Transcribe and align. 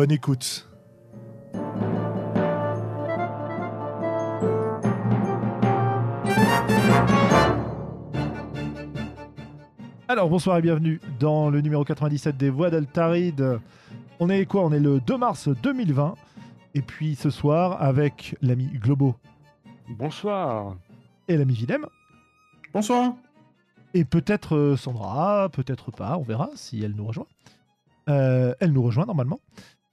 Bonne 0.00 0.12
écoute. 0.12 0.66
Alors 10.08 10.30
bonsoir 10.30 10.56
et 10.56 10.62
bienvenue 10.62 11.02
dans 11.18 11.50
le 11.50 11.60
numéro 11.60 11.84
97 11.84 12.34
des 12.34 12.48
Voix 12.48 12.70
d'Altaride. 12.70 13.60
On 14.20 14.30
est 14.30 14.46
quoi? 14.46 14.64
On 14.64 14.72
est 14.72 14.80
le 14.80 15.00
2 15.00 15.18
mars 15.18 15.48
2020. 15.48 16.14
Et 16.72 16.80
puis 16.80 17.14
ce 17.14 17.28
soir 17.28 17.82
avec 17.82 18.38
l'ami 18.40 18.68
Globo 18.78 19.16
Bonsoir. 19.98 20.78
et 21.28 21.36
l'ami 21.36 21.52
Willem. 21.52 21.84
Bonsoir. 22.72 23.12
Et 23.92 24.06
peut-être 24.06 24.56
euh, 24.56 24.76
Sandra, 24.78 25.50
peut-être 25.50 25.90
pas, 25.90 26.16
on 26.16 26.22
verra 26.22 26.48
si 26.54 26.82
elle 26.82 26.94
nous 26.94 27.04
rejoint. 27.04 27.26
Euh, 28.08 28.54
elle 28.60 28.72
nous 28.72 28.82
rejoint 28.82 29.04
normalement. 29.04 29.40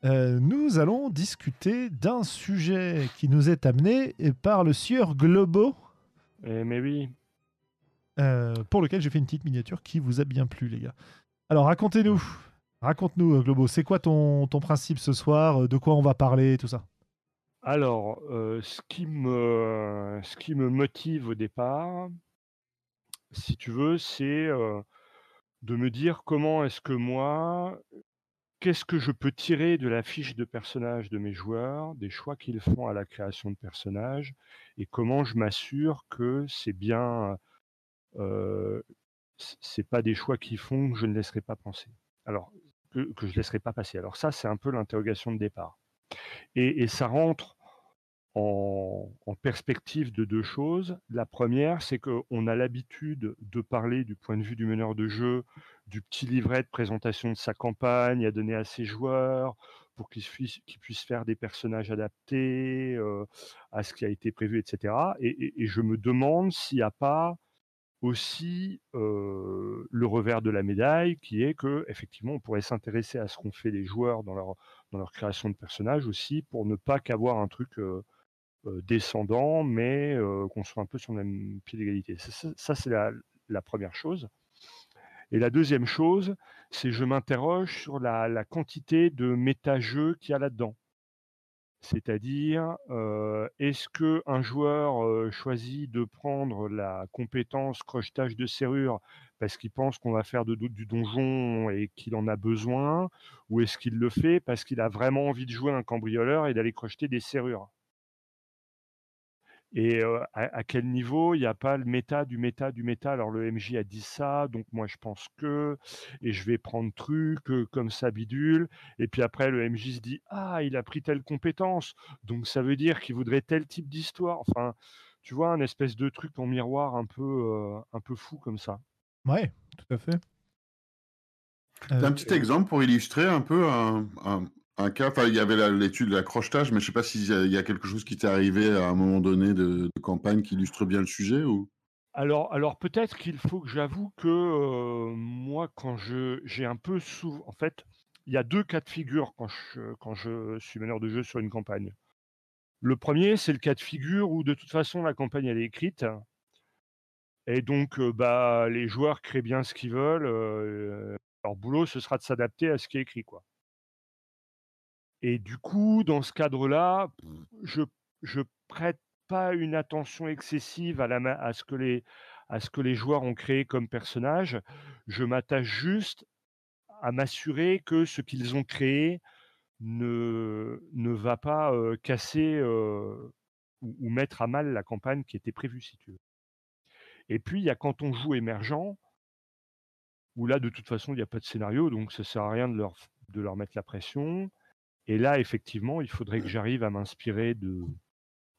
Euh, 0.07 0.39
nous 0.39 0.79
allons 0.79 1.09
discuter 1.09 1.89
d'un 1.89 2.23
sujet 2.23 3.09
qui 3.17 3.27
nous 3.27 3.49
est 3.49 3.65
amené 3.65 4.15
par 4.41 4.63
le 4.63 4.71
sieur 4.71 5.15
Globo, 5.15 5.75
Eh, 6.45 6.63
mais 6.63 6.79
oui. 6.79 7.09
euh, 8.19 8.53
pour 8.69 8.81
lequel 8.81 9.01
j'ai 9.01 9.09
fait 9.09 9.19
une 9.19 9.25
petite 9.25 9.43
miniature 9.43 9.83
qui 9.83 9.99
vous 9.99 10.21
a 10.21 10.23
bien 10.23 10.47
plu, 10.47 10.69
les 10.69 10.79
gars. 10.79 10.95
Alors 11.49 11.65
racontez-nous, 11.65 12.21
raconte-nous, 12.81 13.35
euh, 13.35 13.41
Globo, 13.41 13.67
c'est 13.67 13.83
quoi 13.83 13.99
ton, 13.99 14.47
ton 14.47 14.61
principe 14.61 14.99
ce 14.99 15.11
soir? 15.11 15.67
De 15.67 15.77
quoi 15.77 15.93
on 15.95 16.01
va 16.01 16.13
parler, 16.13 16.57
tout 16.57 16.67
ça? 16.67 16.85
Alors, 17.63 18.21
euh, 18.29 18.61
ce, 18.61 18.79
qui 18.87 19.05
me, 19.07 20.21
ce 20.23 20.37
qui 20.37 20.55
me 20.55 20.69
motive 20.69 21.27
au 21.29 21.35
départ, 21.35 22.07
si 23.31 23.57
tu 23.57 23.71
veux, 23.71 23.97
c'est 23.97 24.47
de 25.63 25.75
me 25.75 25.89
dire 25.89 26.21
comment 26.23 26.63
est-ce 26.63 26.79
que 26.79 26.93
moi, 26.93 27.77
qu'est-ce 28.59 28.85
que 28.85 28.99
je 28.99 29.11
peux 29.11 29.31
tirer 29.31 29.77
de 29.77 29.87
la 29.87 30.03
fiche 30.03 30.35
de 30.35 30.45
personnage 30.45 31.09
de 31.09 31.17
mes 31.17 31.33
joueurs, 31.33 31.95
des 31.95 32.09
choix 32.09 32.35
qu'ils 32.35 32.59
font 32.59 32.87
à 32.87 32.93
la 32.93 33.05
création 33.05 33.51
de 33.51 33.55
personnages, 33.55 34.33
et 34.77 34.85
comment 34.85 35.23
je 35.23 35.37
m'assure 35.37 36.05
que 36.09 36.45
c'est 36.47 36.73
bien, 36.73 37.37
c'est 39.37 39.87
pas 39.87 40.01
des 40.01 40.15
choix 40.15 40.37
qui 40.37 40.57
font 40.57 40.91
que 40.91 40.97
je 40.97 41.05
ne 41.05 41.13
laisserai 41.13 41.41
pas 41.41 41.55
penser. 41.55 41.89
Alors, 42.25 42.51
que, 42.91 43.13
que 43.13 43.27
je 43.27 43.35
laisserai 43.35 43.59
pas 43.59 43.73
passer. 43.73 43.97
Alors 43.97 44.17
ça, 44.17 44.31
c'est 44.31 44.47
un 44.47 44.57
peu 44.57 44.71
l'interrogation 44.71 45.31
de 45.31 45.37
départ. 45.37 45.77
Et, 46.55 46.87
ça 46.87 47.07
rentre 47.07 47.57
en, 48.33 49.11
en 49.25 49.35
perspective 49.35 50.11
de 50.11 50.25
deux 50.25 50.43
choses. 50.43 50.97
La 51.09 51.25
première, 51.25 51.81
c'est 51.81 51.99
qu'on 51.99 52.47
a 52.47 52.55
l'habitude 52.55 53.35
de 53.39 53.61
parler 53.61 54.03
du 54.03 54.15
point 54.15 54.37
de 54.37 54.43
vue 54.43 54.55
du 54.55 54.65
meneur 54.65 54.95
de 54.95 55.07
jeu, 55.07 55.43
du 55.87 56.01
petit 56.01 56.25
livret 56.25 56.63
de 56.63 56.67
présentation 56.69 57.31
de 57.31 57.37
sa 57.37 57.53
campagne 57.53 58.25
à 58.25 58.31
donner 58.31 58.55
à 58.55 58.63
ses 58.63 58.85
joueurs 58.85 59.55
pour 59.95 60.09
qu'ils 60.09 60.23
puissent, 60.23 61.03
faire 61.03 61.25
des 61.25 61.35
personnages 61.35 61.91
adaptés 61.91 62.97
à 63.71 63.83
ce 63.83 63.93
qui 63.93 64.05
a 64.05 64.09
été 64.09 64.31
prévu, 64.31 64.59
etc. 64.59 64.93
Et, 65.19 65.65
je 65.65 65.81
me 65.81 65.97
demande 65.97 66.51
s'il 66.51 66.77
n'y 66.77 66.83
a 66.83 66.91
pas 66.91 67.35
aussi 68.01 68.79
le 68.93 70.05
revers 70.05 70.41
de 70.43 70.51
la 70.51 70.61
médaille, 70.61 71.17
qui 71.17 71.41
est 71.43 71.55
que 71.55 71.83
effectivement, 71.87 72.33
on 72.33 72.39
pourrait 72.39 72.61
s'intéresser 72.61 73.17
à 73.17 73.27
ce 73.27 73.37
qu'ont 73.37 73.51
fait 73.51 73.71
les 73.71 73.85
joueurs 73.85 74.23
dans 74.23 74.35
leur 74.35 75.11
création 75.11 75.49
de 75.49 75.55
personnages 75.55 76.05
aussi, 76.05 76.43
pour 76.43 76.65
ne 76.65 76.75
pas 76.75 76.99
qu'avoir 76.99 77.39
un 77.39 77.47
truc 77.47 77.71
descendant, 78.83 79.63
mais 79.63 80.15
qu'on 80.51 80.63
soit 80.63 80.83
un 80.83 80.85
peu 80.85 80.99
sur 80.99 81.13
le 81.13 81.23
même 81.23 81.59
pied 81.65 81.79
d'égalité. 81.79 82.17
Ça, 82.19 82.75
c'est 82.75 82.89
la 82.89 83.61
première 83.63 83.95
chose. 83.95 84.27
Et 85.31 85.39
la 85.39 85.49
deuxième 85.49 85.85
chose, 85.85 86.35
c'est 86.69 86.91
je 86.91 87.05
m'interroge 87.05 87.81
sur 87.81 87.97
la, 87.99 88.43
quantité 88.43 89.09
de 89.09 89.35
méta-jeux 89.35 90.15
qu'il 90.19 90.31
y 90.31 90.35
a 90.35 90.39
là-dedans. 90.39 90.75
C'est-à-dire, 91.81 92.77
euh, 92.91 93.47
est-ce 93.59 93.89
que 93.89 94.21
un 94.27 94.41
joueur 94.43 95.03
euh, 95.03 95.31
choisit 95.31 95.89
de 95.89 96.03
prendre 96.05 96.69
la 96.69 97.05
compétence 97.11 97.81
crochetage 97.83 98.35
de 98.35 98.45
serrure 98.45 98.99
parce 99.39 99.57
qu'il 99.57 99.71
pense 99.71 99.97
qu'on 99.97 100.11
va 100.11 100.23
faire 100.23 100.45
de- 100.45 100.55
du 100.55 100.85
donjon 100.85 101.69
et 101.71 101.89
qu'il 101.95 102.15
en 102.15 102.27
a 102.27 102.35
besoin, 102.35 103.09
ou 103.49 103.61
est-ce 103.61 103.77
qu'il 103.77 103.95
le 103.95 104.09
fait 104.09 104.39
parce 104.39 104.63
qu'il 104.63 104.81
a 104.81 104.89
vraiment 104.89 105.27
envie 105.29 105.45
de 105.45 105.51
jouer 105.51 105.71
un 105.71 105.83
cambrioleur 105.83 106.47
et 106.47 106.53
d'aller 106.53 106.73
crocheter 106.73 107.07
des 107.07 107.19
serrures? 107.19 107.69
Et 109.77 110.01
euh, 110.03 110.19
à, 110.33 110.57
à 110.57 110.63
quel 110.63 110.85
niveau? 110.85 111.35
Il 111.35 111.39
n'y 111.39 111.45
a 111.45 111.53
pas 111.53 111.77
le 111.77 111.85
méta 111.85 112.25
du 112.25 112.37
méta 112.37 112.71
du 112.71 112.83
méta 112.83 113.11
Alors 113.13 113.29
le 113.29 113.45
MJ 113.47 113.77
a 113.77 113.83
dit 113.83 114.01
ça, 114.01 114.47
donc 114.49 114.65
moi 114.73 114.87
je 114.87 114.97
pense 114.99 115.27
que, 115.37 115.77
et 116.21 116.31
je 116.33 116.43
vais 116.45 116.57
prendre 116.57 116.91
truc 116.93 117.39
euh, 117.51 117.65
comme 117.71 117.89
ça 117.91 118.09
bidule. 118.11 118.69
Et 118.99 119.07
puis 119.07 119.21
après 119.21 119.51
le 119.51 119.63
MJ 119.63 119.95
se 119.95 119.99
dit 120.01 120.21
ah 120.27 120.63
il 120.63 120.75
a 120.75 120.83
pris 120.83 121.01
telle 121.01 121.21
compétence, 121.23 121.93
donc 122.23 122.47
ça 122.47 122.61
veut 122.63 122.75
dire 122.75 122.99
qu'il 122.99 123.15
voudrait 123.15 123.41
tel 123.41 123.67
type 123.67 123.87
d'histoire. 123.87 124.39
Enfin, 124.41 124.73
tu 125.21 125.35
vois 125.35 125.51
un 125.53 125.61
espèce 125.61 125.95
de 125.95 126.09
truc 126.09 126.37
en 126.39 126.47
miroir 126.47 126.95
un 126.95 127.05
peu 127.05 127.23
euh, 127.23 127.79
un 127.93 127.99
peu 128.01 128.15
fou 128.15 128.37
comme 128.39 128.57
ça. 128.57 128.79
Ouais, 129.25 129.53
tout 129.77 129.93
à 129.93 129.97
fait. 129.99 130.19
T'as 131.87 131.95
Euh, 131.95 132.07
un 132.07 132.11
petit 132.11 132.33
exemple 132.33 132.69
pour 132.69 132.83
illustrer 132.83 133.25
un 133.25 133.41
peu 133.41 133.67
un, 133.69 134.07
un- 134.25 134.45
un 134.77 134.91
cas 134.91 135.11
il 135.27 135.33
y 135.33 135.39
avait 135.39 135.71
l'étude 135.71 136.09
de 136.09 136.15
l'accrochetage, 136.15 136.71
mais 136.71 136.79
je 136.79 136.85
sais 136.85 136.91
pas 136.91 137.03
s'il 137.03 137.23
y, 137.23 137.49
y 137.49 137.57
a 137.57 137.63
quelque 137.63 137.87
chose 137.87 138.03
qui 138.03 138.17
t'est 138.17 138.27
arrivé 138.27 138.69
à 138.69 138.87
un 138.87 138.95
moment 138.95 139.19
donné 139.19 139.53
de, 139.53 139.89
campagne 140.01 140.41
qui 140.41 140.55
illustre 140.55 140.85
bien 140.85 140.99
le 140.99 141.05
sujet 141.05 141.43
Alors, 142.13 142.77
peut-être 142.79 143.17
qu'il 143.17 143.37
faut 143.37 143.59
que 143.59 143.69
j'avoue 143.69 144.11
que 144.17 144.27
euh, 144.27 145.13
moi, 145.15 145.69
quand 145.75 145.97
je 145.97 146.39
j'ai 146.45 146.65
un 146.65 146.75
peu 146.75 146.99
souvent, 146.99 147.43
en 147.47 147.51
fait, 147.51 147.85
il 148.25 148.33
y 148.33 148.37
a 148.37 148.43
deux 148.43 148.63
cas 148.63 148.81
de 148.81 148.89
figure 148.89 149.33
quand 149.35 149.47
je 150.15 150.57
suis 150.59 150.79
meneur 150.79 150.99
de 150.99 151.07
jeu 151.07 151.23
sur 151.23 151.39
une 151.39 151.49
campagne. 151.49 151.93
Le 152.81 152.95
premier, 152.95 153.37
c'est 153.37 153.53
le 153.53 153.59
cas 153.59 153.73
de 153.73 153.81
figure 153.81 154.29
où 154.31 154.43
de 154.43 154.53
toute 154.53 154.69
façon 154.69 155.01
la 155.01 155.13
campagne 155.13 155.45
elle 155.45 155.57
est 155.57 155.65
écrite 155.65 156.05
et 157.47 157.61
donc 157.61 157.97
euh, 157.99 158.11
bah 158.13 158.69
les 158.69 158.87
joueurs 158.87 159.21
créent 159.21 159.41
bien 159.41 159.63
ce 159.63 159.73
qu'ils 159.73 159.91
veulent. 159.91 160.25
euh, 160.25 161.17
leur 161.43 161.55
boulot, 161.55 161.85
ce 161.85 161.99
sera 161.99 162.17
de 162.17 162.23
s'adapter 162.23 162.69
à 162.69 162.77
ce 162.77 162.87
qui 162.87 162.97
est 162.97 163.01
écrit. 163.01 163.25
Et 165.21 165.39
du 165.39 165.57
coup, 165.57 166.03
dans 166.03 166.21
ce 166.21 166.31
cadre-là, 166.33 167.09
je 167.63 167.81
je 168.21 168.41
prête 168.67 168.99
pas 169.27 169.53
une 169.53 169.75
attention 169.75 170.27
excessive 170.27 171.01
à 171.01 171.07
la 171.07 171.17
à 171.41 171.53
ce 171.53 171.63
que 171.63 171.75
les 171.75 172.03
à 172.49 172.59
ce 172.59 172.69
que 172.69 172.81
les 172.81 172.95
joueurs 172.95 173.23
ont 173.23 173.33
créé 173.33 173.65
comme 173.65 173.89
personnage. 173.89 174.59
Je 175.07 175.23
m'attache 175.23 175.65
juste 175.67 176.25
à 177.01 177.11
m'assurer 177.11 177.81
que 177.85 178.05
ce 178.05 178.21
qu'ils 178.21 178.55
ont 178.55 178.63
créé 178.63 179.21
ne 179.79 180.81
ne 180.93 181.11
va 181.11 181.37
pas, 181.37 181.71
casser, 182.03 182.61
ou 182.61 183.95
ou 183.99 184.09
mettre 184.09 184.41
à 184.41 184.47
mal 184.47 184.73
la 184.73 184.83
campagne 184.83 185.23
qui 185.23 185.37
était 185.37 185.51
prévue, 185.51 185.81
si 185.81 185.97
tu 185.97 186.11
veux. 186.11 186.19
Et 187.29 187.39
puis, 187.39 187.59
il 187.59 187.63
y 187.65 187.69
a 187.69 187.75
quand 187.75 188.01
on 188.01 188.13
joue 188.13 188.35
émergent 188.35 188.97
où 190.35 190.45
là, 190.47 190.59
de 190.59 190.69
toute 190.69 190.87
façon, 190.87 191.13
il 191.13 191.19
y 191.19 191.23
a 191.23 191.25
pas 191.27 191.39
de 191.39 191.45
scénario, 191.45 191.89
donc 191.89 192.11
ça 192.11 192.23
sert 192.23 192.43
à 192.43 192.51
rien 192.51 192.69
de 192.69 192.75
leur 192.75 192.95
de 193.29 193.41
leur 193.41 193.55
mettre 193.57 193.73
la 193.75 193.83
pression. 193.83 194.49
Et 195.07 195.17
là, 195.17 195.39
effectivement, 195.39 196.01
il 196.01 196.09
faudrait 196.09 196.41
que 196.41 196.47
j'arrive 196.47 196.83
à 196.83 196.89
m'inspirer 196.89 197.53
de 197.55 197.81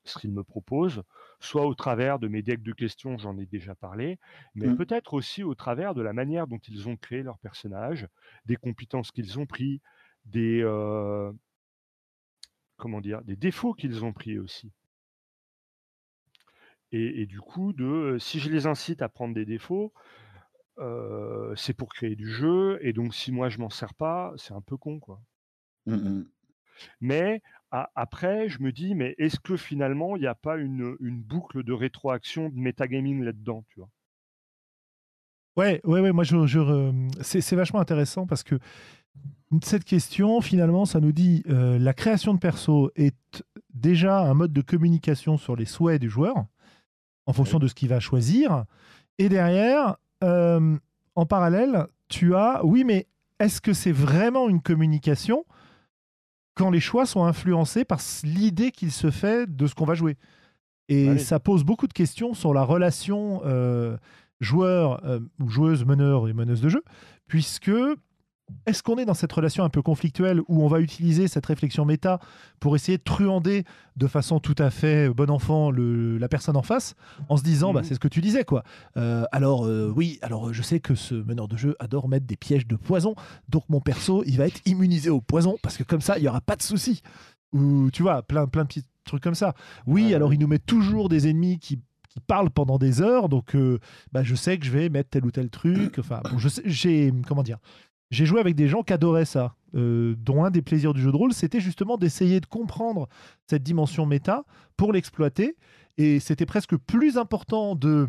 ce 0.04 0.18
qu'ils 0.18 0.32
me 0.32 0.44
proposent, 0.44 1.02
soit 1.40 1.66
au 1.66 1.74
travers 1.74 2.18
de 2.18 2.28
mes 2.28 2.42
decks 2.42 2.62
de 2.62 2.72
questions, 2.72 3.18
j'en 3.18 3.38
ai 3.38 3.46
déjà 3.46 3.74
parlé, 3.74 4.18
mais 4.54 4.70
Mmh. 4.70 4.72
peut-être 4.72 5.14
aussi 5.14 5.42
au 5.44 5.54
travers 5.54 5.94
de 5.94 6.02
la 6.02 6.12
manière 6.14 6.46
dont 6.46 6.58
ils 6.68 6.88
ont 6.88 6.96
créé 6.96 7.22
leurs 7.22 7.38
personnages, 7.38 8.08
des 8.46 8.56
compétences 8.56 9.12
qu'ils 9.12 9.38
ont 9.38 9.46
pris, 9.46 9.82
des, 10.26 10.62
heu 10.62 11.32
comment 12.78 13.02
dire? 13.02 13.22
Des 13.24 13.36
défauts 13.36 13.74
qu'ils 13.74 14.06
ont 14.06 14.14
pris 14.14 14.38
aussi. 14.38 14.72
Et 16.92 17.22
et 17.22 17.26
du 17.26 17.40
coup, 17.40 17.72
de, 17.72 18.16
si 18.18 18.38
je 18.40 18.50
les 18.50 18.66
incite 18.66 19.00
à 19.02 19.08
prendre 19.08 19.34
des 19.34 19.44
défauts, 19.46 19.92
heu, 20.80 21.54
c'est 21.56 21.74
pour 21.74 21.90
créer 21.94 22.16
du 22.16 22.30
jeu 22.32 22.78
et 22.82 22.92
donc 22.94 23.14
si 23.14 23.32
moi 23.32 23.48
je 23.50 23.58
m'en 23.58 23.70
sers 23.70 23.94
pas, 23.94 24.34
c'est 24.38 24.54
un 24.54 24.62
peu 24.62 24.76
con, 24.78 25.00
quoi. 25.00 25.22
Mmh 25.86 26.04
mh. 26.04 26.30
Mais 27.00 27.42
après, 27.70 28.48
je 28.48 28.62
me 28.62 28.72
dis: 28.72 28.94
«Mais 28.94 29.14
est-ce 29.19 29.38
que 29.40 29.56
finalement 29.56 30.16
il 30.16 30.22
y 30.22 30.26
a 30.26 30.34
pas 30.34 30.56
une, 30.56 30.96
une 31.00 31.20
boucle 31.20 31.62
de 31.62 31.72
rétroaction 31.72 32.48
de 32.48 32.58
métagaming 32.58 33.22
là-dedans?» 33.22 33.64
tu 33.69 33.80
vois? 33.80 33.88
Ouais, 35.56 35.80
ouais, 35.84 36.00
ouais. 36.00 36.12
Moi, 36.12 36.25
je, 36.25 36.46
je 36.46 36.92
c'est 37.20 37.56
vachement 37.56 37.80
intéressant 37.80 38.26
parce 38.26 38.42
que 38.42 38.58
cette 39.62 39.84
question, 39.84 40.40
finalement, 40.40 40.84
ça 40.84 41.00
nous 41.00 41.12
dit 41.12 41.42
euh, 41.48 41.78
la 41.78 41.94
création 41.94 42.32
de 42.34 42.38
perso 42.38 42.92
est 42.96 43.42
déjà 43.75 44.20
un 44.20 44.34
mode 44.34 44.52
de 44.52 44.60
communication 44.60 45.36
sur 45.36 45.56
les 45.56 45.64
souhaits 45.64 46.00
du 46.00 46.08
joueur 46.08 46.46
en 47.26 47.32
fonction 47.32 47.58
de 47.58 47.66
ce 47.66 47.75
qu'il 47.75 47.88
va 47.88 47.98
choisir. 47.98 48.64
Et 49.19 49.28
derrière, 49.28 49.96
euh, 50.22 50.76
en 51.14 51.26
parallèle, 51.26 51.86
tu 52.08 52.34
as, 52.34 52.64
oui, 52.64 52.84
mais 52.84 53.06
est-ce 53.40 53.60
que 53.60 53.72
c'est 53.72 53.92
vraiment 53.92 54.48
une 54.48 54.62
communication 54.62 55.44
quand 56.58 56.70
les 56.70 56.81
choix 56.81 57.06
sont 57.06 57.25
influencés 57.25 57.84
par 57.84 58.00
l'idée 58.25 58.72
qu'il 58.72 58.93
se 58.93 59.10
fait 59.10 59.46
de 59.49 59.66
ce 59.66 59.75
qu'on 59.75 59.84
va 59.84 59.94
jouer. 59.94 60.16
Et 60.88 61.19
ça 61.19 61.38
pose 61.38 61.64
beaucoup 61.64 61.87
de 61.87 61.93
questions 61.93 62.34
sur 62.34 62.52
la 62.55 62.62
relation 62.62 63.43
euh, 63.44 63.96
joueur 64.40 65.02
ou 65.38 65.49
joueuse, 65.49 65.84
meneur 65.84 66.28
et 66.28 66.32
meneuse 66.32 66.60
de 66.62 66.69
jeu, 66.69 66.82
puisque 67.26 67.70
est-ce 68.66 68.82
qu'on 68.82 68.96
est 68.98 69.04
dans 69.04 69.14
cette 69.14 69.32
relation 69.32 69.64
un 69.64 69.68
peu 69.68 69.82
conflictuelle 69.82 70.40
où 70.48 70.62
on 70.62 70.68
va 70.68 70.80
utiliser 70.80 71.28
cette 71.28 71.46
réflexion 71.46 71.84
méta 71.84 72.20
pour 72.60 72.76
essayer 72.76 72.98
de 72.98 73.02
truander 73.02 73.64
de 73.96 74.06
façon 74.06 74.40
tout 74.40 74.54
à 74.58 74.70
fait 74.70 75.08
bon 75.10 75.30
enfant 75.30 75.70
la 75.70 76.28
personne 76.28 76.56
en 76.56 76.62
face 76.62 76.94
en 77.28 77.36
se 77.36 77.42
disant 77.42 77.72
bah, 77.72 77.80
mhm. 77.80 77.86
c'est 77.86 77.94
ce 77.94 78.00
que 78.00 78.08
tu 78.08 78.20
disais 78.20 78.44
quoi. 78.44 78.62
Euh, 78.96 79.24
alors 79.32 79.66
euh, 79.66 79.92
oui 79.94 80.18
alors 80.22 80.52
je 80.52 80.62
sais 80.62 80.80
que 80.80 80.94
ce 80.94 81.14
meneur 81.14 81.48
de 81.48 81.56
jeu 81.56 81.76
adore 81.78 82.08
mettre 82.08 82.26
des 82.26 82.36
pièges 82.36 82.66
de 82.66 82.76
poison. 82.76 83.14
Donc 83.48 83.64
mon 83.68 83.80
perso 83.80 84.22
il 84.26 84.36
va 84.36 84.46
être 84.46 84.60
immunisé 84.66 85.10
au 85.10 85.20
poison 85.20 85.56
parce 85.62 85.76
que 85.76 85.82
comme 85.82 86.00
ça 86.00 86.18
il 86.18 86.24
y 86.24 86.28
aura 86.28 86.40
pas 86.40 86.56
de 86.56 86.62
souci 86.62 87.02
ou 87.52 87.90
tu 87.90 88.02
vois 88.02 88.22
plein 88.22 88.46
plein 88.46 88.62
de 88.62 88.68
petits 88.68 88.84
trucs 89.04 89.22
comme 89.22 89.34
ça. 89.34 89.54
Oui 89.86 90.14
alors 90.14 90.32
il 90.32 90.40
nous 90.40 90.48
met 90.48 90.58
toujours 90.58 91.08
des 91.08 91.28
ennemis 91.28 91.58
qui 91.58 91.80
parlent 92.26 92.50
pendant 92.50 92.78
des 92.78 93.00
heures, 93.00 93.28
donc 93.28 93.54
euh, 93.54 93.78
bah, 94.12 94.22
je 94.22 94.34
sais 94.34 94.58
que 94.58 94.66
je 94.66 94.70
vais 94.70 94.88
mettre 94.88 95.10
tel 95.10 95.24
ou 95.24 95.30
tel 95.30 95.50
truc. 95.50 95.98
Enfin, 95.98 96.20
bon, 96.30 96.38
je 96.38 96.48
sais, 96.48 96.62
j'ai 96.64 97.12
comment 97.26 97.42
dire, 97.42 97.58
j'ai 98.10 98.26
joué 98.26 98.40
avec 98.40 98.55
des 98.55 98.69
gens 98.69 98.82
qui 98.82 98.93
adoraient 98.93 99.25
ça, 99.25 99.55
euh, 99.75 100.14
dont 100.19 100.44
un 100.44 100.50
des 100.50 100.62
plaisirs 100.62 100.94
du 100.94 101.02
jeu 101.02 101.12
de 101.12 101.16
rôle, 101.16 101.32
c'était 101.32 101.60
justement 101.60 101.99
d'essayer 101.99 102.40
de 102.40 102.46
comprendre 102.46 103.08
cette 103.46 103.62
dimension 103.62 104.06
méta 104.06 104.44
pour 104.76 104.93
l'exploiter. 104.93 105.56
Et 105.99 106.20
c'était 106.20 106.46
presque 106.46 106.76
plus 106.76 107.19
important 107.19 107.75
de 107.75 108.08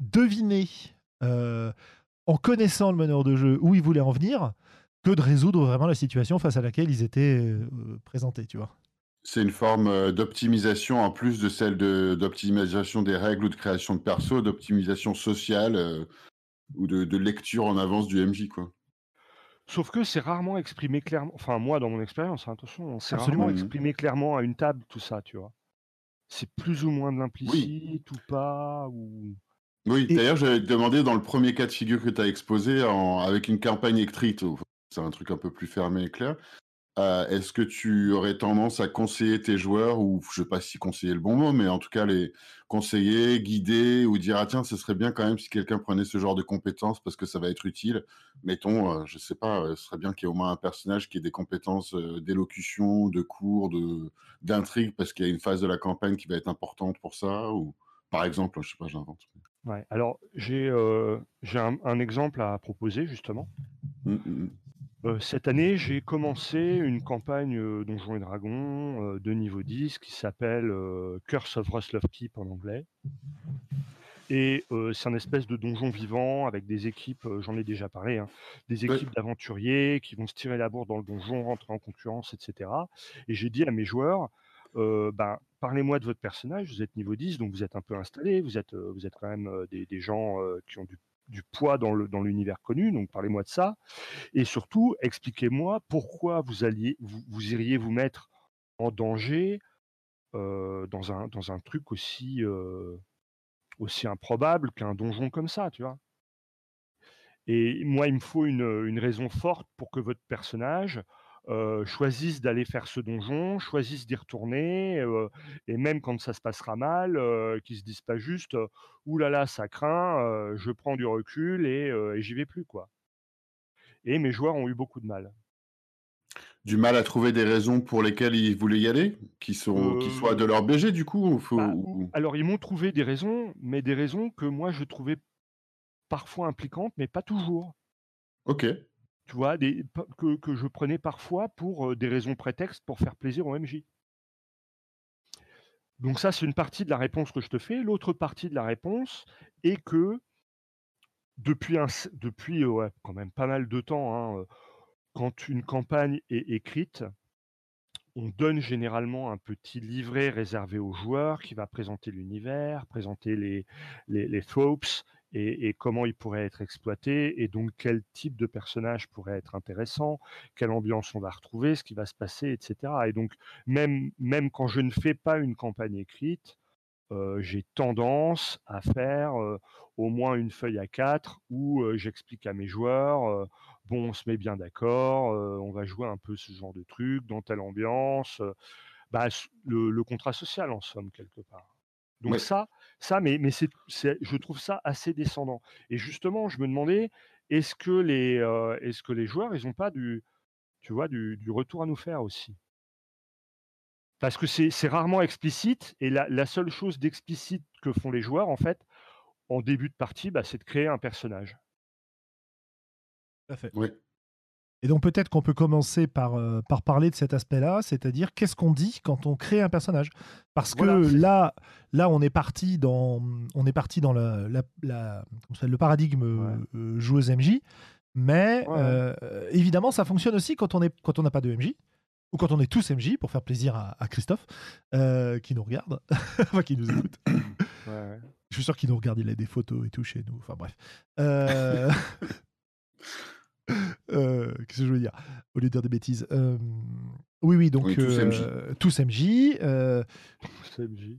deviner, 0.00 0.68
euh, 1.22 1.72
en 2.26 2.36
connaissant 2.36 2.90
le 2.90 2.98
meneur 2.98 3.24
de 3.24 3.36
jeu, 3.36 3.58
où 3.62 3.74
ils 3.74 3.82
voulaient 3.82 4.00
en 4.00 4.10
venir, 4.10 4.52
que 5.02 5.10
de 5.10 5.22
résoudre 5.22 5.64
vraiment 5.64 5.86
la 5.86 5.94
situation 5.94 6.38
face 6.38 6.58
à 6.58 6.60
laquelle 6.60 6.90
ils 6.90 7.02
étaient 7.02 7.40
euh, 7.40 7.66
présentés, 8.04 8.44
tu 8.44 8.58
vois. 8.58 8.76
C'est 9.22 9.42
une 9.42 9.50
forme 9.50 10.12
d'optimisation 10.12 11.02
en 11.02 11.10
plus 11.10 11.40
de 11.40 11.50
celle 11.50 11.76
d'optimisation 11.76 13.02
des 13.02 13.16
règles 13.16 13.44
ou 13.44 13.48
de 13.50 13.54
création 13.54 13.94
de 13.94 14.00
perso, 14.00 14.40
d'optimisation 14.40 15.14
sociale 15.14 16.06
ou 16.74 16.86
de, 16.86 17.04
de, 17.04 17.16
lecture 17.18 17.66
en 17.66 17.76
avance 17.76 18.06
du 18.06 18.24
MJ, 18.24 18.48
quoi. 18.48 18.72
Sauf 19.70 19.92
que 19.92 20.02
c'est 20.02 20.18
rarement 20.18 20.58
exprimé 20.58 21.00
clairement, 21.00 21.30
enfin 21.34 21.60
moi 21.60 21.78
dans 21.78 21.88
mon 21.88 22.02
expérience, 22.02 22.48
hein, 22.48 22.52
attention, 22.54 22.98
c'est 22.98 23.14
rarement 23.14 23.50
exprimé 23.50 23.92
clairement 23.92 24.36
à 24.36 24.42
une 24.42 24.56
table 24.56 24.84
tout 24.88 24.98
ça, 24.98 25.22
tu 25.22 25.36
vois. 25.36 25.52
C'est 26.26 26.50
plus 26.56 26.84
ou 26.84 26.90
moins 26.90 27.12
de 27.12 27.20
l'implicite 27.20 28.10
ou 28.10 28.16
pas 28.26 28.88
ou 28.88 29.36
Oui, 29.86 30.08
d'ailleurs, 30.08 30.34
j'avais 30.34 30.58
demandé 30.58 31.04
dans 31.04 31.14
le 31.14 31.22
premier 31.22 31.54
cas 31.54 31.66
de 31.66 31.72
figure 31.72 32.02
que 32.02 32.10
tu 32.10 32.20
as 32.20 32.26
exposé 32.26 32.82
avec 32.82 33.46
une 33.46 33.60
campagne 33.60 33.98
écrite, 33.98 34.44
c'est 34.90 35.00
un 35.00 35.10
truc 35.10 35.30
un 35.30 35.36
peu 35.36 35.52
plus 35.52 35.68
fermé 35.68 36.02
et 36.02 36.10
clair. 36.10 36.36
Euh, 36.98 37.26
est-ce 37.28 37.52
que 37.52 37.62
tu 37.62 38.12
aurais 38.12 38.36
tendance 38.36 38.80
à 38.80 38.88
conseiller 38.88 39.40
tes 39.40 39.56
joueurs, 39.56 40.00
ou 40.00 40.20
je 40.22 40.40
ne 40.40 40.44
sais 40.44 40.48
pas 40.48 40.60
si 40.60 40.76
conseiller 40.76 41.14
le 41.14 41.20
bon 41.20 41.36
mot, 41.36 41.52
mais 41.52 41.68
en 41.68 41.78
tout 41.78 41.88
cas 41.88 42.04
les 42.04 42.32
conseiller, 42.66 43.40
guider, 43.40 44.04
ou 44.04 44.18
dire 44.18 44.36
ah 44.36 44.46
tiens, 44.46 44.64
ce 44.64 44.76
serait 44.76 44.96
bien 44.96 45.12
quand 45.12 45.24
même 45.24 45.38
si 45.38 45.48
quelqu'un 45.48 45.78
prenait 45.78 46.04
ce 46.04 46.18
genre 46.18 46.34
de 46.34 46.42
compétences 46.42 47.00
parce 47.00 47.16
que 47.16 47.26
ça 47.26 47.38
va 47.38 47.48
être 47.48 47.64
utile. 47.64 48.04
Mettons, 48.42 48.92
euh, 48.92 49.04
je 49.06 49.16
ne 49.16 49.20
sais 49.20 49.36
pas, 49.36 49.60
euh, 49.62 49.76
ce 49.76 49.84
serait 49.84 49.98
bien 49.98 50.12
qu'il 50.12 50.26
y 50.26 50.28
ait 50.28 50.32
au 50.32 50.36
moins 50.36 50.50
un 50.50 50.56
personnage 50.56 51.08
qui 51.08 51.18
ait 51.18 51.20
des 51.20 51.30
compétences 51.30 51.94
d'élocution, 51.94 53.08
de 53.08 53.22
cours, 53.22 53.70
de 53.70 54.10
d'intrigue, 54.42 54.94
parce 54.96 55.12
qu'il 55.12 55.26
y 55.26 55.28
a 55.28 55.32
une 55.32 55.40
phase 55.40 55.60
de 55.60 55.66
la 55.66 55.76
campagne 55.76 56.16
qui 56.16 56.26
va 56.26 56.36
être 56.36 56.48
importante 56.48 56.98
pour 56.98 57.14
ça, 57.14 57.52
ou 57.52 57.74
par 58.10 58.24
exemple, 58.24 58.60
je 58.62 58.68
ne 58.68 58.70
sais 58.70 58.78
pas, 58.78 58.88
j'invente. 58.88 59.28
Ouais, 59.64 59.84
alors 59.90 60.18
j'ai 60.34 60.72
j'ai 61.42 61.58
un, 61.58 62.00
exemple 62.00 62.40
à 62.40 62.58
proposer 62.58 63.06
justement. 63.06 63.48
Mmh, 64.04 64.14
mmh, 64.14 64.30
mmh. 64.30 64.50
Cette 65.20 65.48
année, 65.48 65.76
j'ai 65.76 66.02
commencé 66.02 66.58
une 66.58 67.02
campagne 67.02 67.56
euh, 67.56 67.84
Donjons 67.84 68.16
et 68.16 68.20
Dragons 68.20 69.14
euh, 69.14 69.18
de 69.18 69.32
niveau 69.32 69.62
10 69.62 69.98
qui 69.98 70.12
s'appelle 70.12 70.70
Curse 71.26 71.56
of 71.56 71.68
Rustloff 71.70 72.02
Keep 72.12 72.36
en 72.36 72.42
anglais. 72.42 72.84
Et 74.28 74.64
c'est 74.92 75.08
un 75.08 75.14
espèce 75.14 75.48
de 75.48 75.56
donjon 75.56 75.90
vivant 75.90 76.46
avec 76.46 76.64
des 76.64 76.86
équipes, 76.86 77.26
j'en 77.40 77.56
ai 77.56 77.64
déjà 77.64 77.88
parlé, 77.88 78.18
hein, 78.18 78.28
des 78.68 78.84
équipes 78.84 79.12
d'aventuriers 79.12 79.98
qui 80.00 80.14
vont 80.14 80.28
se 80.28 80.34
tirer 80.34 80.56
la 80.56 80.68
bourre 80.68 80.86
dans 80.86 80.98
le 80.98 81.02
donjon, 81.02 81.42
rentrer 81.42 81.72
en 81.72 81.80
concurrence, 81.80 82.32
etc. 82.32 82.70
Et 83.26 83.34
j'ai 83.34 83.50
dit 83.50 83.64
à 83.64 83.72
mes 83.72 83.84
joueurs, 83.84 84.28
ben, 84.76 85.36
parlez-moi 85.58 85.98
de 85.98 86.04
votre 86.04 86.20
personnage, 86.20 86.72
vous 86.72 86.80
êtes 86.80 86.94
niveau 86.94 87.16
10, 87.16 87.38
donc 87.38 87.50
vous 87.50 87.64
êtes 87.64 87.74
un 87.74 87.80
peu 87.80 87.96
installé, 87.96 88.40
vous 88.40 88.56
êtes, 88.56 88.72
vous 88.72 89.04
êtes 89.04 89.14
quand 89.20 89.28
même 89.28 89.66
des, 89.72 89.84
des 89.86 90.00
gens 90.00 90.36
qui 90.68 90.78
ont 90.78 90.84
du 90.84 90.96
du 91.30 91.42
poids 91.42 91.78
dans 91.78 91.94
l'univers 91.94 92.60
connu, 92.60 92.92
donc 92.92 93.10
parlez-moi 93.10 93.42
de 93.42 93.48
ça. 93.48 93.76
Et 94.34 94.44
surtout, 94.44 94.96
expliquez-moi 95.00 95.80
pourquoi 95.88 96.42
vous, 96.42 96.64
alliez, 96.64 96.96
vous, 97.00 97.52
iriez 97.52 97.78
vous 97.78 97.90
mettre 97.90 98.30
en 98.78 98.90
danger 98.90 99.60
euh, 100.34 100.86
dans, 100.88 101.12
un, 101.12 101.28
dans 101.28 101.52
un 101.52 101.60
truc 101.60 101.92
aussi, 101.92 102.44
euh, 102.44 102.96
aussi 103.78 104.06
improbable 104.06 104.70
qu'un 104.72 104.94
donjon 104.94 105.30
comme 105.30 105.48
ça, 105.48 105.70
tu 105.70 105.82
vois. 105.82 105.98
Et 107.46 107.84
moi, 107.84 108.06
il 108.06 108.14
me 108.14 108.20
faut 108.20 108.44
une, 108.44 108.84
une 108.86 108.98
raison 108.98 109.28
forte 109.28 109.68
pour 109.76 109.90
que 109.90 110.00
votre 110.00 110.20
personnage 110.28 111.02
euh, 111.50 111.84
choisissent 111.84 112.40
d'aller 112.40 112.64
faire 112.64 112.86
ce 112.86 113.00
donjon, 113.00 113.58
choisissent 113.58 114.06
d'y 114.06 114.14
retourner, 114.14 115.00
euh, 115.00 115.28
et 115.66 115.76
même 115.76 116.00
quand 116.00 116.20
ça 116.20 116.32
se 116.32 116.40
passera 116.40 116.76
mal, 116.76 117.16
euh, 117.16 117.58
qu'ils 117.64 117.78
se 117.78 117.82
disent 117.82 118.02
pas 118.02 118.18
juste 118.18 118.56
Ouh 119.06 119.18
là 119.18 119.30
là, 119.30 119.46
ça 119.48 119.66
craint, 119.66 120.54
je 120.56 120.70
prends 120.70 120.94
du 120.94 121.06
recul 121.06 121.66
et, 121.66 121.92
j'y 122.22 122.34
vais 122.34 122.46
plus. 122.46 122.64
quoi. 122.64 122.88
Et 124.04 124.18
mes 124.18 124.30
joueurs 124.30 124.54
ont 124.54 124.68
eu 124.68 124.74
beaucoup 124.74 125.00
de 125.00 125.06
mal. 125.06 125.32
Du 126.64 126.76
mal 126.76 126.94
à 126.94 127.02
trouver 127.02 127.32
des 127.32 127.42
raisons 127.42 127.80
pour 127.80 128.02
lesquelles 128.02 128.36
ils 128.36 128.56
voulaient 128.56 128.78
y 128.78 128.86
aller 128.86 129.18
Qui, 129.40 129.54
sont, 129.54 129.96
qui 129.98 130.10
soient 130.10 130.34
de 130.34 130.44
leur 130.44 130.62
BG 130.62 130.92
du 130.92 131.06
coup 131.06 131.42
bah, 131.50 131.72
Alors 132.12 132.36
ils 132.36 132.44
m'ont 132.44 132.58
trouvé 132.58 132.92
des 132.92 133.02
raisons, 133.02 133.54
mais 133.60 133.82
des 133.82 133.94
raisons 133.94 134.30
que 134.30 134.44
moi 134.44 134.70
je 134.70 134.84
trouvais 134.84 135.16
parfois 136.08 136.46
impliquantes, 136.46 136.92
mais 136.96 137.08
pas 137.08 137.22
toujours. 137.22 137.74
Ok 138.44 138.66
tu 139.30 139.36
vois, 139.36 139.56
que, 139.56 140.56
je 140.56 140.66
prenais 140.66 140.98
parfois 140.98 141.48
pour 141.50 141.94
des 141.94 142.08
raisons 142.08 142.34
prétextes 142.34 142.84
pour 142.84 142.98
faire 142.98 143.14
plaisir 143.14 143.46
au 143.46 143.56
MJ. 143.56 143.84
Donc 146.00 146.18
ça, 146.18 146.32
c'est 146.32 146.44
une 146.44 146.54
partie 146.54 146.84
de 146.84 146.90
la 146.90 146.96
réponse 146.96 147.30
que 147.30 147.40
je 147.40 147.46
te 147.46 147.58
fais. 147.58 147.80
L'autre 147.80 148.12
partie 148.12 148.48
de 148.48 148.56
la 148.56 148.64
réponse 148.64 149.24
est 149.62 149.80
que 149.84 150.20
depuis 151.36 151.76
quand 153.02 153.12
même 153.12 153.30
pas 153.30 153.46
mal 153.46 153.68
de 153.68 153.80
temps, 153.80 154.40
hein, 154.40 154.44
quand 155.12 155.46
une 155.46 155.62
campagne 155.62 156.20
est 156.28 156.50
écrite, 156.50 157.04
on 158.16 158.30
donne 158.30 158.58
généralement 158.58 159.30
un 159.30 159.36
petit 159.36 159.78
livret 159.78 160.30
réservé 160.30 160.80
aux 160.80 160.92
joueurs 160.92 161.40
qui 161.40 161.54
va 161.54 161.68
présenter 161.68 162.10
l'univers, 162.10 162.84
présenter 162.86 163.36
les, 163.36 163.64
les, 164.08 164.26
les 164.26 164.42
tropes, 164.42 164.86
et, 165.32 165.74
comment 165.74 166.06
il 166.06 166.14
pourrait 166.14 166.44
être 166.44 166.60
exploité, 166.60 167.42
et 167.42 167.48
donc 167.48 167.70
quel 167.78 168.02
type 168.12 168.36
de 168.36 168.46
personnage 168.46 169.08
pourrait 169.08 169.38
être 169.38 169.54
intéressant, 169.54 170.18
quelle 170.56 170.70
ambiance 170.70 171.14
on 171.14 171.20
va 171.20 171.30
retrouver, 171.30 171.74
ce 171.74 171.84
qui 171.84 171.94
va 171.94 172.06
se 172.06 172.14
passer, 172.14 172.50
etc. 172.50 172.92
Et 173.06 173.12
donc 173.12 173.34
même, 173.66 174.10
même 174.18 174.50
quand 174.50 174.66
je 174.66 174.80
ne 174.80 174.90
fais 174.90 175.14
pas 175.14 175.38
une 175.38 175.54
campagne 175.54 175.96
écrite, 175.96 176.58
euh, 177.12 177.40
j'ai 177.40 177.64
tendance 177.74 178.60
à 178.66 178.80
faire 178.80 179.40
euh, 179.40 179.58
au 179.96 180.08
moins 180.08 180.34
une 180.34 180.50
feuille 180.50 180.78
à 180.78 180.86
quatre 180.86 181.40
où 181.50 181.82
euh, 181.82 181.96
j'explique 181.96 182.46
à 182.46 182.52
mes 182.52 182.66
joueurs, 182.66 183.48
bon, 183.86 184.08
on 184.08 184.12
se 184.12 184.28
met 184.28 184.36
bien 184.36 184.56
d'accord, 184.56 185.32
on 185.62 185.72
va 185.72 185.84
jouer 185.84 186.08
un 186.08 186.16
peu 186.16 186.36
ce 186.36 186.52
genre 186.52 186.72
de 186.72 186.84
truc, 186.84 187.24
dans 187.26 187.42
telle 187.42 187.60
ambiance, 187.60 188.40
bah, 189.10 189.28
le 189.66 190.02
contrat 190.04 190.32
social 190.32 190.70
en 190.72 190.80
somme 190.80 191.10
quelque 191.10 191.40
part. 191.42 191.76
Donc 192.20 192.38
ça, 192.38 192.68
ça, 193.00 193.20
mais, 193.20 193.38
mais 193.38 193.50
c'est, 193.50 193.68
je 193.88 194.36
trouve 194.36 194.60
ça 194.60 194.80
assez 194.84 195.14
descendant. 195.14 195.62
Et 195.88 195.98
justement, 195.98 196.48
je 196.48 196.60
me 196.60 196.68
demandais, 196.68 197.10
est-ce 197.48 197.74
que 197.74 197.90
les, 197.90 198.36
euh, 198.38 198.78
est-ce 198.82 199.02
que 199.02 199.12
les 199.12 199.26
joueurs, 199.26 199.54
ils 199.56 199.66
n'ont 199.66 199.72
pas 199.72 199.90
du, 199.90 200.22
tu 200.82 200.92
vois, 200.92 201.08
du, 201.08 201.38
retour 201.50 201.82
à 201.82 201.86
nous 201.86 201.96
faire 201.96 202.22
aussi? 202.22 202.54
Parce 204.18 204.36
que 204.36 204.46
c'est, 204.46 204.88
rarement 204.88 205.22
explicite, 205.22 205.96
et 206.00 206.10
la, 206.10 206.46
seule 206.46 206.70
chose 206.70 206.98
d'explicite 206.98 207.64
que 207.80 207.90
font 207.92 208.10
les 208.10 208.20
joueurs, 208.20 208.50
en 208.50 208.56
fait, 208.58 208.78
en 209.48 209.62
début 209.62 209.88
de 209.88 209.94
partie, 209.94 210.30
bah, 210.30 210.44
c'est 210.44 210.58
de 210.58 210.64
créer 210.64 210.86
un 210.86 210.98
personnage. 210.98 211.56
Tout 213.48 213.56
fait. 213.56 213.70
Oui. 213.74 213.88
Et 214.82 214.88
donc 214.88 215.02
peut-être 215.02 215.28
qu'on 215.28 215.42
peut 215.42 215.52
commencer 215.52 216.06
par, 216.06 216.36
euh, 216.38 216.62
par 216.68 216.80
parler 216.82 217.10
de 217.10 217.14
cet 217.14 217.34
aspect-là, 217.34 217.80
c'est-à-dire 217.82 218.32
qu'est-ce 218.34 218.56
qu'on 218.56 218.72
dit 218.72 219.00
quand 219.04 219.26
on 219.26 219.36
crée 219.36 219.60
un 219.60 219.68
personnage? 219.68 220.08
Parce 220.54 220.74
que 220.74 220.84
Voilà, 220.84 220.98
là, 221.10 221.54
là, 221.92 222.08
on 222.08 222.22
est 222.22 222.30
parti 222.30 222.78
dans, 222.78 223.20
on 223.54 223.66
est 223.66 223.72
parti 223.74 224.00
dans 224.00 224.12
la, 224.14 224.48
le 224.82 225.76
paradigme 225.76 226.22
Ouais. 226.22 226.54
euh, 226.74 226.98
joueuse 226.98 227.30
MJ, 227.30 227.60
mais 228.14 228.64
Ouais. 228.68 228.76
euh, 228.78 229.14
évidemment, 229.52 229.90
ça 229.90 230.04
fonctionne 230.06 230.34
aussi 230.34 230.56
quand 230.56 230.74
on 230.74 230.80
est 230.82 230.94
quand 231.02 231.18
on 231.18 231.22
n'a 231.22 231.30
pas 231.30 231.42
de 231.42 231.54
MJ 231.54 231.74
ou 232.32 232.38
quand 232.38 232.50
on 232.52 232.60
est 232.60 232.66
tous 232.70 232.90
MJ 232.90 233.18
pour 233.18 233.30
faire 233.30 233.42
plaisir 233.42 233.76
à, 233.76 233.96
à 234.02 234.08
Christophe 234.08 234.46
euh, 234.94 235.38
qui 235.40 235.54
nous 235.54 235.62
regarde, 235.62 236.00
enfin 236.40 236.62
qui 236.62 236.76
nous 236.78 236.88
écoute. 236.98 237.16
Ouais. 237.86 238.18
Je 238.50 238.56
suis 238.56 238.64
sûr 238.64 238.76
qu'il 238.76 238.88
nous 238.88 238.96
regarde, 238.96 239.18
il 239.18 239.28
a 239.28 239.34
des 239.34 239.46
photos 239.46 239.86
et 239.86 239.90
tout 239.90 240.04
chez 240.04 240.24
nous. 240.26 240.38
Enfin 240.38 240.54
bref. 240.58 240.74
Euh, 244.12 244.52
Qu'est-ce 244.68 244.80
que 244.80 244.86
je 244.86 244.92
veux 244.92 244.98
dire? 244.98 245.12
Au 245.54 245.58
lieu 245.60 245.66
de 245.66 245.72
dire 245.72 245.82
des 245.82 245.88
bêtises. 245.88 246.26
Euh, 246.32 246.56
Oui, 247.42 247.56
oui, 247.56 247.70
donc 247.70 247.86
Oui, 247.86 247.94
tous 247.94 248.18
euh, 248.18 248.74
tous 248.78 249.00
MJ. 249.00 249.56
euh, 249.62 250.02
CMJ. 250.76 251.16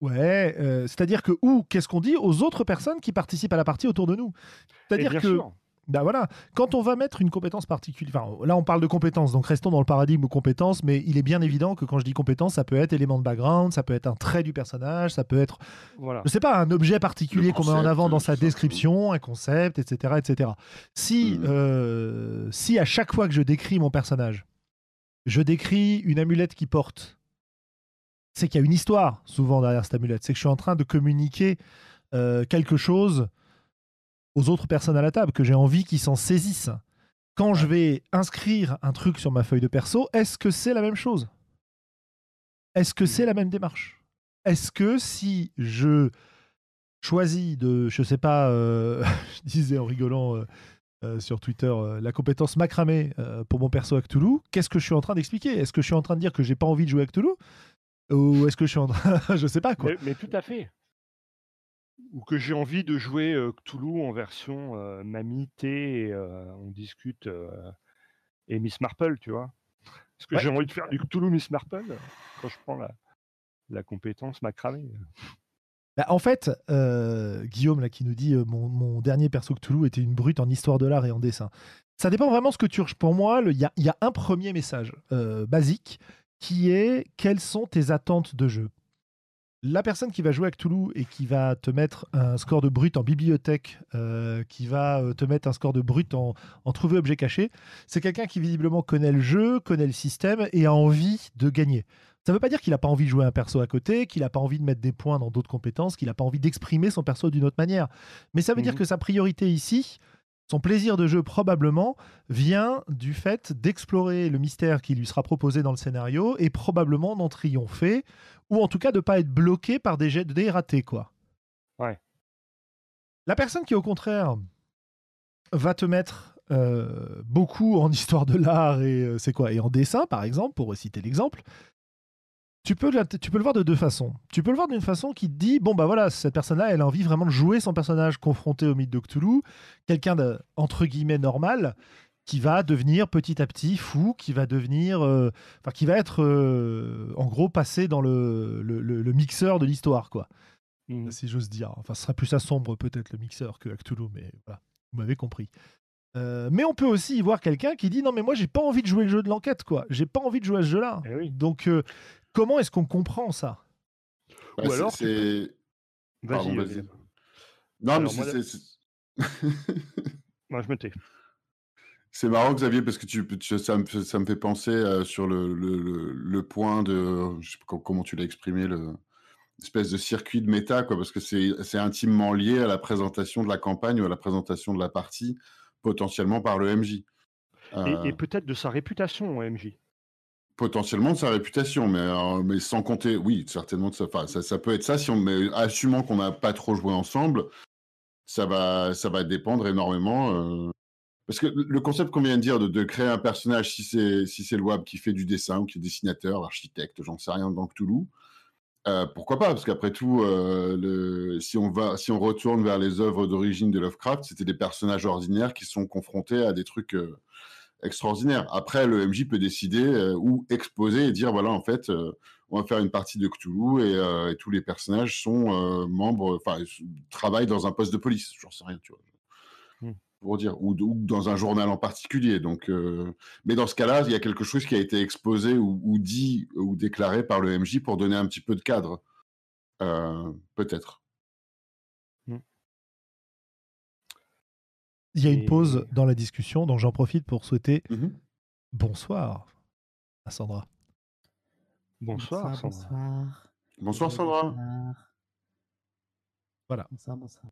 ouais, 0.00 0.54
euh, 0.58 0.82
c'est-à-dire 0.86 1.22
que, 1.22 1.32
ou 1.42 1.64
qu'est-ce 1.68 1.88
qu'on 1.88 2.00
dit 2.00 2.16
aux 2.16 2.42
autres 2.42 2.64
personnes 2.64 3.00
qui 3.00 3.12
participent 3.12 3.52
à 3.52 3.56
la 3.56 3.64
partie 3.64 3.86
autour 3.86 4.06
de 4.06 4.14
nous? 4.16 4.28
Et 4.28 4.72
C'est-à-dire 4.88 5.12
que, 5.14 5.20
sûr. 5.28 5.52
Bah 5.88 6.02
voilà, 6.02 6.28
quand 6.54 6.74
on 6.74 6.82
va 6.82 6.96
mettre 6.96 7.20
une 7.20 7.30
compétence 7.30 7.66
particulière, 7.66 8.14
enfin 8.24 8.46
là 8.46 8.56
on 8.56 8.62
parle 8.62 8.80
de 8.80 8.86
compétences, 8.86 9.32
donc 9.32 9.46
restons 9.46 9.70
dans 9.70 9.78
le 9.80 9.84
paradigme 9.84 10.26
compétences, 10.28 10.82
mais 10.82 11.02
il 11.06 11.18
est 11.18 11.22
bien 11.22 11.40
évident 11.42 11.74
que 11.74 11.84
quand 11.84 11.98
je 11.98 12.04
dis 12.04 12.12
compétence, 12.14 12.54
ça 12.54 12.64
peut 12.64 12.76
être 12.76 12.92
élément 12.92 13.18
de 13.18 13.22
background, 13.22 13.72
ça 13.72 13.82
peut 13.82 13.92
être 13.94 14.06
un 14.06 14.14
trait 14.14 14.42
du 14.42 14.52
personnage, 14.52 15.12
ça 15.12 15.24
peut 15.24 15.38
être 15.40 15.58
Voilà. 15.98 16.22
je 16.24 16.30
sais 16.30 16.40
pas, 16.40 16.58
un 16.58 16.70
objet 16.70 16.98
particulier 16.98 17.52
qu'on 17.52 17.64
met 17.64 17.70
en 17.72 17.84
avant 17.84 18.08
dans 18.08 18.18
tout 18.18 18.24
sa 18.24 18.36
description, 18.36 19.12
un 19.12 19.18
concept, 19.18 19.78
etc. 19.78 20.14
etc. 20.16 20.50
Si, 20.94 21.38
Mhm. 21.38 21.44
euh, 21.48 22.48
si 22.50 22.78
à 22.78 22.84
chaque 22.84 23.12
fois 23.14 23.28
que 23.28 23.34
je 23.34 23.42
décris 23.42 23.78
mon 23.78 23.90
personnage, 23.90 24.46
je 25.26 25.42
décris 25.42 25.98
une 25.98 26.18
amulette 26.18 26.54
qu'il 26.54 26.68
porte, 26.68 27.18
c'est 28.34 28.48
qu'il 28.48 28.60
y 28.60 28.62
a 28.62 28.66
une 28.66 28.72
histoire 28.72 29.22
souvent 29.26 29.60
derrière 29.60 29.84
cette 29.84 29.94
amulette. 29.94 30.24
C'est 30.24 30.32
que 30.32 30.36
je 30.36 30.40
suis 30.40 30.48
en 30.48 30.56
train 30.56 30.76
de 30.76 30.82
communiquer 30.84 31.56
euh, 32.14 32.44
quelque 32.44 32.76
chose 32.76 33.28
aux 34.34 34.48
autres 34.48 34.66
personnes 34.66 34.96
à 34.96 35.02
la 35.02 35.10
table, 35.10 35.32
que 35.32 35.44
j'ai 35.44 35.54
envie 35.54 35.84
qu'ils 35.84 36.00
s'en 36.00 36.16
saisissent. 36.16 36.70
Quand 37.34 37.54
je 37.54 37.66
vais 37.66 38.02
inscrire 38.12 38.78
un 38.82 38.92
truc 38.92 39.18
sur 39.18 39.32
ma 39.32 39.42
feuille 39.42 39.60
de 39.60 39.68
perso, 39.68 40.08
est-ce 40.12 40.38
que 40.38 40.50
c'est 40.50 40.74
la 40.74 40.82
même 40.82 40.94
chose? 40.94 41.28
Est-ce 42.74 42.94
que 42.94 43.06
c'est 43.06 43.26
la 43.26 43.34
même 43.34 43.50
démarche? 43.50 44.00
Est-ce 44.44 44.70
que 44.70 44.98
si 44.98 45.52
je 45.56 46.10
choisis 47.00 47.56
de, 47.58 47.88
je 47.88 48.02
sais 48.02 48.18
pas, 48.18 48.48
euh, 48.48 49.04
je 49.36 49.48
disais 49.48 49.78
en 49.78 49.84
rigolant 49.84 50.36
euh, 50.36 50.44
euh, 51.04 51.20
sur 51.20 51.40
Twitter, 51.40 51.72
la 52.00 52.12
compétence 52.12 52.56
macramé 52.56 53.12
pour 53.48 53.60
mon 53.60 53.68
perso 53.68 54.00
Cthulhu, 54.00 54.38
qu'est-ce 54.50 54.68
que 54.68 54.78
je 54.78 54.84
suis 54.84 54.94
en 54.94 55.00
train 55.00 55.14
d'expliquer? 55.14 55.58
Est-ce 55.58 55.72
que 55.72 55.82
je 55.82 55.86
suis 55.86 55.94
en 55.94 56.02
train 56.02 56.16
de 56.16 56.20
dire 56.20 56.32
que 56.32 56.42
j'ai 56.42 56.56
pas 56.56 56.66
envie 56.66 56.84
de 56.84 56.90
jouer 56.90 57.02
à 57.02 57.06
Cthulhu 57.06 57.34
Ou 58.10 58.46
est-ce 58.46 58.56
que 58.56 58.66
je 58.66 58.70
suis 58.70 58.78
en 58.78 58.86
train, 58.86 59.20
je 59.36 59.46
sais 59.46 59.60
pas 59.60 59.74
quoi. 59.74 59.90
Mais, 59.90 59.98
mais 60.02 60.14
tout 60.14 60.30
à 60.32 60.40
fait. 60.40 60.70
Ou 62.12 62.20
que 62.22 62.38
j'ai 62.38 62.54
envie 62.54 62.84
de 62.84 62.98
jouer 62.98 63.36
Cthulhu 63.64 64.02
en 64.06 64.12
version 64.12 64.74
Mamie, 65.04 65.50
et 65.62 66.12
on 66.14 66.70
discute, 66.70 67.28
et 68.48 68.58
Miss 68.60 68.80
Marple, 68.80 69.18
tu 69.18 69.30
vois? 69.30 69.52
Est-ce 70.18 70.26
que 70.26 70.36
Ouais. 70.36 70.40
j'ai 70.40 70.48
envie 70.48 70.66
de 70.66 70.72
faire 70.72 70.88
du 70.88 70.98
Cthulhu 70.98 71.30
Miss 71.30 71.50
Marple 71.50 71.84
quand 72.40 72.48
je 72.48 72.56
prends 72.64 72.76
la, 72.76 72.90
la 73.70 73.82
compétence 73.82 74.42
macramé 74.42 74.84
Bah, 75.96 76.06
en 76.08 76.18
fait, 76.18 76.50
Guillaume 76.68 77.80
là 77.80 77.88
qui 77.88 78.04
nous 78.04 78.14
dit 78.14 78.34
mon, 78.34 78.68
mon 78.68 79.00
dernier 79.00 79.28
perso 79.28 79.54
Cthulhu 79.54 79.86
était 79.86 80.00
une 80.00 80.14
brute 80.14 80.40
en 80.40 80.48
histoire 80.48 80.78
de 80.78 80.86
l'art 80.86 81.06
et 81.06 81.10
en 81.10 81.20
dessin. 81.20 81.50
Ça 81.96 82.10
dépend 82.10 82.28
vraiment 82.28 82.50
ce 82.50 82.58
que 82.58 82.66
tu 82.66 82.80
recherches. 82.80 82.98
Pour 82.98 83.14
moi, 83.14 83.40
le- 83.40 83.52
il 83.52 83.58
y 83.58 83.64
a, 83.64 83.72
il 83.76 83.84
y 83.84 83.88
a 83.88 83.96
un 84.00 84.10
premier 84.10 84.52
message 84.52 84.92
basique 85.10 86.00
qui 86.40 86.70
est 86.70 87.06
quelles 87.16 87.40
sont 87.40 87.66
tes 87.66 87.90
attentes 87.92 88.34
de 88.34 88.48
jeu? 88.48 88.70
La 89.66 89.82
personne 89.82 90.12
qui 90.12 90.20
va 90.20 90.30
jouer 90.30 90.48
à 90.48 90.50
Cthulhu 90.50 90.90
et 90.94 91.06
qui 91.06 91.24
va 91.24 91.56
te 91.56 91.70
mettre 91.70 92.06
un 92.12 92.36
score 92.36 92.60
de 92.60 92.68
brut 92.68 92.98
en 92.98 93.02
bibliothèque, 93.02 93.78
euh, 93.94 94.44
qui 94.46 94.66
va 94.66 95.00
euh, 95.00 95.14
te 95.14 95.24
mettre 95.24 95.48
un 95.48 95.54
score 95.54 95.72
de 95.72 95.80
brut 95.80 96.12
en, 96.12 96.34
en 96.66 96.72
trouver 96.72 96.98
objet 96.98 97.16
caché, 97.16 97.50
c'est 97.86 98.02
quelqu'un 98.02 98.26
qui 98.26 98.40
visiblement 98.40 98.82
connaît 98.82 99.10
le 99.10 99.20
jeu, 99.20 99.60
connaît 99.60 99.86
le 99.86 99.92
système 99.92 100.46
et 100.52 100.66
a 100.66 100.74
envie 100.74 101.28
de 101.36 101.48
gagner. 101.48 101.86
Ça 102.26 102.32
ne 102.32 102.36
veut 102.36 102.40
pas 102.40 102.50
dire 102.50 102.60
qu'il 102.60 102.72
n'a 102.72 102.78
pas 102.78 102.88
envie 102.88 103.04
de 103.06 103.10
jouer 103.10 103.24
un 103.24 103.32
perso 103.32 103.60
à 103.60 103.66
côté, 103.66 104.06
qu'il 104.06 104.20
n'a 104.20 104.28
pas 104.28 104.40
envie 104.40 104.58
de 104.58 104.64
mettre 104.64 104.82
des 104.82 104.92
points 104.92 105.18
dans 105.18 105.30
d'autres 105.30 105.48
compétences, 105.50 105.96
qu'il 105.96 106.08
n'a 106.08 106.14
pas 106.14 106.24
envie 106.24 106.40
d'exprimer 106.40 106.90
son 106.90 107.02
perso 107.02 107.30
d'une 107.30 107.44
autre 107.44 107.56
manière. 107.56 107.88
Mais 108.34 108.42
ça 108.42 108.52
veut 108.54 108.60
dire 108.62 108.72
Mhm. 108.72 108.78
que 108.78 108.84
sa 108.84 108.98
priorité 108.98 109.50
ici, 109.50 109.98
son 110.50 110.60
plaisir 110.60 110.96
de 110.96 111.06
jeu 111.06 111.22
probablement, 111.22 111.96
vient 112.28 112.82
du 112.88 113.14
fait 113.14 113.52
d'explorer 113.52 114.28
le 114.28 114.38
mystère 114.38 114.82
qui 114.82 114.94
lui 114.94 115.06
sera 115.06 115.22
proposé 115.22 115.62
dans 115.62 115.70
le 115.70 115.76
scénario 115.76 116.36
et 116.38 116.50
probablement 116.50 117.16
d'en 117.16 117.28
triompher, 117.28 118.04
ou 118.50 118.62
en 118.62 118.68
tout 118.68 118.78
cas 118.78 118.92
de 118.92 119.00
pas 119.00 119.18
être 119.18 119.30
bloqué 119.30 119.78
par 119.78 119.96
des 119.96 120.10
jets 120.10 120.24
de 120.24 120.32
dés 120.32 120.50
ratés, 120.50 120.82
quoi. 120.82 121.12
Ouais. 121.78 121.98
La 123.26 123.34
personne 123.34 123.64
qui, 123.64 123.74
au 123.74 123.82
contraire, 123.82 124.36
va 125.52 125.74
te 125.74 125.86
mettre 125.86 126.36
euh, 126.50 127.22
beaucoup 127.24 127.78
en 127.78 127.90
histoire 127.90 128.26
de 128.26 128.36
l'art 128.36 128.82
et 128.82 129.02
euh, 129.02 129.18
c'est 129.18 129.32
quoi 129.32 129.50
et 129.52 129.60
en 129.60 129.70
dessin, 129.70 130.04
par 130.06 130.24
exemple, 130.24 130.52
pour 130.54 130.76
citer 130.76 131.00
l'exemple, 131.00 131.42
tu 132.64 132.74
peux, 132.74 132.90
tu 133.20 133.30
peux 133.30 133.36
le 133.38 133.42
voir 133.42 133.54
de 133.54 133.62
deux 133.62 133.76
façons. 133.76 134.14
Tu 134.32 134.42
peux 134.42 134.50
le 134.50 134.56
voir 134.56 134.68
d'une 134.68 134.80
façon 134.80 135.12
qui 135.12 135.28
te 135.28 135.34
dit 135.34 135.60
bon, 135.60 135.74
bah 135.74 135.86
voilà, 135.86 136.10
cette 136.10 136.34
personne-là, 136.34 136.72
elle 136.72 136.80
a 136.80 136.86
envie 136.86 137.02
vraiment 137.02 137.26
de 137.26 137.30
jouer 137.30 137.60
son 137.60 137.72
personnage 137.74 138.16
confronté 138.18 138.66
au 138.66 138.74
mythe 138.74 138.90
de 138.90 138.98
Cthulhu, 138.98 139.42
quelqu'un 139.86 140.16
de, 140.16 140.38
entre 140.56 140.86
guillemets, 140.86 141.18
normal, 141.18 141.76
qui 142.24 142.40
va 142.40 142.62
devenir 142.62 143.06
petit 143.08 143.42
à 143.42 143.46
petit 143.46 143.76
fou, 143.76 144.14
qui 144.16 144.32
va 144.32 144.46
devenir. 144.46 145.02
euh, 145.04 145.30
Enfin, 145.60 145.72
qui 145.72 145.84
va 145.84 145.98
être, 145.98 146.22
euh, 146.22 147.12
en 147.16 147.26
gros, 147.26 147.48
passé 147.50 147.86
dans 147.86 148.00
le, 148.00 148.62
le, 148.62 148.80
le- 148.80 149.02
le 149.02 149.12
mixeur 149.12 149.58
de 149.58 149.66
l'histoire, 149.66 150.08
quoi, 150.08 150.28
Mhm. 150.88 151.10
si 151.10 151.28
j'ose 151.28 151.50
dire. 151.50 151.70
Enfin, 151.76 151.92
ce 151.94 152.02
sera 152.02 152.14
plus 152.14 152.32
à 152.32 152.38
sombre, 152.38 152.76
peut-être, 152.76 153.12
le 153.12 153.18
mixeur 153.18 153.58
que 153.58 153.68
Cthulhu, 153.68 154.08
mais 154.14 154.30
voilà, 154.46 154.60
vous 154.92 155.00
m'avez 155.00 155.16
compris. 155.16 155.50
Euh, 156.16 156.48
mais 156.52 156.64
on 156.64 156.72
peut 156.74 156.86
aussi 156.86 157.18
y 157.18 157.20
voir 157.22 157.40
quelqu'un 157.40 157.74
qui 157.74 157.90
dit 157.90 158.00
non 158.00 158.12
mais 158.12 158.22
moi 158.22 158.36
j'ai 158.36 158.46
pas 158.46 158.60
envie 158.60 158.82
de 158.82 158.86
jouer 158.86 159.02
le 159.02 159.10
jeu 159.10 159.20
de 159.20 159.28
l'enquête 159.28 159.64
quoi 159.64 159.84
j'ai 159.90 160.06
pas 160.06 160.20
envie 160.20 160.38
de 160.38 160.44
jouer 160.44 160.58
à 160.58 160.62
ce 160.62 160.66
jeu 160.68 160.80
là 160.80 161.02
Eh 161.10 161.14
oui. 161.16 161.30
donc 161.32 161.66
euh, 161.66 161.82
comment 162.34 162.58
est-ce 162.58 162.70
qu'on 162.70 162.84
comprend 162.84 163.32
ça? 163.32 163.64
Bah, 164.58 164.64
Ou 164.64 164.68
c'est- 164.70 164.74
alors, 164.74 164.92
tu 164.96 165.04
c'est. 165.04 165.56
Pardon, 166.28 166.54
Vas-y. 166.56 166.82
Non, 167.80 167.92
Alors, 167.94 168.10
c'est- 168.10 168.16
moi, 168.16 168.26
c'est- 168.26 168.42
c'est- 168.42 168.78
Moi, 170.50 170.60
je 170.62 170.68
me 170.68 170.76
tais. 170.76 170.90
C'est 172.16 172.28
marrant, 172.28 172.54
Xavier, 172.54 172.80
parce 172.80 172.96
que 172.96 173.06
tu, 173.06 173.26
tu- 173.38 173.58
ça, 173.58 173.76
me, 173.76 173.84
fait- 173.86 174.04
ça 174.04 174.20
me 174.20 174.24
fait 174.24 174.36
penser 174.36 174.70
euh, 174.70 175.02
sur 175.02 175.26
le, 175.26 175.52
le, 175.52 175.76
le- 175.78 176.12
le 176.12 176.42
point 176.46 176.84
de. 176.84 177.40
Je 177.40 177.50
sais 177.52 177.58
pas 177.58 177.64
co- 177.66 177.80
comment 177.80 178.04
tu 178.04 178.14
l'as 178.14 178.22
exprimé, 178.22 178.68
le 178.68 178.92
espèce 179.60 179.90
de 179.90 179.96
circuit 179.96 180.40
de 180.40 180.48
méta, 180.50 180.82
quoi, 180.84 180.96
parce 180.96 181.10
que 181.10 181.18
c'est 181.20 181.78
intimement 181.78 182.32
lié 182.32 182.60
à 182.60 182.66
la 182.68 182.78
présentation 182.78 183.42
de 183.42 183.48
la 183.48 183.56
campagne 183.58 184.00
ou 184.00 184.04
à 184.04 184.08
la 184.08 184.16
présentation 184.16 184.74
de 184.74 184.78
la 184.78 184.88
partie, 184.88 185.36
potentiellement 185.82 186.40
par 186.40 186.58
le 186.58 186.68
MJ. 186.76 186.92
Et, 186.92 187.04
Euh, 187.74 188.02
et 188.04 188.12
peut-être 188.12 188.46
de 188.46 188.54
sa 188.54 188.70
réputation, 188.70 189.42
MJ. 189.42 189.76
Potentiellement 190.56 191.12
de 191.12 191.18
sa 191.18 191.30
réputation, 191.30 191.88
mais, 191.88 191.98
euh, 191.98 192.42
mais 192.42 192.60
sans 192.60 192.82
compter, 192.82 193.16
oui, 193.16 193.44
certainement, 193.48 193.90
de 193.90 193.94
ça, 193.94 194.04
enfin, 194.04 194.26
ça, 194.26 194.58
peut 194.58 194.72
être 194.72 194.84
ça, 194.84 194.98
si 194.98 195.10
on, 195.10 195.16
mais 195.16 195.52
assumant 195.54 196.02
qu'on 196.02 196.16
n'a 196.16 196.32
pas 196.32 196.52
trop 196.52 196.74
joué 196.74 196.92
ensemble, 196.92 197.46
ça 198.26 198.46
va, 198.46 198.94
ça 198.94 199.08
va 199.08 199.24
dépendre 199.24 199.66
énormément. 199.66 200.34
euh, 200.34 200.70
parce 201.26 201.38
que 201.38 201.46
le 201.46 201.80
concept 201.80 202.10
qu'on 202.10 202.22
vient 202.22 202.36
de 202.36 202.42
dire 202.42 202.58
de, 202.58 202.84
créer 202.84 203.06
un 203.08 203.18
personnage, 203.18 203.74
si 203.74 203.82
c'est 203.82 204.26
si 204.26 204.44
c'est 204.44 204.56
le 204.58 204.62
web 204.62 204.84
qui 204.84 204.98
fait 204.98 205.12
du 205.14 205.24
dessin 205.24 205.58
ou 205.60 205.66
qui 205.66 205.78
est 205.78 205.80
dessinateur, 205.80 206.44
architecte, 206.44 207.02
j'en 207.02 207.18
sais 207.18 207.30
rien 207.32 207.50
dans 207.50 207.66
Cthulhu, 207.66 208.06
euh, 208.88 209.06
pourquoi 209.06 209.38
pas? 209.38 209.46
Parce 209.48 209.64
qu'après 209.64 209.90
tout, 209.92 210.22
euh, 210.22 211.40
si 211.40 211.56
on 211.56 211.70
va, 211.70 211.96
si 211.96 212.12
on 212.12 212.20
retourne 212.20 212.62
vers 212.62 212.78
les 212.78 213.00
œuvres 213.00 213.26
d'origine 213.26 213.70
de 213.70 213.78
Lovecraft, 213.80 214.24
c'était 214.24 214.44
des 214.44 214.54
personnages 214.54 215.06
ordinaires 215.06 215.54
qui 215.54 215.64
sont 215.64 215.86
confrontés 215.86 216.44
à 216.44 216.52
des 216.52 216.64
trucs 216.64 216.94
extraordinaires. 217.82 218.46
Après, 218.52 218.86
le 218.86 219.06
MJ 219.06 219.26
peut 219.26 219.38
décider 219.38 219.84
euh, 219.84 220.14
ou 220.14 220.46
exposer 220.50 221.06
et 221.06 221.12
dire 221.12 221.32
voilà, 221.32 221.50
en 221.50 221.60
fait, 221.60 221.90
euh, 221.90 222.12
on 222.50 222.60
va 222.60 222.66
faire 222.66 222.78
une 222.78 222.90
partie 222.90 223.18
de 223.18 223.28
Cthulhu 223.28 223.82
et, 223.82 223.94
euh, 223.96 224.32
et 224.32 224.36
tous 224.36 224.50
les 224.50 224.60
personnages 224.60 225.22
sont 225.22 225.86
membres, 225.88 226.36
enfin, 226.36 226.62
travaillent 227.10 227.46
dans 227.46 227.66
un 227.66 227.72
poste 227.72 227.92
de 227.92 227.98
police. 227.98 228.32
J'en 228.40 228.50
sais 228.50 228.64
rien, 228.66 228.78
tu 228.82 228.92
vois. 228.92 229.00
Hmm. 229.90 229.94
Pour 230.20 230.38
dire, 230.38 230.60
ou, 230.62 230.72
ou 230.72 230.94
dans 231.00 231.28
un 231.28 231.36
journal 231.36 231.68
en 231.68 231.76
particulier. 231.76 232.40
Donc, 232.40 232.70
mais 233.44 233.54
dans 233.54 233.66
ce 233.66 233.74
cas-là, 233.74 234.04
il 234.06 234.12
y 234.12 234.14
a 234.14 234.20
quelque 234.20 234.44
chose 234.44 234.64
qui 234.64 234.74
a 234.74 234.78
été 234.78 235.00
exposé 235.00 235.54
ou, 235.54 235.80
ou 235.82 235.98
dit 235.98 236.48
ou 236.54 236.76
déclaré 236.76 237.26
par 237.26 237.40
le 237.40 237.58
MJ 237.58 237.80
pour 237.80 237.96
donner 237.96 238.16
un 238.16 238.26
petit 238.26 238.40
peu 238.40 238.54
de 238.54 238.62
cadre. 238.62 239.02
Peut-être. 240.54 241.03
Il 245.14 245.24
y 245.24 245.28
a 245.28 245.30
une 245.30 245.44
pause 245.46 245.86
dans 245.92 246.04
la 246.04 246.14
discussion 246.14 246.66
donc 246.66 246.78
j'en 246.78 246.92
profite 246.92 247.24
pour 247.24 247.44
souhaiter 247.44 247.82
Mhm. 247.90 248.12
bonsoir 248.72 249.46
à 250.24 250.30
Sandra 250.30 250.66
Bonsoir, 252.00 252.54
Sandra. 252.56 252.62
bonsoir. 252.62 253.48
Bonsoir 253.80 254.12
Sandra. 254.12 254.42
Bonsoir. 254.50 254.94
Voilà. 256.68 256.86
Bonsoir, 256.90 257.16
bonsoir. 257.16 257.44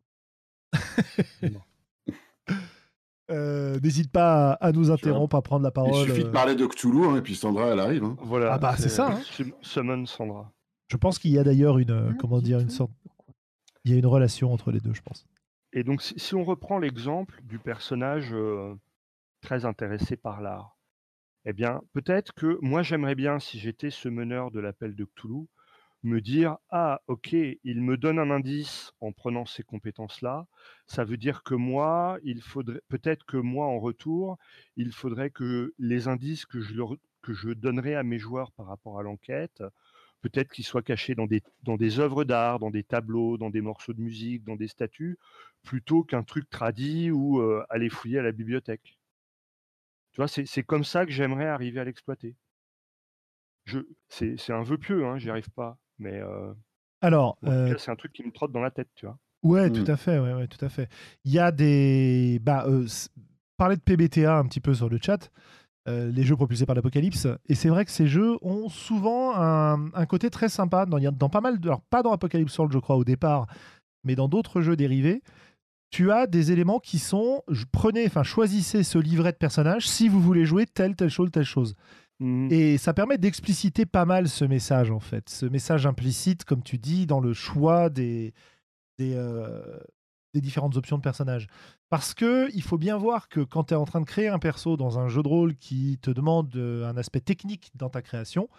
Euh, 3.31 3.79
n'hésite 3.79 4.11
pas 4.11 4.51
à, 4.53 4.73
nous 4.73 4.91
interrompre, 4.91 5.35
à 5.37 5.41
prendre 5.41 5.63
la 5.63 5.71
parole. 5.71 5.93
Il 5.95 6.09
suffit 6.09 6.23
de 6.23 6.27
euh. 6.27 6.31
parler 6.31 6.55
de 6.55 6.65
Cthulhu 6.67 7.05
hein, 7.05 7.15
et 7.15 7.21
puis 7.21 7.35
Sandra, 7.35 7.67
elle 7.67 7.79
arrive. 7.79 8.03
hein. 8.03 8.17
Voilà. 8.19 8.53
Ah 8.53 8.57
bah, 8.57 8.75
c'est 8.77 8.89
ça, 8.89 9.13
hein. 9.15 9.21
Summon 9.61 10.05
Sandra. 10.05 10.51
Je 10.89 10.97
pense 10.97 11.17
qu'il 11.19 11.31
y 11.31 11.39
a 11.39 11.43
d'ailleurs 11.43 11.77
une, 11.79 12.09
Ah, 12.11 12.13
comment 12.19 12.41
dire, 12.41 12.59
une 12.59 12.69
sorte, 12.69 12.91
il 13.85 13.91
y 13.91 13.95
a 13.95 13.97
une 13.97 14.05
relation 14.05 14.51
entre 14.53 14.71
les 14.71 14.81
deux, 14.81 14.93
je 14.93 15.01
pense. 15.01 15.25
Et 15.73 15.83
donc, 15.83 16.01
si, 16.03 16.35
on 16.35 16.43
reprend 16.43 16.77
l'exemple 16.77 17.41
du 17.43 17.57
personnage 17.57 18.31
euh, 18.33 18.75
très 19.41 19.65
intéressé 19.65 20.15
par 20.15 20.39
l'art, 20.39 20.77
eh 21.45 21.53
bien, 21.53 21.81
peut-être 21.93 22.33
que 22.33 22.59
moi, 22.61 22.83
j'aimerais 22.83 23.15
bien, 23.15 23.39
si 23.39 23.59
j'étais 23.59 23.89
ce 23.89 24.07
meneur 24.07 24.51
de 24.51 24.59
l'appel 24.59 24.95
de 24.95 25.03
Cthulhu, 25.03 25.47
me 26.03 26.21
dire 26.21 26.57
Ah, 26.69 27.01
ok, 27.07 27.33
il 27.33 27.81
me 27.81 27.97
donne 27.97 28.19
un 28.19 28.29
indice 28.29 28.93
en 29.01 29.11
prenant 29.11 29.45
ces 29.45 29.63
compétences-là. 29.63 30.45
Ça 30.85 31.03
veut 31.05 31.17
dire 31.17 31.41
que 31.41 31.55
moi, 31.55 32.19
il 32.23 32.41
faudrait 32.41 32.81
peut-être 32.87 33.25
que 33.25 33.37
moi, 33.37 33.65
en 33.65 33.79
retour, 33.79 34.37
il 34.77 34.91
faudrait 34.91 35.31
que 35.31 35.73
les 35.79 36.07
indices 36.07 36.45
que 36.45 36.61
je, 36.61 36.75
leur, 36.75 36.95
que 37.23 37.33
je 37.33 37.49
donnerais 37.49 37.95
à 37.95 38.03
mes 38.03 38.19
joueurs 38.19 38.51
par 38.51 38.67
rapport 38.67 38.99
à 38.99 39.03
l'enquête, 39.03 39.63
peut-être 40.23 40.51
qu'ils 40.51 40.65
soient 40.65 40.81
cachés 40.81 41.15
dans 41.15 41.27
des, 41.27 41.43
dans 41.63 41.77
des 41.77 41.99
œuvres 41.99 42.23
d'art, 42.23 42.59
dans 42.59 42.71
des 42.71 42.83
tableaux, 42.83 43.37
dans 43.37 43.51
des 43.51 43.61
morceaux 43.61 43.93
de 43.93 44.01
musique, 44.01 44.43
dans 44.45 44.55
des 44.55 44.67
statues, 44.69 45.19
plutôt 45.63 46.03
qu'un 46.03 46.23
truc 46.23 46.49
tradit 46.49 47.11
ou 47.11 47.39
euh, 47.41 47.63
aller 47.69 47.89
fouiller 47.89 48.19
à 48.19 48.23
la 48.23 48.31
bibliothèque. 48.31 48.97
Tu 50.13 50.17
vois, 50.21 50.27
c'est 50.29 50.45
c'est 50.45 50.63
comme 50.63 50.83
ça 50.85 51.05
que 51.05 51.11
j'aimerais 51.11 51.47
arriver 51.47 51.79
à 51.79 51.83
l'exploiter. 51.83 52.35
Je, 53.65 53.79
c'est 54.09 54.37
c'est 54.37 54.53
un 54.53 54.63
vœu 54.63 54.77
pieux, 54.77 55.05
hein, 55.05 55.17
j'y 55.17 55.29
arrive 55.29 55.49
pas, 55.51 55.77
mais 55.97 56.19
euh, 56.19 56.53
Alors, 57.01 57.37
euh, 57.45 57.73
cas, 57.73 57.77
c'est 57.77 57.91
un 57.91 57.95
truc 57.95 58.13
qui 58.13 58.23
me 58.23 58.31
trotte 58.31 58.51
dans 58.51 58.61
la 58.61 58.71
tête, 58.71 58.89
tu 58.95 59.05
vois. 59.05 59.19
ouais, 59.43 59.69
tout 59.69 59.83
à 59.87 59.97
fait, 59.97 60.19
ouais, 60.19 60.33
ouais, 60.33 60.47
tout 60.47 60.63
à 60.63 60.69
fait. 60.69 60.89
Il 61.25 61.31
y 61.31 61.39
a 61.39 61.51
des, 61.51 62.39
bah, 62.41 62.65
euh, 62.67 62.87
parler 63.57 63.75
de 63.75 63.81
PBTA 63.81 64.37
un 64.37 64.45
petit 64.47 64.59
peu 64.61 64.73
sur 64.73 64.89
le 64.89 64.99
chat. 65.01 65.31
Euh, 65.87 66.11
les 66.11 66.23
jeux 66.23 66.35
propulsés 66.35 66.65
par 66.65 66.75
l'Apocalypse. 66.75 67.27
Et 67.47 67.55
c'est 67.55 67.69
vrai 67.69 67.83
que 67.85 67.91
ces 67.91 68.07
jeux 68.07 68.37
ont 68.41 68.69
souvent 68.69 69.35
un, 69.35 69.89
un 69.93 70.05
côté 70.05 70.29
très 70.29 70.49
sympa. 70.49 70.85
Dans, 70.85 70.99
dans 70.99 71.29
pas 71.29 71.41
mal 71.41 71.59
de. 71.59 71.67
Alors, 71.67 71.81
pas 71.81 72.03
dans 72.03 72.11
Apocalypse 72.13 72.57
World, 72.57 72.73
je 72.73 72.79
crois, 72.79 72.95
au 72.97 73.03
départ, 73.03 73.47
mais 74.03 74.15
dans 74.15 74.27
d'autres 74.29 74.61
jeux 74.61 74.75
dérivés, 74.75 75.21
tu 75.89 76.11
as 76.11 76.25
des 76.27 76.51
éléments 76.51 76.79
qui 76.79 76.99
sont. 76.99 77.41
je- 77.49 77.65
Prenez, 77.71 78.05
enfin, 78.07 78.23
choisissez 78.23 78.83
ce 78.83 78.97
livret 78.97 79.31
de 79.31 79.37
personnage 79.37 79.87
si 79.87 80.07
vous 80.09 80.21
voulez 80.21 80.45
jouer 80.45 80.65
telle, 80.65 80.95
telle 80.95 81.09
chose, 81.09 81.29
telle 81.31 81.43
chose. 81.45 81.75
Mhm. 82.19 82.47
Et 82.51 82.77
ça 82.77 82.93
permet 82.93 83.17
d'expliciter 83.17 83.85
pas 83.85 84.05
mal 84.05 84.29
ce 84.29 84.45
message, 84.45 84.89
en 84.91 84.99
fait. 84.99 85.29
Ce 85.29 85.45
message 85.45 85.85
implicite, 85.85 86.45
comme 86.45 86.63
tu 86.63 86.77
dis, 86.77 87.05
dans 87.05 87.19
le 87.19 87.33
choix 87.33 87.89
des, 87.89 88.33
des, 88.97 89.13
euh, 89.15 89.61
des 90.33 90.41
différentes 90.41 90.75
options 90.77 90.97
de 90.97 91.01
personnages. 91.03 91.47
Parce 91.89 92.13
que 92.13 92.49
il 92.53 92.61
faut 92.63 92.77
bien 92.77 92.97
voir 92.97 93.29
que 93.29 93.39
quand 93.41 93.65
tu 93.65 93.73
es 93.73 93.77
en 93.77 93.85
train 93.85 94.01
de 94.01 94.05
créer 94.05 94.27
un 94.27 94.39
perso 94.39 94.77
dans 94.77 94.99
un 94.99 95.07
jeu 95.07 95.21
de 95.23 95.27
rôle 95.27 95.55
qui 95.55 95.99
te 96.01 96.09
demande 96.11 96.55
euh, 96.55 96.87
un 96.87 96.97
aspect 96.97 97.19
technique 97.21 97.71
dans 97.75 97.89
ta 97.89 98.01
création, 98.01 98.49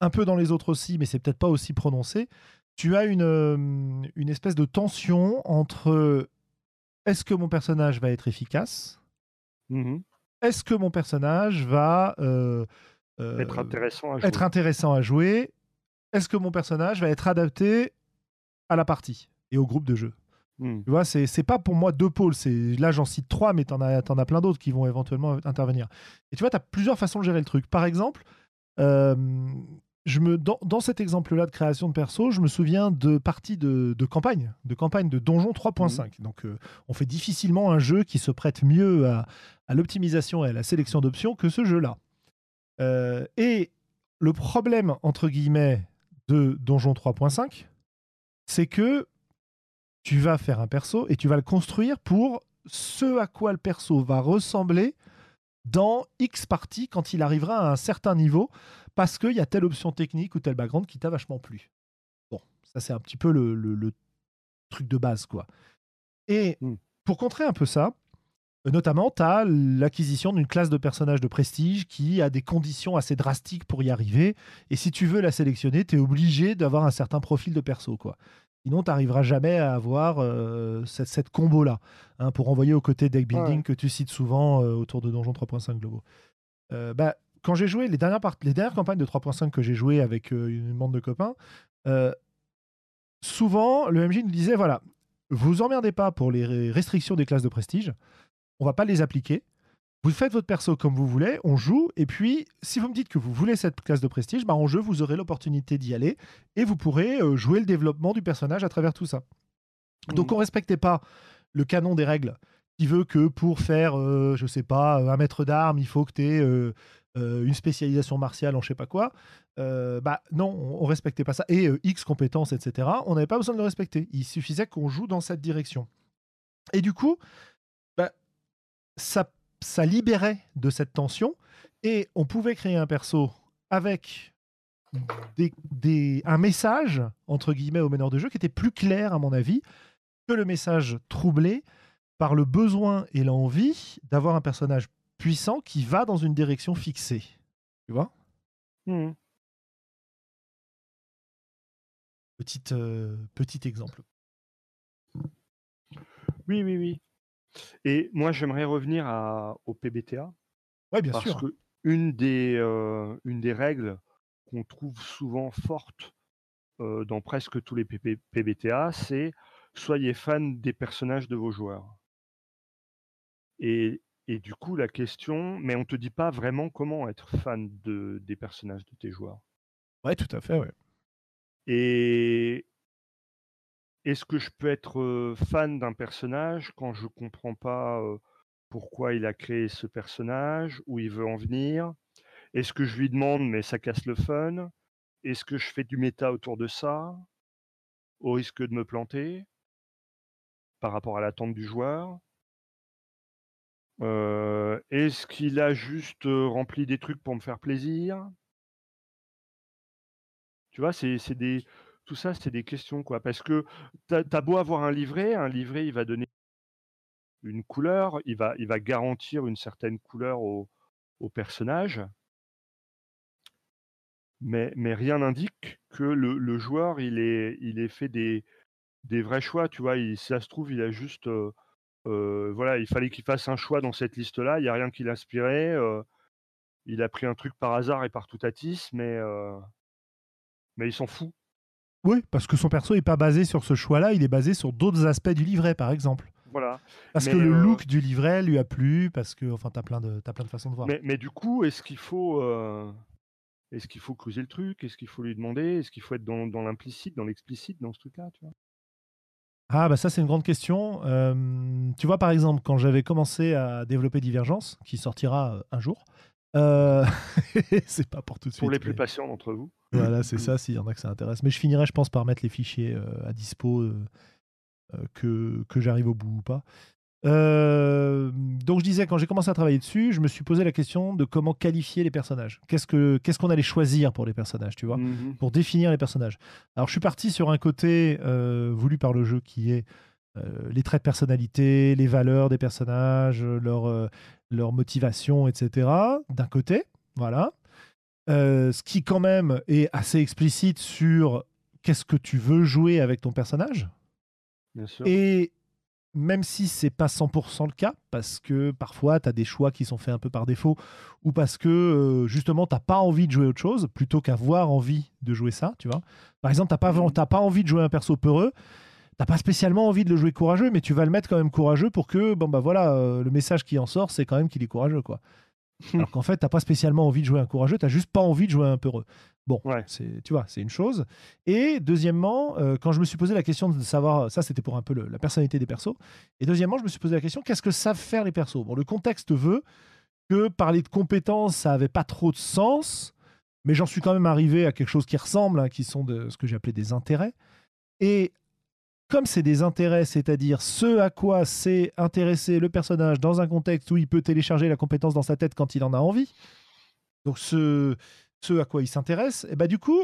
un 0.00 0.10
peu 0.10 0.24
dans 0.24 0.36
les 0.36 0.50
autres 0.52 0.68
aussi, 0.68 0.98
mais 0.98 1.06
c'est 1.06 1.18
peut-être 1.18 1.38
pas 1.38 1.48
aussi 1.48 1.72
prononcé, 1.72 2.28
tu 2.76 2.96
as 2.96 3.04
une, 3.04 3.22
euh, 3.22 3.56
une 4.16 4.28
espèce 4.28 4.54
de 4.54 4.64
tension 4.64 5.40
entre 5.50 6.28
est-ce 7.06 7.24
que 7.24 7.34
mon 7.34 7.48
personnage 7.48 8.00
va 8.00 8.10
être 8.10 8.28
efficace 8.28 8.98
Mhm. 9.70 10.02
Est-ce 10.42 10.64
que 10.64 10.74
mon 10.74 10.90
personnage 10.90 11.64
va 11.66 12.14
euh, 12.18 12.66
euh, 13.20 13.38
Être 13.38 13.58
intéressant 13.60 14.12
à 14.12 14.18
jouer. 14.18 14.28
être 14.28 14.42
intéressant 14.42 14.92
à 14.92 15.00
jouer 15.00 15.50
Est-ce 16.12 16.28
que 16.28 16.36
mon 16.36 16.50
personnage 16.50 17.00
va 17.00 17.08
être 17.08 17.28
adapté 17.28 17.92
à 18.68 18.76
la 18.76 18.84
partie 18.84 19.28
et 19.50 19.56
au 19.56 19.66
groupe 19.66 19.84
de 19.84 19.94
jeu? 19.94 20.12
Mhm. 20.62 20.84
Tu 20.84 20.90
vois, 20.90 21.04
c'est 21.04 21.42
pas 21.42 21.58
pour 21.58 21.74
moi 21.74 21.92
deux 21.92 22.10
pôles. 22.10 22.34
Là, 22.78 22.92
j'en 22.92 23.04
cite 23.04 23.28
trois, 23.28 23.52
mais 23.52 23.64
t'en 23.64 23.80
as, 23.80 23.98
as 23.98 24.24
plein 24.24 24.40
d'autres 24.40 24.58
qui 24.58 24.70
vont 24.70 24.86
éventuellement 24.86 25.38
intervenir. 25.44 25.88
Et 26.30 26.36
tu 26.36 26.42
vois, 26.42 26.50
tu 26.50 26.56
as 26.56 26.60
plusieurs 26.60 26.98
façons 26.98 27.18
de 27.18 27.24
gérer 27.24 27.40
le 27.40 27.44
truc. 27.44 27.66
Par 27.66 27.84
exemple, 27.84 28.22
euh, 28.78 29.16
je 30.06 30.20
me, 30.20 30.38
dans, 30.38 30.58
dans 30.62 30.80
cet 30.80 31.00
exemple-là 31.00 31.46
de 31.46 31.50
création 31.50 31.88
de 31.88 31.92
perso, 31.92 32.30
je 32.30 32.40
me 32.40 32.46
souviens 32.46 32.90
de 32.92 33.18
parties 33.18 33.56
de, 33.56 33.94
de 33.98 34.04
campagne, 34.06 34.52
de 34.64 34.74
campagne 34.74 35.08
de 35.08 35.18
Donjon 35.18 35.50
3.5. 35.50 36.20
Donc, 36.20 36.44
euh, 36.44 36.58
on 36.88 36.94
fait 36.94 37.06
difficilement 37.06 37.72
un 37.72 37.80
jeu 37.80 38.04
qui 38.04 38.18
se 38.18 38.30
prête 38.30 38.62
mieux 38.62 39.08
à, 39.08 39.26
à 39.66 39.74
l'optimisation 39.74 40.44
et 40.44 40.50
à 40.50 40.52
la 40.52 40.62
sélection 40.62 41.00
d'options 41.00 41.34
que 41.34 41.48
ce 41.48 41.64
jeu-là. 41.64 41.96
Euh, 42.80 43.26
et 43.36 43.70
le 44.20 44.32
problème, 44.32 44.94
entre 45.02 45.28
guillemets, 45.28 45.82
de 46.28 46.56
Donjon 46.60 46.92
3.5, 46.92 47.66
c'est 48.46 48.66
que 48.66 49.06
tu 50.02 50.18
vas 50.18 50.38
faire 50.38 50.60
un 50.60 50.66
perso 50.66 51.06
et 51.08 51.16
tu 51.16 51.28
vas 51.28 51.36
le 51.36 51.42
construire 51.42 51.98
pour 51.98 52.42
ce 52.66 53.18
à 53.18 53.26
quoi 53.26 53.52
le 53.52 53.58
perso 53.58 54.02
va 54.02 54.20
ressembler 54.20 54.94
dans 55.64 56.04
X 56.18 56.46
partie 56.46 56.88
quand 56.88 57.12
il 57.12 57.22
arrivera 57.22 57.58
à 57.68 57.72
un 57.72 57.76
certain 57.76 58.14
niveau 58.14 58.50
parce 58.94 59.16
qu'il 59.18 59.32
y 59.32 59.40
a 59.40 59.46
telle 59.46 59.64
option 59.64 59.92
technique 59.92 60.34
ou 60.34 60.40
tel 60.40 60.54
background 60.54 60.86
qui 60.86 60.98
t'a 60.98 61.08
vachement 61.10 61.38
plu. 61.38 61.70
Bon, 62.30 62.40
ça 62.62 62.80
c'est 62.80 62.92
un 62.92 62.98
petit 62.98 63.16
peu 63.16 63.30
le, 63.30 63.54
le- 63.54 63.74
le 63.74 63.92
truc 64.70 64.88
de 64.88 64.96
base 64.98 65.26
quoi. 65.26 65.46
Et 66.28 66.56
Mm. 66.60 66.74
pour 67.04 67.16
contrer 67.16 67.44
un 67.44 67.52
peu 67.52 67.66
ça, 67.66 67.94
euh, 68.66 68.70
notamment, 68.70 69.10
tu 69.10 69.22
as 69.22 69.44
l'acquisition 69.44 70.32
d'une 70.32 70.46
classe 70.46 70.70
de 70.70 70.76
personnages 70.76 71.20
de 71.20 71.26
prestige 71.28 71.86
qui 71.86 72.22
a 72.22 72.30
des 72.30 72.42
conditions 72.42 72.96
assez 72.96 73.16
drastiques 73.16 73.64
pour 73.64 73.82
y 73.82 73.90
arriver. 73.90 74.36
Et 74.70 74.76
si 74.76 74.90
tu 74.92 75.06
veux 75.06 75.20
la 75.20 75.32
sélectionner, 75.32 75.84
tu 75.84 75.96
es 75.96 75.98
obligé 75.98 76.54
d'avoir 76.54 76.84
un 76.84 76.92
certain 76.92 77.18
profil 77.20 77.54
de 77.54 77.60
perso. 77.60 77.96
Quoi. 77.96 78.16
Sinon, 78.64 78.82
tu 78.82 78.90
n'arriveras 78.90 79.22
jamais 79.22 79.58
à 79.58 79.74
avoir 79.74 80.18
euh, 80.20 80.84
cette, 80.84 81.08
cette 81.08 81.30
combo-là. 81.30 81.80
hein, 82.18 82.30
pour 82.30 82.48
envoyer 82.48 82.74
au 82.74 82.80
côté 82.80 83.08
deck 83.08 83.26
building 83.26 83.56
Ouais. 83.58 83.62
que 83.62 83.72
tu 83.72 83.88
cites 83.88 84.10
souvent 84.10 84.62
euh, 84.62 84.72
autour 84.74 85.00
de 85.00 85.10
Donjon 85.10 85.32
3.5 85.32 85.78
globaux. 85.78 86.02
Euh, 86.72 86.94
bah, 86.94 87.16
quand 87.42 87.54
j'ai 87.56 87.66
joué 87.66 87.88
les 87.88 87.98
dernières, 87.98 88.20
part- 88.20 88.36
les 88.42 88.54
dernières 88.54 88.74
campagnes 88.74 88.98
de 88.98 89.04
3.5 89.06 89.50
que 89.50 89.62
j'ai 89.62 89.74
joué 89.74 90.00
avec 90.00 90.32
euh, 90.32 90.46
une 90.48 90.72
bande 90.74 90.94
de 90.94 91.00
copains, 91.00 91.34
souvent 93.22 93.88
le 93.88 94.06
MJ 94.08 94.18
nous 94.24 94.30
disait 94.30 94.54
voilà, 94.56 94.80
vous 95.30 95.62
emmerdez 95.62 95.92
pas 95.92 96.12
pour 96.12 96.30
les 96.32 96.70
restrictions 96.70 97.16
des 97.16 97.26
classes 97.26 97.42
de 97.42 97.48
prestige, 97.48 97.92
on 98.60 98.64
va 98.64 98.72
pas 98.72 98.84
les 98.84 99.02
appliquer. 99.02 99.42
Vous 100.04 100.10
faites 100.10 100.32
votre 100.32 100.46
perso 100.46 100.76
comme 100.76 100.94
vous 100.96 101.06
voulez, 101.06 101.38
on 101.44 101.56
joue, 101.56 101.88
et 101.96 102.06
puis 102.06 102.46
si 102.62 102.80
vous 102.80 102.88
me 102.88 102.94
dites 102.94 103.08
que 103.08 103.18
vous 103.18 103.32
voulez 103.32 103.54
cette 103.54 103.80
classe 103.82 104.00
de 104.00 104.08
prestige, 104.08 104.44
bah 104.44 104.54
en 104.54 104.66
jeu 104.66 104.80
vous 104.80 105.00
aurez 105.00 105.14
l'opportunité 105.16 105.78
d'y 105.78 105.94
aller 105.94 106.16
et 106.56 106.64
vous 106.64 106.76
pourrez 106.76 107.22
euh, 107.22 107.36
jouer 107.36 107.60
le 107.60 107.66
développement 107.66 108.12
du 108.12 108.20
personnage 108.22 108.64
à 108.64 108.68
travers 108.68 108.92
tout 108.92 109.06
ça. 109.06 109.22
Donc 110.08 110.30
Mhm. 110.30 110.36
on 110.36 110.38
respectait 110.40 110.76
pas 110.76 111.00
le 111.52 111.64
canon 111.64 111.94
des 111.94 112.04
règles 112.04 112.36
qui 112.78 112.86
veut 112.88 113.04
que 113.04 113.28
pour 113.28 113.60
faire, 113.60 113.96
euh, 113.96 114.34
je 114.34 114.46
sais 114.46 114.64
pas, 114.64 114.96
un 114.96 115.16
maître 115.16 115.44
d'armes, 115.44 115.78
il 115.78 115.86
faut 115.86 116.04
que 116.04 116.12
tu 116.12 116.22
aies 116.22 116.72
une 117.14 117.54
spécialisation 117.54 118.18
martiale 118.18 118.56
en 118.56 118.60
je 118.62 118.68
sais 118.68 118.74
pas 118.74 118.86
quoi. 118.86 119.12
Euh, 119.58 120.00
bah 120.00 120.22
non, 120.32 120.48
on, 120.48 120.82
on 120.82 120.86
respectait 120.86 121.24
pas 121.24 121.34
ça. 121.34 121.44
Et 121.48 121.68
euh, 121.68 121.78
X 121.84 122.02
compétences, 122.04 122.52
etc. 122.52 122.88
On 123.06 123.14
n'avait 123.14 123.26
pas 123.26 123.36
besoin 123.36 123.54
de 123.54 123.58
le 123.58 123.64
respecter. 123.64 124.08
Il 124.12 124.24
suffisait 124.24 124.66
qu'on 124.66 124.88
joue 124.88 125.06
dans 125.06 125.20
cette 125.20 125.42
direction. 125.42 125.86
Et 126.72 126.80
du 126.80 126.92
coup, 126.94 127.18
bah, 127.98 128.10
ça, 128.96 129.30
ça 129.62 129.86
libérait 129.86 130.38
de 130.56 130.70
cette 130.70 130.92
tension 130.92 131.34
et 131.82 132.08
on 132.14 132.24
pouvait 132.24 132.54
créer 132.54 132.76
un 132.76 132.86
perso 132.86 133.30
avec 133.70 134.34
des, 135.36 135.52
des- 135.70 136.22
un 136.26 136.38
message, 136.38 137.02
entre 137.26 137.52
guillemets, 137.54 137.80
au 137.80 137.88
meneur 137.88 138.10
de 138.10 138.18
jeu 138.18 138.28
qui 138.28 138.36
était 138.36 138.48
plus 138.48 138.70
clair, 138.72 139.12
à 139.14 139.18
mon 139.18 139.32
avis, 139.32 139.62
que 140.28 140.34
le 140.34 140.44
message 140.44 140.98
troublé 141.08 141.64
par 142.18 142.34
le 142.34 142.44
besoin 142.44 143.06
et 143.12 143.24
l'envie 143.24 143.96
d'avoir 144.10 144.36
un 144.36 144.40
personnage 144.40 144.88
puissant 145.18 145.60
qui 145.60 145.84
va 145.84 146.04
dans 146.04 146.16
une 146.18 146.34
direction 146.34 146.74
fixée. 146.74 147.24
Tu 147.86 147.92
vois? 147.92 148.12
Petit, 152.36 152.62
euh, 152.72 153.16
petit 153.34 153.66
exemple. 153.66 154.02
Oui, 156.48 156.62
oui, 156.62 156.76
oui. 156.76 157.00
Et 157.84 158.10
moi, 158.12 158.32
j'aimerais 158.32 158.64
revenir 158.64 159.06
à, 159.06 159.56
au 159.66 159.74
PBTA. 159.74 160.32
Ouais, 160.92 161.02
bien 161.02 161.12
parce 161.12 161.24
sûr. 161.24 161.40
que 161.40 161.56
une 161.84 162.12
des, 162.12 162.56
euh, 162.56 163.16
une 163.24 163.40
des 163.40 163.52
règles 163.52 163.98
qu'on 164.46 164.64
trouve 164.64 165.00
souvent 165.00 165.50
fortes 165.50 166.14
euh, 166.80 167.04
dans 167.04 167.20
presque 167.20 167.62
tous 167.64 167.74
les 167.74 167.84
PP 167.84 168.18
PBTA, 168.32 168.92
c'est 168.92 169.32
soyez 169.74 170.14
fan 170.14 170.60
des 170.60 170.72
personnages 170.72 171.28
de 171.28 171.36
vos 171.36 171.52
joueurs. 171.52 171.96
Et, 173.58 174.02
et 174.28 174.38
du 174.40 174.54
coup, 174.54 174.76
la 174.76 174.88
question, 174.88 175.58
mais 175.58 175.74
on 175.74 175.86
te 175.86 175.96
dit 175.96 176.10
pas 176.10 176.30
vraiment 176.30 176.68
comment 176.68 177.08
être 177.08 177.34
fan 177.38 177.70
de, 177.82 178.18
des 178.22 178.36
personnages 178.36 178.84
de 178.84 178.94
tes 178.96 179.10
joueurs. 179.10 179.40
Ouais, 180.04 180.14
tout 180.16 180.28
à 180.34 180.40
fait, 180.40 180.54
ouais. 180.58 180.70
Et 181.66 182.66
est-ce 184.04 184.24
que 184.24 184.38
je 184.38 184.50
peux 184.58 184.68
être 184.68 185.34
fan 185.50 185.78
d'un 185.78 185.92
personnage 185.92 186.72
quand 186.76 186.92
je 186.92 187.06
comprends 187.06 187.54
pas 187.54 188.02
pourquoi 188.68 189.14
il 189.14 189.26
a 189.26 189.34
créé 189.34 189.68
ce 189.68 189.86
personnage, 189.86 190.82
où 190.86 190.98
il 190.98 191.10
veut 191.10 191.26
en 191.26 191.36
venir? 191.36 191.92
Est-ce 192.54 192.72
que 192.72 192.84
je 192.84 192.98
lui 192.98 193.10
demande 193.10 193.42
mais 193.48 193.62
ça 193.62 193.78
casse 193.78 194.06
le 194.06 194.14
fun? 194.14 194.70
Est-ce 195.24 195.44
que 195.44 195.58
je 195.58 195.70
fais 195.72 195.84
du 195.84 195.96
méta 195.96 196.32
autour 196.32 196.56
de 196.56 196.66
ça? 196.66 197.14
Au 198.20 198.32
risque 198.32 198.62
de 198.62 198.74
me 198.74 198.84
planter? 198.84 199.44
Par 200.80 200.92
rapport 200.92 201.16
à 201.16 201.20
l'attente 201.20 201.54
du 201.54 201.64
joueur? 201.64 202.18
Est-ce 204.90 205.26
qu'il 205.26 205.60
a 205.60 205.74
juste, 205.74 206.24
rempli 206.24 206.86
des 206.86 206.98
trucs 206.98 207.22
pour 207.22 207.34
me 207.36 207.40
faire 207.40 207.58
plaisir? 207.60 208.28
Tu 210.72 210.80
vois? 210.80 210.92
C'est 210.92 211.34
des 211.34 211.64
tout 212.04 212.14
ça, 212.14 212.34
c'est 212.34 212.50
des 212.50 212.64
questions, 212.64 213.02
quoi. 213.02 213.20
Parce 213.20 213.42
que 213.42 213.64
tu 214.08 214.14
as 214.14 214.40
beau 214.40 214.58
avoir 214.58 214.84
un 214.84 214.90
livret, 214.92 215.34
un 215.34 215.48
livret, 215.48 215.86
il 215.86 215.92
va 215.92 216.04
donner 216.04 216.26
une 217.44 217.62
couleur, 217.62 218.18
il 218.24 218.36
va 218.36 218.54
il 218.58 218.66
va 218.66 218.80
garantir 218.80 219.46
une 219.46 219.54
certaine 219.56 219.98
couleur 220.00 220.40
au 220.40 220.68
au 221.20 221.28
personnage. 221.30 222.02
Mais 224.40 224.72
mais 224.76 224.94
rien 224.94 225.18
n'indique 225.18 225.80
que 225.90 226.02
le 226.04 226.58
joueur, 226.58 227.00
il 227.00 227.18
ait 227.18 227.56
il 227.60 227.78
ait 227.78 227.88
fait 227.88 228.08
des 228.08 228.44
des 229.04 229.22
vrais 229.22 229.40
choix, 229.42 229.68
tu 229.68 229.82
vois? 229.82 229.96
Il 229.98 230.18
ça 230.18 230.40
se 230.40 230.48
trouve, 230.48 230.72
il 230.72 230.82
a 230.82 230.90
juste, 230.92 231.28
heu, 231.28 231.52
voilà, 232.54 232.78
il 232.78 232.86
fallait 232.88 233.10
qu'il 233.10 233.24
fasse 233.24 233.48
un 233.48 233.56
choix 233.56 233.80
dans 233.82 233.92
cette 233.92 234.16
liste-là, 234.16 234.60
il 234.60 234.66
y 234.66 234.70
a 234.70 234.74
rien 234.74 234.90
qui 234.90 235.04
l'inspirait, 235.04 235.72
heu, 235.76 236.02
il 236.86 237.02
a 237.02 237.08
pris 237.10 237.26
un 237.26 237.34
truc 237.34 237.54
par 237.60 237.74
hasard 237.74 238.04
et 238.04 238.10
par 238.10 238.26
tout 238.28 238.38
mais 238.94 239.18
mais 240.76 240.88
il 240.88 240.92
s'en 240.92 241.06
fout. 241.06 241.32
Oui, 242.04 242.22
parce 242.30 242.46
que 242.46 242.56
son 242.56 242.68
perso 242.68 242.94
est 242.94 243.02
pas 243.02 243.16
basé 243.16 243.44
sur 243.44 243.64
ce 243.64 243.74
choix-là, 243.74 244.12
il 244.12 244.22
est 244.22 244.28
basé 244.28 244.54
sur 244.54 244.72
d'autres 244.72 245.06
aspects 245.06 245.30
du 245.30 245.44
livret, 245.44 245.74
par 245.74 245.90
exemple. 245.90 246.30
Voilà. 246.50 246.80
Parce 247.12 247.28
que 247.28 247.36
le 247.36 247.50
look 247.50 247.86
du 247.86 248.00
livret 248.00 248.42
lui 248.42 248.58
a 248.58 248.64
plu, 248.64 249.10
parce 249.10 249.34
que 249.34 249.50
enfin, 249.50 249.70
tu 249.70 249.78
as 249.78 249.82
plein 249.82 250.00
de 250.00 250.20
as 250.26 250.32
plein 250.32 250.44
de 250.44 250.50
façons 250.50 250.70
de 250.70 250.76
voir. 250.76 250.86
Mais 250.86 251.00
mais 251.02 251.16
du 251.16 251.30
coup, 251.30 251.64
est-ce 251.64 251.82
qu'il 251.82 251.96
faut, 251.96 252.42
est-ce 253.70 253.88
qu'il 253.88 254.00
faut 254.00 254.14
creuser 254.14 254.42
le 254.42 254.48
truc? 254.48 254.84
Est-ce 254.84 254.98
qu'il 254.98 255.08
faut 255.08 255.22
lui 255.22 255.34
demander? 255.34 255.78
Est-ce 255.78 255.90
qu'il 255.90 256.02
faut 256.02 256.14
être 256.14 256.24
dans 256.24 256.62
l'implicite, 256.62 257.16
dans 257.16 257.24
l'explicite, 257.24 257.80
dans 257.80 257.92
ce 257.92 258.00
truc-là, 258.00 258.28
tu 258.34 258.44
vois? 258.44 258.52
Ah, 259.74 259.88
bah 259.88 259.96
ça, 259.96 260.10
c'est 260.10 260.20
une 260.20 260.26
grande 260.26 260.42
question. 260.42 261.00
tu 261.96 262.06
vois, 262.06 262.18
par 262.18 262.30
exemple, 262.30 262.60
quand 262.62 262.76
j'avais 262.76 263.02
commencé 263.02 263.54
à 263.54 263.86
développer 263.86 264.20
Divergence, 264.20 264.78
qui 264.84 264.98
sortira 264.98 265.54
euh, 265.54 265.62
un 265.72 265.80
jour, 265.80 266.04
euh, 266.56 267.04
c'est 267.86 268.08
pas 268.08 268.22
pour 268.22 268.38
tout 268.38 268.48
de 268.48 268.54
suite. 268.54 268.60
Pour 268.60 268.70
les 268.70 268.78
plus 268.78 268.94
patients 268.94 269.26
d'entre 269.26 269.52
vous. 269.52 269.70
Voilà, 269.92 270.22
c'est 270.22 270.38
ça, 270.38 270.58
s'il 270.58 270.74
y 270.74 270.78
en 270.78 270.86
a 270.86 270.94
que 270.94 271.00
ça 271.00 271.10
intéresse. 271.10 271.42
Mais 271.42 271.50
je 271.50 271.58
finirai, 271.58 271.86
je 271.86 271.92
pense, 271.92 272.08
par 272.08 272.24
mettre 272.24 272.42
les 272.42 272.48
fichiers 272.48 272.94
euh, 272.94 273.28
à 273.28 273.32
dispo, 273.32 273.84
que, 275.14 275.64
que 275.68 275.80
j'arrive 275.80 276.08
au 276.08 276.14
bout 276.14 276.38
ou 276.38 276.42
pas. 276.42 276.64
Euh, 277.24 278.30
donc 278.34 278.80
je 278.80 278.84
disais, 278.84 279.06
quand 279.06 279.18
j'ai 279.18 279.26
commencé 279.26 279.50
à 279.50 279.54
travailler 279.54 279.78
dessus, 279.78 280.12
je 280.12 280.20
me 280.20 280.28
suis 280.28 280.42
posé 280.42 280.64
la 280.64 280.72
question 280.72 281.14
de 281.14 281.24
comment 281.24 281.54
qualifier 281.54 282.02
les 282.02 282.10
personnages. 282.10 282.60
Qu'est-ce 282.66 283.38
qu'on 283.38 283.50
allait 283.50 283.62
choisir 283.62 284.12
pour 284.12 284.26
les 284.26 284.32
personnages, 284.32 284.74
tu 284.74 284.86
vois, 284.86 284.96
mmh 284.96 285.36
pour 285.38 285.50
définir 285.50 285.90
les 285.90 285.96
personnages. 285.98 286.38
Alors 286.76 286.88
je 286.88 286.92
suis 286.92 287.00
parti 287.00 287.30
sur 287.30 287.50
un 287.50 287.58
côté 287.58 288.18
euh, 288.22 288.72
voulu 288.74 288.98
par 288.98 289.12
le 289.12 289.24
jeu 289.24 289.40
qui 289.40 289.72
est 289.72 289.84
euh, 290.36 290.42
les 290.70 290.82
traits 290.82 291.02
de 291.02 291.04
personnalité, 291.04 291.94
les 291.94 292.06
valeurs 292.06 292.48
des 292.48 292.58
personnages, 292.58 293.42
leur, 293.42 294.10
leur 294.52 294.72
motivation, 294.72 295.48
etc. 295.48 295.88
D'un 296.30 296.46
côté, 296.46 296.84
voilà. 297.16 297.52
ce 298.28 298.82
qui 298.82 299.02
quand 299.02 299.20
même 299.20 299.60
est 299.68 299.88
assez 299.92 300.18
explicite 300.18 300.78
sur 300.78 301.44
qu'est-ce 301.82 302.04
que 302.04 302.16
tu 302.16 302.38
veux 302.38 302.64
jouer 302.64 303.00
avec 303.00 303.20
ton 303.20 303.32
personnage. 303.32 303.88
Bien 304.74 304.86
sûr. 304.86 305.06
Et 305.06 305.52
même 306.14 306.42
si 306.42 306.68
c'est 306.68 306.90
pas 306.90 307.06
100% 307.06 307.66
le 307.66 307.72
cas, 307.72 307.94
parce 308.10 308.38
que 308.38 308.70
parfois 308.70 309.20
tu 309.20 309.28
as 309.28 309.32
des 309.32 309.44
choix 309.44 309.70
qui 309.70 309.84
sont 309.84 309.98
faits 309.98 310.14
un 310.14 310.18
peu 310.18 310.30
par 310.30 310.46
défaut, 310.46 310.76
ou 311.24 311.32
parce 311.32 311.56
que 311.56 311.68
euh, 311.68 312.26
justement 312.26 312.66
t'as 312.66 312.80
pas 312.80 312.98
envie 312.98 313.26
de 313.26 313.32
jouer 313.32 313.46
autre 313.46 313.60
chose, 313.60 313.88
plutôt 313.94 314.20
qu'avoir 314.20 314.70
envie 314.70 315.10
de 315.22 315.34
jouer 315.34 315.50
ça, 315.50 315.74
tu 315.78 315.88
vois. 315.88 316.02
Par 316.40 316.50
exemple, 316.50 316.68
t'as 316.68 316.78
pas, 316.78 316.92
mmh. 316.92 317.12
pas 317.12 317.40
envie 317.40 317.62
de 317.62 317.68
jouer 317.68 317.82
un 317.82 317.88
perso 317.88 318.16
peureux, 318.16 318.52
t'as 319.18 319.26
pas 319.26 319.36
spécialement 319.36 319.88
envie 319.88 320.04
de 320.04 320.10
le 320.10 320.16
jouer 320.16 320.32
courageux, 320.32 320.70
mais 320.70 320.80
tu 320.80 320.94
vas 320.94 321.04
le 321.04 321.10
mettre 321.10 321.28
quand 321.28 321.36
même 321.36 321.50
courageux 321.50 321.90
pour 321.90 322.06
que, 322.06 322.34
bon 322.34 322.48
bah 322.48 322.60
voilà, 322.60 322.92
euh, 322.92 323.22
le 323.22 323.30
message 323.30 323.64
qui 323.64 323.78
en 323.78 323.86
sort, 323.86 324.10
c'est 324.10 324.26
quand 324.26 324.36
même 324.36 324.48
qu'il 324.48 324.62
est 324.62 324.68
courageux, 324.68 325.02
quoi. 325.02 325.20
Alors 325.94 326.10
qu'en 326.10 326.22
fait, 326.22 326.36
t'as 326.36 326.48
pas 326.48 326.60
spécialement 326.60 327.06
envie 327.06 327.22
de 327.22 327.26
jouer 327.26 327.40
un 327.40 327.46
courageux, 327.46 327.78
t'as 327.78 327.88
juste 327.88 328.10
pas 328.10 328.20
envie 328.20 328.46
de 328.46 328.52
jouer 328.52 328.68
un 328.68 328.78
peureux. 328.78 329.04
Bon, 329.48 329.60
c'est, 329.86 330.22
tu 330.22 330.32
vois, 330.32 330.44
c'est 330.46 330.60
une 330.60 330.70
chose. 330.70 331.04
Et 331.46 331.80
deuxièmement, 331.80 332.56
euh, 332.58 332.76
quand 332.80 332.92
je 332.92 333.00
me 333.00 333.04
suis 333.04 333.16
posé 333.16 333.34
la 333.34 333.42
question 333.42 333.68
de 333.68 333.80
savoir, 333.80 334.30
ça 334.30 334.42
c'était 334.42 334.62
pour 334.62 334.76
un 334.76 334.82
peu 334.82 334.94
la 334.94 335.18
personnalité 335.18 335.58
des 335.58 335.66
persos. 335.66 335.94
Et 336.38 336.46
deuxièmement, 336.46 336.78
je 336.78 336.84
me 336.84 336.88
suis 336.88 337.00
posé 337.00 337.16
la 337.16 337.20
question, 337.20 337.42
qu'est-ce 337.42 337.62
que 337.62 337.72
savent 337.72 337.98
faire 337.98 338.22
les 338.22 338.30
persos? 338.30 338.64
Bon, 338.64 338.76
le 338.76 338.84
contexte 338.84 339.32
veut 339.32 339.64
que 340.30 340.48
parler 340.48 340.82
de 340.82 340.88
compétences, 340.88 341.56
ça 341.56 341.72
avait 341.72 341.88
pas 341.88 342.04
trop 342.04 342.30
de 342.30 342.36
sens, 342.36 343.14
mais 343.64 343.74
j'en 343.74 343.86
suis 343.86 344.00
quand 344.00 344.12
même 344.12 344.26
arrivé 344.26 344.64
à 344.66 344.72
quelque 344.72 344.88
chose 344.88 345.06
qui 345.06 345.16
ressemble, 345.16 345.58
hein, 345.58 345.68
qui 345.68 345.82
sont 345.82 346.04
de 346.04 346.28
ce 346.28 346.36
que 346.36 346.46
j'ai 346.46 346.54
appelé 346.54 346.72
des 346.72 346.92
intérêts. 346.92 347.34
Et 347.98 348.32
comme 349.12 349.26
c'est 349.26 349.42
des 349.42 349.60
intérêts, 349.60 350.06
c'est-à-dire 350.06 350.62
ce 350.62 350.98
à 350.98 351.10
quoi 351.10 351.44
c'est 351.44 351.92
intéressé 351.98 352.58
le 352.58 352.70
personnage 352.70 353.20
dans 353.20 353.42
un 353.42 353.46
contexte 353.46 353.90
où 353.90 353.98
il 353.98 354.08
peut 354.08 354.22
télécharger 354.22 354.70
la 354.70 354.76
compétence 354.76 355.12
dans 355.12 355.22
sa 355.22 355.36
tête 355.36 355.54
quand 355.54 355.74
il 355.74 355.84
en 355.84 355.92
a 355.92 355.98
envie, 355.98 356.32
donc 357.26 357.38
ce, 357.38 357.94
ce 358.40 358.58
à 358.58 358.64
quoi 358.64 358.80
il 358.80 358.86
s'intéresse, 358.86 359.46
et 359.50 359.54
bah 359.54 359.66
du 359.66 359.78
coup, 359.78 360.00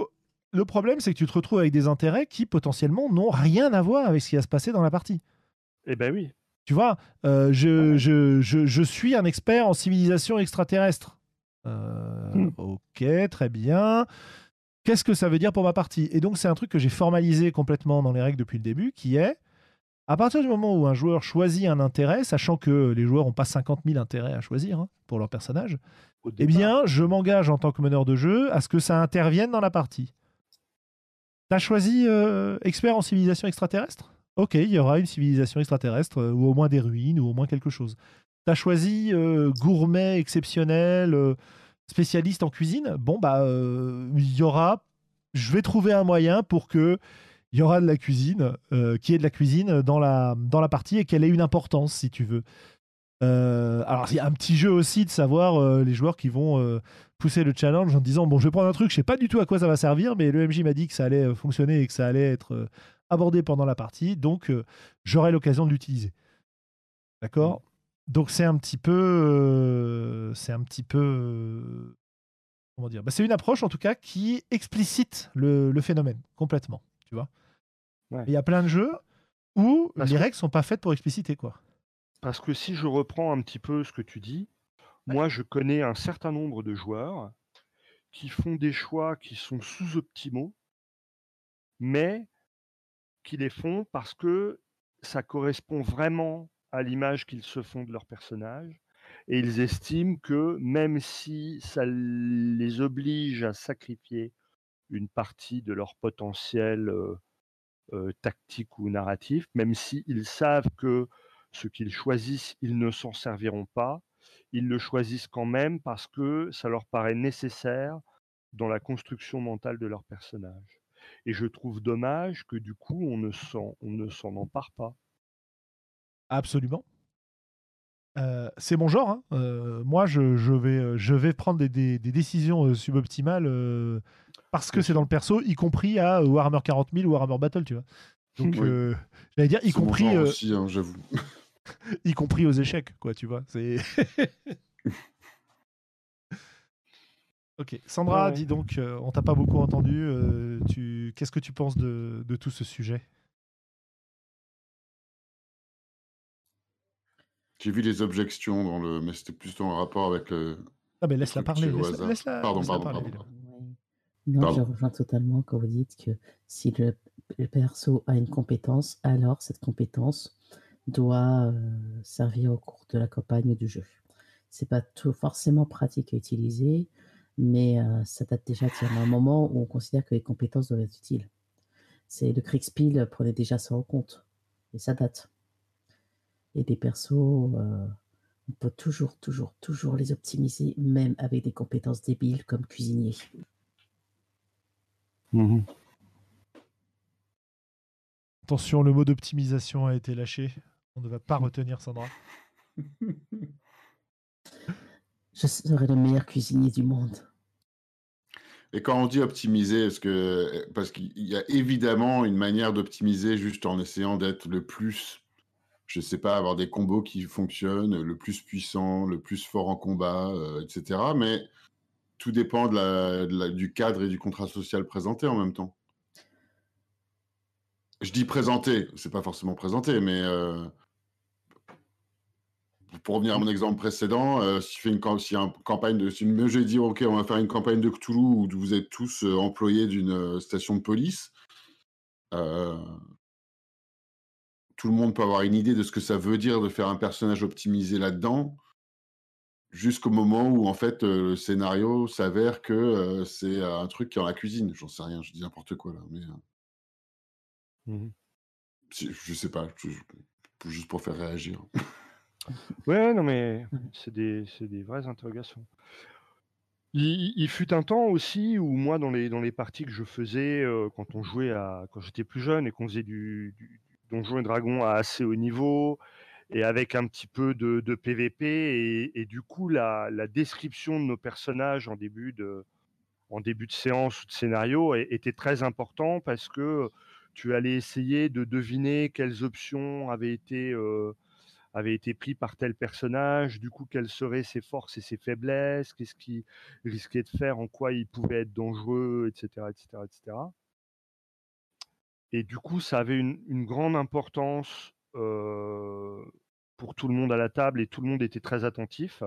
le 0.53 0.67
problème 0.67 1.01
c'est 1.01 1.15
que 1.15 1.19
tu 1.19 1.25
te 1.25 1.33
retrouves 1.33 1.61
avec 1.61 1.73
des 1.73 1.87
intérêts 1.87 2.27
qui 2.27 2.45
potentiellement 2.45 3.11
n'ont 3.11 3.31
rien 3.31 3.73
à 3.73 3.81
voir 3.81 4.07
avec 4.07 4.21
ce 4.21 4.29
qui 4.29 4.37
va 4.37 4.43
se 4.43 4.49
passer 4.49 4.73
dans 4.73 4.83
la 4.83 4.91
partie. 4.91 5.23
Eh 5.87 5.97
ben 5.97 6.13
oui. 6.13 6.31
Tu 6.67 6.75
vois, 6.75 6.99
euh, 7.25 7.51
je, 7.51 7.97
je, 7.97 8.43
je, 8.43 8.67
je, 8.67 8.83
suis 8.83 9.15
un 9.15 9.25
expert 9.25 9.67
en 9.67 9.73
civilisation 9.73 10.39
extraterrestre. 10.39 11.17
Euh, 11.67 12.35
hmm. 12.35 12.51
Ok, 12.59 13.31
très 13.31 13.49
bien. 13.49 14.05
Qu'est-ce 14.89 15.05
que 15.05 15.13
ça 15.13 15.29
veut 15.29 15.39
dire 15.39 15.53
pour 15.53 15.65
ma 15.65 15.75
partie 15.75 16.09
Et 16.13 16.21
donc 16.21 16.39
c'est 16.39 16.49
un 16.49 16.55
truc 16.55 16.71
que 16.71 16.79
j'ai 16.79 16.89
formalisé 16.89 17.53
complètement 17.53 18.03
dans 18.03 18.11
les 18.11 18.23
règles 18.23 18.39
depuis 18.39 18.57
le 18.57 18.63
début, 18.63 18.93
qui 18.97 19.17
est 19.17 19.37
à 20.07 20.17
partir 20.17 20.41
du 20.41 20.49
moment 20.49 20.75
où 20.75 20.87
un 20.87 20.95
joueur 20.95 21.23
choisit 21.23 21.67
un 21.67 21.79
intérêt, 21.79 22.25
sachant 22.25 22.57
que 22.57 22.95
les 22.97 23.05
joueurs 23.05 23.27
n'ont 23.27 23.35
pas 23.35 23.45
50 23.45 23.81
000 23.85 23.99
intérêts 23.99 24.33
à 24.33 24.41
choisir 24.41 24.81
hein, 24.81 24.89
pour 25.07 25.19
leur 25.19 25.29
personnage, 25.29 25.77
eh 26.39 26.47
bien, 26.47 26.87
je 26.87 27.05
m'engage 27.05 27.51
en 27.51 27.59
tant 27.59 27.71
que 27.71 27.83
meneur 27.83 28.07
de 28.07 28.17
jeu 28.17 28.51
à 28.51 28.63
ce 28.63 28.69
que 28.71 28.79
ça 28.79 29.03
intervienne 29.03 29.51
dans 29.51 29.61
la 29.61 29.71
partie. 29.71 30.15
T'as 31.51 31.59
choisi 31.59 32.07
euh, 32.09 32.57
expert 32.63 32.97
en 32.97 33.03
civilisation 33.03 33.47
extraterrestre? 33.47 34.15
Ok, 34.37 34.55
il 34.55 34.71
y 34.71 34.79
aura 34.79 34.99
une 34.99 35.05
civilisation 35.05 35.61
extraterrestre, 35.61 36.23
euh, 36.23 36.33
ou 36.33 36.47
au 36.47 36.55
moins 36.55 36.71
des 36.71 36.81
ruines, 36.81 37.21
ou 37.21 37.29
au 37.29 37.35
moins 37.35 37.47
quelque 37.47 37.69
chose. 37.69 37.95
T'as 38.47 38.55
choisi 38.55 39.11
euh, 39.13 39.51
gourmet 39.61 40.19
exceptionnel, 40.19 41.15
spécialiste 41.89 42.43
en 42.43 42.51
cuisine 42.51 42.97
Bon, 42.99 43.19
bah, 43.19 43.45
il 44.17 44.37
y 44.37 44.43
aura. 44.43 44.85
Je 45.35 45.53
vais 45.53 45.63
trouver 45.63 45.93
un 45.93 46.05
moyen 46.05 46.43
pour 46.43 46.69
que 46.69 46.99
il 47.53 47.59
y 47.59 47.63
aura 47.63 47.81
de 47.81 47.87
la 47.87 47.97
cuisine, 47.97 48.53
qui 49.01 49.15
est 49.15 49.19
de 49.19 49.23
la 49.23 49.31
cuisine 49.31 49.81
dans 49.83 49.99
la, 49.99 50.35
dans 50.37 50.61
la 50.61 50.69
partie 50.69 50.99
et 50.99 51.05
qu'elle 51.05 51.25
ait 51.25 51.29
une 51.29 51.41
importance, 51.41 51.95
si 51.95 52.11
tu 52.11 52.25
veux. 52.25 52.43
Euh, 53.23 53.83
alors, 53.87 54.07
il 54.11 54.17
y 54.17 54.21
a 54.21 54.27
un 54.27 54.33
petit 54.33 54.57
jeu 54.57 54.71
aussi 54.71 55.05
de 55.05 55.11
savoir 55.11 55.61
euh, 55.61 55.83
les 55.83 55.95
joueurs 55.95 56.17
qui 56.17 56.29
vont 56.29 56.61
euh, 56.61 56.81
pousser 57.19 57.43
le 57.43 57.53
challenge 57.57 57.95
en 57.95 58.01
disant 58.01 58.27
Bon, 58.27 58.39
je 58.39 58.45
vais 58.45 58.51
prendre 58.51 58.69
un 58.69 58.73
truc, 58.73 58.91
je 58.91 58.97
sais 58.97 59.03
pas 59.03 59.17
du 59.17 59.29
tout 59.29 59.41
à 59.41 59.47
quoi 59.47 59.59
ça 59.59 59.67
va 59.67 59.77
servir, 59.77 60.15
mais 60.17 60.31
le 60.31 60.47
MJ 60.47 60.63
m'a 60.63 60.75
dit 60.75 60.87
que 60.87 60.95
ça 60.95 61.05
allait 61.05 61.35
fonctionner 61.35 61.81
et 61.81 61.87
que 61.87 61.93
ça 61.93 62.07
allait 62.07 62.33
être 62.33 62.69
abordé 63.11 63.43
pendant 63.43 63.65
la 63.65 63.75
partie, 63.75 64.17
donc 64.17 64.53
j'aurai 65.05 65.33
l'occasion 65.33 65.67
de 65.67 65.71
l'utiliser. 65.71 66.13
D'accord? 67.23 67.63
Donc, 68.09 68.31
c'est 68.31 68.45
un 68.45 68.57
petit 68.57 68.79
peu. 68.79 70.33
c'est 70.35 70.53
un 70.53 70.63
petit 70.63 70.83
peu. 70.83 71.95
comment 72.75 72.89
dire? 72.89 73.03
Bah, 73.03 73.11
C'est 73.11 73.25
une 73.25 73.33
approche 73.33 73.63
en 73.63 73.69
tout 73.69 73.79
cas 73.79 73.95
qui 73.95 74.43
explicite 74.51 75.31
le, 75.35 75.79
phénomène 75.81 76.21
complètement, 76.35 76.83
tu 77.07 77.15
vois? 77.15 77.29
Il 78.27 78.33
y 78.33 78.37
a 78.37 78.43
plein 78.43 78.63
de 78.63 78.69
jeux 78.69 78.93
où 79.55 79.93
les 79.97 80.17
règles 80.17 80.35
sont 80.35 80.49
pas 80.49 80.63
faites 80.63 80.81
pour 80.81 80.93
expliciter 80.93 81.37
quoi. 81.37 81.61
Parce 82.23 82.41
que 82.41 82.55
si 82.55 82.75
je 82.75 82.87
reprends 82.87 83.33
un 83.33 83.43
petit 83.43 83.59
peu 83.59 83.85
ce 83.85 83.93
que 83.93 84.01
tu 84.01 84.21
dis, 84.21 84.49
moi 85.07 85.29
je 85.29 85.43
connais 85.43 85.83
un 85.83 85.95
certain 85.95 86.33
nombre 86.33 86.63
de 86.63 86.75
joueurs 86.75 87.31
qui 88.13 88.31
font 88.31 88.57
des 88.57 88.73
choix 88.73 89.17
qui 89.17 89.37
sont 89.37 89.61
sous-optimaux, 89.61 90.55
mais 91.81 92.27
qui 93.25 93.37
les 93.37 93.51
font 93.51 93.85
parce 93.93 94.15
que 94.15 94.61
ça 95.03 95.23
correspond 95.23 95.83
vraiment 95.83 96.49
à 96.73 96.83
l'image 96.83 97.27
qu'ils 97.27 97.43
se 97.43 97.63
font 97.63 97.85
de 97.85 97.93
leur 97.93 98.07
personnage. 98.07 98.81
Et 99.27 99.39
ils 99.39 99.61
estiment 99.61 100.17
que 100.17 100.57
même 100.61 101.01
si 101.01 101.61
ça 101.61 101.85
les 101.87 102.81
oblige 102.81 103.43
à 103.43 103.55
sacrifier 103.55 104.33
une 104.91 105.09
partie 105.09 105.63
de 105.63 105.73
leur 105.73 105.95
potentiel 105.97 106.91
tactique 108.21 108.79
ou 108.79 108.91
narratif, 108.91 109.47
même 109.55 109.75
s'ils 109.75 110.27
savent 110.27 110.69
que 110.77 111.09
ce 111.53 111.69
qu'ils 111.69 111.93
choisissent, 111.93 112.57
ils 112.61 112.79
ne 112.79 112.91
s'en 112.91 113.13
serviront 113.13 113.67
pas. 113.75 114.03
Ils 114.53 114.69
le 114.69 114.79
choisissent 114.79 115.29
quand 115.29 115.47
même 115.47 115.81
parce 115.81 116.07
que 116.07 116.51
ça 116.53 116.69
leur 116.69 116.85
paraît 116.87 117.15
nécessaire 117.15 117.99
dans 118.53 118.69
la 118.69 118.81
construction 118.81 119.41
mentale 119.41 119.79
de 119.79 119.87
leur 119.87 120.05
personnage. 120.05 120.81
Et 121.25 121.33
je 121.33 121.47
trouve 121.47 121.81
dommage 121.81 122.45
que 122.45 122.57
du 122.57 122.75
coup, 122.75 123.09
on 123.11 123.17
ne 123.17 123.31
s'en 123.31 124.37
empare 124.37 124.71
pas. 124.77 124.95
Absolument. 126.29 126.85
Euh, 128.19 128.51
c'est 128.57 128.77
mon 128.77 128.89
genre. 128.89 129.11
Hein. 129.11 129.23
Euh, 129.33 129.83
moi, 129.85 130.07
je, 130.07 130.21
vais, 130.21 130.71
euh, 130.71 130.99
je 130.99 131.15
vais 131.15 131.33
prendre 131.33 131.65
des, 131.65 131.99
décisions 131.99 132.75
suboptimales 132.75 134.01
parce 134.51 134.71
que 134.71 134.81
c'est 134.81 134.93
dans 134.93 135.03
le 135.03 135.07
perso, 135.07 135.43
y 135.43 135.55
compris 135.55 135.99
à 135.99 136.23
Warhammer 136.23 136.61
40 136.65 136.89
000 136.93 137.07
ou 137.07 137.13
Warhammer 137.13 137.39
Battle, 137.39 137.65
tu 137.65 137.75
vois. 137.75 137.85
Donc, 138.39 138.55
j'allais 138.55 139.49
dire, 139.49 139.61
y 139.63 139.73
compris. 139.73 140.17
Aussi, 140.17 140.55
hein, 140.55 140.67
j'avoue. 140.69 140.97
y 142.05 142.13
compris 142.13 142.47
aux 142.47 142.53
échecs, 142.53 142.95
quoi, 142.99 143.15
tu 143.15 143.27
vois. 143.27 143.43
C'est. 143.47 143.79
ok, 147.59 147.81
Sandra, 147.87 148.31
dis 148.31 148.47
donc, 148.47 148.79
euh, 148.79 148.99
on 149.03 149.11
t'a 149.11 149.23
pas 149.23 149.35
beaucoup 149.35 149.59
entendu. 149.59 150.03
Euh, 150.03 150.61
tu... 150.69 151.13
Qu'est-ce 151.17 151.33
que 151.33 151.41
tu 151.41 151.53
penses 151.53 151.77
de, 151.77 152.25
de 152.27 152.37
tout 152.37 152.51
ce 152.51 152.65
sujet? 152.65 153.03
J'ai 157.59 157.71
vu 157.71 157.83
les 157.83 158.03
objections 158.03 158.65
dans 158.65 158.79
le, 158.79 159.01
mais 159.01 159.13
c'était 159.13 159.33
plus 159.33 159.61
en 159.61 159.77
rapport 159.77 160.13
avec 160.13 160.31
le. 160.31 160.59
Ah 161.01 161.07
ben 161.07 161.19
laisse-la 161.19 161.43
parler. 161.43 161.71
Laisse, 161.71 162.25
la 162.25 162.41
pardon, 162.41 162.63
pardon, 162.63 162.85
pardon. 162.85 163.25
Non, 164.29 164.53
je 164.53 164.61
rejoins 164.61 164.91
totalement 164.91 165.43
quand 165.43 165.59
vous 165.59 165.67
dites 165.67 165.97
que 165.97 166.11
si 166.47 166.71
le, 166.73 166.95
perso 167.47 168.05
a 168.07 168.15
une 168.15 168.29
compétence, 168.29 168.99
alors 169.03 169.41
cette 169.41 169.59
compétence 169.59 170.39
doit 170.87 171.47
euh, 171.47 172.01
servir 172.03 172.53
au 172.53 172.59
cours 172.59 172.85
de 172.91 172.99
la 172.99 173.07
campagne 173.07 173.51
ou 173.51 173.55
du 173.55 173.69
jeu. 173.69 173.85
C'est 174.51 174.69
pas 174.69 174.83
tout 174.83 175.13
forcément 175.13 175.65
pratique 175.65 176.13
à 176.13 176.17
utiliser, 176.17 176.89
mais 177.39 177.81
euh, 177.81 178.05
ça 178.05 178.25
date 178.27 178.47
déjà 178.47 178.67
d'un 178.83 179.07
moment 179.07 179.51
où 179.51 179.63
on 179.63 179.67
considère 179.67 180.05
que 180.05 180.15
les 180.15 180.23
compétences 180.23 180.69
doivent 180.69 180.81
être 180.81 180.99
utiles. 180.99 181.29
C'est 182.07 182.33
le 182.33 182.43
Kriegspiel 182.43 183.09
prenait 183.11 183.33
déjà 183.33 183.59
ça 183.59 183.75
en 183.75 183.83
compte, 183.83 184.25
et 184.75 184.79
ça 184.79 184.93
date. 184.93 185.31
Et 186.55 186.65
des 186.65 186.77
persos, 186.77 187.13
euh, 187.13 187.87
on 188.49 188.53
peut 188.59 188.71
toujours, 188.71 189.17
toujours, 189.17 189.55
toujours 189.61 189.97
les 189.97 190.13
optimiser, 190.13 190.75
même 190.77 191.15
avec 191.19 191.45
des 191.45 191.53
compétences 191.53 192.03
débiles 192.03 192.45
comme 192.45 192.67
cuisinier. 192.67 193.17
Mmh 195.33 195.61
Attention, 198.45 198.83
le 198.83 198.95
mot 198.95 199.05
d'optimisation 199.05 199.87
a 199.87 199.95
été 199.95 200.15
lâché. 200.15 200.55
On 200.97 201.03
ne 201.03 201.09
va 201.09 201.19
pas 201.19 201.37
retenir 201.39 201.83
Sandra. 201.83 202.07
Je 205.35 205.47
serai 205.47 205.87
le 205.87 205.97
meilleur 205.97 206.25
cuisinier 206.25 206.71
du 206.71 206.83
monde. 206.83 207.15
Et 208.73 208.83
quand 208.83 209.03
on 209.03 209.07
dit 209.07 209.21
optimiser, 209.21 209.87
est-ce 209.87 210.01
que 210.01 210.67
parce 210.75 210.93
qu'il 210.93 211.13
y 211.15 211.37
a 211.37 211.45
évidemment 211.51 212.25
une 212.25 212.37
manière 212.37 212.73
d'optimiser 212.73 213.37
juste 213.37 213.67
en 213.67 213.79
essayant 213.79 214.17
d'être 214.17 214.49
le 214.49 214.65
plus, 214.65 215.23
je 215.89 216.01
sais 216.01 216.19
pas, 216.19 216.37
avoir 216.37 216.55
des 216.55 216.71
combos 216.71 217.03
qui 217.03 217.23
fonctionnent, 217.23 218.01
le 218.01 218.17
plus 218.17 218.41
puissant, 218.43 219.07
le 219.07 219.21
plus 219.21 219.45
fort 219.45 219.69
en 219.69 219.77
combat, 219.77 220.29
euh, 220.29 220.63
etc. 220.63 221.01
Mais 221.17 221.43
tout 222.19 222.31
dépend 222.31 222.69
du 222.69 223.73
cadre 223.73 224.03
et 224.03 224.09
du 224.09 224.19
contrat 224.19 224.47
social 224.47 224.87
présenté 224.87 225.27
en 225.27 225.37
même 225.37 225.53
temps. 225.53 225.75
Je 228.01 228.13
dis 228.13 228.25
présenté, 228.25 228.87
c'est 228.95 229.11
pas 229.11 229.23
forcément 229.23 229.55
présenté, 229.55 230.01
mais 230.01 230.21
euh, 230.21 230.65
pour 233.03 233.17
revenir 233.17 233.35
à 233.35 233.39
mon 233.39 233.49
exemple 233.49 233.77
précédent, 233.77 234.41
euh, 234.41 234.61
si, 234.61 234.79
fais 234.79 234.91
une, 234.91 235.01
campagne 235.01 235.99
de, 235.99 236.11
si 236.11 236.27
j'ai 236.49 236.65
dit 236.65 236.79
ok, 236.79 237.05
on 237.09 237.17
va 237.17 237.25
faire 237.25 237.39
une 237.39 237.49
campagne 237.49 237.81
de 237.81 237.91
Cthulhu 237.91 238.19
où 238.19 238.49
vous 238.53 238.75
êtes 238.75 238.89
tous 238.91 239.25
euh, 239.25 239.35
employés 239.37 239.89
d'une 239.89 240.41
station 240.41 240.77
de 240.77 240.81
police, 240.81 241.33
tout 244.79 244.89
le 244.89 244.95
monde 244.95 245.15
peut 245.15 245.23
avoir 245.23 245.43
une 245.43 245.55
idée 245.55 245.75
de 245.75 245.83
ce 245.83 245.93
que 245.93 246.01
ça 246.01 246.17
veut 246.17 246.39
dire 246.39 246.61
de 246.61 246.69
faire 246.69 246.89
un 246.89 246.97
personnage 246.97 247.43
optimisé 247.43 247.99
là-dedans 247.99 248.57
jusqu'au 249.71 250.09
moment 250.09 250.49
où 250.49 250.67
en 250.67 250.73
fait 250.73 251.03
le 251.03 251.37
scénario 251.37 252.07
s'avère 252.07 252.63
que 252.63 253.25
c'est 253.25 253.63
un 253.63 253.87
truc 253.89 254.09
qui 254.09 254.19
est 254.19 254.23
dans 254.23 254.27
la 254.27 254.33
cuisine. 254.33 254.73
J'en 254.75 254.89
sais 254.89 255.03
rien, 255.03 255.21
je 255.21 255.33
dis 255.33 255.41
n'importe 255.41 255.75
quoi 255.75 255.93
là, 255.93 256.01
mais 256.11 256.21
mmh 257.87 258.09
je 258.91 259.35
sais 259.35 259.51
pas, 259.51 259.69
juste 260.65 260.89
pour 260.89 261.03
faire 261.03 261.19
réagir. 261.19 261.63
ouais, 262.87 263.13
non 263.13 263.23
mais 263.23 263.67
c'est 263.93 264.15
des, 264.15 264.45
des 264.61 264.83
vraies 264.83 265.07
interrogations. 265.07 265.67
Il, 266.95 267.49
fut 267.49 267.75
un 267.75 267.83
temps 267.83 268.07
aussi 268.07 268.59
où 268.59 268.67
moi, 268.67 268.99
dans 268.99 269.11
les, 269.11 269.29
dans 269.29 269.43
les 269.43 269.53
parties 269.53 269.85
que 269.85 269.91
je 269.91 270.05
faisais 270.05 270.65
quand 270.97 271.15
on 271.15 271.23
jouait 271.23 271.51
à, 271.51 271.87
quand 271.91 272.01
j'étais 272.01 272.25
plus 272.25 272.41
jeune 272.41 272.67
et 272.67 272.71
qu'on 272.71 272.89
faisait 272.89 273.03
du, 273.03 273.55
du 273.59 273.79
Donjon 274.11 274.39
et 274.39 274.43
Dragon 274.43 274.85
à 274.85 274.93
assez 274.93 275.25
haut 275.25 275.35
niveau, 275.35 275.99
et 276.51 276.63
avec 276.65 276.95
un 276.95 277.07
petit 277.07 277.27
peu 277.27 277.55
de, 277.55 277.95
PVP. 277.95 279.11
Et, 279.15 279.25
du 279.27 279.43
coup, 279.43 279.69
la, 279.69 280.11
description 280.27 280.99
de 280.99 281.05
nos 281.05 281.17
personnages 281.17 281.89
en 281.89 281.97
début 281.97 282.33
de, 282.33 282.65
en 283.31 283.41
début 283.41 283.67
de 283.67 283.73
séance 283.73 284.23
ou 284.23 284.27
de 284.27 284.33
scénario 284.33 284.95
était 284.95 285.33
très 285.33 285.63
important 285.63 286.21
parce 286.21 286.49
que 286.49 286.91
tu 287.35 287.55
allais 287.55 287.75
essayer 287.75 288.29
de 288.29 288.45
deviner 288.45 289.11
quelles 289.11 289.45
options 289.45 290.11
avaient 290.11 290.33
été, 290.33 290.73
euh, 290.73 291.13
été 291.85 292.15
prises 292.15 292.35
par 292.35 292.57
tel 292.57 292.75
personnage, 292.75 293.61
du 293.61 293.71
coup, 293.71 293.87
quelles 293.89 294.09
seraient 294.09 294.43
ses 294.43 294.61
forces 294.61 294.99
et 294.99 295.01
ses 295.01 295.17
faiblesses, 295.17 295.93
qu'est-ce 295.93 296.15
qu'il 296.15 296.43
risquait 296.85 297.23
de 297.23 297.29
faire, 297.29 297.59
en 297.59 297.69
quoi 297.69 297.93
il 297.93 298.07
pouvait 298.07 298.41
être 298.41 298.53
dangereux, 298.53 299.29
etc. 299.29 299.67
etc., 299.71 300.03
etc. 300.05 300.37
Et 302.33 302.43
du 302.43 302.57
coup, 302.59 302.81
ça 302.81 302.99
avait 302.99 303.19
une, 303.19 303.65
grande 303.65 303.97
importance 303.97 304.95
pour 305.13 306.95
tout 306.95 307.09
le 307.09 307.15
monde 307.15 307.33
à 307.33 307.37
la 307.37 307.49
table 307.49 307.81
et 307.81 307.87
tout 307.87 308.01
le 308.01 308.09
monde 308.09 308.23
était 308.23 308.41
très 308.41 308.65
attentif. 308.65 309.23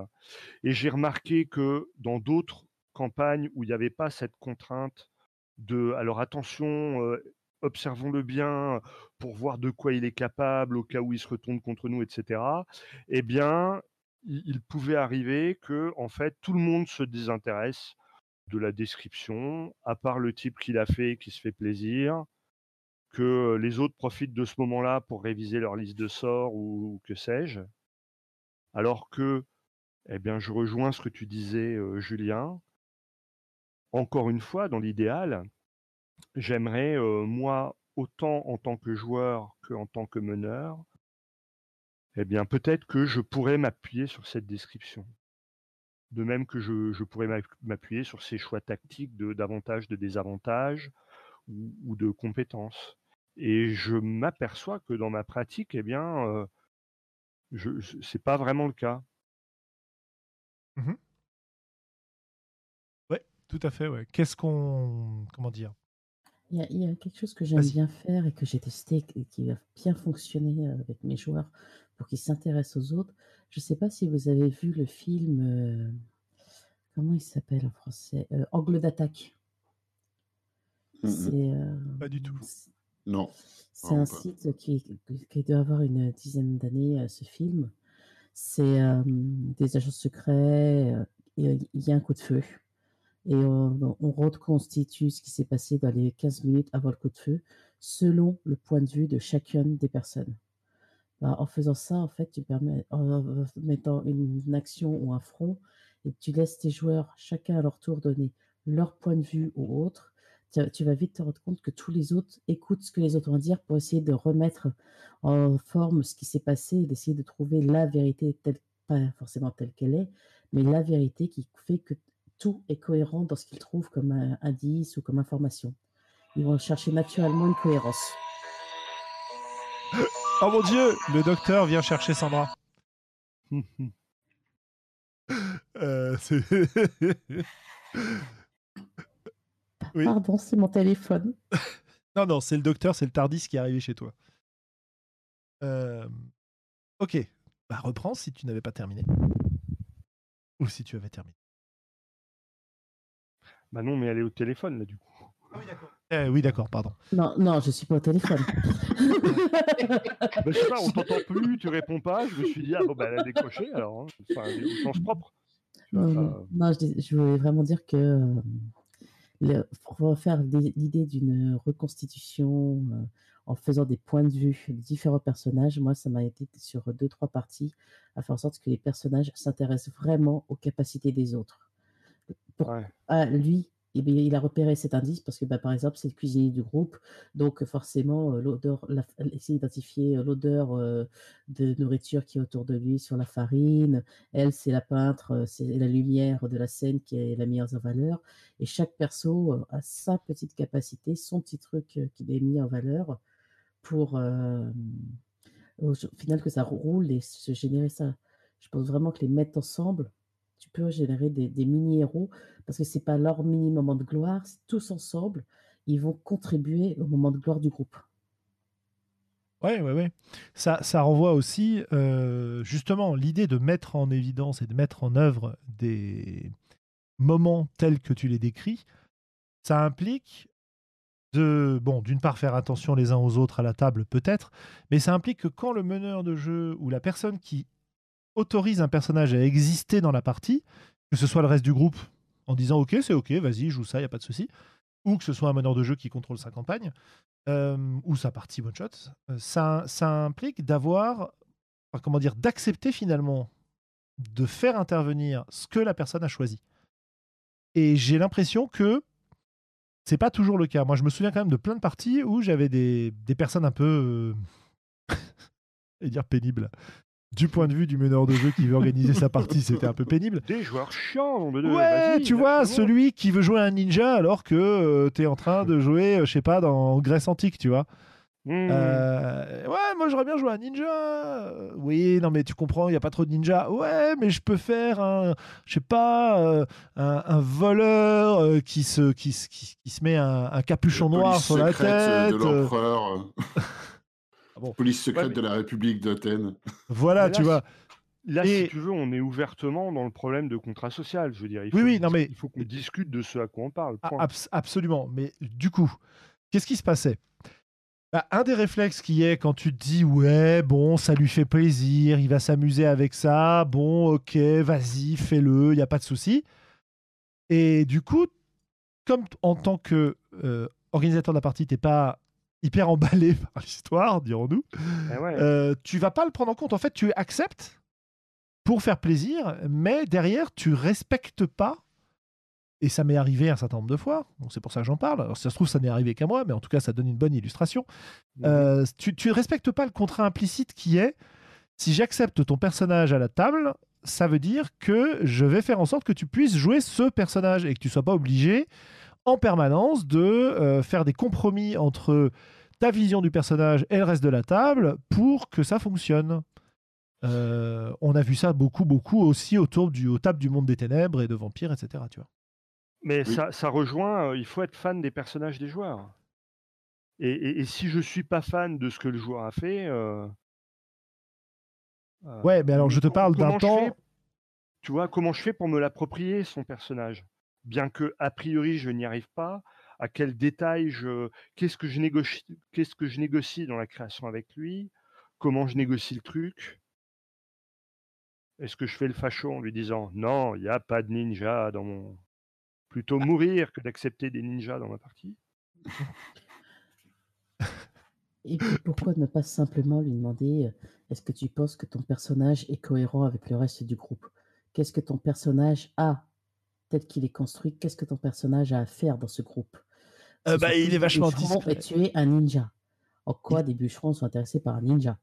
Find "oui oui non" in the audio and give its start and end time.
301.78-302.10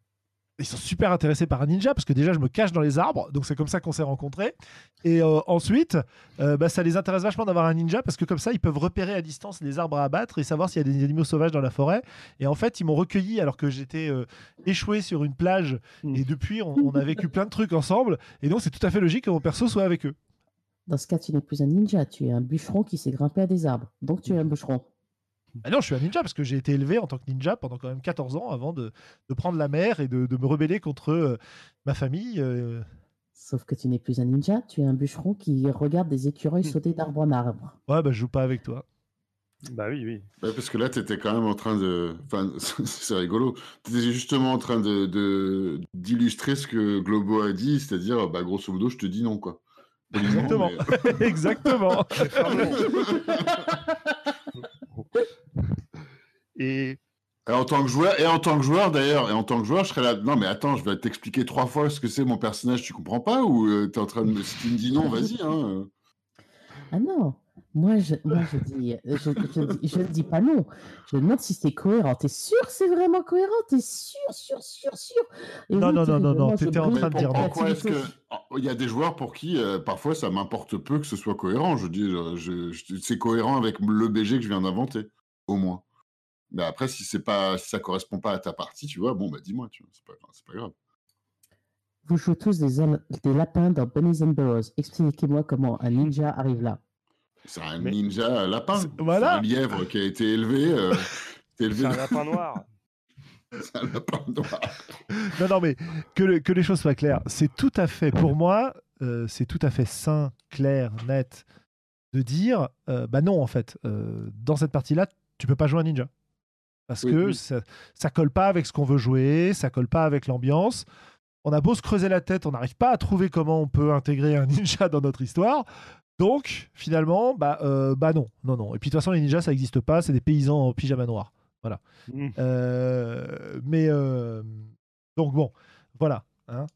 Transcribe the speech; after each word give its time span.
Ils 0.61 0.67
sont 0.67 0.77
super 0.77 1.13
intéressés 1.13 1.47
par 1.47 1.63
un 1.63 1.67
ninja 1.67 1.95
parce 1.95 2.05
que 2.05 2.13
déjà 2.13 2.33
je 2.33 2.41
me 2.41 2.49
cache 2.49 2.73
dans 2.73 2.81
les 2.81 2.99
arbres, 2.99 3.31
donc 3.31 3.47
c'est 3.47 3.55
comme 3.55 3.69
ça 3.69 3.79
qu'on 3.79 3.93
s'est 3.93 4.03
rencontrés. 4.03 4.55
Et 5.05 5.23
euh, 5.23 5.39
ensuite, 5.47 5.97
euh, 6.41 6.57
bah, 6.57 6.69
ça 6.69 6.83
les 6.83 6.97
intéresse 6.97 7.23
vachement 7.23 7.45
d'avoir 7.45 7.67
un 7.67 7.75
ninja 7.75 8.03
parce 8.03 8.17
que 8.17 8.25
comme 8.25 8.39
ça 8.39 8.51
ils 8.51 8.59
peuvent 8.59 8.77
repérer 8.79 9.15
à 9.15 9.23
distance 9.23 9.61
les 9.61 9.79
arbres 9.79 9.99
à 9.99 10.05
abattre 10.05 10.39
et 10.39 10.43
savoir 10.43 10.69
s'il 10.69 10.85
y 10.85 10.91
a 10.91 10.93
des 10.93 11.05
animaux 11.05 11.23
sauvages 11.23 11.53
dans 11.53 11.61
la 11.61 11.71
forêt. 11.71 12.03
Et 12.41 12.49
en 12.49 12.57
fait, 12.57 12.81
ils 12.81 12.85
m'ont 12.85 12.97
recueilli 12.97 13.41
alors 13.41 13.57
que 13.57 13.71
j'étais 13.71 14.09
euh, 14.09 14.25
échoué 14.67 15.01
sur 15.01 15.23
une 15.23 15.35
plage 15.35 15.79
Mm. 16.03 16.17
et 16.17 16.25
depuis 16.25 16.61
on, 16.63 16.75
on 16.75 16.91
a 16.93 17.05
vécu 17.05 17.29
plein 17.29 17.45
de 17.45 17.51
trucs 17.51 17.73
ensemble. 17.73 18.19
Et 18.43 18.49
donc 18.49 18.61
c'est 18.61 18.71
tout 18.71 18.85
à 18.85 18.91
fait 18.91 19.01
logique 19.01 19.25
que 19.25 19.31
mon 19.31 19.41
perso 19.41 19.69
soit 19.69 19.85
avec 19.85 20.07
eux. 20.07 20.15
Dans 20.89 20.97
ce 20.97 21.07
cas, 21.07 21.19
tu 21.19 21.33
n'es 21.33 21.41
plus 21.41 21.63
un 21.63 21.67
ninja, 21.67 22.05
tu 22.07 22.25
es 22.27 22.33
un 22.33 22.41
bûcheron 22.41 22.83
qui 22.83 22.99
s'est 22.99 23.11
grimpé 23.11 23.43
à 23.43 23.47
des 23.47 23.67
arbres. 23.67 23.93
Donc 24.03 24.23
tu 24.23 24.33
es 24.33 24.39
un 24.39 24.45
bûcheron. 24.45 24.83
Ah 25.65 25.71
non, 25.71 25.81
je 25.81 25.87
suis 25.87 25.95
un 25.95 25.99
ninja 26.01 26.21
parce 26.21 26.35
que 26.35 26.43
j'ai 26.43 26.57
été 26.57 26.73
élevé 26.73 26.99
en 26.99 27.07
tant 27.07 27.19
que 27.19 27.25
ninja 27.31 27.57
pendant 27.57 27.79
quand 27.79 27.89
même 27.89 28.01
14 28.01 28.37
ans 28.37 28.51
avant 28.51 28.73
de, 28.73 28.93
de 29.29 29.35
prendre 29.35 29.59
la 29.59 29.69
mer 29.69 30.01
et 30.01 30.09
de, 30.09 30.27
de 30.27 30.37
me 30.37 30.47
rebeller 30.47 30.81
contre 30.81 31.11
euh, 31.13 31.37
ma 31.87 31.95
famille. 31.95 32.41
euh. 32.41 32.83
Sauf 33.33 33.65
que 33.65 33.75
tu 33.75 33.89
n'es 33.89 33.99
plus 33.99 34.21
un 34.21 34.25
ninja, 34.27 34.63
tu 34.63 34.81
es 34.81 34.85
un 34.85 34.95
bûcheron 34.95 35.35
qui 35.35 35.71
regarde 35.71 36.09
des 36.09 36.27
écureuils 36.29 36.65
sauter 36.65 36.93
d'arbre 36.93 37.21
en 37.21 37.31
arbre. 37.31 37.73
Ouais, 37.89 38.03
bah 38.03 38.11
je 38.11 38.19
joue 38.21 38.29
pas 38.29 38.43
avec 38.43 38.63
toi. 38.63 38.85
Bah 39.73 39.89
oui, 39.91 40.05
oui. 40.05 40.23
Ouais, 40.43 40.53
parce 40.55 40.71
que 40.71 40.79
là, 40.79 40.89
tu 40.89 41.01
étais 41.01 41.19
quand 41.19 41.33
même 41.35 41.47
en 41.47 41.55
train 41.55 41.77
de. 41.77 42.15
Enfin, 42.27 42.53
c'est 42.85 43.15
rigolo. 43.17 43.55
Tu 43.83 43.91
étais 43.91 44.13
justement 44.13 44.53
en 44.53 44.59
train 44.59 44.79
de 44.81 45.07
de- 45.07 45.81
d'illustrer 45.95 46.55
ce 46.55 46.67
que 46.69 47.01
Globo 47.01 47.41
a 47.43 47.53
dit, 47.53 47.81
c'est-à-dire, 47.81 48.29
bah, 48.29 48.43
grosso 48.45 48.73
modo, 48.73 48.89
je 48.89 48.99
te 48.99 49.07
dis 49.07 49.23
non, 49.23 49.39
quoi. 49.39 49.61
Exactement. 50.15 50.71
Mais- 51.21 51.27
Exactement. 51.27 52.05
Et 56.61 56.99
Et 57.49 57.53
en 57.53 57.65
tant 57.65 57.83
que 57.83 57.89
joueur, 57.89 58.19
et 58.21 58.27
en 58.27 58.39
tant 58.39 58.59
que 58.59 58.65
joueur 58.65 58.91
d'ailleurs, 58.91 59.31
et 59.31 59.33
en 59.33 59.43
tant 59.45 59.61
que 59.61 59.67
joueur, 59.67 59.85
je 59.85 59.91
serais 59.91 60.03
là. 60.03 60.15
Non, 60.15 60.37
mais 60.37 60.47
attends, 60.47 60.77
je 60.77 60.85
vais 60.85 60.97
t'expliquer 60.99 61.45
trois 61.45 61.67
fois 61.67 61.89
ce 61.89 62.01
que 62.01 62.09
c'est 62.09 62.25
mon 62.25 62.37
personnage. 62.39 62.83
Tu 62.83 62.93
comprends 62.93 63.21
pas 63.21 63.43
ou 63.43 63.69
tu 63.87 63.91
t'es 63.93 63.99
en 64.01 64.07
train 64.07 64.25
de 64.25 64.33
me. 64.33 64.43
Si 64.43 64.57
tu 64.59 64.69
me 64.69 64.77
dis 64.77 64.93
non, 64.93 65.09
vas-y. 65.09 65.41
Hein. 65.43 65.51
euh. 65.51 65.85
Ah 66.93 66.99
non, 66.99 67.35
moi 67.75 67.99
je, 67.99 68.15
moi, 68.25 68.41
je 68.53 68.59
dis, 68.59 68.97
je, 69.05 69.17
je, 69.17 69.61
dis- 69.63 69.89
je 69.89 69.99
ne 69.99 70.05
dis 70.05 70.23
pas 70.23 70.41
non. 70.41 70.67
Je 71.11 71.17
demande 71.17 71.41
si 71.41 71.55
c'est 71.55 71.73
cohérent. 71.73 72.15
T'es 72.15 72.29
sûr 72.29 72.61
que 72.63 72.71
c'est 72.73 72.89
vraiment 72.89 73.23
cohérent? 73.23 73.51
T'es 73.69 73.81
sûr, 73.81 74.19
sûr, 74.33 74.63
sûr, 74.63 74.97
sûr? 74.97 75.23
Et 75.69 75.77
Non, 75.77 75.89
oui, 75.89 75.95
non, 75.95 76.05
non, 76.07 76.21
non, 76.21 76.35
non, 76.35 76.57
t'étais 76.57 76.79
en 76.79 76.91
train 76.91 77.09
de 77.11 77.17
dire 77.17 77.33
non. 77.33 77.43
Pourquoi 77.45 77.71
est-ce 77.71 77.85
que 77.85 78.03
oh, 78.31 78.59
il 78.59 78.65
y 78.65 78.69
a 78.69 78.75
des 78.75 78.89
joueurs 78.89 79.17
pour 79.17 79.33
qui 79.35 79.57
euh, 79.59 79.79
parfois 79.79 80.15
ça 80.15 80.31
m'importe 80.31 80.77
peu 80.77 80.99
que 80.99 81.07
ce 81.07 81.17
soit 81.17 81.35
cohérent. 81.35 81.77
Je 81.77 81.87
dis, 81.89 82.11
je- 82.11 82.37
je- 82.37 82.73
je- 82.73 82.97
c'est 82.97 83.19
cohérent 83.19 83.57
avec 83.57 83.79
le 83.81 84.09
BG 84.09 84.37
que 84.37 84.43
je 84.43 84.49
viens 84.49 84.63
d'inventer, 84.63 85.09
au 85.47 85.57
moins. 85.57 85.83
Mais 86.51 86.63
après, 86.65 86.89
si 86.89 87.05
c'est 87.05 87.23
pas, 87.23 87.59
si 87.59 87.69
ça 87.69 87.79
correspond 87.79 88.21
pas 88.21 88.33
à 88.33 88.39
ta 88.39 88.53
partie, 88.55 88.87
tu 88.87 89.01
vois, 89.01 89.13
bon 89.15 89.29
bah 89.29 89.39
dis-moi, 89.43 89.69
tu 89.71 89.83
vois, 89.83 89.91
c'est 89.93 90.05
pas, 90.05 90.15
grave. 90.55 90.73
Vous 92.05 92.17
jouez 92.17 92.37
tous 92.37 92.59
des, 92.59 92.81
hommes- 92.81 93.01
des 93.23 93.35
lapins 93.35 93.71
dans 93.71 93.85
Bunnies 93.85 94.23
and 94.23 94.29
Burrows. 94.29 94.71
Expliquez-moi 94.79 95.45
comment 95.45 95.81
un 95.83 95.91
ninja 95.91 96.31
arrive 96.31 96.63
là. 96.63 96.81
C'est 97.49 97.63
un 97.63 97.79
Mais- 97.79 97.91
ninja 97.91 98.47
lapin. 98.47 98.77
C'est- 98.81 98.91
voilà. 98.99 99.37
Un 99.39 99.41
lièvre 99.43 99.85
qui 99.87 99.99
a 99.99 100.05
été 100.05 100.33
élevé. 100.35 100.71
euh, 100.73 100.95
élevé 101.61 101.81
c'est 101.81 101.87
un 101.87 101.97
lapin 101.97 102.25
noir. 102.25 102.63
c'est 103.61 103.77
un 103.77 103.87
lapin 103.87 104.21
noir. 104.29 104.61
Non, 105.41 105.49
non, 105.49 105.61
mais 105.61 105.77
que, 106.15 106.25
le- 106.25 106.39
que 106.41 106.53
les 106.53 106.63
choses 106.63 106.81
soient 106.81 106.95
claires. 106.95 107.21
C'est 107.27 107.53
tout 107.55 107.73
à 107.77 107.87
fait, 107.87 108.11
pour 108.11 108.37
moi, 108.37 108.75
euh, 109.03 109.27
c'est 109.29 109.47
tout 109.47 109.59
à 109.63 109.71
fait 109.71 109.87
sain, 109.87 110.33
clair, 110.51 110.93
net 111.07 111.45
de 112.13 112.23
dire, 112.23 112.69
euh, 112.89 113.07
bah 113.07 113.21
non, 113.23 113.43
en 113.43 113.47
fait, 113.47 113.79
euh, 113.85 114.29
dans 114.35 114.57
cette 114.57 114.73
partie-là, 114.73 115.07
tu 115.39 115.47
peux 115.47 115.57
pas 115.57 115.67
jouer 115.67 115.81
un 115.81 115.85
ninja. 115.85 116.09
Parce 116.87 117.05
Oui, 117.05 117.13
que 117.13 117.25
oui. 117.27 117.35
Ça, 117.35 117.61
ça 117.95 118.11
colle 118.11 118.31
pas 118.31 118.47
avec 118.49 118.67
ce 118.67 118.73
qu'on 118.73 118.85
veut 118.85 118.97
jouer, 118.99 119.53
ça 119.55 119.69
colle 119.71 119.89
pas 119.89 120.05
avec 120.05 120.27
l'ambiance. 120.27 120.85
On 121.45 121.53
a 121.53 121.61
beau 121.61 121.75
se 121.75 121.83
creuser 121.83 122.09
la 122.09 122.21
tête, 122.23 122.45
on 122.47 122.51
n'arrive 122.53 122.77
pas 122.77 122.91
à 122.91 122.97
trouver 122.99 123.29
comment 123.31 123.61
on 123.63 123.69
peut 123.69 123.93
intégrer 123.93 124.37
un 124.37 124.47
ninja 124.47 124.89
dans 124.89 125.01
notre 125.03 125.21
histoire. 125.23 125.65
Donc, 126.19 126.69
finalement, 126.75 127.35
bah, 127.35 127.59
euh, 127.63 127.95
bah 127.95 128.13
non, 128.13 128.29
non, 128.45 128.57
non. 128.57 128.75
Et 128.75 128.79
puis 128.79 128.91
de 128.91 128.93
toute 128.93 129.01
façon, 129.01 129.13
les 129.13 129.21
ninjas, 129.21 129.43
ça 129.43 129.51
n'existe 129.53 129.81
pas, 129.81 130.03
c'est 130.03 130.13
des 130.13 130.21
paysans 130.21 130.69
en 130.69 130.73
pyjama 130.73 131.07
noir. 131.07 131.33
Mm. 132.13 132.29
Euh, 132.39 133.61
mais 133.65 133.89
euh, 133.91 134.43
donc 135.17 135.35
bon, 135.35 135.53
voilà. 135.99 136.25
hein. 136.49 136.67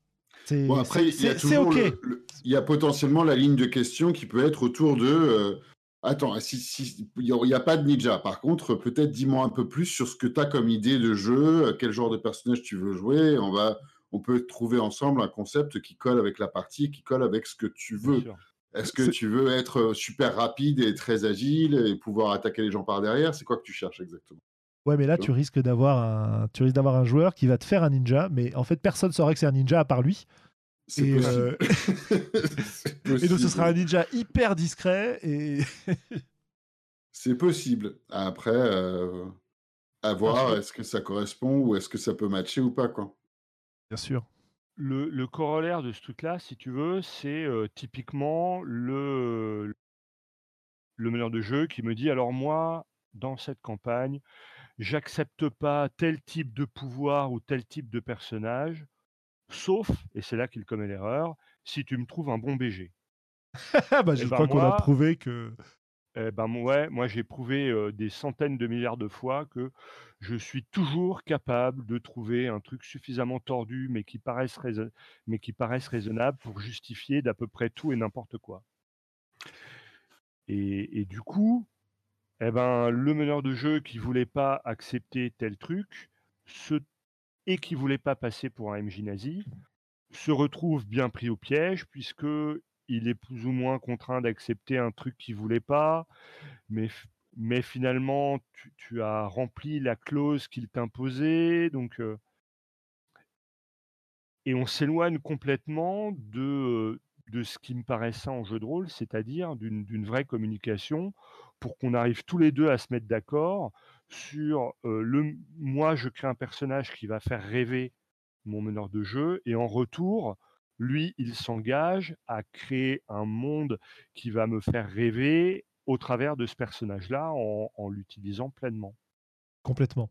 C'est 0.45 0.67
Bon, 0.67 0.77
après, 0.79 1.11
c'est- 1.11 1.19
il 1.21 1.25
y 1.25 1.29
a 1.29 1.33
c'est- 1.33 1.39
c'est 1.39 1.57
toujours 1.57 1.69
ok. 1.69 1.77
le- 1.77 2.01
le- 2.03 2.27
il 2.45 2.51
y 2.53 2.57
a 2.57 2.61
potentiellement 2.63 3.25
la 3.25 3.35
ligne 3.37 3.57
de 3.57 3.65
question 3.65 4.13
qui 4.13 4.27
peut 4.27 4.45
être 4.45 4.63
autour 4.63 4.97
de. 4.97 5.07
euh, 5.07 5.55
attends, 6.03 6.39
si, 6.41 6.59
si- 6.59 7.09
il 7.17 7.25
n'y 7.25 7.33
a, 7.33 7.37
il 7.45 7.49
y 7.49 7.55
a 7.55 7.61
pas 7.61 7.77
de 7.79 7.87
ninja. 7.87 8.19
Par 8.19 8.41
contre, 8.41 8.75
peut-être 8.75 9.11
dis-moi 9.11 9.45
un 9.45 9.49
peu 9.49 9.67
plus 9.69 9.87
sur 9.87 10.07
ce 10.09 10.17
que 10.17 10.27
tu 10.27 10.39
as 10.41 10.45
comme 10.47 10.69
idée 10.69 10.99
de 10.99 11.15
jeu, 11.15 11.75
quel 11.81 11.93
genre 11.93 12.11
de 12.11 12.17
personnage 12.19 12.61
tu 12.63 12.77
veux 12.77 12.93
jouer. 12.93 13.39
On, 13.39 13.53
va, 13.53 13.79
on 14.11 14.19
peut 14.21 14.45
trouver 14.47 14.79
ensemble 14.81 15.23
un 15.23 15.29
concept 15.29 15.81
qui 15.81 15.97
colle 15.97 16.19
avec 16.19 16.39
la 16.39 16.49
partie, 16.49 16.91
qui 16.91 17.03
colle 17.03 17.23
avec 17.23 17.47
ce 17.47 17.55
que 17.55 17.67
tu 17.67 17.97
Bien 17.99 18.11
veux. 18.11 18.23
Est-ce 18.75 18.93
que 18.93 19.03
tu 19.03 19.29
veux 19.29 19.49
être 19.49 19.81
euh, 19.81 19.95
super 19.95 20.35
rapide 20.37 20.81
et 20.81 20.95
très 20.95 21.25
agile 21.25 21.75
et 21.75 21.97
pouvoir 21.97 22.33
attaquer 22.33 22.63
les 22.63 22.71
gens 22.71 22.85
par 22.85 23.01
derrière? 23.03 23.35
C'est 23.35 23.45
quoi 23.45 23.57
que 23.57 23.63
tu 23.63 23.73
cherches 23.73 24.01
exactement? 24.01 24.41
Ouais, 24.85 24.97
mais 24.97 25.07
là, 25.07 25.17
tu 25.17 25.31
risques 25.31 25.61
d'avoir 25.61 25.99
un, 25.99 26.49
tu 26.53 26.65
risques 26.65 26.75
d'avoir 26.75 26.97
un 26.97 27.05
joueur 27.05 27.35
qui 27.35 27.47
va 27.47 27.57
te 27.59 27.65
faire 27.65 27.85
un 27.85 27.91
ninja, 27.91 28.29
mais 28.33 28.55
en 28.57 28.65
fait, 28.65 28.77
personne 28.77 29.11
ne 29.11 29.15
saurait 29.15 29.35
que 29.35 29.41
c'est 29.41 29.47
un 29.47 29.53
ninja 29.53 29.79
à 29.79 29.85
part 29.85 30.03
lui. 30.03 30.27
C'est 30.89 31.07
Et, 31.07 31.15
possible. 31.15 31.57
euh, 33.09 33.19
Et 33.23 33.29
donc, 33.29 33.39
ce 33.39 33.49
sera 33.49 33.69
un 33.69 33.73
ninja 33.73 34.07
hyper 34.13 34.57
discret 34.57 35.21
et 35.23 35.61
C'est 37.13 37.37
possible. 37.37 37.99
Après, 38.11 38.51
euh, 38.51 39.27
à 40.03 40.15
voir, 40.15 40.57
est-ce 40.57 40.73
que 40.73 40.83
ça 40.83 41.01
correspond 41.01 41.59
ou 41.61 41.77
est-ce 41.77 41.89
que 41.89 41.99
ça 41.99 42.15
peut 42.15 42.29
matcher 42.29 42.61
ou 42.61 42.71
pas, 42.73 42.89
quoi. 42.89 43.17
bien 43.91 43.97
sûr. 43.97 44.25
Le, 44.77 45.09
le 45.09 45.27
corollaire 45.27 45.83
de 45.83 45.93
ce 45.93 46.03
truc-là, 46.03 46.39
si 46.39 46.57
tu 46.59 46.71
veux, 46.71 47.01
c'est 47.01 47.43
euh, 47.45 47.69
typiquement 47.75 48.61
le, 48.63 49.75
le 50.97 51.11
meneur 51.11 51.31
de 51.31 51.41
jeu 51.43 51.67
qui 51.67 51.83
me 51.83 51.95
dit 51.95 52.09
alors 52.11 52.33
moi, 52.33 52.87
dans 53.15 53.37
cette 53.37 53.61
campagne, 53.61 54.21
j'accepte 54.79 55.49
pas 55.51 55.89
tel 55.91 56.23
type 56.23 56.55
de 56.55 56.65
pouvoir 56.67 57.33
ou 57.33 57.41
tel 57.41 57.67
type 57.67 57.91
de 57.91 58.01
personnage, 58.01 58.87
sauf, 59.51 59.91
et 60.15 60.23
c'est 60.23 60.37
là 60.37 60.49
qu'il 60.49 60.65
commet 60.67 60.89
l'erreur, 60.89 61.37
si 61.65 61.85
tu 61.85 61.97
me 61.99 62.07
trouves 62.07 62.31
un 62.31 62.39
bon 62.39 62.57
BG. 62.57 62.93
bah, 64.05 64.15
je 64.15 64.25
Eh 64.25 64.27
ben, 64.27 64.37
crois 64.37 64.49
qu'on 64.49 64.65
a 64.65 64.73
prouvé 64.73 65.17
que. 65.17 65.55
Eh 66.15 66.31
ben 66.31 66.47
moi 66.47 67.07
j'ai 67.07 67.23
prouvé 67.23 67.73
des 67.93 68.11
centaines 68.11 68.59
de 68.59 68.67
milliards 68.67 68.99
de 68.99 69.09
fois 69.09 69.47
que 69.47 69.71
je 70.21 70.37
suis 70.37 70.63
toujours 70.65 71.25
capable 71.25 71.87
de 71.87 71.97
trouver 71.97 72.49
un 72.49 72.61
truc 72.61 72.85
suffisamment 72.85 73.41
tordu 73.41 73.89
mais 73.91 74.05
qui 74.05 74.19
paraisse, 74.19 74.59
raisonnable 74.59 76.39
pour 76.39 76.61
justifier 76.61 77.23
d'à 77.23 77.33
peu 77.33 77.47
près 77.47 77.71
tout 77.71 77.93
et 77.93 77.97
n'importe 77.97 78.37
quoi. 78.37 78.63
Et, 80.49 81.07
du 81.07 81.23
coup, 81.23 81.67
eh 82.41 82.51
ben, 82.51 82.91
le 82.91 83.15
meneur 83.15 83.43
de 83.43 83.55
jeu 83.55 83.81
qui 83.81 83.97
voulait 83.97 84.27
pas 84.27 84.61
accepter 84.65 85.33
tel 85.39 85.57
truc 85.57 86.11
et 87.47 87.57
qui 87.57 87.75
voulait 87.75 87.97
pas 87.97 88.17
passer 88.17 88.51
pour 88.51 88.75
un 88.75 88.83
MJ 88.83 89.01
nazi 89.01 89.45
se 90.11 90.31
retrouve 90.31 90.87
bien 90.87 91.09
pris 91.09 91.31
au 91.31 91.37
piège 91.37 91.87
puisque 91.87 92.27
il 92.97 93.09
est 93.09 93.15
plus 93.15 93.47
ou 93.47 93.53
moins 93.53 93.79
contraint 93.79 94.21
d'accepter 94.21 94.79
un 94.79 94.91
truc 94.91 95.17
qu'il 95.19 95.37
voulait 95.37 95.61
pas, 95.61 96.07
mais, 96.69 96.89
mais 97.37 97.63
finalement 97.63 98.39
tu, 98.53 98.73
tu 98.77 99.03
as 99.03 99.27
rempli 99.27 99.81
la 99.81 99.97
clause 99.97 100.49
qu'il 100.49 100.69
t'imposait, 100.69 101.71
donc 101.71 102.01
et 104.45 104.55
on 104.55 104.67
s'éloigne 104.67 105.19
complètement 105.19 106.13
de, 106.13 107.01
de 107.29 107.43
ce 107.43 107.59
qui 107.59 107.75
me 107.75 107.83
paraissait 107.83 108.29
en 108.29 108.45
jeu 108.45 108.59
de 108.59 108.65
rôle, 108.65 108.89
c'est-à-dire 108.91 109.57
d'une 109.57 110.05
vraie 110.05 110.25
communication 110.25 111.15
pour 111.61 111.79
qu'on 111.79 111.95
arrive 111.95 112.25
tous 112.25 112.39
les 112.39 112.51
deux 112.53 112.69
à 112.69 112.79
se 112.79 112.89
mettre 112.91 113.07
d'accord 113.07 113.73
sur 114.09 114.75
le 114.83 115.37
moi 115.59 115.95
je 115.95 116.09
crée 116.09 116.27
un 116.27 116.35
personnage 116.35 116.93
qui 116.93 117.07
va 117.07 117.21
faire 117.21 117.43
rêver 117.43 117.93
mon 118.45 118.61
meneur 118.61 118.89
de 118.89 119.03
jeu 119.03 119.41
et 119.47 119.55
en 119.55 119.67
retour 119.67 120.37
lui 120.83 121.15
il 121.17 121.35
s'engage 121.35 122.17
à 122.27 122.43
créer 122.43 123.03
un 123.09 123.25
monde 123.25 123.79
qui 124.15 124.31
va 124.31 124.47
me 124.47 124.61
faire 124.61 124.91
rêver 124.91 125.65
au 125.87 125.97
travers 125.97 126.37
de 126.37 126.47
ce 126.47 126.55
personnage 126.55 127.09
là 127.09 127.31
en, 127.33 127.71
en 127.75 127.89
l'utilisant 127.89 128.51
pleinement. 128.51 128.95
Complètement. 129.63 130.11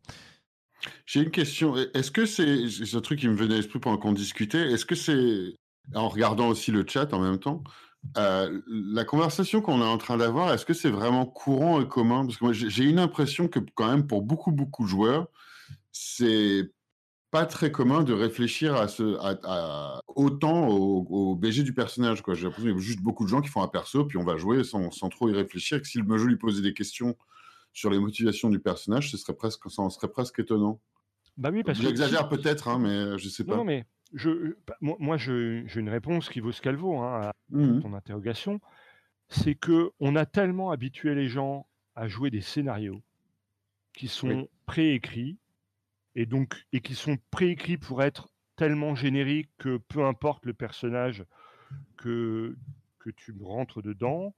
J'ai 1.06 1.20
une 1.20 1.30
question. 1.30 1.76
Est-ce 1.76 2.10
que 2.10 2.26
c'est 2.26 2.68
c'est 2.68 2.96
un 2.96 3.00
truc 3.00 3.20
qui 3.20 3.28
me 3.28 3.34
venait 3.34 3.54
à 3.54 3.56
l'esprit 3.58 3.78
pendant 3.78 3.98
qu'on 3.98 4.12
discutait 4.12 4.72
Est-ce 4.72 4.84
que 4.84 4.94
c'est 4.94 5.54
en 5.94 6.08
regardant 6.08 6.48
aussi 6.48 6.70
le 6.72 6.84
chat 6.86 7.12
en 7.12 7.20
même 7.20 7.38
temps 7.38 7.62
euh, 8.16 8.60
la 8.66 9.04
conversation 9.04 9.60
qu'on 9.60 9.80
est 9.80 9.84
en 9.84 9.98
train 9.98 10.16
d'avoir 10.16 10.52
Est-ce 10.52 10.66
que 10.66 10.74
c'est 10.74 10.90
vraiment 10.90 11.24
courant 11.24 11.80
et 11.80 11.86
commun? 11.86 12.26
Parce 12.26 12.38
que 12.38 12.52
j'ai 12.52 12.84
une 12.84 12.98
impression 12.98 13.46
que 13.46 13.60
quand 13.74 13.88
même 13.88 14.06
pour 14.06 14.22
beaucoup 14.22 14.50
beaucoup 14.50 14.84
de 14.84 14.88
joueurs, 14.88 15.28
c'est 15.92 16.72
pas 17.32 17.46
très 17.46 17.72
commun 17.72 18.04
de 18.04 18.12
réfléchir 18.12 18.76
à 18.76 18.86
ce 18.86 19.16
à, 19.18 19.36
à- 19.42 20.00
autant 20.06 20.68
au, 20.68 21.04
au 21.08 21.34
BG 21.34 21.64
du 21.64 21.72
personnage. 21.74 22.22
quoi. 22.22 22.34
J'ai 22.34 22.44
l'impression 22.44 22.68
qu'il 22.68 22.76
y 22.76 22.78
a 22.78 22.80
juste 22.84 23.00
beaucoup 23.00 23.24
de 23.24 23.28
gens 23.30 23.40
qui 23.40 23.48
font 23.48 23.62
un 23.62 23.68
perso 23.68 24.04
puis 24.04 24.18
on 24.18 24.24
va 24.24 24.36
jouer 24.36 24.62
sans, 24.62 24.90
sans 24.92 25.08
trop 25.08 25.28
y 25.28 25.32
réfléchir. 25.32 25.80
Que 25.80 25.86
si 25.88 25.98
le 25.98 26.18
jeu 26.18 26.26
lui 26.28 26.36
posait 26.36 26.62
des 26.62 26.74
questions 26.74 27.16
sur 27.72 27.90
les 27.90 27.98
motivations 27.98 28.50
du 28.50 28.60
personnage, 28.60 29.10
ce 29.10 29.16
serait 29.16 29.34
presque 29.34 29.68
ça 29.70 29.82
en 29.82 29.90
serait 29.90 30.08
presque 30.12 30.38
étonnant. 30.38 30.80
Bah 31.38 31.48
oui, 31.50 31.62
parce 31.64 31.78
que 31.78 31.84
J'exagère 31.86 32.28
peut-être, 32.28 32.68
hein, 32.68 32.78
mais 32.78 32.90
euh, 32.90 33.16
je 33.18 33.28
sais 33.30 33.44
pas. 33.44 33.56
non, 33.56 33.64
mais 33.64 33.86
je, 34.12 34.54
bah, 34.66 34.76
moi, 34.82 35.16
j'ai 35.16 35.64
une 35.74 35.88
réponse 35.88 36.28
qui 36.28 36.40
vaut 36.40 36.52
ce 36.52 36.60
qu'elle 36.60 36.76
vaut 36.76 36.98
hein, 36.98 37.22
à 37.28 37.32
Mhm. 37.48 37.80
ton 37.82 37.94
interrogation. 37.94 38.60
C'est 39.30 39.54
que 39.54 39.90
on 40.00 40.14
a 40.16 40.26
tellement 40.26 40.70
habitué 40.70 41.14
les 41.14 41.28
gens 41.28 41.66
à 41.94 42.06
jouer 42.08 42.28
des 42.30 42.42
scénarios 42.42 43.02
qui 43.94 44.08
sont 44.08 44.28
Oui. 44.28 44.48
préécrits 44.66 45.38
et 46.14 46.26
donc 46.26 46.66
et 46.72 46.80
qui 46.80 46.94
sont 46.94 47.18
préécrits 47.30 47.78
pour 47.78 48.02
être 48.02 48.28
tellement 48.56 48.94
génériques 48.94 49.50
que 49.58 49.78
peu 49.78 50.04
importe 50.04 50.46
le 50.46 50.54
personnage 50.54 51.24
que 51.96 52.56
que 52.98 53.10
tu 53.10 53.34
rentres 53.42 53.82
dedans 53.82 54.34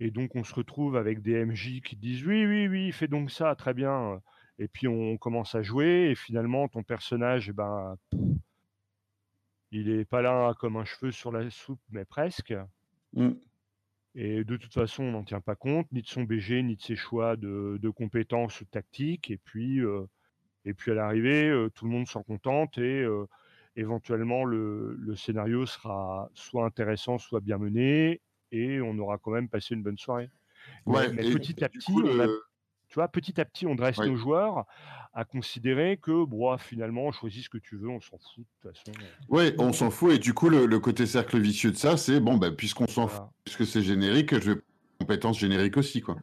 et 0.00 0.10
donc 0.10 0.36
on 0.36 0.44
se 0.44 0.54
retrouve 0.54 0.96
avec 0.96 1.22
des 1.22 1.44
MJ 1.44 1.80
qui 1.82 1.96
disent 1.96 2.24
oui 2.26 2.46
oui 2.46 2.68
oui 2.68 2.92
fais 2.92 3.08
donc 3.08 3.30
ça 3.30 3.54
très 3.56 3.74
bien 3.74 4.20
et 4.58 4.68
puis 4.68 4.88
on 4.88 5.16
commence 5.18 5.54
à 5.54 5.62
jouer 5.62 6.10
et 6.10 6.14
finalement 6.14 6.68
ton 6.68 6.82
personnage 6.82 7.48
eh 7.48 7.52
ben 7.52 7.96
il 9.70 9.90
est 9.90 10.04
pas 10.04 10.22
là 10.22 10.54
comme 10.58 10.76
un 10.76 10.84
cheveu 10.84 11.10
sur 11.10 11.32
la 11.32 11.50
soupe 11.50 11.82
mais 11.90 12.04
presque 12.04 12.54
Mm. 13.14 13.30
et 14.14 14.44
de 14.44 14.56
toute 14.56 14.74
façon, 14.74 15.04
on 15.04 15.12
n'en 15.12 15.24
tient 15.24 15.40
pas 15.40 15.56
compte, 15.56 15.90
ni 15.92 16.02
de 16.02 16.06
son 16.06 16.24
BG, 16.24 16.62
ni 16.62 16.76
de 16.76 16.82
ses 16.82 16.96
choix 16.96 17.36
de, 17.36 17.78
de 17.80 17.90
compétences 17.90 18.62
tactiques. 18.70 19.30
Et 19.30 19.38
puis, 19.38 19.80
euh, 19.80 20.06
et 20.68 20.74
puis 20.74 20.90
à 20.90 20.94
l'arrivée, 20.94 21.48
euh, 21.48 21.70
tout 21.70 21.86
le 21.86 21.90
monde 21.90 22.06
s'en 22.06 22.22
contente 22.22 22.76
et 22.78 23.02
euh, 23.02 23.26
éventuellement 23.74 24.44
le, 24.44 24.94
le 24.98 25.16
scénario 25.16 25.64
sera 25.66 26.28
soit 26.34 26.64
intéressant, 26.66 27.16
soit 27.18 27.40
bien 27.40 27.58
mené 27.58 28.20
et 28.52 28.80
on 28.80 28.98
aura 28.98 29.16
quand 29.18 29.30
même 29.30 29.48
passé 29.48 29.74
une 29.74 29.82
bonne 29.82 29.98
soirée. 29.98 30.30
Ouais, 30.86 31.08
mais 31.10 31.26
et 31.26 31.32
petit 31.32 31.64
à 31.64 31.68
petit, 31.68 31.92
coup, 31.92 32.02
on 32.02 32.20
a- 32.20 32.28
tu 32.88 32.94
vois, 32.94 33.08
petit 33.08 33.40
à 33.40 33.44
petit, 33.44 33.66
on 33.66 33.74
dresse 33.74 33.98
Oui. 33.98 34.08
nos 34.08 34.16
joueurs 34.16 34.64
à 35.12 35.24
considérer 35.24 35.96
que, 35.96 36.24
bon, 36.24 36.56
finalement, 36.58 37.12
choisis 37.12 37.44
ce 37.44 37.50
que 37.50 37.58
tu 37.58 37.76
veux, 37.76 37.88
on 37.88 38.00
s'en 38.00 38.18
fout 38.18 38.44
de 38.64 38.70
toute 38.70 38.74
façon. 38.74 38.92
Ouais, 39.28 39.54
on 39.58 39.72
s'en 39.72 39.90
fout. 39.90 40.12
Et 40.12 40.18
du 40.18 40.32
coup, 40.34 40.48
le, 40.48 40.66
le 40.66 40.80
côté 40.80 41.06
cercle 41.06 41.38
vicieux 41.38 41.70
de 41.70 41.76
ça, 41.76 41.96
c'est 41.96 42.20
bon, 42.20 42.36
bah, 42.38 42.50
puisqu'on 42.50 42.86
s'en 42.86 43.08
fout, 43.08 43.28
puisque 43.44 43.66
c'est 43.66 43.82
générique, 43.82 44.38
je 44.38 44.52
vais 44.52 44.60
compétences 45.00 45.38
génériques 45.38 45.76
aussi, 45.76 46.00
quoi. 46.00 46.16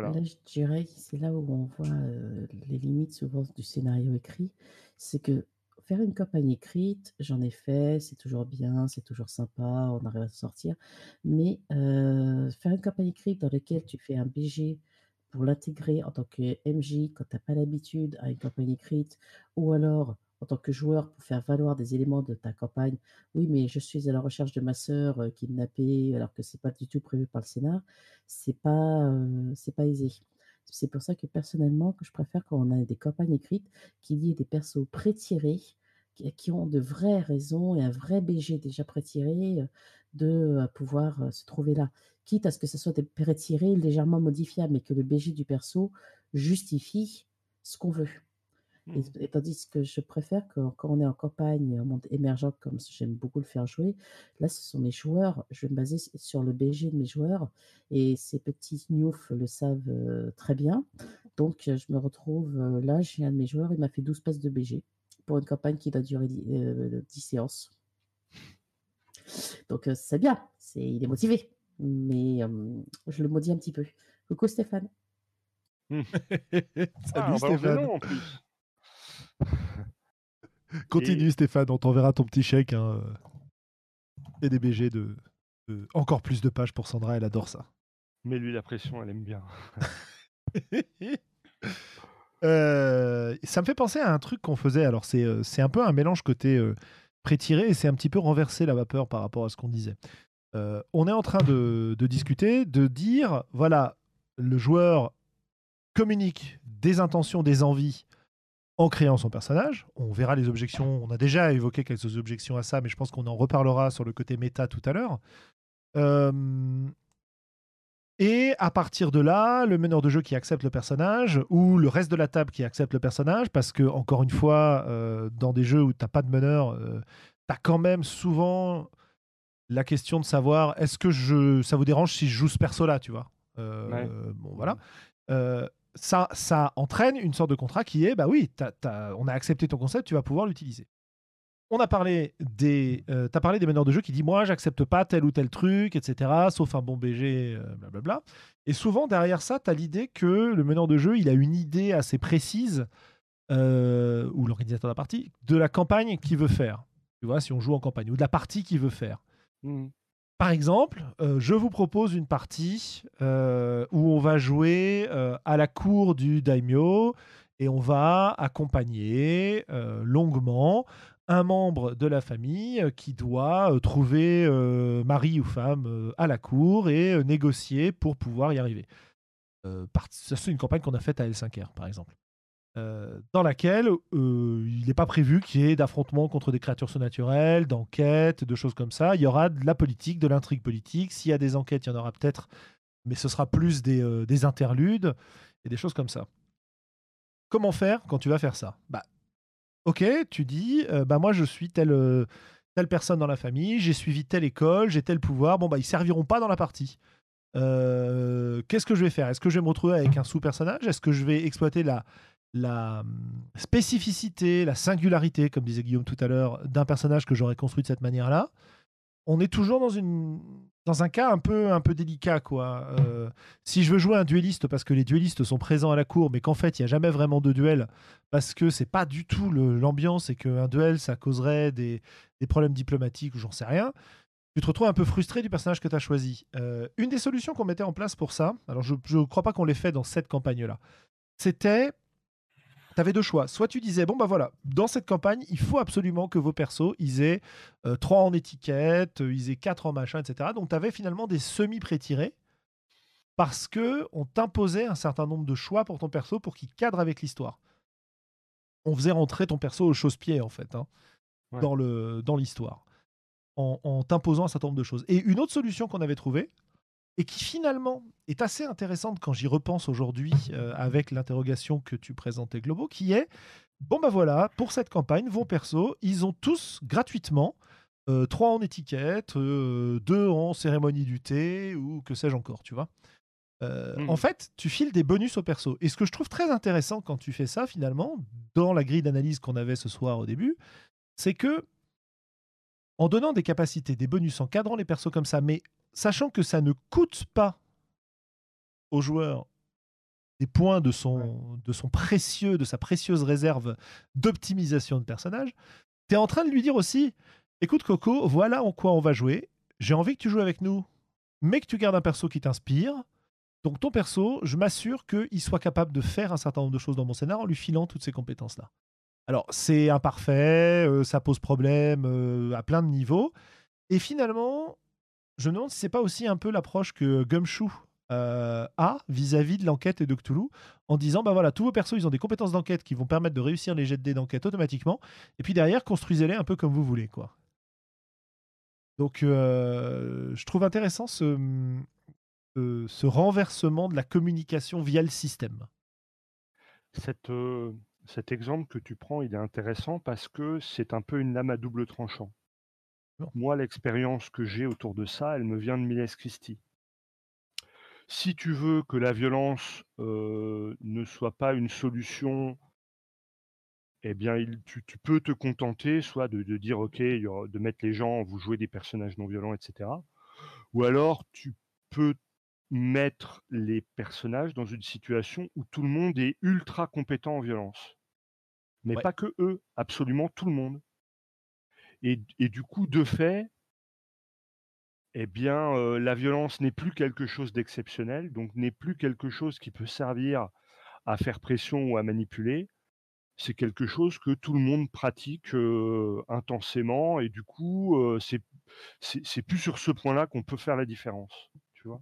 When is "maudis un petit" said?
73.28-73.72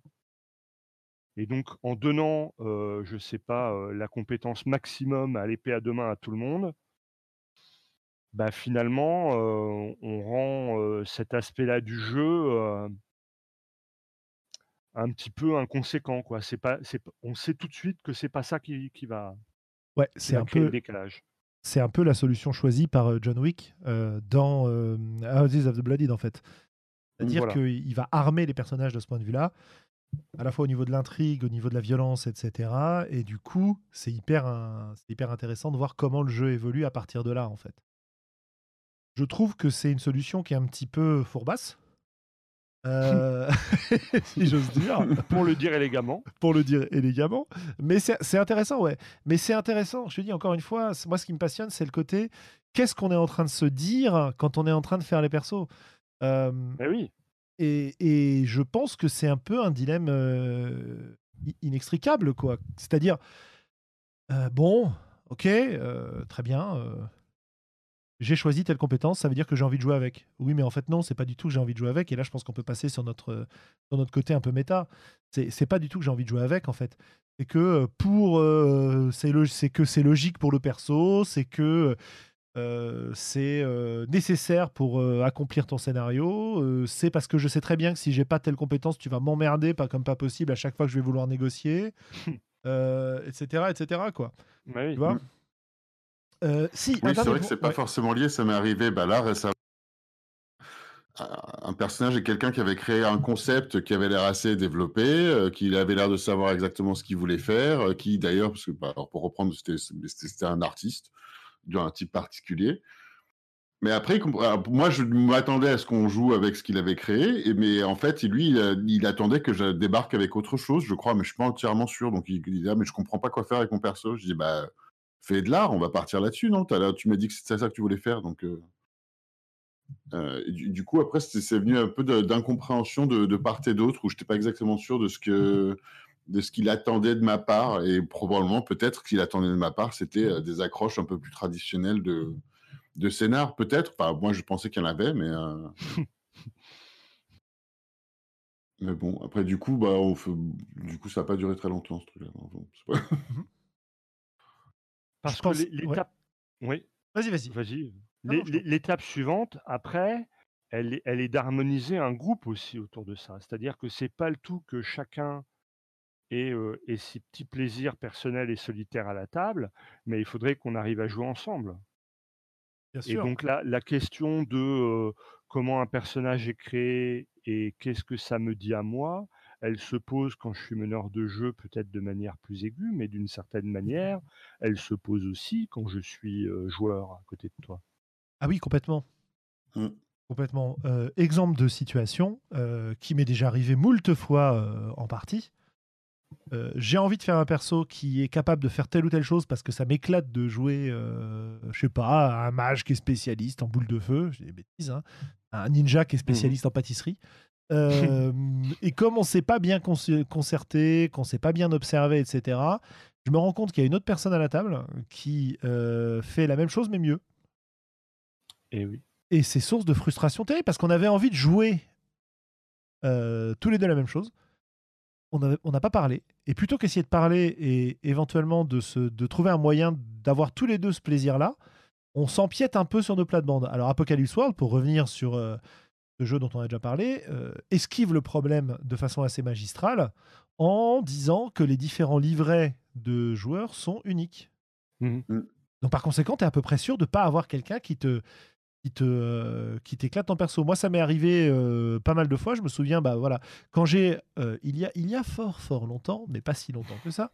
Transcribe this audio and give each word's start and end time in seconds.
Et 1.36 1.46
donc, 1.46 1.66
en 1.82 1.94
donnant, 1.94 2.54
je 2.58 3.16
sais 3.18 3.38
pas, 3.38 3.92
la 3.92 4.08
compétence 4.08 4.66
maximum 4.66 5.36
à 5.36 5.46
l'épée 5.46 5.72
à 5.72 5.80
deux 5.80 5.92
mains 5.92 6.10
à 6.10 6.16
tout 6.16 6.30
le 6.30 6.36
monde, 6.36 6.72
bah, 8.32 8.50
finalement, 8.50 9.30
on 9.30 10.22
rend, 10.22 11.04
cet 11.04 11.34
aspect-là 11.34 11.80
du 11.80 11.98
jeu, 11.98 12.88
un 14.94 15.10
petit 15.10 15.30
peu 15.30 15.58
inconséquent, 15.58 16.22
quoi. 16.22 16.40
C'est 16.40 16.56
pas 16.56 16.78
c'est 16.82 17.02
on 17.22 17.34
sait 17.34 17.54
tout 17.54 17.68
de 17.68 17.74
suite 17.74 17.98
que 18.02 18.12
c'est 18.12 18.28
pas 18.28 18.42
ça 18.42 18.58
qui 18.60 18.90
qui 18.90 19.06
va 19.06 19.36
Ouais, 19.96 20.08
c'est 20.16 20.36
un 20.36 20.44
peu 20.44 20.70
décalage. 20.70 21.22
c'est 21.62 21.80
un 21.80 21.88
peu 21.88 22.04
la 22.04 22.14
solution 22.14 22.52
choisie 22.52 22.86
par, 22.86 23.20
John 23.22 23.38
Wick, 23.38 23.74
dans, 23.84 24.66
Houses 24.66 25.66
of 25.66 25.76
the 25.76 25.82
Blooded, 25.82 26.10
en 26.10 26.18
fait. 26.18 26.38
Mmh, 26.38 27.28
C'est-à-dire 27.28 27.48
qu'il 27.48 27.94
va 27.94 28.08
armer 28.12 28.46
les 28.46 28.54
personnages 28.54 28.92
de 28.92 29.00
ce 29.00 29.06
point 29.06 29.18
de 29.18 29.24
vue-là, 29.24 29.52
à 30.38 30.44
la 30.44 30.52
fois 30.52 30.64
au 30.64 30.68
niveau 30.68 30.84
de 30.84 30.90
l'intrigue, 30.90 31.44
au 31.44 31.48
niveau 31.48 31.68
de 31.68 31.74
la 31.74 31.80
violence 31.80 32.26
etc 32.26 32.70
et 33.10 33.24
du 33.24 33.38
coup, 33.38 33.78
c'est 33.92 34.12
hyper 34.12 34.44
c'est 34.96 35.10
hyper 35.10 35.30
intéressant 35.30 35.70
de 35.70 35.76
voir 35.76 35.96
comment 35.96 36.22
le 36.22 36.30
jeu 36.30 36.52
évolue 36.52 36.84
à 36.84 36.90
partir 36.90 37.24
de 37.24 37.30
là, 37.30 37.48
en 37.48 37.56
fait. 37.56 37.74
Je 39.16 39.24
trouve 39.24 39.56
que 39.56 39.70
c'est 39.70 39.90
une 39.90 39.98
solution 39.98 40.42
qui 40.42 40.54
est 40.54 40.56
un 40.56 40.66
petit 40.66 40.86
peu 40.86 41.22
fourbasse. 41.24 41.76
Euh, 42.86 43.50
si 44.24 44.46
j'ose 44.46 44.70
dire. 44.70 45.06
Pour 45.28 45.44
le 45.44 45.54
dire 45.54 45.74
élégamment. 45.74 46.24
Pour 46.40 46.54
le 46.54 46.64
dire 46.64 46.86
élégamment. 46.90 47.46
Mais 47.78 47.98
c'est 47.98 48.38
intéressant, 48.38 48.80
ouais. 48.80 48.96
Mais 49.26 49.36
c'est 49.36 49.52
intéressant, 49.52 50.08
je 50.08 50.16
te 50.16 50.20
dis 50.22 50.32
encore 50.32 50.54
une 50.54 50.60
fois, 50.60 50.92
moi 51.06 51.18
ce 51.18 51.26
qui 51.26 51.32
me 51.32 51.38
passionne, 51.38 51.70
c'est 51.70 51.84
le 51.84 51.90
côté 51.90 52.30
qu'est-ce 52.72 52.94
qu'on 52.94 53.10
est 53.10 53.16
en 53.16 53.26
train 53.26 53.44
de 53.44 53.50
se 53.50 53.64
dire 53.64 54.32
quand 54.36 54.58
on 54.58 54.66
est 54.66 54.72
en 54.72 54.82
train 54.82 54.98
de 54.98 55.02
faire 55.02 55.22
les 55.22 55.28
persos? 55.28 55.66
Euh, 56.22 56.52
oui. 56.80 57.10
Et, 57.58 57.94
et, 58.00 58.46
je 58.46 58.62
pense 58.62 58.96
que 58.96 59.08
c'est 59.08 59.28
un 59.28 59.36
peu 59.36 59.62
un 59.62 59.70
dilemme 59.70 60.08
euh, 60.08 61.16
inextricable, 61.62 62.32
quoi. 62.32 62.56
C'est-à-dire, 62.76 63.18
euh, 64.32 64.48
bon, 64.48 64.92
ok, 65.28 65.46
très 66.28 66.42
bien 66.42 66.82
j'ai 68.20 68.36
choisi 68.36 68.64
telle 68.64 68.76
compétence, 68.76 69.18
ça 69.18 69.28
veut 69.28 69.34
dire 69.34 69.46
que 69.46 69.56
j'ai 69.56 69.64
envie 69.64 69.78
de 69.78 69.82
jouer 69.82 69.94
avec. 69.94 70.26
Oui, 70.38 70.52
mais 70.52 70.62
en 70.62 70.70
fait, 70.70 70.88
non, 70.90 71.00
c'est 71.00 71.14
pas 71.14 71.24
du 71.24 71.36
tout 71.36 71.48
que 71.48 71.54
j'ai 71.54 71.60
envie 71.60 71.72
de 71.72 71.78
jouer 71.78 71.88
avec. 71.88 72.12
Et 72.12 72.16
là, 72.16 72.22
je 72.22 72.30
pense 72.30 72.44
qu'on 72.44 72.52
peut 72.52 72.62
passer 72.62 72.90
sur 72.90 73.02
notre, 73.02 73.46
sur 73.88 73.96
notre 73.96 74.10
côté 74.10 74.34
un 74.34 74.40
peu 74.40 74.52
méta. 74.52 74.88
C'est 75.30 75.66
pas 75.66 75.78
du 75.78 75.88
tout 75.88 75.98
que 75.98 76.04
j'ai 76.04 76.10
envie 76.10 76.24
de 76.24 76.28
jouer 76.28 76.42
avec, 76.42 76.68
en 76.68 76.74
fait. 76.74 76.96
C'est 77.38 77.46
que 77.46 77.58
euh, 77.58 77.86
pour. 77.96 78.38
Euh, 78.38 79.10
c'est 79.12 79.70
que 79.70 79.86
c'est 79.86 80.02
logique 80.02 80.38
pour 80.38 80.52
le 80.52 80.60
perso, 80.60 81.24
c'est 81.24 81.44
que. 81.44 81.96
Euh, 82.58 83.10
c'est 83.14 83.64
nécessaire 84.08 84.70
pour 84.70 85.00
accomplir 85.24 85.66
ton 85.66 85.78
scénario. 85.78 86.86
c'est 86.86 87.10
parce 87.10 87.26
que 87.26 87.38
je 87.38 87.48
sais 87.48 87.60
très 87.60 87.76
bien 87.76 87.92
que 87.92 87.98
si 87.98 88.12
j'ai 88.12 88.24
pas 88.24 88.38
telle 88.38 88.56
compétence, 88.56 88.98
tu 88.98 89.08
vas 89.08 89.20
m'emmerder, 89.20 89.72
pas 89.72 89.88
comme 89.88 90.04
pas 90.04 90.16
possible 90.16 90.52
à 90.52 90.56
chaque 90.56 90.76
fois 90.76 90.84
que 90.86 90.92
je 90.92 90.96
vais 90.96 91.04
vouloir 91.04 91.26
négocier, 91.26 91.94
etc., 92.66 93.64
etc. 93.70 94.00
Quoi. 94.12 94.32
Bah 94.66 94.90
tu 94.90 94.98
vois? 94.98 95.18
Euh, 96.42 96.68
si, 96.72 96.98
oui, 97.02 97.12
c'est 97.14 97.24
vrai 97.24 97.40
que 97.40 97.46
c'est 97.46 97.56
pas 97.56 97.72
forcément 97.72 98.12
lié. 98.12 98.28
Ça 98.28 98.44
m'est 98.44 98.52
arrivé 98.52 98.90
bah, 98.90 99.06
là 99.06 99.20
récemment. 99.20 99.54
Un 101.62 101.74
personnage 101.74 102.16
est 102.16 102.22
quelqu'un 102.22 102.50
qui 102.50 102.60
avait 102.60 102.76
créé 102.76 103.04
un 103.04 103.18
concept 103.18 103.82
qui 103.82 103.92
avait 103.92 104.08
l'air 104.08 104.22
assez 104.22 104.56
développé, 104.56 105.02
euh, 105.04 105.50
qui 105.50 105.76
avait 105.76 105.94
l'air 105.94 106.08
de 106.08 106.16
savoir 106.16 106.50
exactement 106.52 106.94
ce 106.94 107.04
qu'il 107.04 107.18
voulait 107.18 107.36
faire, 107.36 107.90
euh, 107.90 107.94
qui 107.94 108.18
d'ailleurs, 108.18 108.52
parce 108.52 108.64
que 108.64 108.70
bah, 108.70 108.94
pour 109.12 109.22
reprendre, 109.22 109.52
c'était 109.54 110.46
un 110.46 110.62
artiste 110.62 111.10
d'un 111.66 111.90
type 111.90 112.10
particulier. 112.10 112.80
Mais 113.82 113.90
après, 113.92 114.20
moi, 114.68 114.90
je 114.90 115.02
m'attendais 115.02 115.68
à 115.70 115.78
ce 115.78 115.84
qu'on 115.84 116.08
joue 116.08 116.32
avec 116.32 116.56
ce 116.56 116.62
qu'il 116.62 116.78
avait 116.78 116.96
créé, 116.96 117.48
et, 117.48 117.54
mais 117.54 117.82
en 117.82 117.96
fait, 117.96 118.22
lui, 118.22 118.54
il, 118.86 119.06
attendait 119.06 119.40
que 119.40 119.52
je 119.52 119.72
débarque 119.72 120.14
avec 120.14 120.36
autre 120.36 120.56
chose, 120.56 120.84
je 120.84 120.94
crois, 120.94 121.14
mais 121.14 121.22
je 121.22 121.28
suis 121.28 121.36
pas 121.36 121.46
entièrement 121.46 121.86
sûr. 121.86 122.12
Donc, 122.12 122.24
il, 122.28 122.42
disait, 122.42 122.70
ah, 122.70 122.74
mais 122.74 122.84
je 122.84 122.92
comprends 122.92 123.18
pas 123.18 123.30
quoi 123.30 123.44
faire 123.44 123.58
avec 123.58 123.72
mon 123.72 123.78
perso. 123.78 124.16
Je 124.16 124.24
dis, 124.26 124.34
bah, 124.34 124.68
fais 125.22 125.42
de 125.42 125.50
l'art, 125.50 125.72
on 125.72 125.78
va 125.78 125.90
partir 125.90 126.20
là-dessus, 126.20 126.50
non? 126.50 126.64
Tu 126.94 127.08
m'as 127.08 127.16
dit 127.16 127.28
que 127.28 127.34
c'était 127.34 127.58
ça 127.58 127.68
que 127.68 127.74
tu 127.74 127.80
voulais 127.82 127.98
faire, 127.98 128.22
donc. 128.22 128.44
euh, 128.44 128.62
euh, 130.14 130.42
du, 130.50 130.70
du 130.70 130.84
coup, 130.84 131.00
après, 131.00 131.20
c'est 131.20 131.58
venu 131.58 131.78
un 131.78 131.88
peu 131.88 132.02
d'incompréhension 132.04 133.06
de, 133.06 133.26
de 133.26 133.36
part 133.36 133.60
et 133.66 133.74
d'autre, 133.74 134.00
où 134.04 134.08
je 134.10 134.14
n'étais 134.14 134.24
pas 134.24 134.34
exactement 134.36 134.76
sûr 134.76 134.98
de 134.98 135.08
ce 135.08 135.18
que 135.18 135.76
de 136.28 136.40
ce 136.40 136.52
qu'il 136.52 136.68
attendait 136.68 137.16
de 137.16 137.24
ma 137.24 137.38
part, 137.38 137.84
et 137.84 138.00
probablement, 138.02 138.62
peut-être 138.62 139.02
qu'il 139.02 139.18
attendait 139.20 139.48
de 139.48 139.56
ma 139.56 139.72
part, 139.72 139.94
c'était 139.94 140.24
euh, 140.26 140.40
des 140.40 140.60
accroches 140.60 140.98
un 141.00 141.04
peu 141.04 141.18
plus 141.18 141.32
traditionnelles 141.32 142.02
de, 142.04 142.32
de 142.96 143.10
scénar, 143.10 143.56
peut-être. 143.56 143.94
Enfin, 143.98 144.18
moi, 144.20 144.32
je 144.32 144.42
pensais 144.42 144.70
qu'il 144.70 144.82
y 144.82 144.86
en 144.86 144.88
avait, 144.88 145.14
mais. 145.14 145.28
euh, 145.28 145.68
Mais 148.80 148.94
bon, 148.94 149.18
après, 149.24 149.44
du 149.44 149.58
coup, 149.58 149.76
bah, 149.76 149.88
on 149.90 150.14
fait- 150.14 150.30
du 150.76 150.98
coup 150.98 151.08
ça 151.08 151.20
n'a 151.20 151.26
pas 151.26 151.36
duré 151.36 151.54
très 151.56 151.68
longtemps, 151.68 152.00
ce 152.00 152.06
truc-là. 152.06 152.28
Bon, 152.34 152.66
Parce 155.22 155.36
Je 155.36 155.42
que 155.42 155.48
pense- 155.48 155.58
l'é- 155.58 155.70
ouais. 155.70 155.86
l'étape. 155.86 156.12
Oui, 156.62 156.86
Vas-y, 157.14 157.30
vas-y. 157.30 157.48
vas-y. 157.50 157.92
L'étape 158.24 159.00
suivante, 159.02 159.58
après, 159.64 160.28
elle 160.70 160.94
est, 160.94 161.02
elle 161.04 161.20
est 161.20 161.28
d'harmoniser 161.28 161.98
un 161.98 162.12
groupe 162.12 162.46
aussi 162.46 162.78
autour 162.78 163.04
de 163.04 163.14
ça. 163.14 163.38
C'est-à-dire 163.40 163.76
que 163.78 163.88
c'est 163.88 164.08
pas 164.08 164.30
le 164.30 164.36
tout 164.36 164.60
que 164.66 164.82
chacun 164.82 165.44
ait, 166.30 166.50
euh, 166.52 166.80
ait 166.86 166.96
ses 166.96 167.20
petits 167.20 167.44
plaisirs 167.44 167.96
personnels 167.96 168.50
et 168.50 168.56
solitaires 168.56 169.08
à 169.08 169.14
la 169.14 169.26
table, 169.26 169.72
mais 170.06 170.18
il 170.20 170.24
faudrait 170.26 170.56
qu'on 170.56 170.74
arrive 170.76 171.00
à 171.00 171.08
jouer 171.08 171.26
ensemble. 171.26 171.76
Bien 172.92 173.02
Et 173.02 173.10
sûr. 173.12 173.24
donc 173.24 173.42
là, 173.42 173.62
la 173.64 173.80
question 173.80 174.42
de 174.42 174.56
euh, 174.56 175.12
comment 175.48 175.80
un 175.80 175.86
personnage 175.86 176.48
est 176.48 176.54
créé 176.54 177.28
et 177.46 177.74
qu'est-ce 177.78 178.04
que 178.04 178.16
ça 178.16 178.38
me 178.38 178.54
dit 178.54 178.74
à 178.74 178.82
moi, 178.82 179.26
elle 179.60 179.78
se 179.78 179.96
pose 179.96 180.34
quand 180.34 180.52
je 180.52 180.62
suis 180.62 180.76
meneur 180.76 181.10
de 181.10 181.26
jeu, 181.26 181.52
peut-être 181.52 181.90
de 181.90 182.00
manière 182.00 182.36
plus 182.38 182.64
aiguë, 182.64 182.92
mais 182.94 183.08
d'une 183.08 183.28
certaine 183.28 183.66
manière, 183.66 184.20
elle 184.60 184.78
se 184.78 184.94
pose 184.94 185.24
aussi 185.26 185.68
quand 185.70 185.88
je 185.88 186.00
suis 186.00 186.46
joueur 186.68 187.12
à 187.12 187.22
côté 187.26 187.48
de 187.48 187.64
toi. 187.64 187.80
Ah 188.40 188.48
oui, 188.48 188.58
complètement. 188.58 189.04
Mm. 189.76 189.88
Complètement. 190.28 190.76
Euh, 190.84 191.10
exemple 191.16 191.58
de 191.58 191.66
situation 191.66 192.40
euh, 192.54 192.94
qui 193.00 193.16
m'est 193.16 193.24
déjà 193.24 193.48
arrivé 193.48 193.74
moult 193.74 194.14
fois 194.14 194.54
euh, 194.54 194.92
en 194.96 195.08
partie. 195.08 195.50
Euh, 196.52 196.70
J'ai 196.76 196.98
envie 196.98 197.16
de 197.16 197.22
faire 197.24 197.36
un 197.36 197.44
perso 197.44 197.84
qui 197.84 198.22
est 198.22 198.28
capable 198.28 198.62
de 198.62 198.68
faire 198.68 198.86
telle 198.86 199.04
ou 199.04 199.10
telle 199.10 199.24
chose 199.24 199.46
parce 199.46 199.64
que 199.64 199.72
ça 199.72 199.84
m'éclate 199.84 200.30
de 200.30 200.46
jouer, 200.46 200.88
euh, 200.88 201.58
je 201.72 201.80
sais 201.80 201.88
pas, 201.88 202.46
un 202.46 202.52
mage 202.52 202.84
qui 202.84 202.92
est 202.92 202.96
spécialiste 202.96 203.64
en 203.64 203.66
boule 203.66 203.88
de 203.88 203.98
feu, 203.98 204.30
j'ai 204.30 204.44
des 204.44 204.52
bêtises, 204.52 204.90
hein, 204.90 205.02
un 205.50 205.68
ninja 205.68 206.04
qui 206.04 206.14
est 206.14 206.20
spécialiste 206.20 206.64
en 206.64 206.70
pâtisserie. 206.70 207.18
Euh, 207.72 208.32
et 208.82 208.92
comme 208.92 209.16
on 209.16 209.22
s'est 209.22 209.42
pas 209.42 209.58
bien 209.58 209.78
conce- 209.78 210.24
concerté, 210.24 211.08
qu'on 211.08 211.24
s'est 211.24 211.38
pas 211.38 211.52
bien 211.52 211.70
observé, 211.72 212.18
etc., 212.18 212.58
je 213.26 213.30
me 213.30 213.38
rends 213.38 213.52
compte 213.52 213.72
qu'il 213.72 213.82
y 213.82 213.84
a 213.84 213.86
une 213.86 213.94
autre 213.94 214.04
personne 214.04 214.32
à 214.32 214.38
la 214.38 214.48
table 214.48 214.84
qui 215.08 215.58
euh, 215.64 216.22
fait 216.22 216.46
la 216.46 216.56
même 216.56 216.68
chose 216.68 216.88
mais 216.88 216.98
mieux. 216.98 217.20
Et 218.72 218.86
oui. 218.86 219.02
Et 219.30 219.42
c'est 219.42 219.60
source 219.60 219.84
de 219.84 219.94
frustration 219.94 220.44
terrible 220.44 220.64
parce 220.64 220.78
qu'on 220.78 220.90
avait 220.90 221.06
envie 221.06 221.30
de 221.30 221.34
jouer 221.34 221.80
euh, 223.04 223.54
tous 223.60 223.70
les 223.70 223.78
deux 223.78 223.86
la 223.86 223.94
même 223.94 224.08
chose. 224.08 224.32
On 225.32 225.38
n'a 225.38 225.80
pas 225.80 225.90
parlé. 225.90 226.24
Et 226.48 226.54
plutôt 226.54 226.76
qu'essayer 226.76 227.04
de 227.04 227.08
parler 227.08 227.54
et 227.60 227.98
éventuellement 228.02 228.64
de, 228.64 228.80
se, 228.80 228.98
de 228.98 229.26
trouver 229.28 229.50
un 229.50 229.58
moyen 229.58 229.96
d'avoir 230.24 230.50
tous 230.50 230.66
les 230.66 230.78
deux 230.78 230.90
ce 230.90 231.00
plaisir-là, 231.00 231.54
on 232.16 232.26
s'empiète 232.26 232.74
un 232.74 232.84
peu 232.84 233.00
sur 233.00 233.14
nos 233.14 233.24
plates-bandes. 233.24 233.68
Alors 233.70 233.88
Apocalypse 233.88 234.34
World, 234.34 234.56
pour 234.56 234.72
revenir 234.72 235.06
sur 235.06 235.36
ce 236.20 236.24
jeu 236.26 236.38
dont 236.38 236.50
on 236.52 236.60
a 236.60 236.68
déjà 236.68 236.78
parlé, 236.78 237.22
euh, 237.30 237.52
esquive 237.70 238.12
le 238.12 238.20
problème 238.20 238.76
de 238.82 238.96
façon 238.96 239.22
assez 239.22 239.40
magistrale 239.40 240.12
en 240.58 241.00
disant 241.00 241.48
que 241.48 241.64
les 241.64 241.78
différents 241.78 242.18
livrets 242.18 242.76
de 242.94 243.34
joueurs 243.34 243.74
sont 243.74 244.02
uniques. 244.04 244.50
Mhm. 245.00 245.46
Donc 245.80 245.90
par 245.90 246.02
conséquent, 246.02 246.36
tu 246.36 246.44
es 246.44 246.46
à 246.46 246.50
peu 246.50 246.60
près 246.60 246.76
sûr 246.76 246.98
de 246.98 247.04
ne 247.04 247.06
pas 247.06 247.22
avoir 247.22 247.48
quelqu'un 247.48 247.78
qui 247.78 247.96
te 247.96 248.20
qui 248.82 248.90
te 248.90 249.04
euh, 249.04 249.78
qui 249.84 249.96
t'éclate 249.96 250.30
en 250.30 250.36
perso. 250.36 250.62
Moi, 250.62 250.76
ça 250.76 250.90
m'est 250.90 251.00
arrivé 251.00 251.48
euh, 251.48 251.98
pas 252.00 252.12
mal 252.12 252.28
de 252.28 252.36
fois. 252.36 252.54
Je 252.54 252.60
me 252.60 252.68
souviens, 252.68 253.00
bah 253.00 253.16
voilà, 253.16 253.40
quand 253.70 253.86
j'ai 253.86 254.18
euh, 254.38 254.58
il 254.62 254.78
y 254.78 254.84
a 254.84 254.90
il 254.94 255.08
y 255.08 255.16
a 255.16 255.22
fort 255.22 255.60
fort 255.60 255.86
longtemps, 255.86 256.26
mais 256.28 256.42
pas 256.42 256.54
si 256.54 256.72
longtemps 256.72 256.98
que 257.02 257.10
ça, 257.10 257.32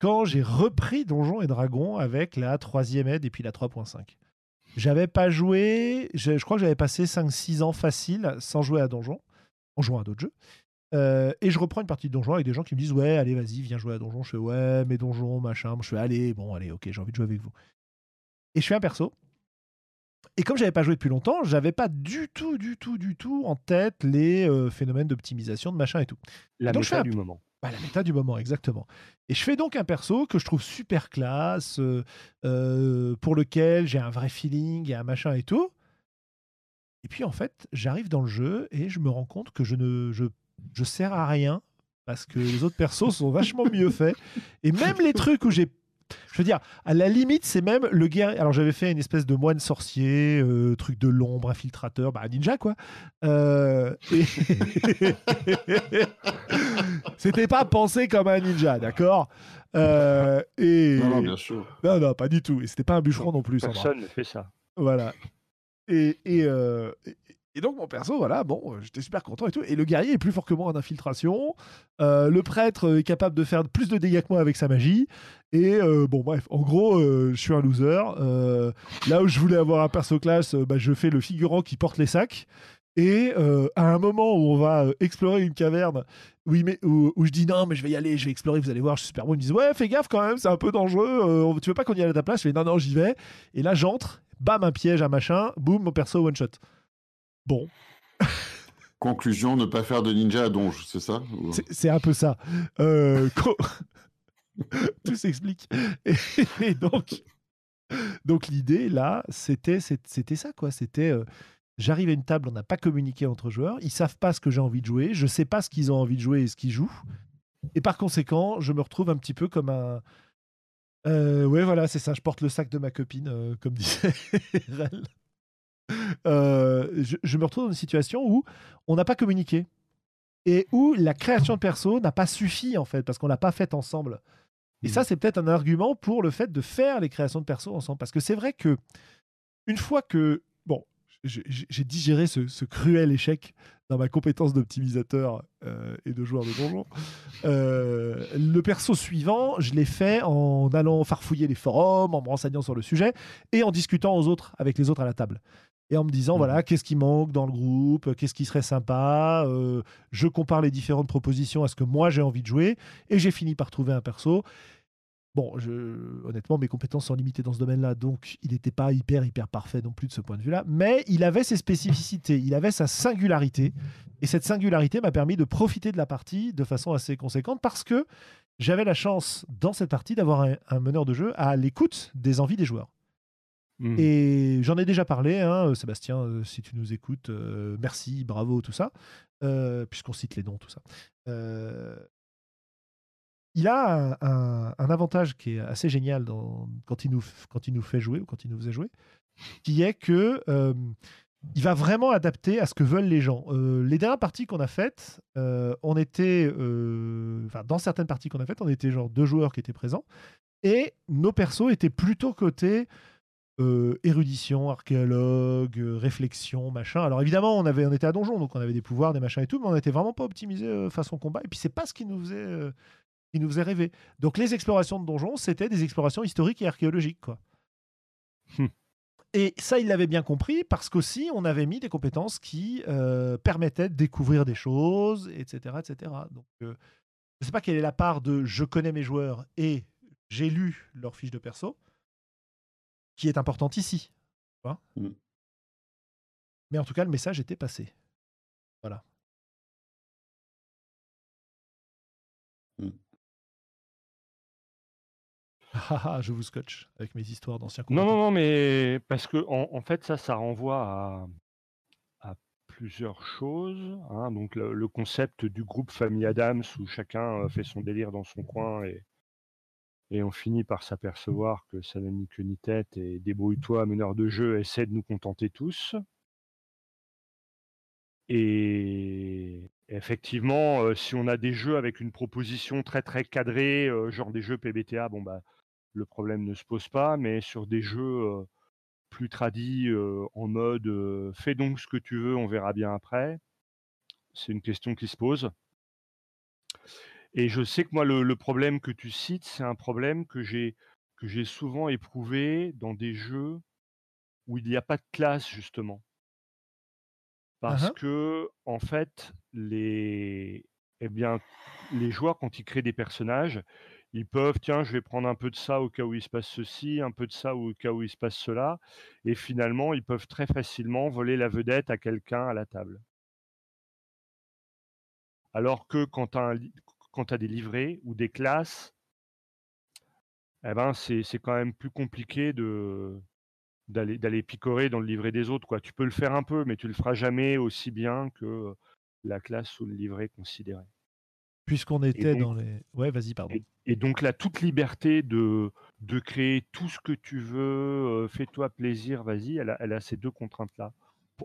quand 0.00 0.24
j'ai 0.24 0.42
repris 0.42 1.04
Donjons 1.04 1.42
et 1.42 1.46
Dragons 1.46 1.96
avec 1.96 2.34
la 2.34 2.58
troisième 2.58 3.06
aide 3.06 3.24
et 3.24 3.30
puis 3.30 3.44
la 3.44 3.52
3.5. 3.52 4.16
J'avais 4.76 5.06
pas 5.06 5.30
joué, 5.30 6.10
je, 6.14 6.36
je 6.36 6.44
crois 6.44 6.56
que 6.58 6.60
j'avais 6.60 6.74
passé 6.74 7.04
5-6 7.04 7.62
ans 7.62 7.72
facile 7.72 8.36
sans 8.40 8.60
jouer 8.62 8.80
à 8.82 8.88
Donjons, 8.88 9.20
en 9.76 9.82
jouant 9.82 10.00
à 10.00 10.04
d'autres 10.04 10.20
jeux. 10.20 10.32
Euh, 10.94 11.32
et 11.40 11.50
je 11.50 11.58
reprends 11.58 11.80
une 11.80 11.86
partie 11.86 12.08
de 12.08 12.12
Donjons 12.12 12.34
avec 12.34 12.44
des 12.46 12.52
gens 12.54 12.62
qui 12.62 12.74
me 12.74 12.78
disent 12.80 12.92
Ouais, 12.92 13.16
allez, 13.16 13.34
vas-y, 13.34 13.60
viens 13.62 13.78
jouer 13.78 13.94
à 13.94 13.98
Donjons. 13.98 14.22
Je 14.22 14.30
fais 14.32 14.36
Ouais, 14.36 14.84
mais 14.84 14.98
Donjons, 14.98 15.40
machin. 15.40 15.76
Je 15.82 15.88
fais 15.88 15.96
Allez, 15.98 16.34
bon, 16.34 16.54
allez, 16.54 16.70
ok, 16.70 16.88
j'ai 16.90 17.00
envie 17.00 17.10
de 17.10 17.16
jouer 17.16 17.24
avec 17.24 17.40
vous. 17.40 17.50
Et 18.54 18.60
je 18.60 18.66
fais 18.66 18.74
un 18.74 18.80
perso. 18.80 19.12
Et 20.36 20.42
comme 20.42 20.58
j'avais 20.58 20.72
pas 20.72 20.82
joué 20.82 20.94
depuis 20.94 21.08
longtemps, 21.08 21.42
j'avais 21.44 21.72
pas 21.72 21.88
du 21.88 22.28
tout, 22.28 22.58
du 22.58 22.76
tout, 22.76 22.98
du 22.98 23.16
tout 23.16 23.44
en 23.46 23.56
tête 23.56 24.04
les 24.04 24.48
euh, 24.48 24.68
phénomènes 24.70 25.08
d'optimisation, 25.08 25.72
de 25.72 25.76
machin 25.78 26.00
et 26.00 26.06
tout. 26.06 26.18
La 26.60 26.72
Donc, 26.72 26.82
je 26.82 26.88
fais 26.90 26.96
méta 26.96 27.08
un- 27.08 27.10
du 27.10 27.16
moment. 27.16 27.40
Bah, 27.66 27.72
la 27.72 27.80
méta 27.80 28.02
du 28.02 28.12
moment, 28.12 28.38
exactement. 28.38 28.86
Et 29.28 29.34
je 29.34 29.42
fais 29.42 29.56
donc 29.56 29.74
un 29.76 29.84
perso 29.84 30.26
que 30.26 30.38
je 30.38 30.44
trouve 30.44 30.62
super 30.62 31.10
classe, 31.10 31.78
euh, 31.80 32.04
euh, 32.44 33.16
pour 33.20 33.34
lequel 33.34 33.86
j'ai 33.86 33.98
un 33.98 34.10
vrai 34.10 34.28
feeling 34.28 34.88
et 34.90 34.94
un 34.94 35.02
machin 35.02 35.34
et 35.34 35.42
tout. 35.42 35.70
Et 37.02 37.08
puis 37.08 37.24
en 37.24 37.32
fait, 37.32 37.66
j'arrive 37.72 38.08
dans 38.08 38.22
le 38.22 38.28
jeu 38.28 38.68
et 38.70 38.88
je 38.88 39.00
me 39.00 39.10
rends 39.10 39.24
compte 39.24 39.50
que 39.50 39.64
je 39.64 39.74
ne 39.74 40.12
je, 40.12 40.24
je 40.74 40.84
sers 40.84 41.12
à 41.12 41.26
rien 41.26 41.60
parce 42.04 42.24
que 42.24 42.38
les 42.38 42.62
autres 42.62 42.76
persos 42.76 43.16
sont 43.16 43.30
vachement 43.30 43.64
mieux 43.64 43.90
faits. 43.90 44.16
Et 44.62 44.72
même 44.72 44.96
les 45.02 45.12
trucs 45.12 45.44
où 45.44 45.50
j'ai. 45.50 45.70
Je 46.32 46.38
veux 46.38 46.44
dire, 46.44 46.60
à 46.84 46.94
la 46.94 47.08
limite, 47.08 47.44
c'est 47.44 47.62
même 47.62 47.88
le 47.90 48.06
guerrier. 48.08 48.38
Alors 48.38 48.52
j'avais 48.52 48.72
fait 48.72 48.92
une 48.92 48.98
espèce 48.98 49.26
de 49.26 49.34
moine 49.34 49.58
sorcier, 49.58 50.40
euh, 50.40 50.76
truc 50.76 50.98
de 50.98 51.08
l'ombre, 51.08 51.50
infiltrateur, 51.50 52.12
bah 52.12 52.28
ninja 52.28 52.58
quoi. 52.58 52.74
Euh, 53.24 53.94
et- 54.12 54.24
C'était 57.16 57.46
pas 57.48 57.64
pensé 57.64 58.08
comme 58.08 58.28
un 58.28 58.40
ninja, 58.40 58.78
d'accord? 58.78 59.28
Euh, 59.74 60.42
Et 60.58 60.98
Non, 61.02 61.08
non, 61.16 61.20
bien 61.22 61.36
sûr. 61.36 61.66
non, 61.84 61.98
non, 61.98 62.14
pas 62.14 62.28
du 62.28 62.42
tout. 62.42 62.60
Et 62.62 62.66
c'était 62.66 62.84
pas 62.84 62.94
un 62.94 63.00
bûcheron 63.02 63.32
non 63.32 63.42
plus. 63.42 63.60
Sandra. 63.60 63.74
Personne 63.82 64.00
ne 64.00 64.06
fait 64.06 64.24
ça. 64.24 64.50
Voilà. 64.76 65.12
Et, 65.88 66.18
et, 66.24 66.44
euh, 66.44 66.92
et- 67.56 67.60
donc 67.60 67.76
mon 67.76 67.86
perso, 67.86 68.16
voilà, 68.18 68.44
bon, 68.44 68.60
euh, 68.74 68.78
j'étais 68.82 69.00
super 69.00 69.22
content 69.22 69.46
et 69.46 69.50
tout. 69.50 69.62
Et 69.66 69.74
le 69.76 69.84
guerrier 69.84 70.12
est 70.12 70.18
plus 70.18 70.32
fort 70.32 70.44
que 70.44 70.54
moi 70.54 70.66
en 70.66 70.76
infiltration. 70.76 71.54
Euh, 72.00 72.28
le 72.30 72.42
prêtre 72.42 72.98
est 72.98 73.02
capable 73.02 73.34
de 73.34 73.44
faire 73.44 73.68
plus 73.68 73.88
de 73.88 73.98
dégâts 73.98 74.20
que 74.20 74.26
moi 74.30 74.40
avec 74.40 74.56
sa 74.56 74.68
magie. 74.68 75.08
Et 75.52 75.74
euh, 75.74 76.06
bon, 76.06 76.20
bref, 76.20 76.46
en 76.50 76.60
gros, 76.60 76.98
euh, 76.98 77.30
je 77.34 77.40
suis 77.40 77.54
un 77.54 77.60
loser. 77.60 78.00
Euh, 78.20 78.72
là 79.08 79.22
où 79.22 79.28
je 79.28 79.40
voulais 79.40 79.56
avoir 79.56 79.82
un 79.82 79.88
perso 79.88 80.18
classe, 80.18 80.54
euh, 80.54 80.64
bah, 80.66 80.78
je 80.78 80.92
fais 80.94 81.10
le 81.10 81.20
figurant 81.20 81.62
qui 81.62 81.76
porte 81.76 81.98
les 81.98 82.06
sacs. 82.06 82.46
Et 82.98 83.32
euh, 83.36 83.68
à 83.76 83.92
un 83.92 83.98
moment 83.98 84.34
où 84.36 84.52
on 84.52 84.56
va 84.56 84.84
euh, 84.86 84.92
explorer 85.00 85.42
une 85.42 85.52
caverne, 85.52 86.04
où, 86.46 86.52
met- 86.52 86.78
où- 86.82 87.12
je 87.26 87.30
dis 87.30 87.44
non, 87.44 87.66
mais 87.66 87.74
je 87.74 87.82
vais 87.82 87.90
y 87.90 87.96
aller, 87.96 88.16
je 88.16 88.24
vais 88.24 88.30
explorer, 88.30 88.58
vous 88.58 88.70
allez 88.70 88.80
voir, 88.80 88.96
je 88.96 89.02
suis 89.02 89.08
super 89.08 89.26
bon. 89.26 89.34
Ils 89.34 89.36
me 89.36 89.40
disent 89.42 89.52
ouais, 89.52 89.74
fais 89.74 89.86
gaffe 89.88 90.08
quand 90.08 90.26
même, 90.26 90.38
c'est 90.38 90.48
un 90.48 90.56
peu 90.56 90.72
dangereux. 90.72 91.20
euh, 91.22 91.58
tu 91.60 91.68
veux 91.68 91.74
pas 91.74 91.84
qu'on 91.84 91.92
y 91.92 92.00
aille 92.02 92.08
à 92.08 92.14
ta 92.14 92.22
place? 92.22 92.38
Je 92.42 92.48
fais 92.48 92.52
non, 92.54 92.64
non, 92.64 92.78
j'y 92.78 92.94
vais. 92.94 93.14
Et 93.52 93.62
là, 93.62 93.74
j'entre, 93.74 94.22
bam, 94.40 94.64
un 94.64 94.72
piège, 94.72 95.02
un 95.02 95.08
machin, 95.08 95.50
boum, 95.58 95.82
mon 95.82 95.92
perso 95.92 96.26
one 96.26 96.34
shot. 96.34 96.46
Bon, 97.46 97.68
Conclusion, 98.98 99.56
ne 99.56 99.66
pas 99.66 99.82
faire 99.82 100.02
de 100.02 100.12
ninja 100.12 100.44
à 100.44 100.48
donge, 100.48 100.84
c'est 100.86 101.00
ça 101.00 101.22
c'est- 101.70 101.88
un 101.90 102.00
peu 102.00 102.12
ça. 102.14 102.38
Euh, 102.80 103.28
Tout 105.04 105.14
s'explique. 105.14 105.68
Et, 106.06 106.14
et 106.62 106.74
donc, 106.74 107.22
donc 108.24 108.48
l'idée 108.48 108.88
là, 108.88 109.22
c'était 109.28 109.80
ça 109.80 110.52
quoi. 110.56 110.70
C'était 110.70 111.10
euh, 111.10 111.24
j'arrive 111.78 112.08
à 112.08 112.12
une 112.12 112.24
table, 112.24 112.48
on 112.48 112.52
n'a 112.52 112.62
pas 112.62 112.78
communiqué 112.78 113.26
entre 113.26 113.50
joueurs, 113.50 113.76
ils 113.82 113.90
savent 113.90 114.16
pas 114.16 114.32
ce 114.32 114.40
que 114.40 114.50
j'ai 114.50 114.60
envie 114.62 114.80
de 114.80 114.86
jouer, 114.86 115.10
je 115.12 115.26
sais 115.26 115.44
pas 115.44 115.60
ce 115.60 115.68
qu'ils 115.68 115.92
ont 115.92 115.96
envie 115.96 116.16
de 116.16 116.22
jouer 116.22 116.42
et 116.42 116.46
ce 116.46 116.56
qu'ils 116.56 116.70
jouent, 116.72 117.02
et 117.74 117.82
par 117.82 117.98
conséquent, 117.98 118.60
je 118.60 118.72
me 118.72 118.80
retrouve 118.80 119.10
un 119.10 119.16
petit 119.18 119.34
peu 119.34 119.46
comme 119.46 119.68
un 119.68 120.00
euh, 121.06 121.44
ouais 121.44 121.62
voilà 121.64 121.86
c'est 121.86 121.98
ça, 121.98 122.14
je 122.14 122.20
porte 122.22 122.40
le 122.40 122.48
sac 122.48 122.68
de 122.70 122.78
ma 122.78 122.90
copine 122.90 123.28
euh, 123.28 123.54
comme 123.60 123.74
disait 123.74 124.12
Rel. 124.70 125.02
Euh, 126.26 126.88
je, 127.02 127.16
je 127.22 127.38
me 127.38 127.44
retrouve 127.44 127.64
dans 127.64 127.70
une 127.70 127.76
situation 127.76 128.22
où 128.24 128.44
on 128.86 128.96
n'a 128.96 129.04
pas 129.04 129.16
communiqué 129.16 129.66
et 130.46 130.66
où 130.72 130.94
la 130.94 131.14
création 131.14 131.54
de 131.54 131.58
perso 131.58 132.00
n'a 132.00 132.12
pas 132.12 132.26
suffi 132.26 132.78
en 132.78 132.84
fait 132.84 133.02
parce 133.02 133.18
qu'on 133.18 133.26
l'a 133.26 133.36
pas 133.36 133.52
faite 133.52 133.74
ensemble. 133.74 134.20
Et 134.82 134.88
ça, 134.88 135.02
c'est 135.02 135.16
peut-être 135.16 135.38
un 135.38 135.48
argument 135.48 135.96
pour 135.96 136.22
le 136.22 136.30
fait 136.30 136.52
de 136.52 136.60
faire 136.60 137.00
les 137.00 137.08
créations 137.08 137.40
de 137.40 137.44
perso 137.44 137.74
ensemble. 137.74 137.98
Parce 137.98 138.12
que 138.12 138.20
c'est 138.20 138.36
vrai 138.36 138.52
que 138.52 138.76
une 139.66 139.78
fois 139.78 140.00
que 140.00 140.42
bon, 140.64 140.84
j'ai 141.24 141.42
j'ai 141.46 141.84
digéré 141.84 142.28
ce, 142.28 142.46
ce 142.46 142.64
cruel 142.64 143.10
échec 143.10 143.52
dans 143.88 143.98
ma 143.98 144.08
compétence 144.08 144.52
d'optimisateur 144.52 145.44
euh, 145.64 145.96
et 146.04 146.12
de 146.12 146.24
joueur 146.24 146.44
de 146.44 146.50
donjon, 146.56 146.86
euh, 147.44 148.26
le 148.36 148.60
perso 148.60 148.94
suivant, 148.94 149.60
je 149.60 149.74
l'ai 149.74 149.84
fait 149.84 150.22
en 150.22 150.68
allant 150.72 151.04
farfouiller 151.04 151.46
les 151.46 151.54
forums, 151.54 152.14
en 152.14 152.22
me 152.22 152.28
renseignant 152.28 152.62
sur 152.62 152.74
le 152.74 152.82
sujet 152.82 153.12
et 153.52 153.62
en 153.62 153.70
discutant 153.70 154.16
aux 154.16 154.26
autres 154.26 154.54
avec 154.58 154.76
les 154.78 154.90
autres 154.90 155.02
à 155.02 155.04
la 155.04 155.14
table. 155.14 155.40
Et 155.90 155.96
en 155.96 156.04
me 156.04 156.10
disant 156.10 156.34
Mhm. 156.34 156.38
voilà 156.38 156.62
qu'est-ce 156.62 156.84
qui 156.84 156.96
manque 156.96 157.32
dans 157.32 157.46
le 157.46 157.52
groupe, 157.52 158.14
qu'est-ce 158.14 158.34
qui 158.34 158.44
serait 158.44 158.62
sympa. 158.62 159.44
euh, 159.46 159.82
je 160.10 160.26
compare 160.28 160.60
les 160.60 160.70
différentes 160.70 161.08
propositions 161.08 161.62
à 161.64 161.68
ce 161.68 161.74
que 161.76 161.84
moi 161.84 162.10
j'ai 162.10 162.22
envie 162.22 162.42
de 162.42 162.46
jouer 162.46 162.76
et 163.10 163.18
j'ai 163.18 163.30
fini 163.30 163.54
par 163.54 163.70
trouver 163.70 163.92
un 163.92 164.00
perso. 164.00 164.42
Bon, 165.34 165.52
je, 165.58 165.70
honnêtement, 166.26 166.56
mes 166.56 166.66
compétences 166.66 167.04
sont 167.04 167.14
limitées 167.14 167.42
dans 167.42 167.52
ce 167.52 167.58
domaine-là, 167.58 167.94
donc 167.94 168.38
il 168.42 168.52
n'était 168.52 168.70
pas 168.70 168.90
hyper, 168.92 169.22
hyper 169.22 169.48
parfait 169.48 169.82
non 169.82 169.92
plus 169.92 170.06
de 170.08 170.12
ce 170.14 170.22
point 170.22 170.38
de 170.38 170.42
vue-là, 170.42 170.64
mais 170.66 171.04
il 171.08 171.22
avait 171.24 171.44
ses 171.44 171.58
spécificités, 171.58 172.38
il 172.38 172.54
avait 172.54 172.70
sa 172.70 172.86
singularité, 172.86 173.74
et 174.22 174.26
cette 174.26 174.44
singularité 174.44 175.02
m'a 175.02 175.12
permis 175.12 175.36
de 175.36 175.44
profiter 175.44 175.92
de 175.92 175.98
la 175.98 176.06
partie 176.06 176.54
de 176.54 176.64
façon 176.64 176.94
assez 176.94 177.18
conséquente 177.18 177.60
parce 177.60 177.84
que 177.84 178.06
j'avais 178.58 178.84
la 178.84 178.94
chance, 178.94 179.44
dans 179.60 179.74
cette 179.74 179.90
partie, 179.90 180.14
d'avoir 180.14 180.40
un, 180.40 180.54
un 180.68 180.80
meneur 180.80 181.04
de 181.04 181.12
jeu 181.12 181.34
à 181.36 181.54
l'écoute 181.54 182.10
des 182.14 182.40
envies 182.40 182.56
des 182.56 182.64
joueurs. 182.64 182.88
Mmh. 183.78 183.96
Et 183.98 184.62
j'en 184.62 184.76
ai 184.76 184.84
déjà 184.84 185.04
parlé, 185.04 185.40
hein, 185.40 185.74
Sébastien, 185.74 186.18
euh, 186.18 186.44
si 186.44 186.62
tu 186.62 186.76
nous 186.76 186.92
écoutes, 186.92 187.30
euh, 187.30 187.76
merci, 187.80 188.24
bravo, 188.24 188.62
tout 188.62 188.72
ça, 188.72 188.90
euh, 189.42 189.84
puisqu'on 189.86 190.14
cite 190.14 190.36
les 190.36 190.42
noms, 190.42 190.58
tout 190.58 190.70
ça. 190.70 190.80
Euh, 191.28 191.96
il 193.54 193.68
a 193.68 194.18
un, 194.20 194.90
avantage 194.90 195.36
qui 195.36 195.54
est 195.54 195.60
assez 195.60 195.88
génial 195.88 196.26
quand, 196.84 197.04
il 197.04 197.10
nous, 197.10 197.20
fait 197.82 198.00
jouer 198.00 198.20
ou 198.20 198.26
quand 198.26 198.44
il 198.44 198.50
nous 198.50 198.58
faisait 198.58 198.72
jouer, 198.72 198.90
qui 199.62 199.82
est 199.82 199.94
que 199.94 200.42
euh, 200.48 200.74
il 201.54 201.62
va 201.62 201.74
vraiment 201.74 202.10
adapter 202.10 202.60
à 202.60 202.66
ce 202.66 202.74
que 202.74 202.84
veulent 202.84 203.06
les 203.06 203.20
gens. 203.20 203.44
Euh, 203.48 203.82
les 203.84 203.98
dernières 203.98 204.18
parties 204.18 204.46
qu'on 204.46 204.60
a 204.60 204.66
faites, 204.66 205.20
euh, 205.36 205.74
on 205.82 205.96
était, 205.96 206.52
euh, 206.58 207.46
enfin 207.46 207.62
dans 207.64 207.78
certaines 207.78 208.06
parties 208.06 208.28
qu'on 208.28 208.40
a 208.40 208.46
faites, 208.46 208.60
on 208.60 208.68
était 208.68 208.90
genre 208.90 209.08
deux 209.08 209.24
joueurs 209.24 209.52
qui 209.52 209.60
étaient 209.60 209.72
présents 209.72 210.04
et 210.62 210.92
nos 211.08 211.32
persos 211.32 211.70
étaient 211.70 211.90
plutôt 211.90 212.32
côté 212.32 212.88
euh, 213.58 213.98
érudition, 214.04 214.70
archéologue, 214.70 215.78
euh, 215.78 215.96
réflexion, 215.96 216.70
machin. 216.70 217.02
Alors 217.02 217.22
évidemment, 217.22 217.58
on, 217.58 217.64
avait, 217.64 217.86
on 217.86 217.92
était 217.92 218.06
à 218.06 218.12
donjon, 218.12 218.38
donc 218.38 218.54
on 218.54 218.60
avait 218.60 218.74
des 218.74 218.82
pouvoirs, 218.82 219.12
des 219.12 219.20
machins 219.20 219.42
et 219.42 219.46
tout, 219.46 219.58
mais 219.58 219.66
on 219.66 219.74
n'était 219.74 219.90
vraiment 219.90 220.12
pas 220.12 220.24
optimisé 220.24 220.66
euh, 220.66 220.90
façon 220.90 221.16
combat. 221.16 221.40
Et 221.44 221.48
puis 221.48 221.58
c'est 221.58 221.70
pas 221.70 221.86
ce 221.86 221.94
qui 221.94 222.04
nous 222.04 222.20
faisait, 222.20 222.36
euh, 222.36 222.70
qui 223.32 223.40
nous 223.40 223.48
faisait 223.48 223.62
rêver. 223.62 223.92
Donc 224.18 224.36
les 224.36 224.52
explorations 224.52 225.00
de 225.00 225.06
donjons, 225.06 225.36
c'était 225.36 225.68
des 225.68 225.84
explorations 225.84 226.22
historiques 226.22 226.60
et 226.60 226.66
archéologiques, 226.66 227.20
quoi. 227.20 227.38
Hmm. 228.58 228.66
Et 229.32 229.54
ça, 229.58 229.78
il 229.78 229.88
l'avait 229.88 230.06
bien 230.06 230.22
compris 230.22 230.62
parce 230.64 230.88
qu'aussi, 230.88 231.30
on 231.34 231.44
avait 231.44 231.66
mis 231.66 231.80
des 231.80 231.88
compétences 231.88 232.38
qui 232.38 232.82
permettaient 233.42 233.90
de 233.90 233.94
découvrir 233.94 234.46
des 234.46 234.54
choses, 234.54 235.28
etc. 235.34 235.74
etc. 235.78 236.12
Donc, 236.30 236.46
je 236.60 236.68
ne 236.68 236.74
sais 237.42 237.50
pas 237.50 237.60
quelle 237.60 237.76
est 237.76 237.82
la 237.82 237.92
part 237.92 238.22
de 238.22 238.44
je 238.44 238.64
connais 238.64 238.92
mes 238.92 239.02
joueurs 239.02 239.44
et 239.58 239.84
j'ai 240.30 240.48
lu 240.48 240.90
leur 240.94 241.16
fiche 241.16 241.32
de 241.32 241.38
perso 241.38 241.76
qui 243.16 243.28
est 243.28 243.38
importante 243.38 243.76
ici. 243.76 244.12
Mm. 244.96 245.08
Mais 246.70 246.78
en 246.78 246.84
tout 246.84 246.94
cas, 246.94 247.04
le 247.04 247.10
message 247.10 247.38
était 247.40 247.56
passé. 247.56 247.94
Voilà. 248.82 249.04
Mm. 252.80 252.92
Ah, 255.72 256.00
ah, 256.16 256.20
je 256.22 256.32
vous 256.32 256.42
scotche 256.42 256.88
avec 256.98 257.14
mes 257.14 257.22
histoires 257.22 257.58
d'anciens 257.58 257.84
Non, 257.90 258.04
non, 258.06 258.16
non, 258.16 258.30
mais 258.30 258.98
parce 259.08 259.26
que 259.26 259.38
en, 259.48 259.68
en 259.72 259.80
fait, 259.80 260.04
ça, 260.04 260.16
ça 260.16 260.34
renvoie 260.36 260.80
à, 260.82 261.28
à 262.30 262.34
plusieurs 262.66 263.22
choses. 263.22 263.98
hein. 264.10 264.30
Donc, 264.32 264.54
le, 264.56 264.72
le 264.72 264.88
concept 264.88 265.44
du 265.44 265.64
groupe 265.64 265.90
Famille 265.90 266.24
Adams 266.26 266.62
où 266.78 266.86
chacun 266.86 267.44
euh, 267.44 267.48
fait 267.48 267.64
son 267.64 267.80
délire 267.82 268.10
dans 268.12 268.24
son 268.24 268.42
coin 268.42 268.84
et, 268.84 269.02
et 270.10 270.22
on 270.22 270.30
finit 270.30 270.64
par 270.64 270.82
s'apercevoir 270.82 271.66
que 271.70 271.82
ça 271.82 272.00
n'a 272.00 272.10
ni 272.10 272.28
queue 272.28 272.42
ni 272.44 272.56
tête 272.58 272.96
et 272.96 273.18
débrouille-toi, 273.20 273.86
meneur 273.86 274.14
de 274.14 274.28
jeu, 274.28 274.58
essaie 274.60 274.86
de 274.86 274.92
nous 274.92 275.02
contenter 275.02 275.50
tous. 275.50 275.96
Et 278.28 279.70
effectivement, 279.88 280.82
euh, 280.82 280.94
si 280.94 281.14
on 281.14 281.26
a 281.28 281.36
des 281.36 281.52
jeux 281.52 281.76
avec 281.76 282.00
une 282.00 282.12
proposition 282.12 282.82
très 282.82 283.02
très 283.02 283.24
cadrée, 283.24 283.88
euh, 283.88 284.10
genre 284.10 284.32
des 284.32 284.42
jeux 284.42 284.58
PBTA, 284.58 285.08
bon 285.08 285.22
bah 285.22 285.42
le 285.94 286.04
problème 286.06 286.44
ne 286.44 286.54
se 286.54 286.64
pose 286.64 286.88
pas, 286.88 287.16
mais 287.16 287.40
sur 287.40 287.66
des 287.66 287.82
jeux 287.82 288.00
euh, 288.00 288.44
plus 289.10 289.28
tradis 289.28 289.88
en 290.34 290.48
mode 290.48 291.32
fais 291.34 291.54
donc 291.54 291.80
ce 291.80 291.86
que 291.86 291.96
tu 291.96 292.18
veux, 292.18 292.36
on 292.36 292.46
verra 292.48 292.72
bien 292.72 292.94
après, 292.94 293.38
c'est 294.34 294.52
une 294.52 294.62
question 294.62 294.94
qui 294.94 295.08
se 295.08 295.16
pose. 295.16 295.50
Et 297.36 297.48
je 297.48 297.62
sais 297.62 297.84
que 297.84 297.90
moi, 297.92 298.04
le, 298.04 298.24
le 298.24 298.34
problème 298.34 298.80
que 298.80 298.90
tu 298.90 299.12
cites, 299.12 299.44
c'est 299.44 299.62
un 299.62 299.76
problème 299.76 300.26
que 300.26 300.42
j'ai 300.42 300.74
que 301.14 301.28
j'ai 301.28 301.44
souvent 301.44 301.88
éprouvé 301.88 302.72
dans 302.74 302.94
des 302.94 303.14
jeux 303.14 303.60
où 304.46 304.58
il 304.58 304.64
n'y 304.66 304.76
a 304.76 304.82
pas 304.82 304.96
de 304.98 305.04
classe 305.12 305.48
justement, 305.48 306.04
parce 307.60 307.90
Uh-huh. 307.90 307.90
que 307.90 308.48
en 308.64 308.78
fait, 308.78 309.32
les 309.52 310.64
eh 311.00 311.08
bien 311.08 311.40
les 311.90 312.10
joueurs 312.10 312.38
quand 312.38 312.58
ils 312.58 312.64
créent 312.64 312.82
des 312.82 312.92
personnages, 312.92 313.62
ils 314.12 314.26
peuvent 314.26 314.58
tiens, 314.60 314.82
je 314.84 314.92
vais 314.92 315.00
prendre 315.02 315.28
un 315.28 315.34
peu 315.34 315.50
de 315.50 315.56
ça 315.56 315.80
au 315.82 315.90
cas 315.90 316.04
où 316.04 316.14
il 316.14 316.22
se 316.22 316.28
passe 316.30 316.48
ceci, 316.48 317.00
un 317.00 317.10
peu 317.12 317.26
de 317.26 317.32
ça 317.32 317.54
au 317.56 317.74
cas 317.74 317.92
où 317.92 318.02
il 318.02 318.08
se 318.08 318.16
passe 318.16 318.36
cela, 318.36 318.78
et 319.24 319.34
finalement 319.34 319.94
ils 319.94 320.04
peuvent 320.04 320.26
très 320.28 320.46
facilement 320.46 321.08
voler 321.10 321.36
la 321.36 321.48
vedette 321.48 321.90
à 321.90 321.98
quelqu'un 321.98 322.46
à 322.48 322.54
la 322.54 322.66
table. 322.66 323.00
Alors 325.54 325.88
que 325.88 326.04
quand 326.04 326.28
tu 326.28 326.38
quand 327.16 327.32
as 327.32 327.38
des 327.38 327.48
livrets 327.48 327.98
ou 328.04 328.14
des 328.14 328.28
classes, 328.28 328.94
eh 330.64 330.74
ben 330.74 330.92
c'est 330.92 331.38
quand 331.38 331.54
même 331.54 331.72
plus 331.72 331.90
compliqué 331.90 332.52
de 332.52 333.18
d'aller 333.88 334.42
picorer 334.42 334.90
dans 334.90 335.00
le 335.00 335.06
livret 335.06 335.32
des 335.32 335.48
autres. 335.48 335.66
Quoi. 335.66 335.80
Tu 335.80 335.92
peux 335.92 336.04
le 336.04 336.10
faire 336.10 336.34
un 336.34 336.42
peu, 336.42 336.64
mais 336.66 336.76
tu 336.76 336.88
le 336.88 336.92
feras 336.92 337.14
jamais 337.14 337.56
aussi 337.56 337.90
bien 337.90 338.28
que 338.30 338.74
la 339.24 339.40
classe 339.40 339.80
ou 339.80 339.86
le 339.86 339.94
livret 339.94 340.28
considéré. 340.28 340.82
Puisqu'on 341.64 342.02
était 342.02 342.32
donc, 342.32 342.40
dans 342.40 342.54
les. 342.54 342.82
Ouais, 342.94 343.10
vas-y, 343.10 343.32
pardon. 343.32 343.54
et, 343.54 343.64
et 343.86 343.96
donc 343.96 344.20
là, 344.20 344.32
toute 344.32 344.60
liberté 344.60 345.22
de, 345.22 345.70
de 346.00 346.18
créer 346.20 346.66
tout 346.72 346.88
ce 346.88 346.98
que 347.00 347.12
tu 347.12 347.38
veux, 347.38 347.58
euh, 348.24 348.28
fais-toi 348.28 348.68
plaisir, 348.70 349.24
vas-y, 349.24 349.56
elle 349.56 349.70
a, 349.70 349.76
elle 349.80 349.92
a 349.92 350.00
ces 350.00 350.16
deux 350.16 350.30
contraintes-là, 350.30 350.92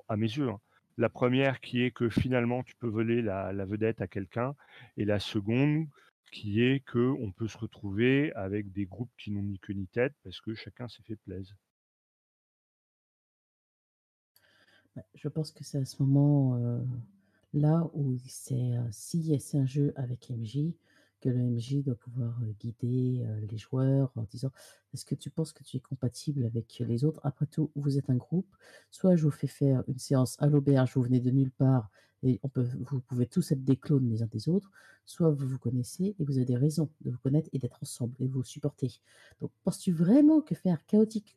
à 0.10 0.18
mes 0.18 0.28
yeux. 0.28 0.50
hein. 0.50 0.60
La 0.98 1.10
première 1.10 1.60
qui 1.62 1.82
est 1.84 1.92
que 1.92 2.10
finalement 2.10 2.64
tu 2.64 2.76
peux 2.76 2.88
voler 2.88 3.22
la, 3.22 3.52
vedette 3.66 4.02
à 4.02 4.08
quelqu'un, 4.08 4.56
et 4.98 5.06
la 5.06 5.20
seconde 5.20 5.88
qui 6.32 6.62
est 6.62 6.82
que 6.86 7.16
on 7.20 7.32
peut 7.32 7.48
se 7.48 7.58
retrouver 7.58 8.32
avec 8.34 8.72
des 8.72 8.86
groupes 8.86 9.12
qui 9.18 9.32
n'ont 9.32 9.44
ni 9.44 9.60
queue 9.60 9.74
ni 9.74 9.88
tête 9.88 10.14
parce 10.24 10.40
que 10.42 10.54
chacun 10.54 10.88
s'est 10.88 11.04
fait 11.04 11.18
plaisir. 11.18 11.56
Bah, 14.96 15.04
Je 15.16 15.28
pense 15.28 15.52
que 15.52 15.64
c'est 15.64 15.80
à 15.80 15.86
ce 15.86 16.02
moment 16.02 16.56
euh, 16.56 16.82
là 17.54 17.90
où 17.94 18.18
c'est 18.28 18.74
si 18.92 19.40
c'est 19.40 19.58
un 19.58 19.66
jeu 19.66 19.94
avec 19.96 20.30
MJ, 20.30 20.74
que 21.22 21.30
le 21.30 21.40
MJ 21.40 21.84
doit 21.84 21.96
pouvoir 21.96 22.38
guider 22.60 23.24
les 23.50 23.58
joueurs 23.58 24.12
en 24.16 24.24
disant 24.24 24.52
est-ce 24.94 25.06
que 25.06 25.16
tu 25.16 25.30
penses 25.30 25.54
que 25.54 25.64
tu 25.64 25.78
es 25.78 25.80
compatible 25.80 26.46
avec 26.46 26.84
les 26.86 27.06
autres? 27.06 27.22
Après 27.24 27.46
tout, 27.46 27.72
vous 27.76 27.98
êtes 27.98 28.10
un 28.10 28.18
groupe. 28.18 28.54
Soit 28.90 29.16
je 29.16 29.24
vous 29.24 29.32
fais 29.32 29.48
faire 29.48 29.84
une 29.88 30.00
séance 30.00 30.36
à 30.40 30.48
l'auberge, 30.48 30.92
vous 30.96 31.04
venez 31.04 31.22
de 31.22 31.32
nulle 31.32 31.52
part 31.52 31.90
et 32.24 32.40
on 32.44 32.50
peut, 32.50 32.68
vous 32.80 33.00
pouvez 33.02 33.26
tous 33.26 33.52
être 33.52 33.64
des 33.64 33.78
clones 33.78 34.10
les 34.10 34.22
uns 34.22 34.28
des 34.28 34.50
autres. 34.50 34.70
Soit 35.06 35.32
vous 35.32 35.48
vous 35.48 35.58
connaissez 35.58 36.16
et 36.20 36.24
vous 36.24 36.38
avez 36.38 36.46
des 36.46 36.58
raisons 36.58 36.90
de 37.02 37.10
vous 37.10 37.18
connaître 37.18 37.50
et 37.54 37.60
d'être 37.60 37.80
ensemble 37.82 38.16
et 38.20 38.28
vous 38.28 38.44
supporter. 38.44 39.02
Donc, 39.40 39.52
penses-tu 39.64 39.92
vraiment 39.92 40.42
que 40.42 40.54
faire 40.54 40.86
chaotique 40.86 41.36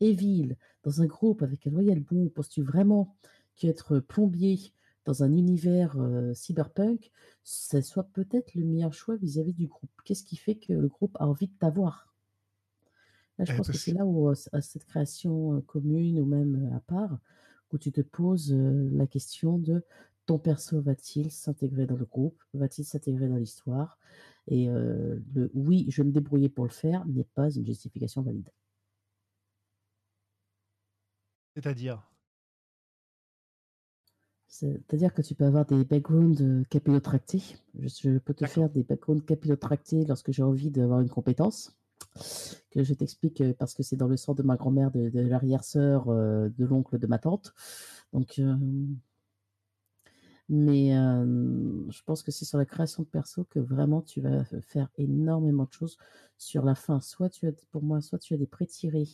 et 0.00 0.12
ville 0.12 0.56
dans 0.82 1.00
un 1.00 1.06
groupe 1.06 1.42
avec 1.42 1.66
un 1.66 1.70
loyal 1.70 2.00
bon, 2.00 2.28
penses-tu 2.28 2.62
vraiment 2.62 3.16
qu'être 3.56 3.98
plombier 3.98 4.72
dans 5.04 5.22
un 5.24 5.32
univers 5.32 5.98
euh, 6.00 6.34
cyberpunk, 6.34 7.10
ce 7.44 7.80
soit 7.80 8.04
peut-être 8.12 8.54
le 8.54 8.64
meilleur 8.64 8.92
choix 8.94 9.16
vis-à-vis 9.16 9.54
du 9.54 9.66
groupe. 9.66 9.90
Qu'est-ce 10.04 10.24
qui 10.24 10.36
fait 10.36 10.56
que 10.56 10.72
le 10.72 10.88
groupe 10.88 11.16
a 11.20 11.26
envie 11.26 11.48
de 11.48 11.54
t'avoir? 11.58 12.14
Là, 13.38 13.44
je 13.44 13.52
Eh, 13.52 13.54
pense 13.54 13.70
que 13.70 13.76
parce- 13.76 13.78
c'est 13.78 13.92
là 13.92 14.04
où, 14.04 14.28
à 14.28 14.60
cette 14.60 14.84
création 14.84 15.60
commune 15.62 16.18
ou 16.20 16.26
même 16.26 16.70
à 16.74 16.80
part, 16.80 17.18
où 17.72 17.78
tu 17.78 17.92
te 17.92 18.00
poses 18.00 18.52
la 18.52 19.06
question 19.06 19.58
de 19.58 19.82
ton 20.26 20.38
perso 20.38 20.80
va-t-il 20.80 21.30
s'intégrer 21.30 21.86
dans 21.86 21.96
le 21.96 22.04
groupe 22.04 22.42
Va-t-il 22.54 22.84
s'intégrer 22.84 23.28
dans 23.28 23.36
l'histoire? 23.36 23.98
Et 24.48 24.68
euh, 24.70 25.18
le 25.34 25.50
oui, 25.54 25.86
je 25.88 26.02
vais 26.02 26.08
me 26.08 26.12
débrouiller 26.12 26.48
pour 26.48 26.64
le 26.64 26.70
faire 26.70 27.06
n'est 27.06 27.24
pas 27.24 27.50
une 27.50 27.66
justification 27.66 28.22
valide. 28.22 28.50
C'est-à-dire? 31.54 32.02
C'est-à-dire 34.50 35.14
que 35.14 35.22
tu 35.22 35.34
peux 35.36 35.44
avoir 35.44 35.64
des 35.64 35.84
backgrounds 35.84 36.42
euh, 36.42 36.64
capillotractés. 36.68 37.42
Je, 37.78 37.88
je 37.88 38.18
peux 38.18 38.34
te 38.34 38.44
faire 38.46 38.68
des 38.68 38.82
backgrounds 38.82 39.24
capillotractés 39.24 40.04
lorsque 40.04 40.32
j'ai 40.32 40.42
envie 40.42 40.70
d'avoir 40.70 41.00
une 41.00 41.08
compétence. 41.08 41.76
Que 42.72 42.82
je 42.82 42.92
t'explique 42.94 43.40
euh, 43.40 43.54
parce 43.56 43.74
que 43.74 43.84
c'est 43.84 43.94
dans 43.96 44.08
le 44.08 44.16
sang 44.16 44.34
de 44.34 44.42
ma 44.42 44.56
grand-mère, 44.56 44.90
de, 44.90 45.08
de 45.08 45.20
l'arrière-sœur, 45.20 46.08
euh, 46.08 46.48
de 46.48 46.64
l'oncle 46.64 46.98
de 46.98 47.06
ma 47.06 47.18
tante. 47.18 47.54
Donc, 48.12 48.40
euh, 48.40 48.56
mais 50.48 50.96
euh, 50.96 51.88
je 51.88 52.02
pense 52.04 52.24
que 52.24 52.32
c'est 52.32 52.44
sur 52.44 52.58
la 52.58 52.64
création 52.64 53.04
de 53.04 53.08
perso 53.08 53.44
que 53.44 53.60
vraiment 53.60 54.02
tu 54.02 54.20
vas 54.20 54.44
faire 54.62 54.88
énormément 54.98 55.64
de 55.64 55.72
choses 55.72 55.96
sur 56.38 56.64
la 56.64 56.74
fin. 56.74 57.00
Soit 57.00 57.28
tu 57.28 57.46
as, 57.46 57.52
pour 57.70 57.84
moi, 57.84 58.00
soit 58.00 58.18
tu 58.18 58.34
as 58.34 58.36
des 58.36 58.48
pré-tirés 58.48 59.08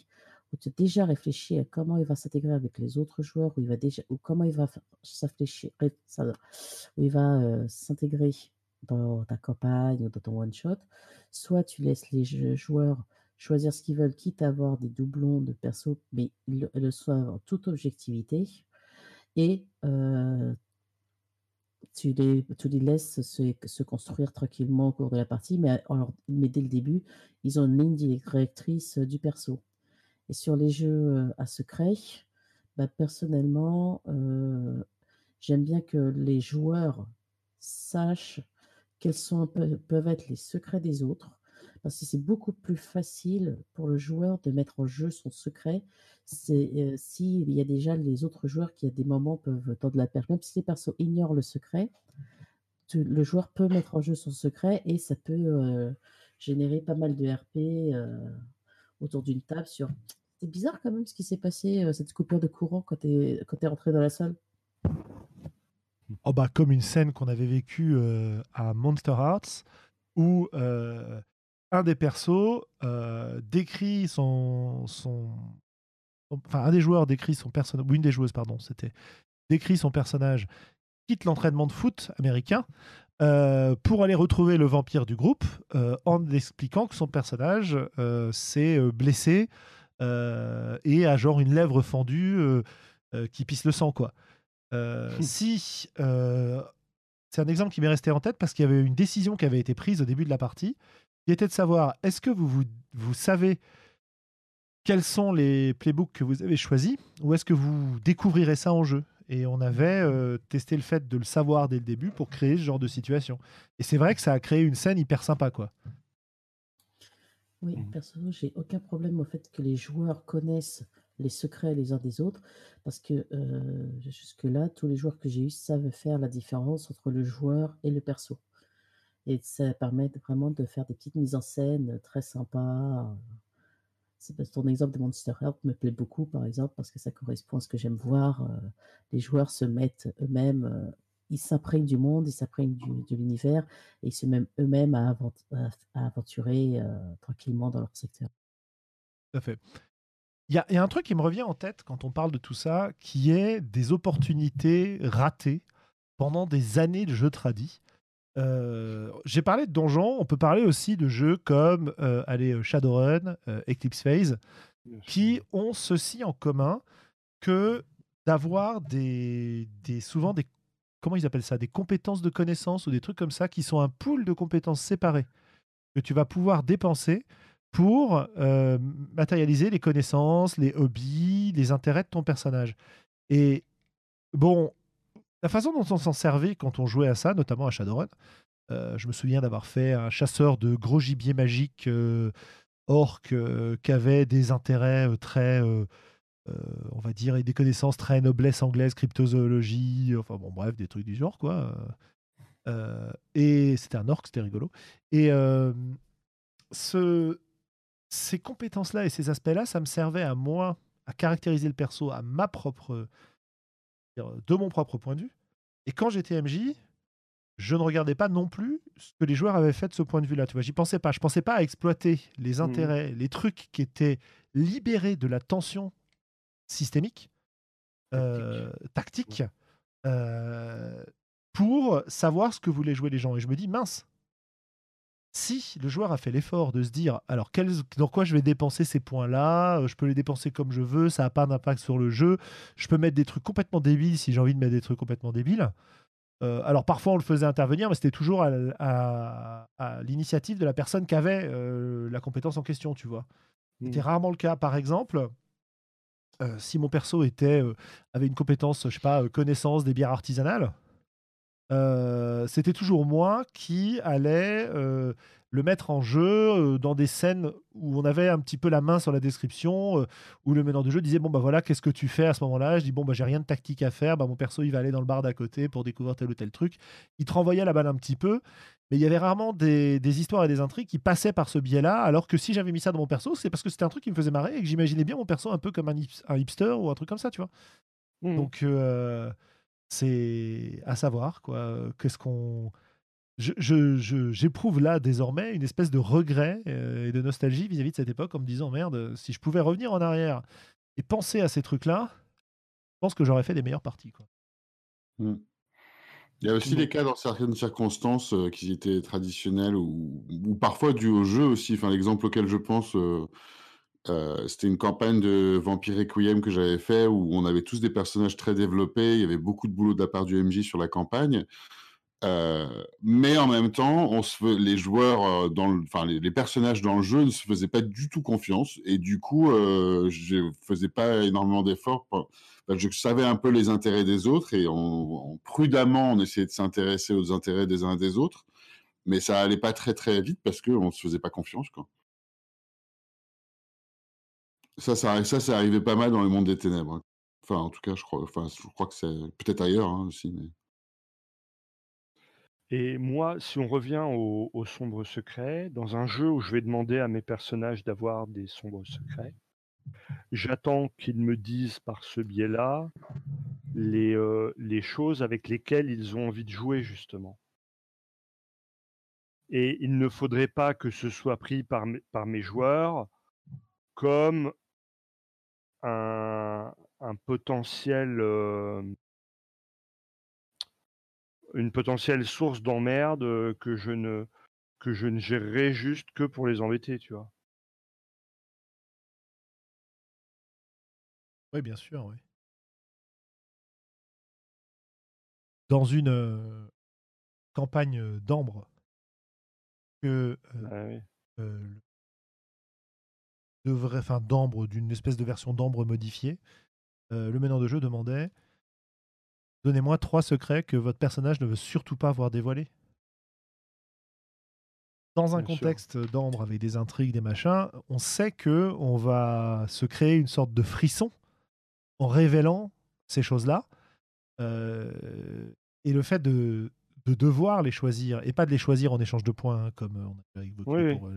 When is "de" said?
15.40-15.52, 25.11-25.16, 44.41-44.51, 57.16-57.29, 62.40-62.47, 81.66-81.72, 100.25-100.29, 101.47-101.53, 111.09-111.16, 112.79-112.87, 130.51-130.64, 134.95-134.99, 142.77-143.17, 152.31-152.39, 157.05-157.14, 159.66-159.72, 160.97-161.09, 172.22-172.30, 174.24-174.32, 182.05-182.09, 190.59-190.74, 214.17-214.55, 215.14-215.23, 219.89-219.95, 220.21-220.27, 225.17-225.27, 236.72-236.82, 244.55-244.59, 250.59-250.64, 270.85-270.91, 273.41-273.45, 295.91-295.99, 297.12-297.22, 297.91-297.97, 315.20-315.61, 319.68-319.72, 319.94-320.00, 336.46-336.50, 366.45-366.51, 405.17-405.25, 407.61-407.69, 420.55-420.62, 426.23-426.71, 427.05-427.14, 428.47-428.53, 429.25-429.33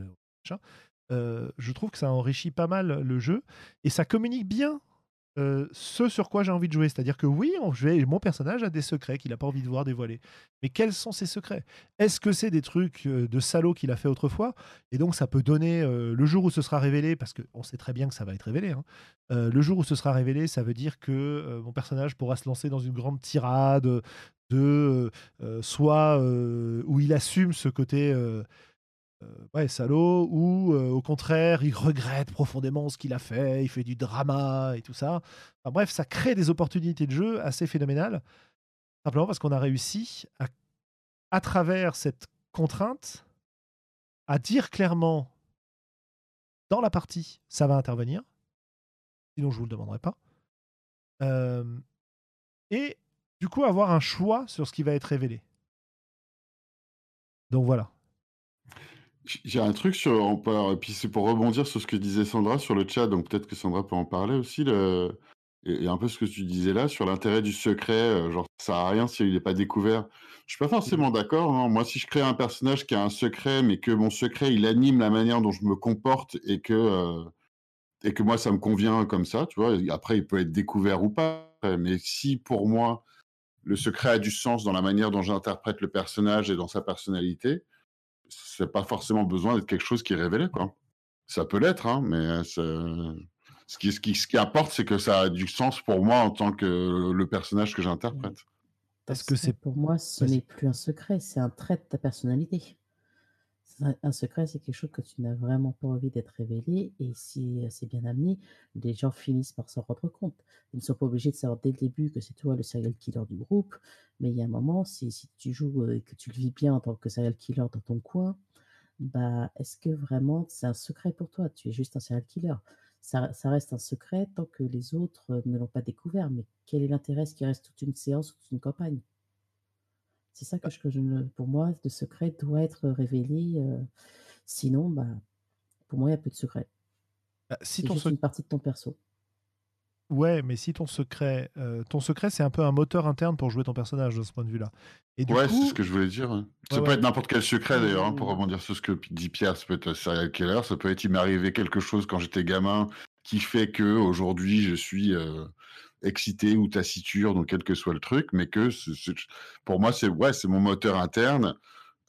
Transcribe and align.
euh, 1.12 1.50
je 1.58 1.72
trouve 1.72 1.92
que 1.92 1.98
ça 1.98 2.12
enrichit 2.12 2.52
pas 2.52 2.68
mal 2.68 3.02
le 3.02 3.20
jeu, 3.20 3.44
et 3.84 3.90
ça 3.90 4.06
communique 4.06 4.48
bien 4.48 4.80
euh, 5.38 5.68
ce 5.72 6.10
sur 6.10 6.30
quoi 6.30 6.44
j'ai 6.44 6.52
envie 6.52 6.68
de 6.68 6.74
jouer. 6.74 6.90
C'est-à-dire 6.90 7.16
que 7.16 7.26
oui, 7.26 7.54
on, 7.62 7.72
mon 8.08 8.20
personnage 8.20 8.64
a 8.64 8.70
des 8.70 8.82
secrets 8.82 9.18
qu'il 9.18 9.32
n'a 9.32 9.38
pas 9.38 9.48
envie 9.48 9.62
de 9.62 9.70
voir 9.70 9.86
dévoiler. 9.86 10.20
Mais 10.62 10.70
quels 10.70 10.92
sont 10.92 11.12
ces 11.12 11.28
secrets? 11.28 11.64
Est-ce 11.98 12.20
que 12.20 12.32
c'est 12.32 12.52
des 12.52 12.62
trucs 12.62 13.06
euh, 13.06 13.28
de 13.28 13.40
salaud 13.40 13.74
qu'il 13.74 13.92
a 13.92 13.96
fait 13.96 14.10
autrefois? 14.10 14.54
Et 14.92 14.98
donc 14.98 15.16
ça 15.16 15.28
peut 15.28 15.42
donner, 15.42 15.82
le 15.82 16.26
jour 16.26 16.44
où 16.44 16.50
ce 16.50 16.62
sera 16.62 16.80
révélé, 16.80 17.16
parce 17.16 17.34
qu'on 17.34 17.64
sait 17.64 17.78
très 17.78 17.94
bien 17.94 18.08
que 18.10 18.14
ça 18.14 18.26
va 18.26 18.34
être 18.34 18.44
révélé, 18.44 18.72
hein, 18.72 18.84
le 19.30 19.62
jour 19.62 19.78
où 19.78 19.84
ce 19.84 19.96
sera 19.96 20.12
révélé, 20.12 20.48
ça 20.48 20.64
veut 20.64 20.74
dire 20.74 21.00
que 21.00 21.62
mon 21.64 21.72
personnage 21.72 22.16
pourra 22.16 22.36
se 22.36 22.50
lancer 22.50 22.70
dans 22.70 22.80
une 22.80 22.94
grande 22.94 23.22
tirade 23.22 24.02
de 24.50 25.12
soit 25.62 26.20
où 26.20 27.00
il 27.00 27.14
assume 27.14 27.54
ce 27.54 27.70
côté 27.70 28.14
ouais, 29.54 29.68
salaud, 29.68 30.28
ou 30.32 30.74
euh, 30.74 30.90
au 30.90 31.02
contraire, 31.02 31.64
il 31.64 31.74
regrette 31.74 32.32
profondément 32.32 32.90
ce 32.90 32.98
qu'il 32.98 33.14
a 33.14 33.20
fait, 33.20 33.64
il 33.64 33.70
fait 33.70 33.84
du 33.84 33.96
drama 33.96 34.74
et 34.76 34.82
tout 34.82 34.94
ça. 34.94 35.22
Bref, 35.66 35.90
ça 35.90 36.06
crée 36.06 36.36
des 36.36 36.50
opportunités 36.50 37.08
de 37.08 37.12
jeu 37.12 37.42
assez 37.42 37.68
phénoménales, 37.68 38.22
simplement 39.04 39.26
parce 39.26 39.40
qu'on 39.40 39.52
a 39.52 39.60
réussi 39.60 40.26
à, 40.40 40.48
à 41.32 41.42
travers 41.42 41.96
cette 41.96 42.28
contrainte, 42.52 43.26
à 44.28 44.40
dire 44.40 44.70
clairement 44.70 45.30
dans 46.70 46.82
la 46.82 46.90
partie, 46.90 47.42
ça 47.50 47.68
va 47.68 47.76
intervenir, 47.76 48.22
sinon 49.36 49.52
je 49.52 49.58
vous 49.58 49.66
le 49.66 49.70
demanderai 49.70 50.00
pas. 50.00 50.18
Euh, 51.22 51.80
et 52.70 52.98
du 53.40 53.50
coup, 53.50 53.64
avoir 53.64 53.92
un 53.92 54.00
choix 54.00 54.48
sur 54.48 54.68
ce 54.68 54.74
qui 54.74 54.84
va 54.84 54.94
être 54.94 55.06
révélé. 55.06 55.42
Donc 57.50 57.66
voilà. 57.66 57.90
J'ai 59.46 59.60
un 59.60 59.74
truc 59.74 59.96
sur 59.96 60.42
puis 60.82 60.94
c'est 60.94 61.08
pour 61.08 61.28
rebondir 61.28 61.68
sur 61.68 61.80
ce 61.80 61.88
que 61.88 61.96
disait 61.96 62.26
Sandra 62.26 62.58
sur 62.58 62.74
le 62.74 62.88
chat, 62.88 63.08
donc 63.08 63.30
peut-être 63.30 63.48
que 63.48 63.56
Sandra 63.56 63.86
peut 63.86 63.96
en 63.96 64.06
parler 64.06 64.36
aussi, 64.36 64.64
le 64.64 65.12
et 65.66 65.88
un 65.88 65.98
peu 65.98 66.08
ce 66.08 66.18
que 66.18 66.26
tu 66.26 66.44
disais 66.46 66.74
là 66.74 66.88
sur 66.88 67.06
l'intérêt 67.06 67.42
du 67.42 67.52
secret, 67.52 67.94
euh, 67.94 68.32
genre 68.32 68.46
ça 68.60 68.68
sert 68.68 68.76
à 68.76 68.90
rien 68.90 69.08
s'il 69.08 69.34
n'est 69.34 69.40
pas 69.40 69.54
découvert. 69.54 70.08
Je 70.46 70.56
suis 70.56 70.60
pas 70.60 70.70
forcément 70.70 71.12
d'accord, 71.12 71.54
hein. 71.54 71.70
Moi, 71.70 71.84
si 71.86 72.00
je 72.00 72.08
crée 72.08 72.22
un 72.22 72.34
personnage 72.34 72.88
qui 72.88 72.96
a 72.96 73.04
un 73.04 73.10
secret, 73.10 73.62
mais 73.62 73.78
que 73.80 73.92
mon 73.92 74.10
secret, 74.10 74.54
il 74.54 74.66
anime 74.66 75.00
la 75.00 75.10
manière 75.10 75.42
dont 75.42 75.52
je 75.52 75.64
me 75.66 75.76
comporte 75.76 76.38
et 76.46 76.62
que, 76.62 76.74
euh, 76.74 77.24
et 78.04 78.14
que 78.14 78.24
moi 78.24 78.38
ça 78.38 78.52
me 78.52 78.58
convient 78.58 79.06
comme 79.06 79.26
ça, 79.26 79.46
tu 79.48 79.60
vois? 79.60 79.78
après 79.90 80.18
il 80.18 80.26
peut 80.26 80.40
être 80.40 80.52
découvert 80.52 81.04
ou 81.04 81.10
pas, 81.10 81.54
mais 81.78 81.98
si 82.00 82.38
pour 82.38 82.68
moi, 82.68 83.04
le 83.64 83.76
secret 83.76 84.10
a 84.10 84.20
du 84.20 84.32
sens 84.32 84.64
dans 84.64 84.72
la 84.72 84.82
manière 84.82 85.12
dont 85.12 85.22
j'interprète 85.22 85.82
le 85.82 85.90
personnage 85.90 86.50
et 86.50 86.56
dans 86.56 86.70
sa 86.70 86.82
personnalité 86.82 87.64
c'est 88.30 88.72
pas 88.72 88.84
forcément 88.84 89.24
besoin 89.24 89.56
d'être 89.56 89.68
quelque 89.68 89.86
chose 89.86 90.04
qui 90.04 90.14
est 90.14 90.18
révélé, 90.18 90.48
quoi. 90.50 90.76
Ça 91.28 91.46
peut 91.46 91.60
l'être, 91.60 91.86
hein, 91.86 92.02
mais 92.04 92.44
ce 92.44 93.78
qui, 93.78 93.92
ce, 93.92 94.00
qui, 94.00 94.16
ce 94.16 94.28
qui 94.28 94.38
importe, 94.38 94.72
c'est 94.72 94.86
que 94.86 94.98
ça 94.98 95.22
a 95.22 95.30
du 95.30 95.48
sens 95.48 95.82
pour 95.82 96.04
moi 96.04 96.18
en 96.18 96.32
tant 96.32 96.52
que 96.52 97.12
le 97.12 97.28
personnage 97.28 97.76
que 97.76 97.82
j'interprète. 97.82 98.44
Parce 99.06 99.24
que 99.24 99.36
c'est 99.36 99.54
pour 99.54 99.76
moi, 99.76 99.98
ce 99.98 100.24
n'est 100.26 100.42
plus 100.42 100.68
un 100.68 100.74
secret, 100.74 101.20
c'est 101.20 101.40
un 101.40 101.50
trait 101.50 101.78
de 101.78 101.84
ta 101.90 101.98
personnalité 101.98 102.78
un 103.82 104.12
secret, 104.12 104.48
c'est 104.48 104.60
quelque 104.60 104.76
chose 104.76 104.92
que 104.92 105.02
tu 105.02 105.22
n'as 105.22 105.34
vraiment 105.36 105.72
pas 105.74 105.88
envie 105.88 106.10
d'être 106.10 106.34
révélé. 106.38 106.94
Et 107.00 107.14
si 107.16 107.66
c'est 107.70 107.86
bien 107.86 108.04
amené, 108.06 108.40
les 108.76 108.94
gens 108.94 109.12
finissent 109.12 109.54
par 109.54 109.70
s'en 109.70 109.82
rendre 109.82 110.10
compte. 110.10 110.44
Ils 110.74 110.78
ne 110.78 110.82
sont 110.82 110.96
pas 110.96 111.06
obligés 111.06 111.32
de 111.32 111.36
savoir 111.36 111.60
dès 111.62 111.72
le 111.72 111.78
début 111.78 112.12
que 112.12 112.20
c'est 112.20 112.34
toi 112.34 112.56
le 112.56 112.64
serial 112.64 112.94
killer 112.96 113.24
du 113.30 113.36
groupe. 113.38 113.76
Mais 114.20 114.30
il 114.30 114.36
y 114.36 114.42
a 114.42 114.46
un 114.46 114.50
moment, 114.50 114.84
si, 114.84 115.30
tu 115.38 115.54
joues 115.54 115.90
et 115.92 116.02
que 116.02 116.16
tu 116.16 116.30
le 116.30 116.36
vis 116.36 116.52
bien 116.52 116.74
en 116.74 116.80
tant 116.80 116.96
que 116.96 117.10
serial 117.10 117.36
killer 117.36 117.64
dans 117.72 117.82
ton 117.82 118.00
coin, 118.00 118.38
bah, 119.00 119.52
est-ce 119.58 119.78
que 119.78 119.90
vraiment 119.90 120.46
c'est 120.50 120.68
un 120.68 120.74
secret 120.74 121.14
pour 121.14 121.30
toi? 121.30 121.50
Tu 121.50 121.70
es 121.70 121.72
juste 121.72 121.96
un 121.96 122.00
serial 122.00 122.26
killer. 122.26 122.56
Ça, 123.02 123.32
reste 123.46 123.74
un 123.74 123.78
secret 123.80 124.28
tant 124.36 124.46
que 124.46 124.64
les 124.64 124.94
autres 124.94 125.42
ne 125.46 125.58
l'ont 125.58 125.68
pas 125.68 125.82
découvert. 125.82 126.30
Mais 126.30 126.46
quel 126.66 126.84
est 126.84 126.88
l'intérêt? 126.88 127.24
Qui 127.26 127.46
reste 127.46 127.66
toute 127.66 127.82
une 127.82 127.96
séance, 127.96 128.36
toute 128.36 128.52
une 128.52 128.60
campagne? 128.60 129.00
C'est 130.34 130.46
ça 130.46 130.60
que, 130.60 130.70
je, 130.70 130.80
que 130.80 130.90
je 130.90 131.00
pour 131.36 131.48
moi, 131.48 131.72
le 131.84 131.90
secret 131.90 132.34
doit 132.40 132.62
être 132.62 132.88
révélé. 132.90 133.56
Euh, 133.58 133.78
sinon, 134.46 134.90
bah, 134.90 135.06
pour 135.88 136.00
moi, 136.00 136.10
il 136.10 136.12
y 136.12 136.16
a 136.16 136.18
peu 136.18 136.30
de 136.30 136.36
secret. 136.36 136.68
Bah, 137.50 137.58
si 137.62 137.84
ton 137.84 137.96
juste 137.96 138.06
une 138.06 138.18
partie 138.18 138.42
de 138.42 138.48
ton 138.48 138.60
perso. 138.60 138.98
Ouais, 140.10 140.42
mais 140.42 140.56
si 140.56 140.74
ton 140.74 140.88
secret, 140.88 141.52
euh, 141.58 141.84
ton 141.84 142.00
secret, 142.00 142.32
c'est 142.32 142.42
un 142.42 142.50
peu 142.50 142.64
un 142.64 142.72
moteur 142.72 143.06
interne 143.06 143.38
pour 143.38 143.52
jouer 143.52 143.64
ton 143.64 143.74
personnage 143.74 144.16
de 144.16 144.24
ce 144.24 144.34
point 144.34 144.44
de 144.44 144.50
vue-là. 144.50 144.72
Et 145.20 145.26
ouais, 145.32 145.48
c'est 145.48 145.68
ce 145.68 145.74
que 145.74 145.84
je 145.84 145.92
voulais 145.92 146.08
dire. 146.08 146.32
Hein. 146.32 146.48
Ça 146.72 146.82
peut 146.82 146.92
être 146.92 147.02
n'importe 147.02 147.28
quel 147.28 147.44
secret 147.44 147.80
d'ailleurs, 147.80 148.06
hein, 148.06 148.14
pour 148.14 148.28
rebondir 148.28 148.60
sur 148.62 148.76
ce 148.76 148.82
que 148.82 149.00
dit 149.12 149.30
Pierre. 149.30 149.56
Ça 149.56 149.66
peut 149.68 149.76
être 149.76 149.88
un 149.90 149.94
serial 149.94 150.32
killer, 150.32 150.62
ça 150.64 150.78
peut 150.78 150.90
être 150.90 151.04
il 151.04 151.12
m'est 151.12 151.20
arrivé 151.20 151.54
quelque 151.54 151.80
chose 151.80 152.08
quand 152.08 152.18
j'étais 152.18 152.44
gamin 152.44 152.88
qui 153.24 153.40
fait 153.40 153.70
que 153.70 153.84
aujourd'hui 153.84 154.64
je 154.64 154.74
suis 154.74 155.14
euh, 155.14 155.46
excité 156.04 156.56
ou 156.56 156.68
taciturne, 156.68 157.36
donc 157.36 157.48
quel 157.48 157.64
que 157.64 157.76
soit 157.76 157.94
le 157.94 158.00
truc, 158.00 158.30
mais 158.34 158.48
que 158.48 158.70
pour 159.66 159.80
moi, 159.80 159.92
c'est 159.94 160.08
ouais, 160.10 160.34
c'est 160.34 160.48
mon 160.48 160.60
moteur 160.60 160.98
interne. 160.98 161.56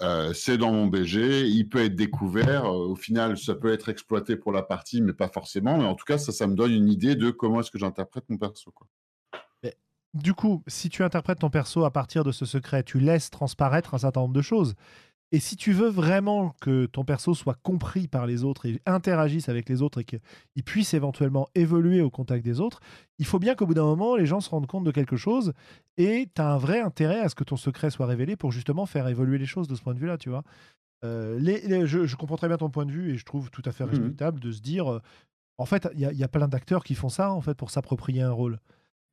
euh, 0.02 0.32
c'est 0.32 0.56
dans 0.58 0.72
mon 0.72 0.86
BG, 0.86 1.46
il 1.48 1.68
peut 1.68 1.84
être 1.84 1.94
découvert. 1.96 2.64
euh, 2.66 2.88
au 2.88 2.96
final, 2.96 3.36
ça 3.38 3.54
peut 3.54 3.72
être 3.72 3.88
exploité 3.90 4.36
pour 4.36 4.52
la 4.52 4.62
partie, 4.62 5.02
mais 5.02 5.12
pas 5.12 5.28
forcément. 5.28 5.76
Mais 5.78 5.84
en 5.84 5.94
tout 5.94 6.06
cas, 6.06 6.18
ça, 6.18 6.32
ça 6.32 6.46
me 6.46 6.54
donne 6.54 6.72
une 6.72 6.88
idée 6.88 7.16
de 7.16 7.30
comment 7.30 7.60
est-ce 7.60 7.70
que 7.70 7.78
j'interprète 7.78 8.24
mon 8.30 8.38
perso. 8.38 8.70
Quoi. 8.72 8.86
Du 10.12 10.34
coup, 10.34 10.64
si 10.66 10.88
tu 10.88 11.04
interprètes 11.04 11.38
ton 11.38 11.50
perso 11.50 11.84
à 11.84 11.92
partir 11.92 12.24
de 12.24 12.32
ce 12.32 12.44
secret, 12.44 12.82
tu 12.82 12.98
laisses 12.98 13.30
transparaître 13.30 13.94
un 13.94 13.98
certain 13.98 14.22
nombre 14.22 14.34
de 14.34 14.42
choses. 14.42 14.74
Et 15.32 15.38
si 15.38 15.56
tu 15.56 15.72
veux 15.72 15.88
vraiment 15.88 16.56
que 16.60 16.86
ton 16.86 17.04
perso 17.04 17.34
soit 17.34 17.54
compris 17.62 18.08
par 18.08 18.26
les 18.26 18.42
autres 18.42 18.66
et 18.66 18.80
interagisse 18.84 19.48
avec 19.48 19.68
les 19.68 19.80
autres 19.80 20.00
et 20.00 20.04
qu'il 20.04 20.64
puisse 20.64 20.92
éventuellement 20.92 21.48
évoluer 21.54 22.00
au 22.00 22.10
contact 22.10 22.44
des 22.44 22.58
autres, 22.60 22.80
il 23.18 23.26
faut 23.26 23.38
bien 23.38 23.54
qu'au 23.54 23.64
bout 23.66 23.74
d'un 23.74 23.84
moment, 23.84 24.16
les 24.16 24.26
gens 24.26 24.40
se 24.40 24.50
rendent 24.50 24.66
compte 24.66 24.82
de 24.84 24.90
quelque 24.90 25.16
chose 25.16 25.52
et 25.98 26.28
tu 26.34 26.42
as 26.42 26.52
un 26.52 26.58
vrai 26.58 26.80
intérêt 26.80 27.20
à 27.20 27.28
ce 27.28 27.36
que 27.36 27.44
ton 27.44 27.56
secret 27.56 27.90
soit 27.90 28.06
révélé 28.06 28.34
pour 28.34 28.50
justement 28.50 28.86
faire 28.86 29.06
évoluer 29.06 29.38
les 29.38 29.46
choses 29.46 29.68
de 29.68 29.76
ce 29.76 29.82
point 29.82 29.94
de 29.94 30.00
vue-là, 30.00 30.18
tu 30.18 30.30
vois. 30.30 30.42
Euh, 31.04 31.38
les- 31.38 31.60
les- 31.60 31.86
je, 31.86 32.06
je 32.06 32.16
comprends 32.16 32.36
très 32.36 32.48
bien 32.48 32.56
ton 32.58 32.68
point 32.70 32.84
de 32.84 32.90
vue 32.92 33.12
et 33.12 33.16
je 33.16 33.24
trouve 33.24 33.50
tout 33.50 33.62
à 33.64 33.70
fait 33.72 33.84
Mhm. 33.84 33.90
respectable 33.90 34.40
de 34.40 34.50
se 34.50 34.60
dire, 34.60 34.90
euh, 34.92 35.00
en 35.58 35.64
fait, 35.64 35.88
il 35.94 36.00
y, 36.00 36.04
a- 36.06 36.12
il 36.12 36.18
y 36.18 36.24
a 36.24 36.28
plein 36.28 36.48
d'acteurs 36.48 36.82
qui 36.82 36.94
font 36.96 37.08
ça 37.08 37.32
en 37.32 37.40
fait 37.40 37.54
pour 37.54 37.70
s'approprier 37.70 38.22
un 38.22 38.32
rôle. 38.32 38.58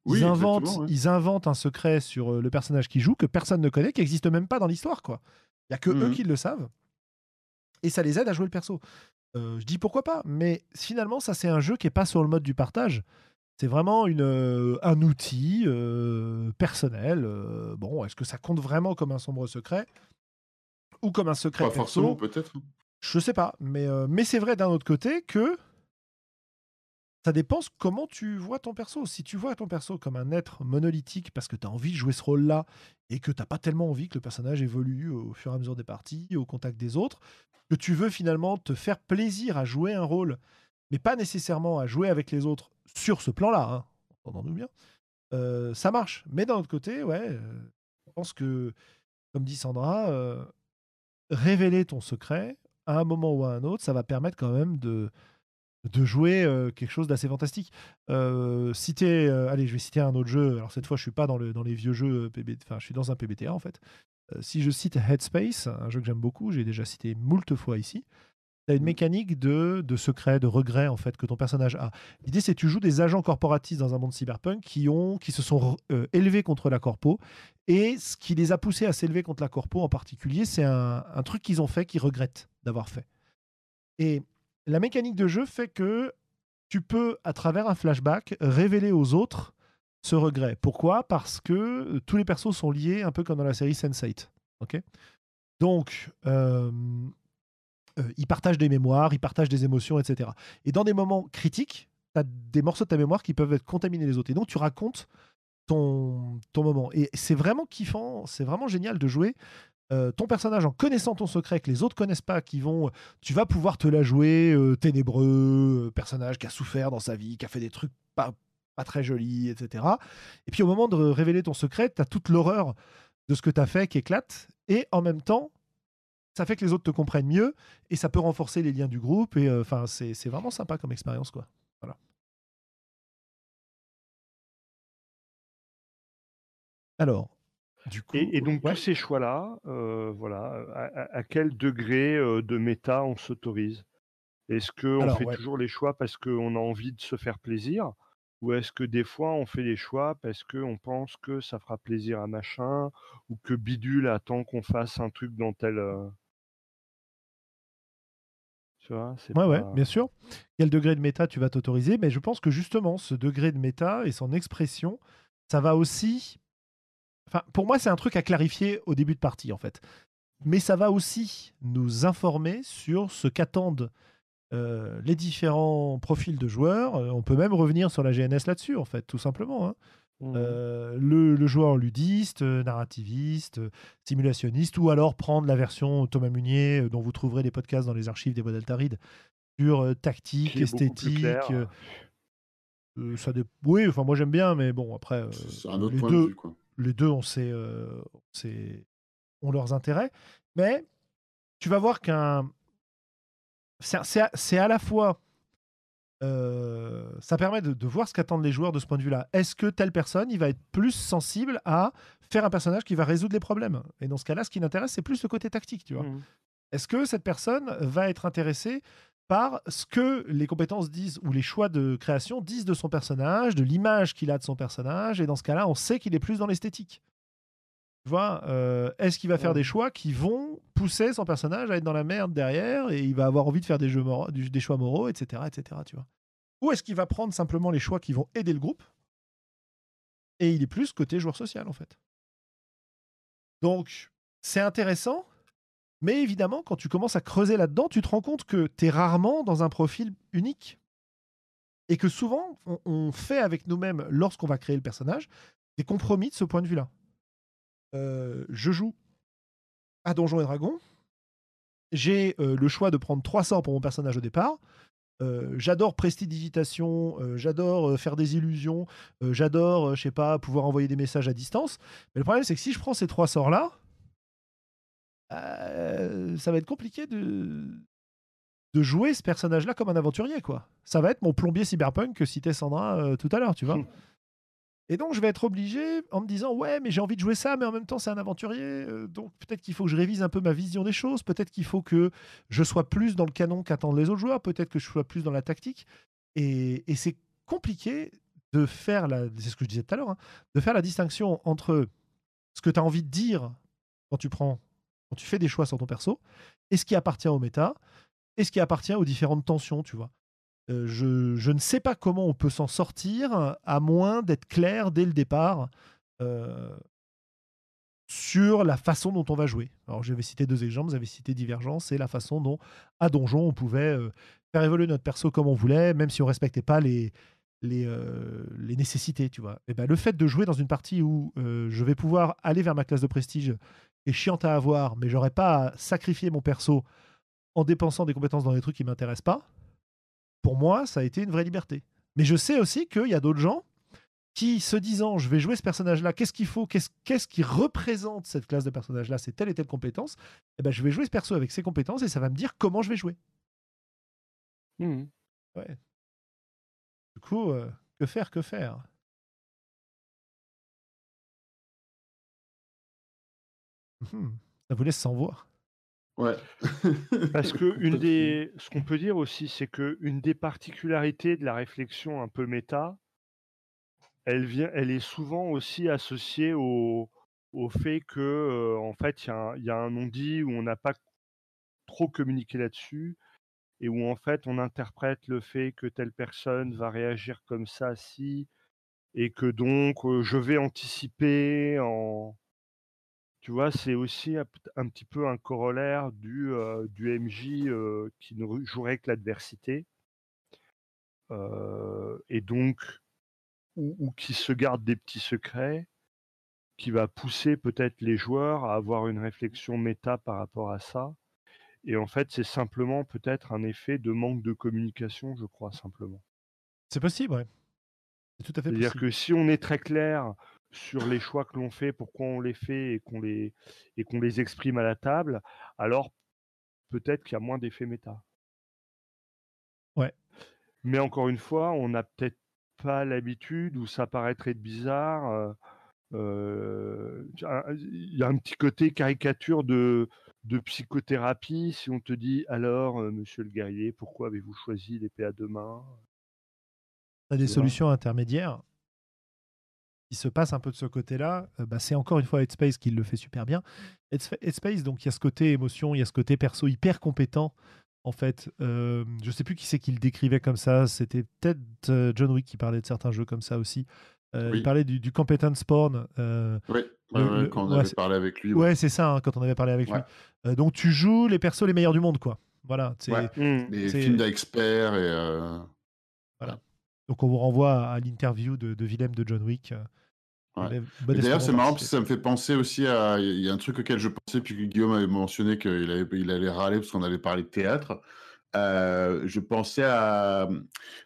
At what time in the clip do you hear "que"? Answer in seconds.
3.16-3.26, 5.80-5.90, 18.16-18.26, 25.22-25.58, 31.50-31.58, 33.20-33.34, 34.08-34.16, 37.70-37.76, 48.32-48.72, 66.02-66.06, 71.16-71.26, 72.54-72.60, 85.68-86.14, 91.42-91.54, 111.60-111.70, 123.42-123.50, 126.56-126.66, 148.72-148.84, 151.18-151.42, 153.44-153.54, 162.40-162.52, 209.56-209.68, 216.88-217.06, 219.86-220.26, 248.44-248.68, 251.98-252.10, 272.56-272.62, 282.16-282.26, 289.84-289.90, 291.82-292.12, 294.70-294.80, 299.58-299.66, 302.62-302.70, 358.00-358.06, 358.30-358.44, 367.54-367.78, 369.68-369.98, 378.02-378.20, 385.72-385.88, 389.32-389.46, 398.98-399.10, 418.96-419.10, 421.46-421.58, 481.84-481.90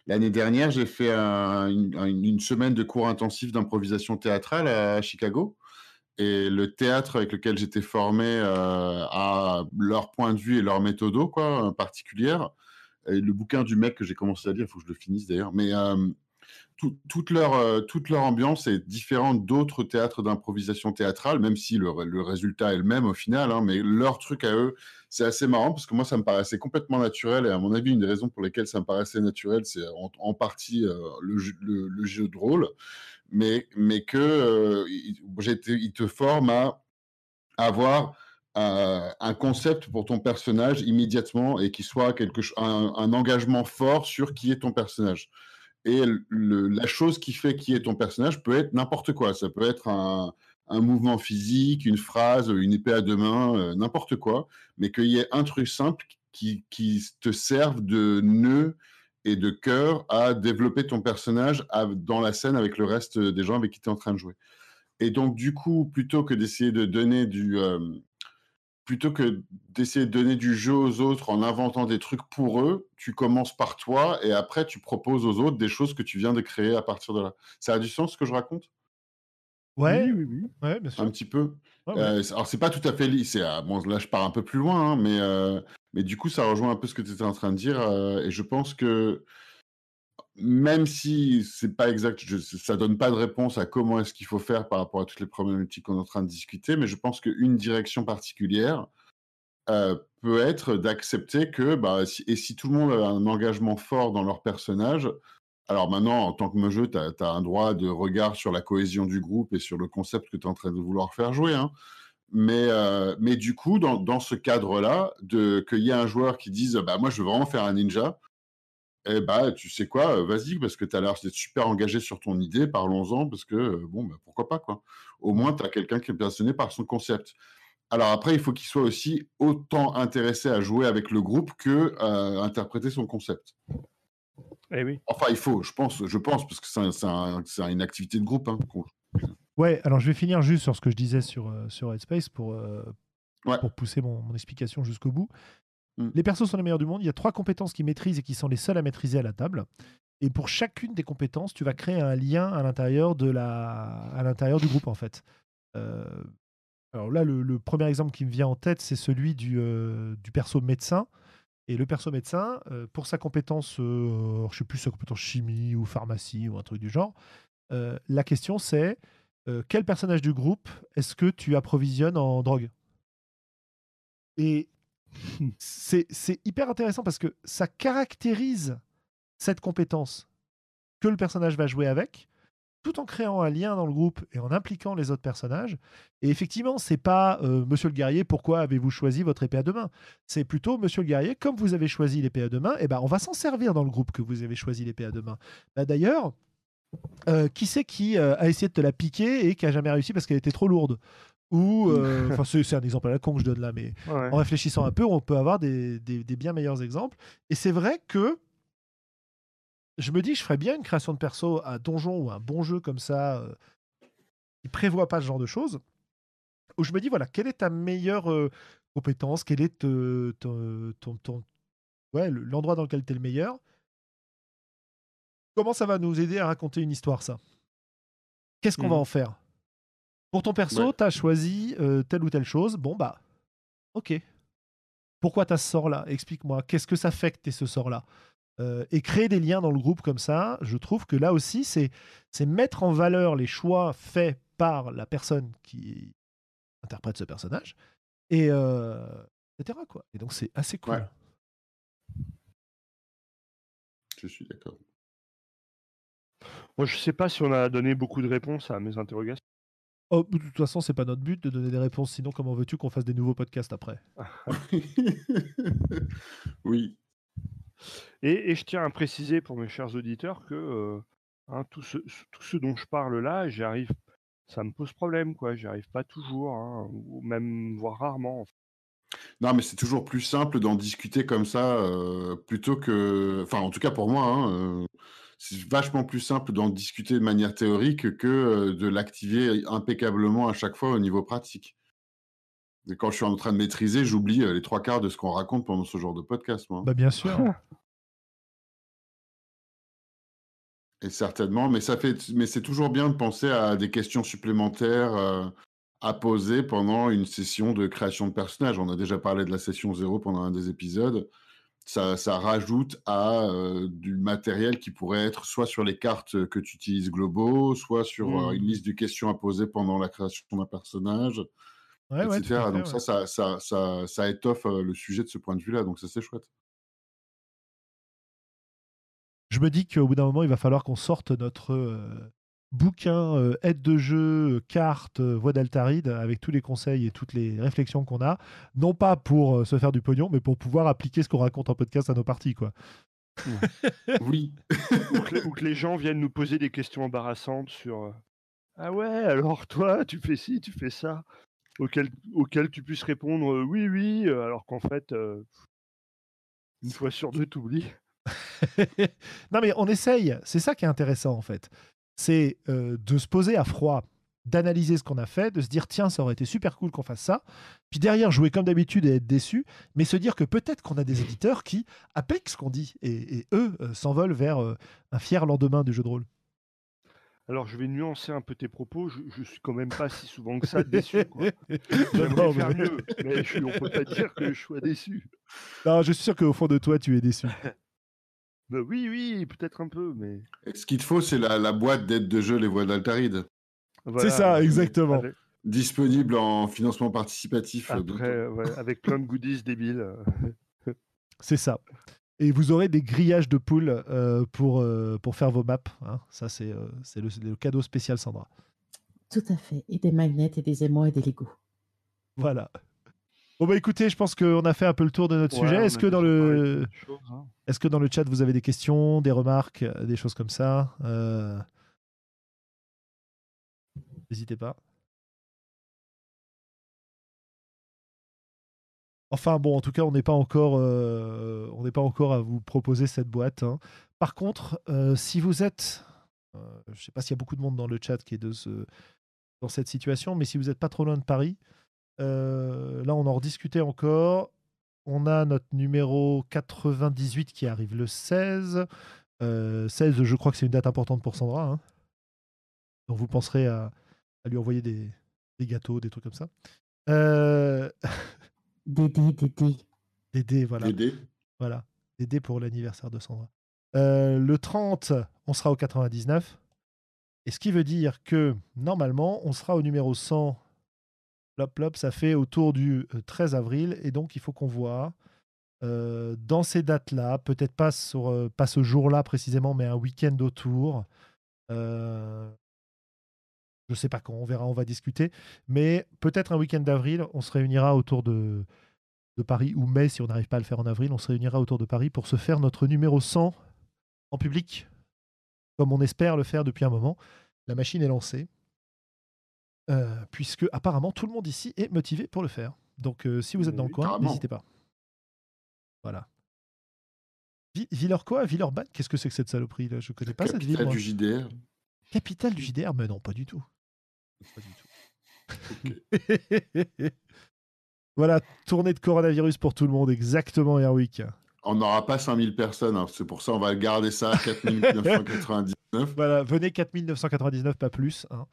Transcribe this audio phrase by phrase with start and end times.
[0.06, 5.56] L'année dernière, j'ai fait une, semaine de cours intensifs d'improvisation théâtrale à Chicago.
[6.18, 10.80] Et le théâtre avec lequel j'étais formé euh, a leur point de vue et leur
[10.80, 12.50] méthode quoi, particulière.
[13.06, 15.26] Le bouquin du mec que j'ai commencé à lire, il faut que je le finisse
[15.26, 15.52] d'ailleurs.
[15.52, 16.08] Mais euh,
[17.08, 21.90] toute, leur, euh, toute leur ambiance est différente d'autres théâtres d'improvisation théâtrale, même si le,
[22.22, 23.52] résultat est le même au final.
[23.52, 24.74] Hein, mais leur truc à eux,
[25.08, 27.46] c'est assez marrant parce que moi, ça me paraissait complètement naturel.
[27.46, 29.84] Et à mon avis, une des raisons pour lesquelles ça me paraissait naturel, c'est
[30.18, 31.38] en, partie euh, le,
[32.04, 32.68] jeu de rôle,
[33.30, 34.84] mais, mais que
[35.94, 36.82] te forme à
[37.56, 38.14] avoir
[38.54, 44.34] un concept pour ton personnage immédiatement et qui soit quelque un, un engagement fort sur
[44.34, 45.30] qui est ton personnage.
[45.84, 49.34] Et la chose qui fait qui est ton personnage peut être n'importe quoi.
[49.34, 50.34] Ça peut être un,
[50.70, 54.48] mouvement physique, une phrase, une épée à deux mains, euh, n'importe quoi.
[54.78, 56.64] Mais qu'il y ait un truc simple qui,
[57.20, 58.78] te serve de nœud
[59.24, 61.66] et de cœur à développer ton personnage
[61.96, 64.18] dans la scène avec le reste des gens avec qui tu es en train de
[64.18, 64.34] jouer.
[64.98, 67.78] Et donc, du coup, plutôt que d'essayer de donner du, euh,
[68.84, 72.88] plutôt que d'essayer de donner du jeu aux autres en inventant des trucs pour eux,
[72.96, 76.32] tu commences par toi et après tu proposes aux autres des choses que tu viens
[76.32, 77.34] de créer à partir de là.
[77.60, 78.64] Ça a du sens ce que je raconte?
[79.76, 80.50] Ouais, Oui, oui, oui.
[80.62, 81.04] ouais, bien sûr.
[81.04, 81.54] Un petit peu.
[81.86, 82.00] Ouais, ouais.
[82.00, 84.24] Euh, c'est- alors c'est pas tout à fait li- c'est ah, bon là je pars
[84.24, 85.60] un peu plus loin hein, mais euh,
[85.94, 87.80] mais du coup ça rejoint un peu ce que tu étais en train de dire
[87.80, 89.24] euh, et je pense que
[90.36, 94.26] même si c'est pas exact je, ça donne pas de réponse à comment est-ce qu'il
[94.26, 96.86] faut faire par rapport à toutes les problématiques qu'on est en train de discuter mais
[96.86, 98.86] je pense qu'une direction particulière
[99.68, 104.12] euh, peut être d'accepter que bah et si tout le monde a un engagement fort
[104.12, 105.08] dans leur personnage
[105.68, 109.06] alors maintenant, en tant que jeu, tu as, un droit de regard sur la cohésion
[109.06, 111.54] du groupe et sur le concept que tu es en train de vouloir faire jouer.
[111.54, 111.70] hein.
[112.30, 116.50] Mais, euh, mais du coup, dans, dans ce cadre-là, qu'il y ait un joueur qui
[116.50, 118.18] dise bah, Moi, je veux vraiment faire un ninja,
[119.06, 121.98] eh bah, tu sais quoi, euh, vas-y, parce que tu as l'air d'être super engagé
[122.00, 124.82] sur ton idée, parlons-en, parce que, euh, bon, bah, pourquoi pas, quoi.
[125.20, 127.34] Au moins, tu as quelqu'un qui est passionné par son concept.
[127.90, 131.94] Alors après, il faut qu'il soit aussi autant intéressé à jouer avec le groupe que
[132.00, 133.54] euh, interpréter son concept.
[134.70, 135.00] Eh oui.
[135.06, 137.82] Enfin, il faut, je pense, je pense, parce que c'est un- c'est un- c'est une
[137.82, 138.48] activité de groupe.
[138.48, 138.58] hein,
[139.58, 142.54] Ouais, alors je vais finir juste sur ce que je disais sur, sur Headspace pour,
[142.54, 142.82] euh,
[143.44, 143.58] Ouais.
[143.58, 145.28] pour pousser mon, mon explication jusqu'au bout.
[146.02, 146.10] Mm.
[146.14, 147.02] Les persos sont les meilleurs du monde.
[147.02, 149.22] Il y a trois compétences qu'ils maîtrisent et qui sont les seules à maîtriser à
[149.22, 149.64] la table.
[150.22, 154.22] Et pour chacune des compétences, tu vas créer un lien à l'intérieur de la, à
[154.22, 155.22] l'intérieur du groupe en fait.
[155.76, 156.04] Euh,
[156.92, 160.60] alors là, le, premier exemple qui me vient en tête, c'est celui du, euh, perso
[160.60, 161.08] médecin.
[161.66, 165.74] Et le perso médecin, euh, pour sa compétence, alors, je sais plus sa compétence chimie
[165.74, 167.14] ou pharmacie ou un truc du genre,
[167.70, 168.98] la question c'est
[169.68, 172.68] quel personnage du groupe est-ce que tu approvisionnes en drogue?
[174.36, 174.68] Et
[175.58, 178.78] c'est hyper intéressant parce que ça caractérise
[179.38, 180.28] cette compétence
[181.00, 182.28] que le personnage va jouer avec,
[182.82, 185.76] tout en créant un lien dans le groupe et en impliquant les autres personnages.
[186.20, 189.74] Et effectivement, c'est pas euh, Monsieur le guerrier, pourquoi avez-vous choisi votre épée à deux
[190.26, 193.06] C'est plutôt Monsieur le guerrier, comme vous avez choisi l'épée à deux et ben on
[193.06, 195.38] va s'en servir dans le groupe que vous avez choisi l'épée à deux mains.
[195.76, 196.32] Bah, D'ailleurs,
[197.28, 199.90] euh, qui c'est qui euh, a essayé de te la piquer et qui a jamais
[199.90, 200.98] réussi parce qu'elle était trop lourde?
[201.52, 203.94] Ou, euh, enfin, c'est c'est un exemple à la con que je donne là, mais
[204.08, 204.30] Ouais.
[204.32, 207.16] en réfléchissant un peu, on peut avoir des, des- des bien meilleurs exemples.
[207.50, 208.38] Et c'est vrai que
[209.98, 212.62] je me dis, je ferais bien une création de perso à donjon ou un bon
[212.62, 213.54] jeu comme ça, euh,
[214.62, 215.78] qui prévoit pas ce genre de choses,
[216.78, 218.50] où je me dis, voilà, quelle est ta meilleure euh,
[218.94, 219.44] compétence?
[219.44, 221.44] Quel est te- te- ton, ton-
[222.14, 223.58] ouais, l'endroit dans lequel tu es le meilleur?
[225.54, 227.36] Comment ça va nous aider à raconter une histoire, ça?
[228.62, 229.00] Qu'est-ce qu'on va Mhm.
[229.02, 229.34] en faire?
[230.32, 230.92] Pour ton perso, Ouais.
[230.96, 232.76] tu as choisi euh, telle ou telle chose.
[232.76, 233.20] Bon, bah,
[233.94, 234.14] ok.
[235.20, 236.04] Pourquoi tu as ce sort-là?
[236.08, 236.62] Explique-moi.
[236.62, 238.04] Qu'est-ce que ça fait que tu ce sort-là?
[238.60, 241.64] Euh, Et créer des liens dans le groupe comme ça, je trouve que là aussi,
[241.64, 241.90] c'est
[242.30, 246.12] c'est mettre en valeur les choix faits par la personne qui
[246.82, 247.76] interprète ce personnage,
[248.30, 249.06] et euh,
[249.58, 249.78] etc.
[249.88, 250.04] Quoi.
[250.14, 250.94] Et donc, c'est assez cool.
[250.94, 251.04] Ouais.
[254.20, 254.76] Je suis d'accord.
[256.78, 259.44] Moi, je sais pas si on a donné beaucoup de réponses à mes interrogations.
[260.14, 262.12] Oh, de toute façon, c'est pas notre but de donner des réponses.
[262.12, 263.98] Sinon, comment veux-tu qu'on fasse des nouveaux podcasts après?
[266.64, 266.96] Oui.
[268.22, 271.00] Et, et je tiens à préciser pour mes chers auditeurs que euh,
[271.48, 273.90] hein, tout, ce, tout ce dont je parle là, j'y arrive,
[274.48, 275.54] ça me pose problème, quoi.
[275.56, 278.42] J'y arrive pas toujours, hein, ou même voire rarement.
[278.42, 278.52] en fait.
[279.40, 283.42] Non, mais c'est toujours plus simple d'en discuter comme ça, euh, plutôt que.
[283.42, 284.86] Enfin, en tout cas pour moi, hein, euh,
[285.44, 290.52] c'est vachement plus simple d'en discuter de manière théorique que euh, de l'activer impeccablement à
[290.52, 291.76] chaque fois au niveau pratique.
[292.88, 295.16] Et quand je suis en train de maîtriser, j'oublie euh, les trois quarts de ce
[295.16, 296.84] qu'on raconte pendant ce genre de podcast, moi.
[296.86, 297.36] Bah, bien sûr.
[301.00, 305.16] Et certainement, mais ça fait, mais c'est toujours bien de penser à des questions supplémentaires
[305.16, 305.48] euh,
[306.02, 308.78] à poser pendant une session de création de personnages.
[308.78, 311.28] On a déjà parlé de la session zéro pendant un des épisodes.
[311.84, 316.58] Ça, ça rajoute à euh, du matériel qui pourrait être soit sur les cartes que
[316.60, 320.46] tu utilises globaux, soit sur euh, une liste de questions à poser pendant la création
[320.52, 321.42] d'un personnage,
[322.12, 322.42] Ouais, etc.
[322.42, 323.00] fait, Donc ouais.
[323.00, 325.82] ça, ça, ça, ça, étoffe euh, le sujet de ce point de vue-là.
[325.82, 326.46] Donc ça, c'est chouette.
[329.48, 332.30] Je me dis qu'au bout d'un moment, il va falloir qu'on sorte notre euh,
[332.72, 337.10] bouquin euh, aide de jeu, euh, carte, euh, voix d'Altaride, avec tous les conseils et
[337.10, 338.38] toutes les réflexions qu'on a,
[338.74, 341.68] non pas pour euh, se faire du pognon, mais pour pouvoir appliquer ce qu'on raconte
[341.70, 342.54] en podcast à nos parties.
[342.54, 342.72] Quoi.
[344.20, 344.52] Oui.
[345.12, 348.12] ou, que, les- ou que les gens viennent nous poser des questions embarrassantes sur euh,
[348.76, 351.24] Ah ouais, alors toi, tu fais ci, tu fais ça,
[351.78, 355.42] auquel, auquel tu puisses répondre euh, oui, oui, euh, alors qu'en fait, euh,
[356.82, 357.92] une fois sur deux, t'oublies.
[359.50, 360.36] non, mais on essaye.
[360.44, 361.68] C'est ça qui est intéressant, en fait.
[362.16, 364.04] C'est euh, de se poser à froid
[364.44, 367.04] d'analyser ce qu'on a fait, de se dire tiens, ça aurait été super cool qu'on
[367.04, 367.44] fasse ça.
[367.90, 369.64] Puis derrière, jouer comme d'habitude et être déçu,
[369.94, 371.86] mais se dire que peut-être qu'on a des éditeurs qui
[372.16, 374.74] appliquent ce qu'on dit et, et eux euh, s'envolent vers euh,
[375.12, 376.24] un fier lendemain du jeu de rôle.
[377.48, 379.08] Alors, je vais nuancer un peu tes propos.
[379.08, 381.24] Je, je suis quand même pas si souvent que ça déçu.
[381.26, 381.46] quoi.
[382.12, 385.24] J'aimerais Non, faire mais- mieux, mais je, on peut pas dire que je sois déçu.
[385.86, 387.46] Non, je suis sûr qu'au fond de toi, tu es déçu.
[388.72, 391.72] Bah oui, oui, peut-être un peu, mais Et ce qu'il te faut, c'est la, la
[391.72, 393.44] boîte d'aide de jeu Les Voix d'Altaride,
[394.06, 395.18] voilà, ça, exactement.
[395.18, 397.90] Avec, disponible en financement participatif.
[397.90, 400.00] euh, après, euh, ouais, avec plein de goodies débiles.
[400.00, 400.94] euh.
[401.40, 401.78] C'est ça.
[402.38, 405.78] Et vous aurez des grillages de poules euh, pour, euh, pour faire vos maps.
[406.00, 406.18] hein.
[406.30, 408.48] Ça, c'est euh, c'est le, le cadeau spécial Sandra.
[409.30, 409.84] Tout à fait.
[409.88, 411.48] Et des magnets et des aimants et des Legos.
[412.36, 412.70] Voilà.
[413.62, 415.68] Bon, bah écoutez, je pense qu'on a fait un peu le tour de notre Ouais,
[415.68, 415.86] sujet.
[415.86, 416.84] Est-ce que, dans le...
[417.06, 417.46] choses, hein.
[417.68, 420.50] Est-ce que dans le chat, vous avez des questions, des remarques, euh, des choses comme
[420.50, 421.56] ça Euh,
[424.28, 424.74] N'hésitez pas.
[429.30, 432.40] Enfin bon, en tout cas, on n'est pas encore, euh, on n'est pas encore à
[432.40, 433.62] vous proposer cette boîte.
[433.62, 433.78] hein.
[434.18, 436.04] Par contre, euh, si vous êtes,
[436.54, 438.38] je ne sais pas s'il y a beaucoup de monde dans le chat qui est
[438.38, 438.86] de ce,
[439.60, 441.58] dans cette situation, mais si vous n'êtes pas trop loin de Paris,
[442.18, 444.50] là, on en rediscutait encore.
[445.06, 448.86] On a notre numéro 98 qui arrive le 16.
[449.42, 451.64] Euh, 16, je crois que c'est une date importante pour Sandra.
[451.64, 451.80] hein.
[453.08, 453.90] Donc vous penserez à,
[454.44, 455.10] à lui envoyer des,
[455.58, 456.48] des gâteaux, des trucs comme ça.
[457.08, 457.90] Euh,
[458.86, 459.76] Des dés, des dés.
[460.34, 460.86] des dés, voilà.
[460.88, 461.14] Des dés.
[461.60, 461.84] Voilà,
[462.18, 463.48] des dés pour l'anniversaire de Sandra.
[463.94, 465.12] Euh, le 30,
[465.46, 466.58] on sera au 99.
[467.46, 470.56] Et ce qui veut dire que normalement, on sera au numéro 100.
[471.56, 473.98] Plop, ça fait autour du euh, 13 avril.
[474.02, 475.12] Et donc, il faut qu'on voit
[475.82, 477.74] euh, dans ces dates-là, peut-être
[478.14, 481.04] euh, pas ce jour-là précisément, mais un week-end autour.
[481.70, 482.48] Euh,
[483.88, 485.32] je sais pas quand, on verra, on va discuter.
[485.66, 488.64] Mais peut-être un week-end d'avril, on se réunira autour de,
[489.36, 491.28] de Paris, ou mai, si on n'arrive pas à le faire en avril, on se
[491.28, 493.52] réunira autour de Paris pour se faire notre numéro 100
[494.30, 494.86] en public,
[495.78, 497.16] comme on espère le faire depuis un moment.
[497.66, 498.48] La machine est lancée,
[499.90, 502.72] euh, puisque apparemment tout le monde ici est motivé pour le faire.
[502.98, 504.62] Donc euh, si vous êtes dans le coin, n'hésitez pas.
[506.02, 506.28] Voilà.
[507.74, 508.86] Vi- Villers-quoi Villeurbanne?
[508.92, 509.98] Qu'est-ce que c'est que cette saloperie là?
[510.00, 510.76] Je connais pas cette ville.
[510.76, 511.48] Capitale du JDR.
[512.10, 513.64] Capitale du JDR Mais non, pas du tout.
[514.54, 514.86] Pas du tout.
[518.16, 521.22] voilà, tournée de coronavirus pour tout le monde, exactement, Erwick.
[521.64, 525.74] On n'aura pas 5000 personnes, hein, c'est pour ça on va garder ça à 4999.
[526.16, 528.26] Voilà, venez 4999, pas plus.
[528.30, 528.46] hein.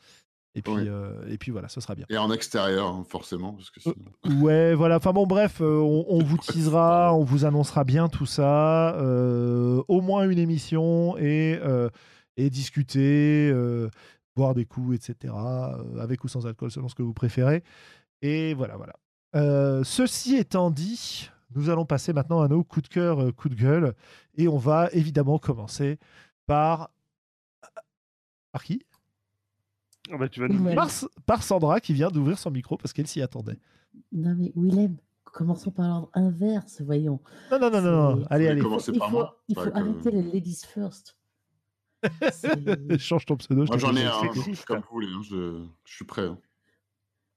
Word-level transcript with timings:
Et, 0.60 0.62
puis, 0.62 0.74
Oui. 0.74 0.84
euh, 0.88 1.28
et 1.30 1.38
puis 1.38 1.52
voilà, 1.52 1.68
ce 1.70 1.82
sera 1.82 1.96
bien. 1.96 2.06
Et 2.10 2.18
en 2.18 2.32
extérieur, 2.32 3.04
forcément. 3.08 3.54
Parce 3.54 3.70
que 3.72 3.80
sinon- 3.82 3.96
Ouais, 4.42 4.74
voilà. 4.76 4.98
Enfin 4.98 5.12
bon, 5.14 5.26
bref, 5.28 5.60
euh, 5.62 5.78
on, 5.80 6.06
on 6.08 6.24
vous 6.24 6.38
teasera, 6.38 7.14
on 7.14 7.24
vous 7.24 7.46
annoncera 7.46 7.84
bien 7.84 8.08
tout 8.10 8.26
ça. 8.26 8.96
euh, 8.98 9.82
au 9.88 10.02
moins 10.02 10.30
une 10.30 10.40
émission 10.40 11.18
et, 11.18 11.60
euh, 11.64 11.90
et 12.38 12.50
discuter, 12.50 13.50
euh, 13.54 13.90
boire 14.36 14.54
des 14.54 14.66
coups, 14.66 14.96
etc. 14.96 15.34
euh, 15.36 16.00
avec 16.00 16.24
ou 16.24 16.28
sans 16.28 16.46
alcool, 16.48 16.72
selon 16.72 16.88
ce 16.88 16.96
que 16.96 17.04
vous 17.04 17.14
préférez. 17.14 17.64
Et 18.22 18.54
voilà, 18.54 18.78
voilà. 18.78 18.94
Euh, 19.36 19.84
ceci 19.84 20.36
étant 20.36 20.72
dit, 20.72 21.30
nous 21.56 21.70
allons 21.70 21.86
passer 21.86 22.14
maintenant 22.14 22.42
à 22.42 22.48
nos 22.48 22.64
coups 22.64 22.90
de 22.90 22.94
cœur, 22.94 23.22
euh, 23.22 23.32
coups 23.32 23.56
de 23.56 23.62
gueule. 23.62 23.94
Et 24.36 24.48
on 24.48 24.58
va 24.58 24.90
évidemment 24.94 25.38
commencer 25.40 25.98
par. 26.48 26.90
Par 28.52 28.64
qui? 28.64 28.82
Bah, 30.18 30.28
tu 30.30 30.40
vas 30.40 30.48
nous 30.48 30.66
dire. 30.66 30.76
par, 30.76 30.90
par 31.26 31.44
Sandra 31.44 31.80
qui 31.80 31.94
vient 31.94 32.10
d'ouvrir 32.10 32.38
son 32.40 32.52
micro 32.52 32.78
parce 32.78 32.94
qu'elle 32.94 33.08
s'y 33.08 33.22
attendait. 33.22 33.60
Non 34.12 34.34
mais 34.36 34.52
Willem, 34.56 34.98
commençons 35.24 35.72
par 35.72 35.88
l'ordre 35.88 36.10
inverse, 36.14 36.82
voyons. 36.82 37.20
Non, 37.52 37.60
non, 37.60 37.70
non, 37.70 37.82
non, 37.82 38.16
non. 38.18 38.26
Allez, 38.30 38.48
allez. 38.48 38.62
commencer 38.62 38.92
il 38.94 39.00
par 39.00 39.10
faut, 39.10 39.16
moi 39.18 39.44
il 39.48 39.56
faut 39.56 39.70
arrêter 39.76 40.12
les 40.12 40.24
ladies 40.24 40.62
first. 40.68 41.16
Change 42.98 43.26
ton 43.26 43.36
pseudo. 43.38 43.66
je 43.66 43.70
Moi 43.70 43.78
j'en 43.78 43.96
ai 43.96 44.06
un, 44.06 44.12
comme 44.66 44.80
vous 44.80 44.88
voulez, 44.92 45.08
hein, 45.14 45.22
je... 45.24 45.64
je 45.86 45.94
suis 45.94 46.06
prêt. 46.06 46.24
hein. 46.26 46.40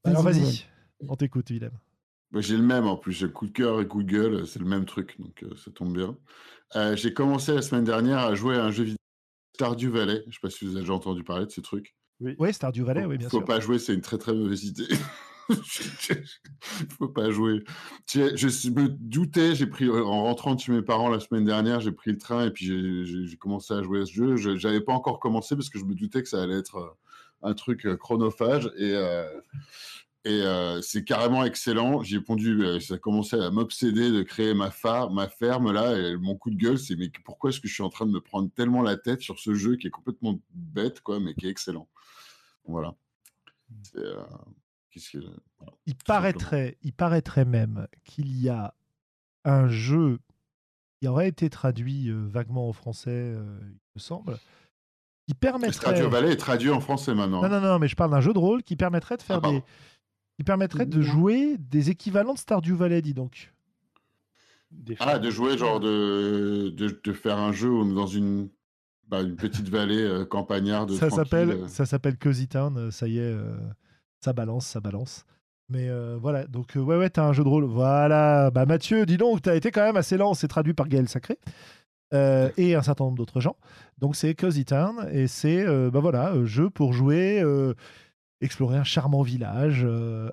Alors 0.04 0.22
Vas-y, 0.22 0.40
vas-y, 0.40 0.64
on 1.08 1.16
t'écoute, 1.16 1.50
Willem. 1.50 1.72
Bah, 2.30 2.40
j'ai 2.40 2.56
le 2.56 2.62
même 2.62 2.86
en 2.86 2.96
plus, 2.96 3.12
j'ai 3.12 3.30
coup 3.30 3.46
de 3.46 3.52
cœur 3.52 3.80
et 3.80 3.86
coup 3.86 4.02
de 4.02 4.10
gueule, 4.10 4.46
c'est 4.46 4.58
le 4.60 4.64
même 4.64 4.86
truc, 4.86 5.20
donc 5.20 5.42
euh, 5.42 5.54
ça 5.56 5.70
tombe 5.70 5.92
bien. 5.94 6.16
Euh, 6.76 6.96
j'ai 6.96 7.12
commencé 7.12 7.52
la 7.54 7.60
semaine 7.60 7.84
dernière 7.84 8.18
à 8.18 8.34
jouer 8.34 8.56
à 8.56 8.64
un 8.64 8.70
jeu 8.70 8.84
vidéo 8.84 8.96
Stardew 9.54 9.90
Valley, 9.90 10.24
je 10.28 10.32
sais 10.34 10.40
pas 10.40 10.48
si 10.48 10.64
vous 10.64 10.72
avez 10.72 10.80
déjà 10.80 10.94
entendu 10.94 11.22
parler 11.24 11.44
de 11.44 11.50
ce 11.50 11.60
truc. 11.60 11.94
Oui, 12.38 12.52
Stardew 12.52 12.84
Valley, 12.84 13.02
faut, 13.02 13.08
oui, 13.08 13.18
bien 13.18 13.28
faut 13.28 13.38
sûr. 13.38 13.46
pas 13.46 13.60
jouer, 13.60 13.78
c'est 13.78 13.94
une 13.94 14.00
très 14.00 14.18
très 14.18 14.32
mauvaise 14.32 14.64
idée. 14.64 14.88
faut 16.98 17.08
pas 17.08 17.30
jouer. 17.30 17.62
Je 18.12 18.70
me 18.70 18.88
doutais, 18.88 19.54
j'ai 19.54 19.66
pris 19.66 19.88
en 19.88 20.22
rentrant 20.22 20.54
de 20.54 20.60
chez 20.60 20.72
mes 20.72 20.82
parents 20.82 21.08
la 21.08 21.20
semaine 21.20 21.44
dernière, 21.44 21.80
j'ai 21.80 21.92
pris 21.92 22.12
le 22.12 22.18
train 22.18 22.46
et 22.46 22.50
puis 22.50 22.66
j'ai- 22.66 23.36
commencé 23.36 23.74
à 23.74 23.82
jouer 23.82 24.02
à 24.02 24.06
ce 24.06 24.12
jeu. 24.12 24.36
Je 24.36 24.56
J'avais 24.56 24.80
pas 24.80 24.92
encore 24.92 25.18
commencé 25.18 25.56
parce 25.56 25.68
que 25.68 25.78
je 25.78 25.84
me 25.84 25.94
doutais 25.94 26.22
que 26.22 26.28
ça 26.28 26.42
allait 26.42 26.58
être 26.58 26.76
euh, 26.76 26.88
un 27.42 27.54
truc 27.54 27.86
euh, 27.86 27.96
chronophage 27.96 28.70
et 28.76 28.92
euh, 28.94 29.26
et 30.24 30.42
euh, 30.42 30.80
c'est 30.82 31.02
carrément 31.02 31.44
excellent. 31.44 32.02
J'ai 32.04 32.20
pondu, 32.20 32.62
euh, 32.64 32.78
ça 32.78 32.96
commençait 32.96 33.40
à 33.40 33.50
m'obséder 33.50 34.12
de 34.12 34.22
créer 34.22 34.54
ma, 34.54 34.70
ma 35.10 35.28
ferme 35.28 35.72
là. 35.72 35.98
Et 35.98 36.16
mon 36.16 36.36
coup 36.36 36.50
de 36.50 36.56
gueule, 36.56 36.78
c'est 36.78 36.94
mais 36.94 37.10
pourquoi 37.24 37.50
est-ce 37.50 37.60
que 37.60 37.66
je 37.66 37.74
suis 37.74 37.82
en 37.82 37.88
train 37.88 38.06
de 38.06 38.12
me 38.12 38.20
prendre 38.20 38.48
tellement 38.54 38.82
la 38.82 38.96
tête 38.96 39.20
sur 39.20 39.40
ce 39.40 39.54
jeu 39.54 39.74
qui 39.74 39.88
est 39.88 39.90
complètement 39.90 40.40
bête, 40.54 41.00
quoi, 41.00 41.18
mais 41.18 41.34
qui 41.34 41.46
est 41.46 41.50
excellent? 41.50 41.88
Voilà. 42.66 42.94
C'est, 43.82 43.98
euh, 43.98 44.22
que- 44.94 45.18
voilà. 45.58 45.72
Il 45.86 45.94
paraîtrait, 45.96 46.76
il 46.82 46.92
paraîtrait 46.92 47.44
même 47.44 47.86
qu'il 48.04 48.36
y 48.40 48.48
a 48.48 48.74
un 49.44 49.68
jeu 49.68 50.18
qui 51.00 51.08
aurait 51.08 51.28
été 51.28 51.50
traduit 51.50 52.08
euh, 52.10 52.26
vaguement 52.28 52.68
en 52.68 52.72
français, 52.72 53.10
euh, 53.10 53.58
il 53.62 53.78
me 53.96 54.00
semble, 54.00 54.38
qui 55.26 55.34
permettrait. 55.34 55.72
Stardew 55.96 56.08
Valley 56.10 56.32
est 56.32 56.36
traduit 56.36 56.70
en 56.70 56.80
français 56.80 57.14
maintenant. 57.14 57.42
Non, 57.42 57.48
non, 57.48 57.60
non, 57.60 57.78
mais 57.78 57.88
je 57.88 57.96
parle 57.96 58.10
d'un 58.12 58.20
jeu 58.20 58.32
de 58.32 58.38
rôle 58.38 58.62
qui 58.62 58.76
permettrait 58.76 59.16
de 59.16 59.22
faire 59.22 59.36
Ah, 59.38 59.40
pardon. 59.40 59.58
des. 59.58 59.64
qui 60.36 60.44
permettrait 60.44 60.86
de 60.86 61.00
jouer 61.02 61.56
des 61.58 61.90
équivalents 61.90 62.34
de 62.34 62.38
Stardew 62.38 62.74
Valley, 62.74 63.02
dis 63.02 63.14
donc. 63.14 63.52
Des 64.70 64.96
Ah, 65.00 65.18
de 65.18 65.30
jouer, 65.30 65.58
genre 65.58 65.80
de, 65.80 66.72
de, 66.74 67.00
de 67.02 67.12
faire 67.12 67.38
un 67.38 67.52
jeu 67.52 67.68
dans 67.94 68.06
une, 68.06 68.48
bah, 69.12 69.20
une 69.20 69.36
petite 69.36 69.68
vallée 69.68 70.02
euh, 70.02 70.24
campagnarde. 70.24 70.90
Ça 70.92 71.10
s'appelle, 71.10 71.50
euh. 71.50 71.68
ça 71.68 71.84
s'appelle 71.86 72.16
Cozy 72.16 72.48
Town, 72.48 72.76
euh, 72.78 72.90
ça 72.90 73.06
y 73.06 73.18
est, 73.18 73.36
ça 74.20 74.32
balance, 74.32 74.66
ça 74.66 74.80
balance. 74.80 75.24
Mais 75.68 75.88
euh, 75.88 76.18
voilà, 76.20 76.46
donc 76.46 76.76
euh, 76.76 76.80
ouais, 76.80 76.96
ouais, 76.96 77.10
t'as 77.10 77.24
un 77.26 77.32
jeu 77.32 77.44
de 77.44 77.48
rôle. 77.48 77.64
Voilà, 77.64 78.50
bah 78.50 78.66
Mathieu, 78.66 79.06
dis 79.06 79.18
donc, 79.18 79.42
t'as 79.42 79.54
été 79.54 79.70
quand 79.70 79.82
même 79.84 79.96
assez 79.96 80.16
lent, 80.16 80.34
c'est 80.34 80.48
traduit 80.48 80.74
par 80.74 80.88
Gaël 80.88 81.08
Sacré. 81.08 81.38
euh, 82.12 82.50
et 82.56 82.74
un 82.74 82.82
certain 82.82 83.04
nombre 83.04 83.16
d'autres 83.16 83.40
gens. 83.40 83.56
Donc 83.98 84.16
c'est 84.16 84.34
Cozy 84.34 84.64
Town 84.64 85.06
et 85.12 85.26
c'est 85.28 85.64
bah 85.90 86.00
voilà, 86.00 86.44
jeu 86.44 86.70
pour 86.70 86.92
jouer 86.92 87.42
explorer 88.40 88.76
un 88.76 88.84
charmant 88.84 89.22
village 89.22 89.86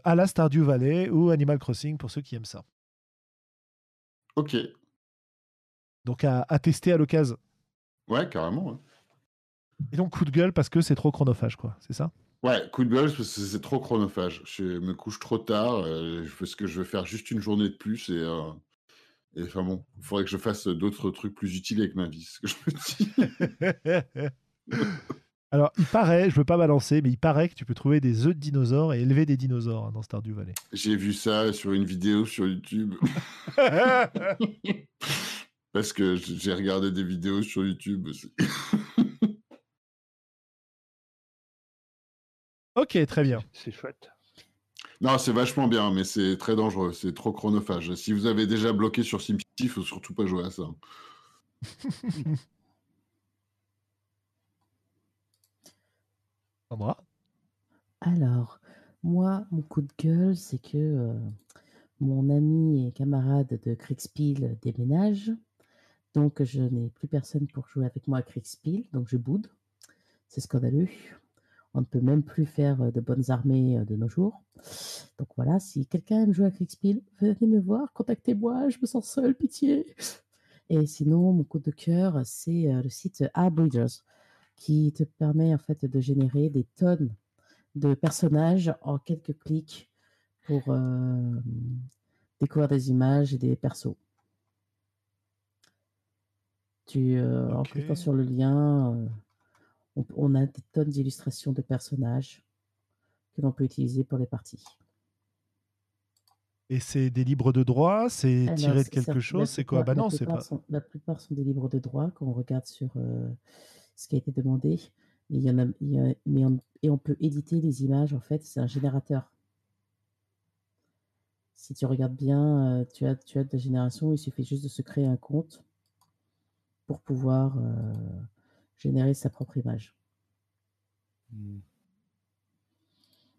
à 0.04 0.16
la 0.16 0.26
Stardew 0.28 0.64
Valley 0.64 1.10
ou 1.10 1.30
Animal 1.30 1.60
Crossing 1.60 1.98
pour 1.98 2.12
ceux 2.12 2.22
qui 2.22 2.36
aiment 2.36 2.46
ça. 2.46 2.64
Ok. 4.36 4.56
Donc 6.06 6.24
à, 6.24 6.46
à 6.50 6.60
tester 6.60 6.92
à 6.94 6.98
l'occasion. 6.98 7.38
Ouais, 8.10 8.27
carrément. 8.27 8.68
ouais. 8.72 8.77
Et 9.94 9.98
donc 9.98 10.11
coup 10.11 10.26
de 10.26 10.31
gueule 10.31 10.52
parce 10.52 10.69
que 10.69 10.81
c'est 10.81 10.95
trop 10.95 11.11
chronophage, 11.11 11.56
quoi. 11.56 11.77
C'est 11.80 11.94
ça? 11.94 12.11
Ouais, 12.44 12.69
coup 12.72 12.84
de 12.86 12.90
gueule, 12.90 13.06
parce 13.06 13.18
que 13.18 13.23
c'est 13.23 13.61
trop 13.61 13.80
chronophage. 13.80 14.41
Je 14.45 14.64
me 14.64 14.94
couche 14.94 15.19
trop 15.19 15.38
tard, 15.38 15.84
euh, 15.86 16.23
je 16.23 16.30
fais 16.30 16.45
ce 16.45 16.56
que 16.56 16.68
je 16.68 16.80
veux 16.80 16.86
faire 16.86 17.06
juste 17.06 17.31
une 17.31 17.41
journée 17.41 17.69
de 17.69 17.76
plus 17.76 18.10
et, 18.10 18.14
euh, 18.14 18.52
et 19.36 19.44
enfin 19.44 19.61
bon, 19.64 19.84
il 19.98 20.03
faudrait 20.03 20.23
que 20.23 20.30
je 20.30 20.38
fasse 20.38 20.68
d'autres 20.68 21.11
trucs 21.11 21.36
plus 21.36 21.56
utiles 21.57 21.80
avec 21.81 21.95
ma 21.95 22.07
vie, 22.07 22.23
ce 22.23 22.40
que 22.40 22.48
je 22.48 22.56
me 22.65 22.72
dis. 24.18 24.30
Alors, 25.52 25.72
il 25.80 25.86
paraît, 25.86 26.30
je 26.30 26.36
veux 26.36 26.45
pas 26.45 26.57
balancer, 26.57 27.02
mais 27.02 27.10
il 27.10 27.18
paraît 27.18 27.49
que 27.49 27.56
tu 27.56 27.65
peux 27.65 27.73
trouver 27.73 27.99
des 27.99 28.27
œufs 28.27 28.36
de 28.36 28.40
dinosaures 28.40 28.94
et 28.94 29.02
élever 29.02 29.26
des 29.26 29.36
dinosaures 29.36 29.88
hein, 29.88 29.91
dans 29.91 30.03
Stardew 30.03 30.31
Valley. 30.31 30.53
J'ai 30.72 30.95
vu 30.95 31.11
ça 31.11 31.52
sur 31.53 31.73
une 31.73 31.86
vidéo 31.86 32.26
sur 32.26 32.48
YouTube. 32.48 32.94
Parce 35.80 35.94
que 35.94 36.18
j'ai 36.18 36.54
regardé 36.54 36.92
des 36.92 37.06
vidéos 37.06 37.42
sur 37.42 37.66
YouTube 37.66 38.08
aussi. 38.08 38.34
ok, 42.76 43.06
très 43.08 43.24
bien. 43.24 43.42
C'est 43.54 43.72
chouette. 43.72 44.10
Non, 45.00 45.18
c'est 45.18 45.32
vachement 45.32 45.70
bien, 45.70 45.94
mais 45.94 46.04
c'est 46.04 46.36
très 46.36 46.58
dangereux. 46.58 46.92
C'est 46.92 47.14
trop 47.14 47.32
chronophage. 47.32 47.96
Si 47.96 48.12
vous 48.12 48.26
avez 48.26 48.46
déjà 48.46 48.74
bloqué 48.74 49.04
sur 49.04 49.22
SimCity, 49.22 49.48
il 49.58 49.70
faut 49.70 49.84
surtout 49.84 50.14
pas 50.14 50.26
jouer 50.26 50.44
à 50.44 50.50
ça. 50.50 50.64
Sandra? 56.70 57.02
Alors, 58.02 58.60
moi, 59.02 59.46
mon 59.52 59.62
coup 59.62 59.82
de 59.82 59.94
gueule, 59.98 60.36
c'est 60.36 60.62
que 60.62 60.76
euh, 60.76 61.14
mon 62.02 62.30
ami 62.30 62.86
et 62.86 62.92
camarade 62.92 63.58
de 63.64 63.76
Kriegspiel 63.76 64.58
déménage. 64.62 65.32
Donc, 66.15 66.44
je 66.44 66.61
n'ai 66.61 66.90
plus 66.90 67.07
personne 67.07 67.48
pour 67.48 67.68
jouer 67.68 67.86
avec 67.86 68.07
moi 68.07 68.19
à 68.19 68.22
Kriegspiel, 68.22 68.84
donc 68.94 69.07
je 69.07 69.18
boude. 69.18 69.48
C'est 70.27 70.41
scandaleux. 70.41 70.88
On 71.73 71.81
ne 71.81 71.86
peut 71.86 72.02
même 72.02 72.23
plus 72.23 72.45
faire 72.45 72.81
euh, 72.81 72.91
de 72.91 72.99
bonnes 72.99 73.30
armées 73.30 73.77
euh, 73.77 73.86
de 73.86 73.95
nos 73.95 74.07
jours. 74.07 74.41
Donc 75.18 75.27
voilà, 75.36 75.60
si 75.60 75.86
quelqu'un 75.86 76.23
aime 76.23 76.34
jouer 76.34 76.48
à 76.48 76.52
Kriegspiel, 76.52 77.02
venez 77.19 77.48
me 77.48 77.60
voir, 77.60 77.94
contactez-moi, 77.94 78.69
je 78.69 78.77
me 78.81 78.88
sens 78.88 79.07
seule, 79.07 79.36
pitié. 79.36 79.95
Et 80.69 80.86
sinon, 80.86 81.34
mon 81.34 81.44
coup 81.44 81.60
de 81.60 81.72
cœur, 81.72 82.22
c'est 82.26 82.72
euh, 82.72 82.81
le 82.81 82.90
site 82.90 83.23
Breeders 83.52 84.03
qui 84.56 84.91
te 84.94 85.03
permet 85.03 85.53
en 85.53 85.57
fait 85.57 85.86
de 85.86 85.99
générer 85.99 86.49
des 86.49 86.65
tonnes 86.76 87.15
de 87.76 87.94
personnages 87.94 88.73
en 88.81 88.98
quelques 88.98 89.38
clics 89.40 89.90
pour 90.45 90.76
découvrir 92.41 92.68
des 92.68 92.90
images 92.90 93.34
et 93.34 93.38
des 93.38 93.56
persos. 93.56 93.95
Tu, 96.90 97.18
euh, 97.18 97.53
En 97.56 97.64
cliquant 97.64 97.95
sur 97.95 98.11
le 98.11 98.24
lien, 98.24 98.94
euh, 98.94 99.07
on, 99.98 100.06
on 100.16 100.36
a 100.36 100.45
des 100.45 100.61
tonnes 100.74 100.90
d'illustrations 100.90 101.52
de 101.53 101.61
personnages 101.61 102.44
que 103.36 103.41
l'on 103.41 103.52
peut 103.52 103.66
utiliser 103.66 104.03
pour 104.03 104.18
les 104.20 104.28
parties. 104.28 104.64
Et 106.72 106.80
c'est 106.80 107.10
des 107.11 107.24
libres 107.24 107.52
de 107.53 107.64
droit 107.64 108.10
C'est 108.10 108.48
Alors, 108.48 108.56
tiré 108.56 108.84
de 108.84 108.90
quelque 108.90 109.20
chose? 109.20 109.49
C'est 109.49 109.66
quoi? 109.66 109.84
Bah 109.84 109.94
la 109.94 110.02
non, 110.02 110.10
c'est 110.10 110.26
plupart 110.26 110.36
pas. 110.36 110.44
sont- 110.44 110.61
la 110.70 110.82
plupart 110.82 111.20
sont 111.22 111.34
des 111.36 111.44
livres 111.44 111.70
de 111.70 111.80
droit 111.80 112.11
quand 112.11 112.26
on 112.26 112.34
regarde 112.34 112.66
sur 112.66 112.90
euh, 112.98 113.30
ce 113.95 114.07
qui 114.10 114.16
a 114.16 114.20
été 114.20 114.32
demandé. 114.32 114.80
Il 115.30 115.41
y 115.41 115.49
en 115.52 115.60
a, 115.60 115.66
il 115.82 115.91
y 115.94 115.99
a- 115.99 116.16
mais 116.26 116.45
on, 116.45 116.60
et 116.84 116.90
on 116.90 116.98
peut 116.98 117.18
éditer 117.22 117.61
les 117.61 117.84
images, 117.84 118.14
en 118.14 118.20
fait, 118.22 118.44
c'est 118.44 118.60
un 118.60 118.68
générateur. 118.68 119.32
Si 121.53 121.76
tu 121.76 121.86
regardes 121.86 122.16
bien, 122.16 122.88
tu 122.91 123.06
as, 123.06 123.16
tu 123.16 123.38
as 123.38 123.44
de 123.44 123.49
la 123.53 123.60
génération, 123.60 124.11
il 124.11 124.18
suffit 124.18 124.44
juste 124.44 124.64
de 124.64 124.68
se 124.68 124.82
créer 124.82 125.06
un 125.06 125.16
compte 125.16 125.64
pour 126.90 127.02
pouvoir 127.02 127.56
euh, 127.60 127.94
générer 128.80 129.14
sa 129.14 129.30
propre 129.30 129.57
image. 129.57 129.95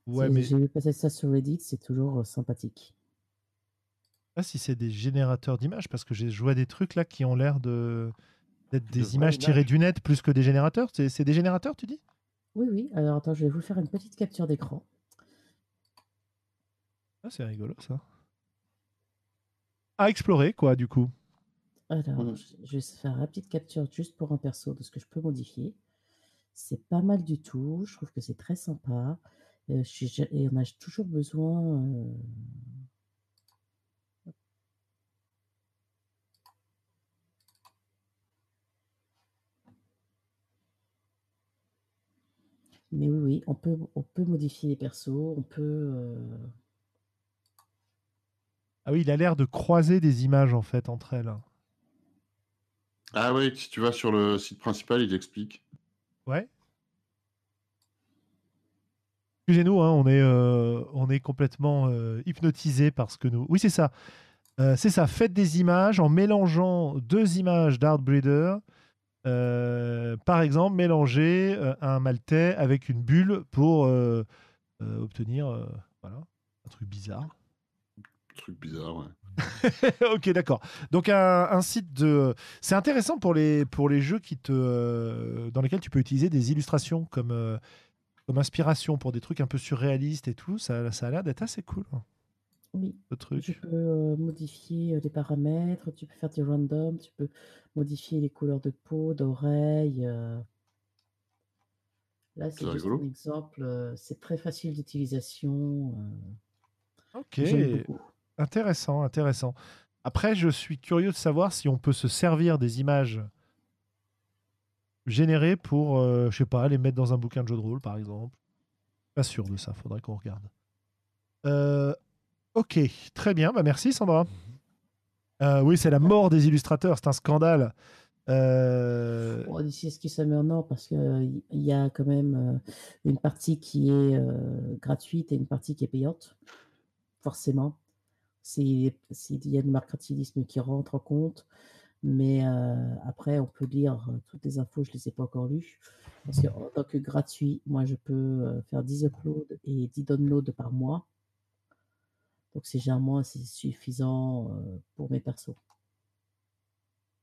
Ouais, 0.07 0.29
mais 0.29 0.43
J'ai 0.43 0.57
vu 0.57 0.69
passer 0.69 0.93
ça 0.93 1.11
sur 1.11 1.33
Reddit, 1.33 1.59
c'est 1.59 1.79
toujours 1.79 2.21
euh, 2.21 2.25
sympathique. 2.25 2.95
pas 4.35 4.43
si 4.43 4.59
c'est 4.59 4.75
des 4.77 4.91
générateurs 4.91 5.59
d'images, 5.59 5.89
parce 5.89 6.05
que 6.05 6.15
j'ai 6.15 6.31
joué 6.31 6.53
à 6.53 6.55
des 6.55 6.67
trucs 6.67 6.95
là 6.95 7.05
qui 7.05 7.25
ont 7.25 7.35
l'air 7.35 7.61
de 7.61 8.11
d'être 8.71 8.87
De 8.87 8.93
des 8.93 9.15
images 9.17 9.39
tirées 9.39 9.65
du 9.65 9.79
net 9.79 10.01
plus 10.01 10.23
que 10.23 10.31
des 10.31 10.43
générateurs. 10.43 10.91
C'est 10.95 11.09
c'est 11.09 11.25
des 11.25 11.35
générateurs, 11.35 11.77
tu 11.77 11.87
dis? 11.87 12.01
Oui, 12.55 12.69
oui. 12.71 12.89
Alors 12.95 13.17
attends, 13.17 13.35
je 13.35 13.43
vais 13.45 13.51
vous 13.51 13.61
faire 13.61 13.79
une 13.79 13.89
petite 13.89 14.15
capture 14.15 14.47
d'écran. 14.47 14.87
Ah, 17.23 17.31
c'est 17.31 17.45
rigolo 17.45 17.75
ça. 17.79 18.01
À 19.99 20.09
explorer, 20.11 20.53
quoi, 20.53 20.75
du 20.75 20.89
coup. 20.89 21.13
Alors, 21.91 22.25
Mhm. 22.25 22.35
je 22.65 22.73
vais 22.73 22.81
faire 22.81 23.19
une 23.19 23.27
petite 23.27 23.51
capture 23.51 23.85
juste 23.93 24.17
pour 24.17 24.33
un 24.33 24.39
perso 24.39 24.73
de 24.73 24.83
ce 24.83 24.91
que 24.91 24.99
je 24.99 25.07
peux 25.07 25.21
modifier. 25.21 25.75
C'est 26.55 26.85
pas 26.89 27.03
mal 27.03 27.25
du 27.25 27.41
tout. 27.43 27.85
Je 27.87 27.97
trouve 27.97 28.13
que 28.13 28.21
c'est 28.23 28.37
très 28.39 28.57
sympa. 28.57 29.19
Euh, 29.71 29.83
je 29.85 29.89
suis 29.89 30.09
ja- 30.09 30.27
et 30.33 30.49
on 30.53 30.57
a 30.59 30.65
toujours 30.81 31.07
besoin. 31.07 31.63
euh, 31.63 32.05
Mais 42.93 43.09
oui, 43.11 43.19
oui, 43.19 43.43
on 43.49 43.55
peut, 43.55 43.77
on 43.97 44.03
peut 44.03 44.25
modifier 44.25 44.69
les 44.69 44.77
persos. 44.77 45.09
On 45.37 45.43
peut. 45.43 45.61
euh, 45.63 46.37
Ah 48.85 48.93
oui, 48.93 49.01
il 49.01 49.11
a 49.11 49.17
l'air 49.17 49.37
de 49.37 49.47
croiser 49.47 50.01
des 50.01 50.27
images 50.27 50.53
en 50.53 50.61
fait 50.61 50.91
entre 50.91 51.15
elles. 51.15 51.33
Ah 53.13 53.35
oui, 53.35 53.53
si 53.57 53.69
tu 53.71 53.81
vas 53.81 53.93
sur 53.93 54.13
le 54.13 54.39
site 54.39 54.59
principal, 54.59 55.03
il 55.03 55.15
explique. 55.15 55.63
Ouais. 56.27 56.49
Excusez-nous, 59.49 59.81
hein, 59.81 59.91
on 59.91 60.07
est, 60.07 60.21
euh, 60.21 60.85
on 60.93 61.11
est 61.11 61.19
complètement 61.19 61.89
euh, 61.89 62.23
hypnotisé 62.25 62.93
par 62.93 63.11
ce 63.11 63.19
que 63.19 63.27
nous. 63.27 63.47
Oui, 63.49 63.59
c'est 63.59 63.69
ça. 63.69 63.91
Euh, 64.61 64.77
c'est 64.77 64.91
ça. 64.91 65.09
Faites 65.09 65.33
des 65.33 65.59
images 65.59 65.99
en 65.99 66.09
mélangeant 66.09 66.95
deux 66.99 67.39
images 67.39 67.81
d'Art 67.81 67.99
Breeder. 67.99 68.59
Euh, 69.27 70.17
par 70.25 70.41
exemple, 70.43 70.77
mélanger 70.77 71.59
un 71.81 71.99
maltais 71.99 72.55
avec 72.57 72.89
une 72.89 73.03
bulle 73.03 73.43
pour 73.51 73.81
obtenir 74.81 75.69
voilà, 76.01 76.19
un 76.65 76.71
truc 76.71 76.89
bizarre. 76.89 77.27
Truc 78.37 78.59
bizarre, 78.61 78.97
ouais. 78.97 79.07
ok, 80.15 80.31
d'accord. 80.31 80.61
Donc 80.91 81.09
un, 81.09 81.49
un 81.51 81.63
site 81.63 81.93
de, 81.93 82.35
c'est 82.61 82.75
intéressant 82.75 83.19
pour 83.19 83.35
les 83.35 83.65
pour 83.65 83.89
les 83.89 84.01
jeux 84.01 84.19
qui 84.19 84.37
te 84.37 84.53
euh, 84.53 85.51
dans 85.51 85.61
lesquels 85.61 85.81
tu 85.81 85.91
peux 85.91 85.99
utiliser 85.99 86.31
des 86.31 86.53
illustrations 86.53 87.05
comme 87.07 87.31
euh, 87.31 87.59
comme 88.27 88.39
inspiration 88.39 88.99
pour 88.99 89.13
des 89.13 89.21
trucs 89.21 89.41
un 89.41 89.47
peu 89.47 89.59
surréalistes 89.59 90.29
et 90.29 90.35
tout. 90.35 90.59
Ça, 90.59 90.93
ça 90.93 91.09
a 91.09 91.11
l'air 91.11 91.23
d'être 91.25 91.43
assez 91.43 91.63
cool 91.63 91.85
hein, 91.93 92.03
Oui, 92.75 92.95
truc. 93.19 93.43
Tu 93.43 93.55
peux 93.55 93.69
euh, 93.73 94.17
modifier 94.17 95.01
les 95.01 95.11
paramètres, 95.11 95.91
tu 95.93 96.07
peux 96.07 96.15
faire 96.15 96.31
du 96.31 96.43
random, 96.43 96.99
tu 96.99 97.11
peux 97.17 97.29
modifier 97.77 98.21
les 98.21 98.31
couleurs 98.31 98.61
de 98.61 98.71
peau, 98.71 99.15
d'oreilles. 99.15 100.07
Là, 102.37 102.51
c'est 102.51 102.71
juste 102.71 102.73
rigolo. 102.73 103.01
un 103.03 103.07
exemple. 103.07 103.93
c'est 103.97 104.21
très 104.21 104.37
facile 104.37 104.75
d'utilisation. 104.75 105.95
Ok, 107.15 107.41
J'aime 107.45 107.79
beaucoup. 107.79 108.01
Intéressant, 108.41 109.03
intéressant. 109.03 109.55
Après, 110.05 110.35
je 110.35 110.49
suis 110.49 110.79
curieux 110.79 111.11
de 111.11 111.17
savoir 111.17 111.53
si 111.53 111.69
on 111.69 111.79
peut 111.79 111.93
se 111.93 112.09
servir 112.09 112.59
des 112.59 112.81
images 112.81 113.21
générées 115.07 115.57
pour, 115.57 115.99
euh, 115.99 116.31
je 116.31 116.39
sais 116.39 116.47
pas, 116.47 116.67
les 116.69 116.79
mettre 116.79 116.97
dans 116.97 117.13
un 117.13 117.19
bouquin 117.19 117.43
de 117.43 117.49
jeu 117.49 117.57
de 117.57 117.61
rôle, 117.61 117.81
par 117.81 117.97
exemple. 117.99 118.37
Pas 119.15 119.23
sûr 119.23 119.45
de 119.45 119.57
ça, 119.57 119.75
faudrait 119.75 120.01
qu'on 120.01 120.17
regarde. 120.17 120.45
Euh, 121.47 121.95
ok, 122.55 122.79
très 123.15 123.35
bien, 123.35 123.53
bah 123.53 123.63
merci 123.63 123.93
Sandra. 123.93 124.27
Euh, 125.43 125.63
oui, 125.63 125.79
c'est 125.79 125.91
la 125.91 125.99
mort 125.99 126.31
des 126.31 126.47
illustrateurs, 126.47 126.99
c'est 126.99 127.09
un 127.09 127.13
scandale. 127.13 127.75
Euh, 128.29 129.45
Bon, 129.45 129.61
d'ici 129.61 129.91
ce 129.91 129.99
qui 129.99 130.09
se 130.09 130.23
met 130.23 130.37
en 130.37 130.49
ordre, 130.51 130.69
parce 130.69 130.87
qu'il 130.87 131.43
y 131.51 131.73
a 131.73 131.91
quand 131.91 132.07
même 132.07 132.35
euh, 132.35 132.71
une 133.05 133.19
partie 133.19 133.59
qui 133.59 133.89
est 133.89 134.17
euh, 134.17 134.77
gratuite 134.81 135.33
et 135.33 135.37
une 135.37 135.47
partie 135.47 135.75
qui 135.75 135.85
est 135.85 135.89
payante, 135.89 136.37
forcément. 137.23 137.77
C'est- 138.43 138.95
c'est- 139.11 139.45
Il 139.45 139.51
y 139.53 139.59
a 139.59 139.63
le 139.63 139.71
mercantilisme 139.71 140.45
qui 140.45 140.61
rentre 140.61 140.95
en 140.95 140.99
compte, 140.99 141.47
mais 142.03 142.45
euh, 142.47 142.95
après, 143.05 143.39
on 143.39 143.47
peut 143.47 143.67
lire 143.67 144.07
euh, 144.11 144.19
toutes 144.29 144.45
les 144.45 144.59
infos, 144.59 144.83
je 144.85 144.91
ne 144.91 144.95
les 144.95 145.09
ai 145.09 145.13
pas 145.13 145.25
encore 145.25 145.47
lues. 145.47 145.79
Parce 146.25 146.43
qu'en 146.43 146.69
tant 146.75 146.85
que 146.85 146.99
gratuit, 146.99 147.63
moi, 147.67 147.85
je 147.85 147.95
peux 147.97 148.13
euh, 148.15 148.63
faire 148.71 148.83
10 148.83 149.05
uploads 149.05 149.47
et 149.65 149.89
10 149.89 150.05
downloads 150.05 150.53
par 150.53 150.73
mois. 150.73 151.07
Donc, 152.55 152.67
c'est 152.67 152.79
généralement 152.79 153.19
assez 153.19 153.39
suffisant 153.45 154.51
pour 154.97 155.11
mes 155.11 155.21
persos. 155.21 155.55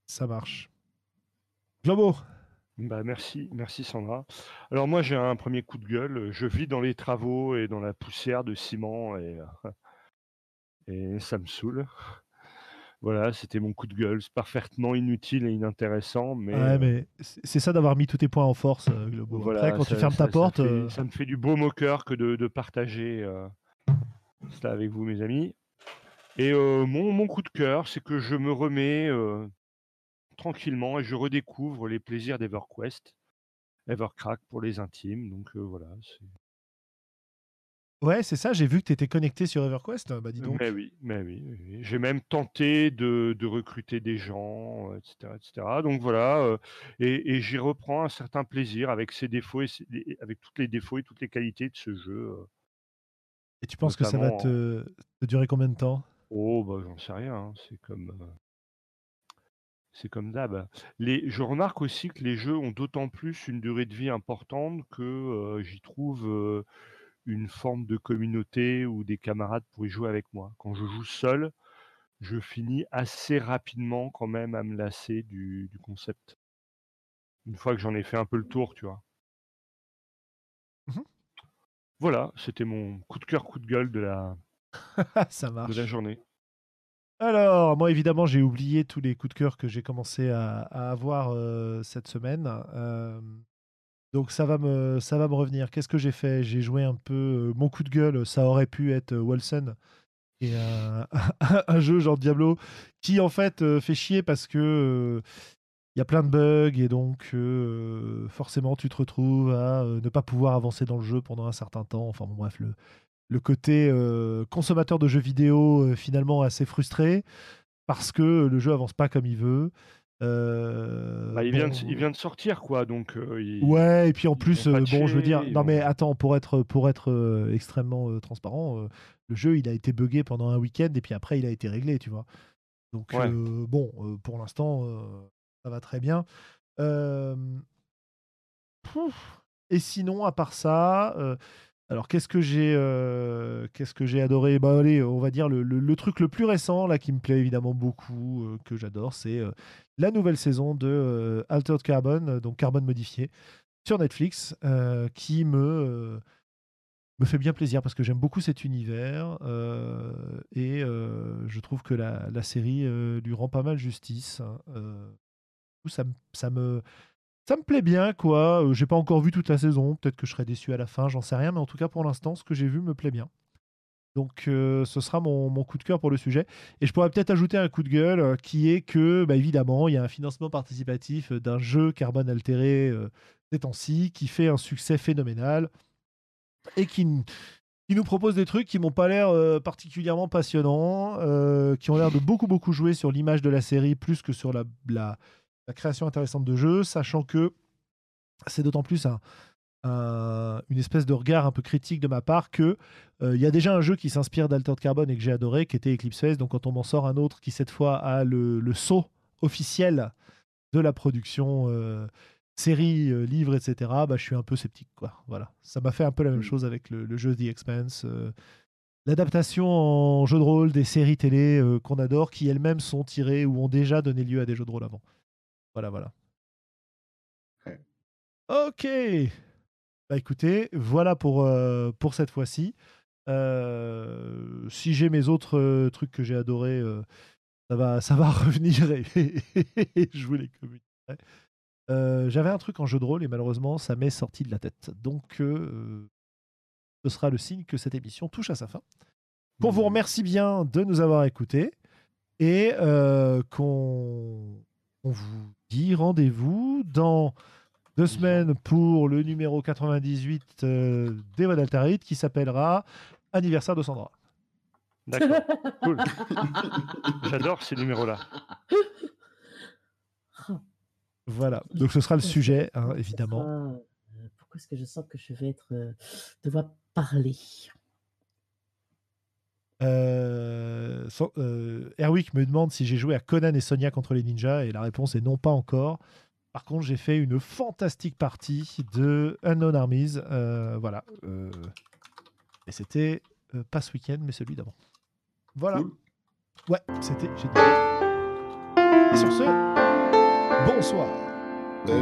ça 0.06 0.26
marche. 0.26 0.70
Globo, 1.84 2.16
Bah, 2.78 3.04
merci, 3.04 3.50
merci 3.54 3.84
Sandra. 3.84 4.26
Alors 4.72 4.88
moi 4.88 5.02
j'ai 5.02 5.16
un 5.16 5.36
premier 5.36 5.64
coup 5.64 5.78
de 5.78 5.86
gueule. 5.86 6.32
Je 6.32 6.46
vis 6.46 6.68
dans 6.68 6.80
les 6.80 6.96
travaux 6.96 7.56
et 7.56 7.68
dans 7.68 7.80
la 7.80 7.94
poussière 7.94 8.44
de 8.44 8.56
ciment 8.56 9.18
et, 9.18 9.40
et 10.88 11.20
ça 11.20 11.38
me 11.38 11.46
saoule. 11.46 11.86
Voilà, 13.02 13.32
c'était 13.32 13.60
mon 13.60 13.74
coup 13.74 13.86
de 13.86 13.94
gueule. 13.94 14.22
C'est 14.22 14.34
parfaitement 14.34 14.96
inutile 14.96 15.46
et 15.46 15.52
inintéressant, 15.52 16.34
mais, 16.34 16.54
Ouais, 16.56 16.80
mais 16.80 17.08
c'est 17.20 17.60
ça 17.60 17.72
d'avoir 17.72 17.96
mis 17.96 18.08
tous 18.08 18.18
tes 18.18 18.28
points 18.28 18.46
en 18.46 18.56
force, 18.56 18.88
euh, 18.90 19.08
Globo. 19.10 19.38
Après, 19.38 19.44
voilà, 19.54 19.72
quand 19.78 19.84
tu 19.84 19.94
ça, 19.94 20.00
fermes 20.00 20.14
ta 20.16 20.18
ça- 20.18 20.26
ça 20.26 20.32
porte, 20.32 20.58
fait, 20.58 20.64
euh, 20.64 20.90
ça 20.90 21.04
me 21.04 21.12
fait 21.12 21.26
du 21.26 21.38
beau 21.38 21.56
au 21.56 21.70
cœur 21.70 22.06
que 22.06 22.16
de, 22.16 22.36
de 22.36 22.48
partager 22.48 23.22
euh, 23.24 23.48
cela 24.50 24.74
avec 24.74 24.90
vous, 24.90 25.04
mes 25.04 25.22
amis. 25.22 25.54
Et 26.38 26.52
euh, 26.52 26.86
mon, 26.86 27.12
mon 27.12 27.28
coup 27.28 27.42
de 27.44 27.50
cœur, 27.50 27.88
c'est 27.88 28.04
que 28.04 28.18
je 28.20 28.36
me 28.36 28.52
remets 28.52 29.08
euh, 29.08 29.48
tranquillement 30.38 31.00
et 31.00 31.04
je 31.04 31.16
redécouvre 31.16 31.88
les 31.88 32.00
plaisirs 32.00 32.40
d'EverQuest, 32.40 33.14
Evercrack 33.88 34.40
pour 34.50 34.62
les 34.62 34.80
intimes. 34.80 35.30
Donc 35.30 35.50
euh, 35.56 35.60
voilà. 35.62 35.88
c'est- 36.02 36.26
ouais, 38.02 38.24
c'est 38.24 38.36
ça. 38.36 38.54
J'ai 38.54 38.68
vu 38.68 38.80
que 38.80 38.86
tu 38.88 38.94
étais 38.94 39.08
connecté 39.08 39.46
sur 39.46 39.64
EverQuest. 39.64 40.14
Bah 40.20 40.32
dis 40.32 40.42
donc. 40.42 40.60
Mais 40.60 40.70
oui, 40.70 40.94
mais 41.02 41.22
oui. 41.24 41.80
J'ai 41.82 41.98
même 42.00 42.22
tenté 42.22 42.92
de, 42.92 43.36
de 43.38 43.46
recruter 43.48 44.00
des 44.00 44.18
gens, 44.18 44.94
etc., 44.96 45.36
etc. 45.36 45.82
Donc 45.82 46.00
voilà, 46.02 46.38
euh, 46.40 46.58
et, 47.00 47.36
et 47.36 47.42
j'y 47.42 47.58
reprends 47.58 48.04
un 48.04 48.10
certain 48.10 48.44
plaisir 48.44 48.90
avec 48.90 49.12
ses 49.12 49.28
défauts 49.28 49.62
et 49.64 49.68
ses- 49.68 49.88
et- 49.94 50.18
avec 50.22 50.40
toutes 50.42 50.60
les 50.60 50.68
défauts 50.68 51.00
et 51.00 51.04
toutes 51.04 51.22
les 51.22 51.30
qualités 51.30 51.70
de 51.70 51.76
ce 51.76 51.96
jeu. 51.96 52.12
euh, 52.40 52.46
Et 53.62 53.68
tu 53.68 53.78
penses 53.78 53.96
que 53.96 54.04
ça 54.04 54.18
va 54.18 54.32
en- 54.32 54.38
te, 54.38 54.84
te 55.20 55.26
durer 55.26 55.48
combien 55.48 55.70
de 55.70 55.76
temps? 55.76 56.04
Oh, 56.30 56.64
bah 56.64 56.82
j'en 56.84 56.98
sais 56.98 57.12
rien. 57.12 57.34
hein, 57.36 57.54
C'est 57.68 57.78
comme, 57.82 58.12
euh, 58.22 58.26
c'est 59.92 60.10
comme 60.10 60.32
d'hab. 60.32 60.68
Je 61.00 61.42
remarque 61.44 61.82
aussi 61.82 62.10
que 62.10 62.24
les 62.24 62.36
jeux 62.36 62.56
ont 62.56 62.72
d'autant 62.72 63.10
plus 63.10 63.48
une 63.48 63.60
durée 63.60 63.86
de 63.86 63.96
vie 63.96 64.10
importante 64.10 64.82
que 64.92 65.02
euh, 65.02 65.64
j'y 65.64 65.82
trouve 65.82 66.26
une 67.28 67.48
forme 67.50 67.86
de 67.86 67.98
communauté 67.98 68.88
ou 68.88 69.04
des 69.04 69.20
camarades 69.20 69.66
pour 69.74 69.86
y 69.86 69.90
jouer 69.90 70.10
avec 70.10 70.26
moi. 70.34 70.52
Quand 70.58 70.74
je 70.74 70.86
joue 70.88 71.04
seul, 71.04 71.52
je 72.22 72.40
finis 72.40 72.86
assez 72.92 73.40
rapidement 73.40 74.10
quand 74.12 74.28
même 74.28 74.56
à 74.56 74.64
me 74.64 74.76
lasser 74.76 75.24
du, 75.24 75.70
du 75.72 75.80
concept. 75.80 76.38
Une 77.48 77.56
fois 77.58 77.74
que 77.74 77.82
j'en 77.82 77.96
ai 77.96 78.04
fait 78.04 78.16
un 78.18 78.28
peu 78.28 78.38
le 78.38 78.48
tour, 78.48 78.76
tu 78.76 78.86
vois. 78.86 79.04
Mhm. 80.88 81.04
Voilà, 82.00 82.32
c'était 82.36 82.66
mon 82.66 83.00
coup 83.02 83.20
de 83.20 83.26
cœur, 83.26 83.44
coup 83.44 83.60
de 83.60 83.68
gueule 83.68 83.92
de 83.92 84.00
la, 84.00 84.36
Ça 85.30 85.50
de 85.50 85.54
marche. 85.54 85.76
la 85.76 85.86
journée. 85.86 86.20
Alors, 87.20 87.76
moi, 87.78 87.90
évidemment, 87.92 88.26
j'ai 88.28 88.42
oublié 88.44 88.86
tous 88.86 89.02
les 89.02 89.16
coups 89.16 89.34
de 89.34 89.38
cœur 89.40 89.58
que 89.58 89.68
j'ai 89.68 89.82
commencé 89.82 90.30
à, 90.30 90.60
à 90.62 90.92
avoir 90.92 91.30
euh, 91.32 91.82
cette 91.84 92.08
semaine. 92.08 92.48
Euh, 92.74 93.20
donc, 94.14 94.32
ça 94.32 94.46
va 94.46 94.58
me, 94.58 95.00
ça 95.00 95.18
va 95.18 95.28
me 95.28 95.36
revenir. 95.36 95.70
Qu'est-ce 95.70 95.88
que 95.88 95.98
j'ai 95.98 96.12
fait? 96.12 96.44
J'ai 96.44 96.62
joué 96.62 96.84
un 96.84 96.96
peu. 96.96 97.14
euh, 97.14 97.54
mon 97.56 97.70
coup 97.70 97.84
de 97.84 97.90
gueule, 97.90 98.26
ça 98.26 98.46
aurait 98.46 98.66
pu 98.66 98.94
être 98.94 99.12
euh, 99.14 99.20
Wolsen, 99.22 99.76
qui 100.42 100.54
un, 101.68 101.80
jeu 101.80 102.00
genre 102.00 102.18
Diablo, 102.18 102.58
qui 103.02 103.20
en 103.20 103.30
fait 103.30 103.62
euh, 103.62 103.82
fait 103.82 103.96
chier 103.96 104.24
parce 104.24 104.48
que 104.48 105.22
il 105.96 106.00
y 106.00 106.02
a 106.02 106.06
plein 106.06 106.22
de 106.24 106.30
bugs 106.30 106.80
et 106.80 106.88
donc 106.88 107.36
forcément 108.30 108.76
tu 108.76 108.88
te 108.88 108.98
retrouves 108.98 109.52
à 109.52 109.84
ne 109.84 110.10
pas 110.10 110.22
pouvoir 110.22 110.54
avancer 110.54 110.86
dans 110.86 110.98
le 110.98 111.04
jeu 111.04 111.22
pendant 111.22 111.48
un 111.48 111.52
certain 111.52 111.84
temps. 111.86 112.08
Enfin 112.08 112.26
bon, 112.28 112.36
bref, 112.36 112.60
le, 112.60 112.76
le 113.30 113.40
côté 113.40 113.92
consommateur 114.52 115.00
de 115.00 115.08
jeux 115.08 115.20
vidéo 115.20 115.96
finalement 115.96 116.44
assez 116.44 116.66
frustré 116.66 117.24
parce 117.88 118.12
que 118.12 118.46
le 118.46 118.60
jeu 118.60 118.74
avance 118.74 118.94
pas 118.94 119.10
comme 119.10 119.26
il 119.26 119.38
veut. 119.38 119.72
Euh, 120.24 121.34
Bah, 121.34 121.44
il, 121.44 121.52
bon, 121.52 121.58
vient 121.58 121.68
de, 121.70 121.76
il 121.88 121.96
vient 121.96 122.10
de 122.12 122.16
sortir, 122.16 122.62
quoi. 122.62 122.86
Donc, 122.86 123.16
euh, 123.18 123.42
il- 123.42 123.64
Ouais, 123.64 124.10
et 124.10 124.14
puis 124.14 124.28
en 124.28 124.36
plus, 124.36 124.68
euh, 124.68 124.84
bon, 124.92 125.08
je 125.08 125.16
veux 125.16 125.22
dire, 125.22 125.44
non 125.52 125.64
mais 125.64 125.80
attends, 125.82 126.16
pour 126.16 126.36
être, 126.36 126.64
pour 126.64 126.90
être 126.90 127.50
extrêmement 127.54 128.20
transparent, 128.20 128.88
le 129.30 129.36
jeu 129.36 129.58
il 129.58 129.68
a 129.70 129.74
été 129.74 129.94
buggé 129.94 130.24
pendant 130.24 130.50
un 130.50 130.58
week-end 130.58 130.90
et 130.96 131.02
puis 131.02 131.14
après 131.14 131.38
il 131.40 131.46
a 131.46 131.50
été 131.50 131.68
réglé, 131.70 132.00
tu 132.00 132.10
vois. 132.10 132.26
Donc 132.94 133.12
Ouais. 133.14 133.30
bon, 133.30 133.92
pour 134.24 134.38
l'instant, 134.40 134.88
ça 135.64 135.70
va 135.70 135.80
très 135.80 136.00
bien. 136.00 136.26
Et 139.70 139.80
sinon, 139.80 140.24
à 140.24 140.32
part 140.32 140.54
ça, 140.54 141.16
alors 141.90 142.10
qu'est-ce 142.10 142.28
que 142.28 142.42
j'ai, 142.42 142.74
euh, 142.76 143.68
qu'est-ce 143.74 143.94
que 143.94 144.06
j'ai 144.06 144.22
adoré? 144.22 144.60
Bah 144.60 144.78
allez, 144.78 145.02
on 145.02 145.20
va 145.20 145.32
dire 145.32 145.48
le, 145.48 145.96
truc 145.96 146.20
le 146.20 146.28
plus 146.28 146.44
récent 146.44 146.86
là 146.86 146.98
qui 146.98 147.14
me 147.14 147.20
plaît 147.20 147.40
évidemment 147.40 147.74
beaucoup, 147.74 148.44
euh, 148.46 148.58
que 148.66 148.76
j'adore, 148.76 149.14
c'est 149.14 149.40
euh, 149.40 149.52
la 149.98 150.12
nouvelle 150.12 150.38
saison 150.38 150.76
de 150.76 151.46
Altered 151.48 151.82
Carbon, 151.82 152.40
donc 152.40 152.58
carbone 152.58 152.84
modifié 152.84 153.32
sur 153.88 153.98
Netflix, 154.00 154.54
qui 155.14 155.46
me 155.46 156.20
fait 157.24 157.38
bien 157.38 157.54
plaisir 157.54 157.82
parce 157.82 157.96
que 157.96 158.04
j'aime 158.04 158.20
beaucoup 158.20 158.42
cet 158.42 158.66
univers 158.66 159.38
et 160.54 160.82
je 160.82 161.60
trouve 161.62 161.84
que 161.84 161.94
la, 161.94 162.44
série 162.44 162.86
lui 163.22 163.34
rend 163.34 163.48
pas 163.48 163.64
mal 163.64 163.78
justice. 163.78 164.42
hein, 164.42 164.60
ça, 165.86 166.04
ça 166.34 166.50
me 166.50 166.82
ça 167.48 167.56
me 167.56 167.64
plaît 167.64 167.82
bien 167.82 168.14
quoi. 168.14 168.64
Euh, 168.64 168.74
J'ai 168.74 168.86
pas 168.86 168.96
encore 168.96 169.22
vu 169.22 169.32
toute 169.32 169.50
la 169.50 169.58
saison, 169.58 169.96
peut-être 169.96 170.16
que 170.16 170.26
je 170.26 170.32
serai 170.32 170.46
déçu 170.46 170.74
à 170.74 170.78
la 170.78 170.88
fin, 170.88 171.10
j'en 171.10 171.22
sais 171.22 171.36
rien, 171.36 171.52
mais 171.52 171.60
en 171.60 171.66
tout 171.66 171.78
cas 171.78 171.88
pour 171.88 172.04
l'instant, 172.04 172.36
ce 172.36 172.44
que 172.44 172.54
j'ai 172.54 172.68
vu 172.68 172.82
me 172.82 172.94
plaît 172.94 173.12
bien. 173.12 173.30
Donc 174.18 174.46
euh, 174.48 174.84
ce 174.84 175.00
sera 175.00 175.20
mon, 175.20 175.64
coup 175.64 175.78
de 175.78 175.84
cœur 175.84 176.00
pour 176.00 176.10
le 176.10 176.18
sujet. 176.18 176.48
Et 176.82 176.88
je 176.88 176.92
pourrais 176.92 177.12
peut-être 177.12 177.30
ajouter 177.30 177.56
un 177.56 177.70
coup 177.70 177.84
de 177.84 177.90
gueule 177.90 178.20
euh, 178.20 178.36
qui 178.36 178.72
est 178.72 178.82
que, 178.82 179.26
bah, 179.26 179.36
évidemment, 179.36 179.88
il 179.88 179.94
y 179.94 179.98
a 179.98 180.04
un 180.04 180.08
financement 180.08 180.50
participatif 180.50 181.32
euh, 181.32 181.40
d'un 181.40 181.60
jeu 181.60 181.92
carbone 181.92 182.28
altéré 182.28 182.92
ces 183.52 183.60
temps-ci 183.60 184.10
qui 184.12 184.28
fait 184.28 184.48
un 184.48 184.58
succès 184.58 184.98
phénoménal 184.98 185.70
et 186.78 186.88
qui, 186.88 187.06
nous 187.06 188.04
propose 188.04 188.34
des 188.34 188.46
trucs 188.46 188.68
qui 188.68 188.80
m'ont 188.80 188.92
pas 188.92 189.08
l'air 189.08 189.30
particulièrement 189.62 190.28
passionnants, 190.28 191.14
qui 191.78 191.92
ont 191.92 191.98
l'air 191.98 192.12
de 192.12 192.20
beaucoup 192.20 192.48
beaucoup 192.48 192.74
jouer 192.74 192.94
sur 192.94 193.12
l'image 193.12 193.42
de 193.42 193.50
la 193.50 193.62
série 193.62 193.96
plus 193.96 194.22
que 194.22 194.34
sur 194.34 194.52
la, 194.52 195.18
la 195.68 195.74
création 195.74 196.08
intéressante 196.08 196.46
de 196.46 196.56
jeu, 196.56 196.84
sachant 196.84 197.24
que 197.24 197.54
c'est 198.48 198.64
d'autant 198.64 198.84
plus 198.84 199.06
un, 199.06 199.20
un- 199.84 200.62
une 200.70 200.78
espèce 200.78 201.06
de 201.06 201.14
regard 201.14 201.46
un 201.46 201.52
peu 201.52 201.62
critique 201.62 202.00
de 202.00 202.08
ma 202.08 202.22
part 202.22 202.50
que 202.52 202.78
euh, 203.22 203.36
il 203.36 203.42
y 203.42 203.46
a 203.46 203.52
déjà 203.52 203.76
un 203.76 203.82
jeu 203.82 203.96
qui 203.96 204.10
s'inspire 204.10 204.48
d'Altered 204.48 204.80
Carbone 204.80 205.10
et 205.10 205.16
que 205.18 205.22
j'ai 205.22 205.32
adoré, 205.32 205.66
qui 205.66 205.76
était 205.76 205.94
Eclipse 205.94 206.20
Phase. 206.20 206.38
Donc 206.38 206.52
quand 206.52 206.68
on 206.68 206.72
m'en 206.72 206.84
sort 206.84 207.08
un 207.08 207.18
autre 207.18 207.40
qui 207.42 207.52
cette 207.52 207.72
fois 207.72 207.98
a 207.98 208.24
le, 208.24 208.60
le 208.60 208.74
saut 208.74 209.06
officiel 209.42 210.12
de 210.74 210.80
la 210.80 210.94
production 210.94 211.66
euh, 211.70 212.08
série, 212.56 213.10
euh, 213.10 213.24
livre, 213.26 213.56
etc., 213.56 213.76
bah, 214.08 214.16
je 214.18 214.24
suis 214.24 214.36
un 214.36 214.44
peu 214.44 214.56
sceptique. 214.56 214.90
Quoi. 214.96 215.14
Voilà. 215.28 215.52
Ça 215.64 215.80
m'a 215.82 215.92
fait 215.92 216.04
un 216.06 216.12
peu 216.12 216.24
la 216.24 216.32
même 216.32 216.40
Mm. 216.40 216.44
chose 216.44 216.66
avec 216.66 216.90
le, 216.90 217.06
le 217.06 217.18
jeu 217.18 217.36
The 217.36 217.42
Expanse. 217.42 218.06
L'adaptation 219.06 219.68
en 219.70 220.26
jeu 220.26 220.38
de 220.38 220.44
rôle 220.44 220.72
des 220.74 220.84
séries 220.84 221.16
télé 221.18 221.64
qu'on 221.84 221.96
adore, 221.96 222.30
qui 222.30 222.48
elles-mêmes 222.50 222.82
sont 222.82 223.04
tirées 223.06 223.46
ou 223.46 223.64
ont 223.64 223.70
déjà 223.70 224.02
donné 224.02 224.24
lieu 224.26 224.42
à 224.42 224.46
des 224.46 224.56
jeux 224.56 224.66
de 224.66 224.72
rôle 224.72 224.84
avant. 224.84 225.02
Voilà, 225.78 225.92
voilà. 225.92 226.12
Ouais. 227.68 227.80
Ok. 228.50 228.88
Bah 230.10 230.18
écoutez, 230.18 230.70
voilà 230.74 231.16
pour, 231.16 231.46
euh, 231.46 231.92
pour 232.00 232.16
cette 232.16 232.32
fois-ci. 232.32 232.74
Euh, 233.30 234.68
si 234.70 234.96
j'ai 234.96 235.12
mes 235.12 235.28
autres 235.28 235.60
euh, 235.60 235.92
trucs 235.92 236.10
que 236.10 236.24
j'ai 236.24 236.34
adorés, 236.34 236.82
ça, 237.70 237.76
va, 237.76 238.02
ça 238.02 238.16
va 238.16 238.28
revenir 238.32 238.92
et, 238.92 239.04
et 239.96 240.10
je 240.12 240.26
vous 240.26 240.34
les 240.34 240.48
communiquerai. 240.48 242.30
J'avais 242.32 242.50
un 242.50 242.58
truc 242.58 242.80
en 242.80 242.88
jeu 242.88 242.98
de 242.98 243.06
rôle 243.06 243.24
et 243.24 243.28
malheureusement, 243.28 243.78
ça 243.78 243.96
m'est 243.96 244.10
sorti 244.10 244.42
de 244.42 244.50
la 244.50 244.58
tête. 244.58 244.90
Donc, 245.04 245.36
ce 245.36 246.10
sera 247.08 247.30
le 247.30 247.38
signe 247.38 247.66
que 247.66 247.78
cette 247.78 247.94
émission 247.94 248.30
touche 248.30 248.50
à 248.50 248.56
sa 248.56 248.66
fin. 248.66 248.82
Qu'on 249.62 249.70
vous 249.70 249.84
remercie 249.84 250.24
bien 250.24 250.66
de 250.66 250.84
nous 250.84 251.02
avoir 251.02 251.24
écoutés 251.26 251.72
et 252.40 252.74
qu'on 253.52 254.64
on 255.08 255.12
vous 255.12 255.54
dit 255.70 255.96
rendez-vous 255.96 256.84
dans 256.86 257.34
deux 257.96 258.08
semaines 258.08 258.56
pour 258.56 259.08
le 259.08 259.24
numéro 259.24 259.62
98 259.62 260.64
euh, 260.64 261.16
d'Altarite 261.38 262.04
qui 262.04 262.14
s'appellera 262.16 262.84
Anniversaire 263.32 263.76
de 263.76 263.84
Sandra. 263.84 264.12
D'accord, 265.08 265.42
cool. 265.82 265.98
J'adore 267.30 267.64
ces 267.64 267.76
numéros-là. 267.76 268.20
Voilà, 271.26 271.64
donc 271.74 271.92
ce 271.94 272.02
sera 272.02 272.16
le 272.16 272.22
sujet, 272.22 272.70
hein, 272.74 272.94
évidemment. 272.98 273.42
euh, 273.42 274.28
pourquoi 274.38 274.58
est-ce 274.60 274.68
que 274.68 274.76
je 274.76 274.84
sens 274.86 275.06
que 275.10 275.18
je 275.18 275.34
vais 275.34 275.50
être 275.50 275.68
euh, 275.74 275.94
devoir 276.44 276.66
parler? 276.94 277.36
Euh, 279.84 281.08
euh, 281.38 281.90
Erwick 282.00 282.34
me 282.34 282.46
demande 282.46 282.72
si 282.72 282.86
j'ai 282.86 282.98
joué 282.98 283.14
à 283.16 283.20
Conan 283.20 283.54
et 283.54 283.62
Sonia 283.62 283.92
contre 283.92 284.14
les 284.14 284.24
ninjas 284.24 284.66
et 284.66 284.72
la 284.72 284.82
réponse 284.82 285.16
est 285.16 285.22
non, 285.22 285.38
pas 285.38 285.52
encore. 285.52 286.00
Par 286.54 286.64
contre, 286.64 286.84
j'ai 286.84 286.98
fait 286.98 287.18
une 287.18 287.40
fantastique 287.40 288.18
partie 288.18 288.84
de 288.96 289.38
Unknown 289.44 289.76
Armies. 289.76 290.18
euh, 290.32 290.78
voilà. 290.80 291.04
euh, 291.24 291.52
et 292.66 292.72
c'était 292.72 293.22
euh, 293.56 293.64
pas 293.70 293.82
ce 293.82 293.94
week-end, 293.94 294.18
mais 294.22 294.32
celui 294.32 294.56
d'avant. 294.56 294.74
Voilà. 295.56 295.78
Cool. 295.78 295.92
Ouais, 296.70 296.82
c'était 297.00 297.30
génial. 297.38 298.04
Et 299.14 299.18
sur 299.18 299.32
ce, 299.32 299.44
bonsoir. 300.66 301.08
Eh 301.88 302.02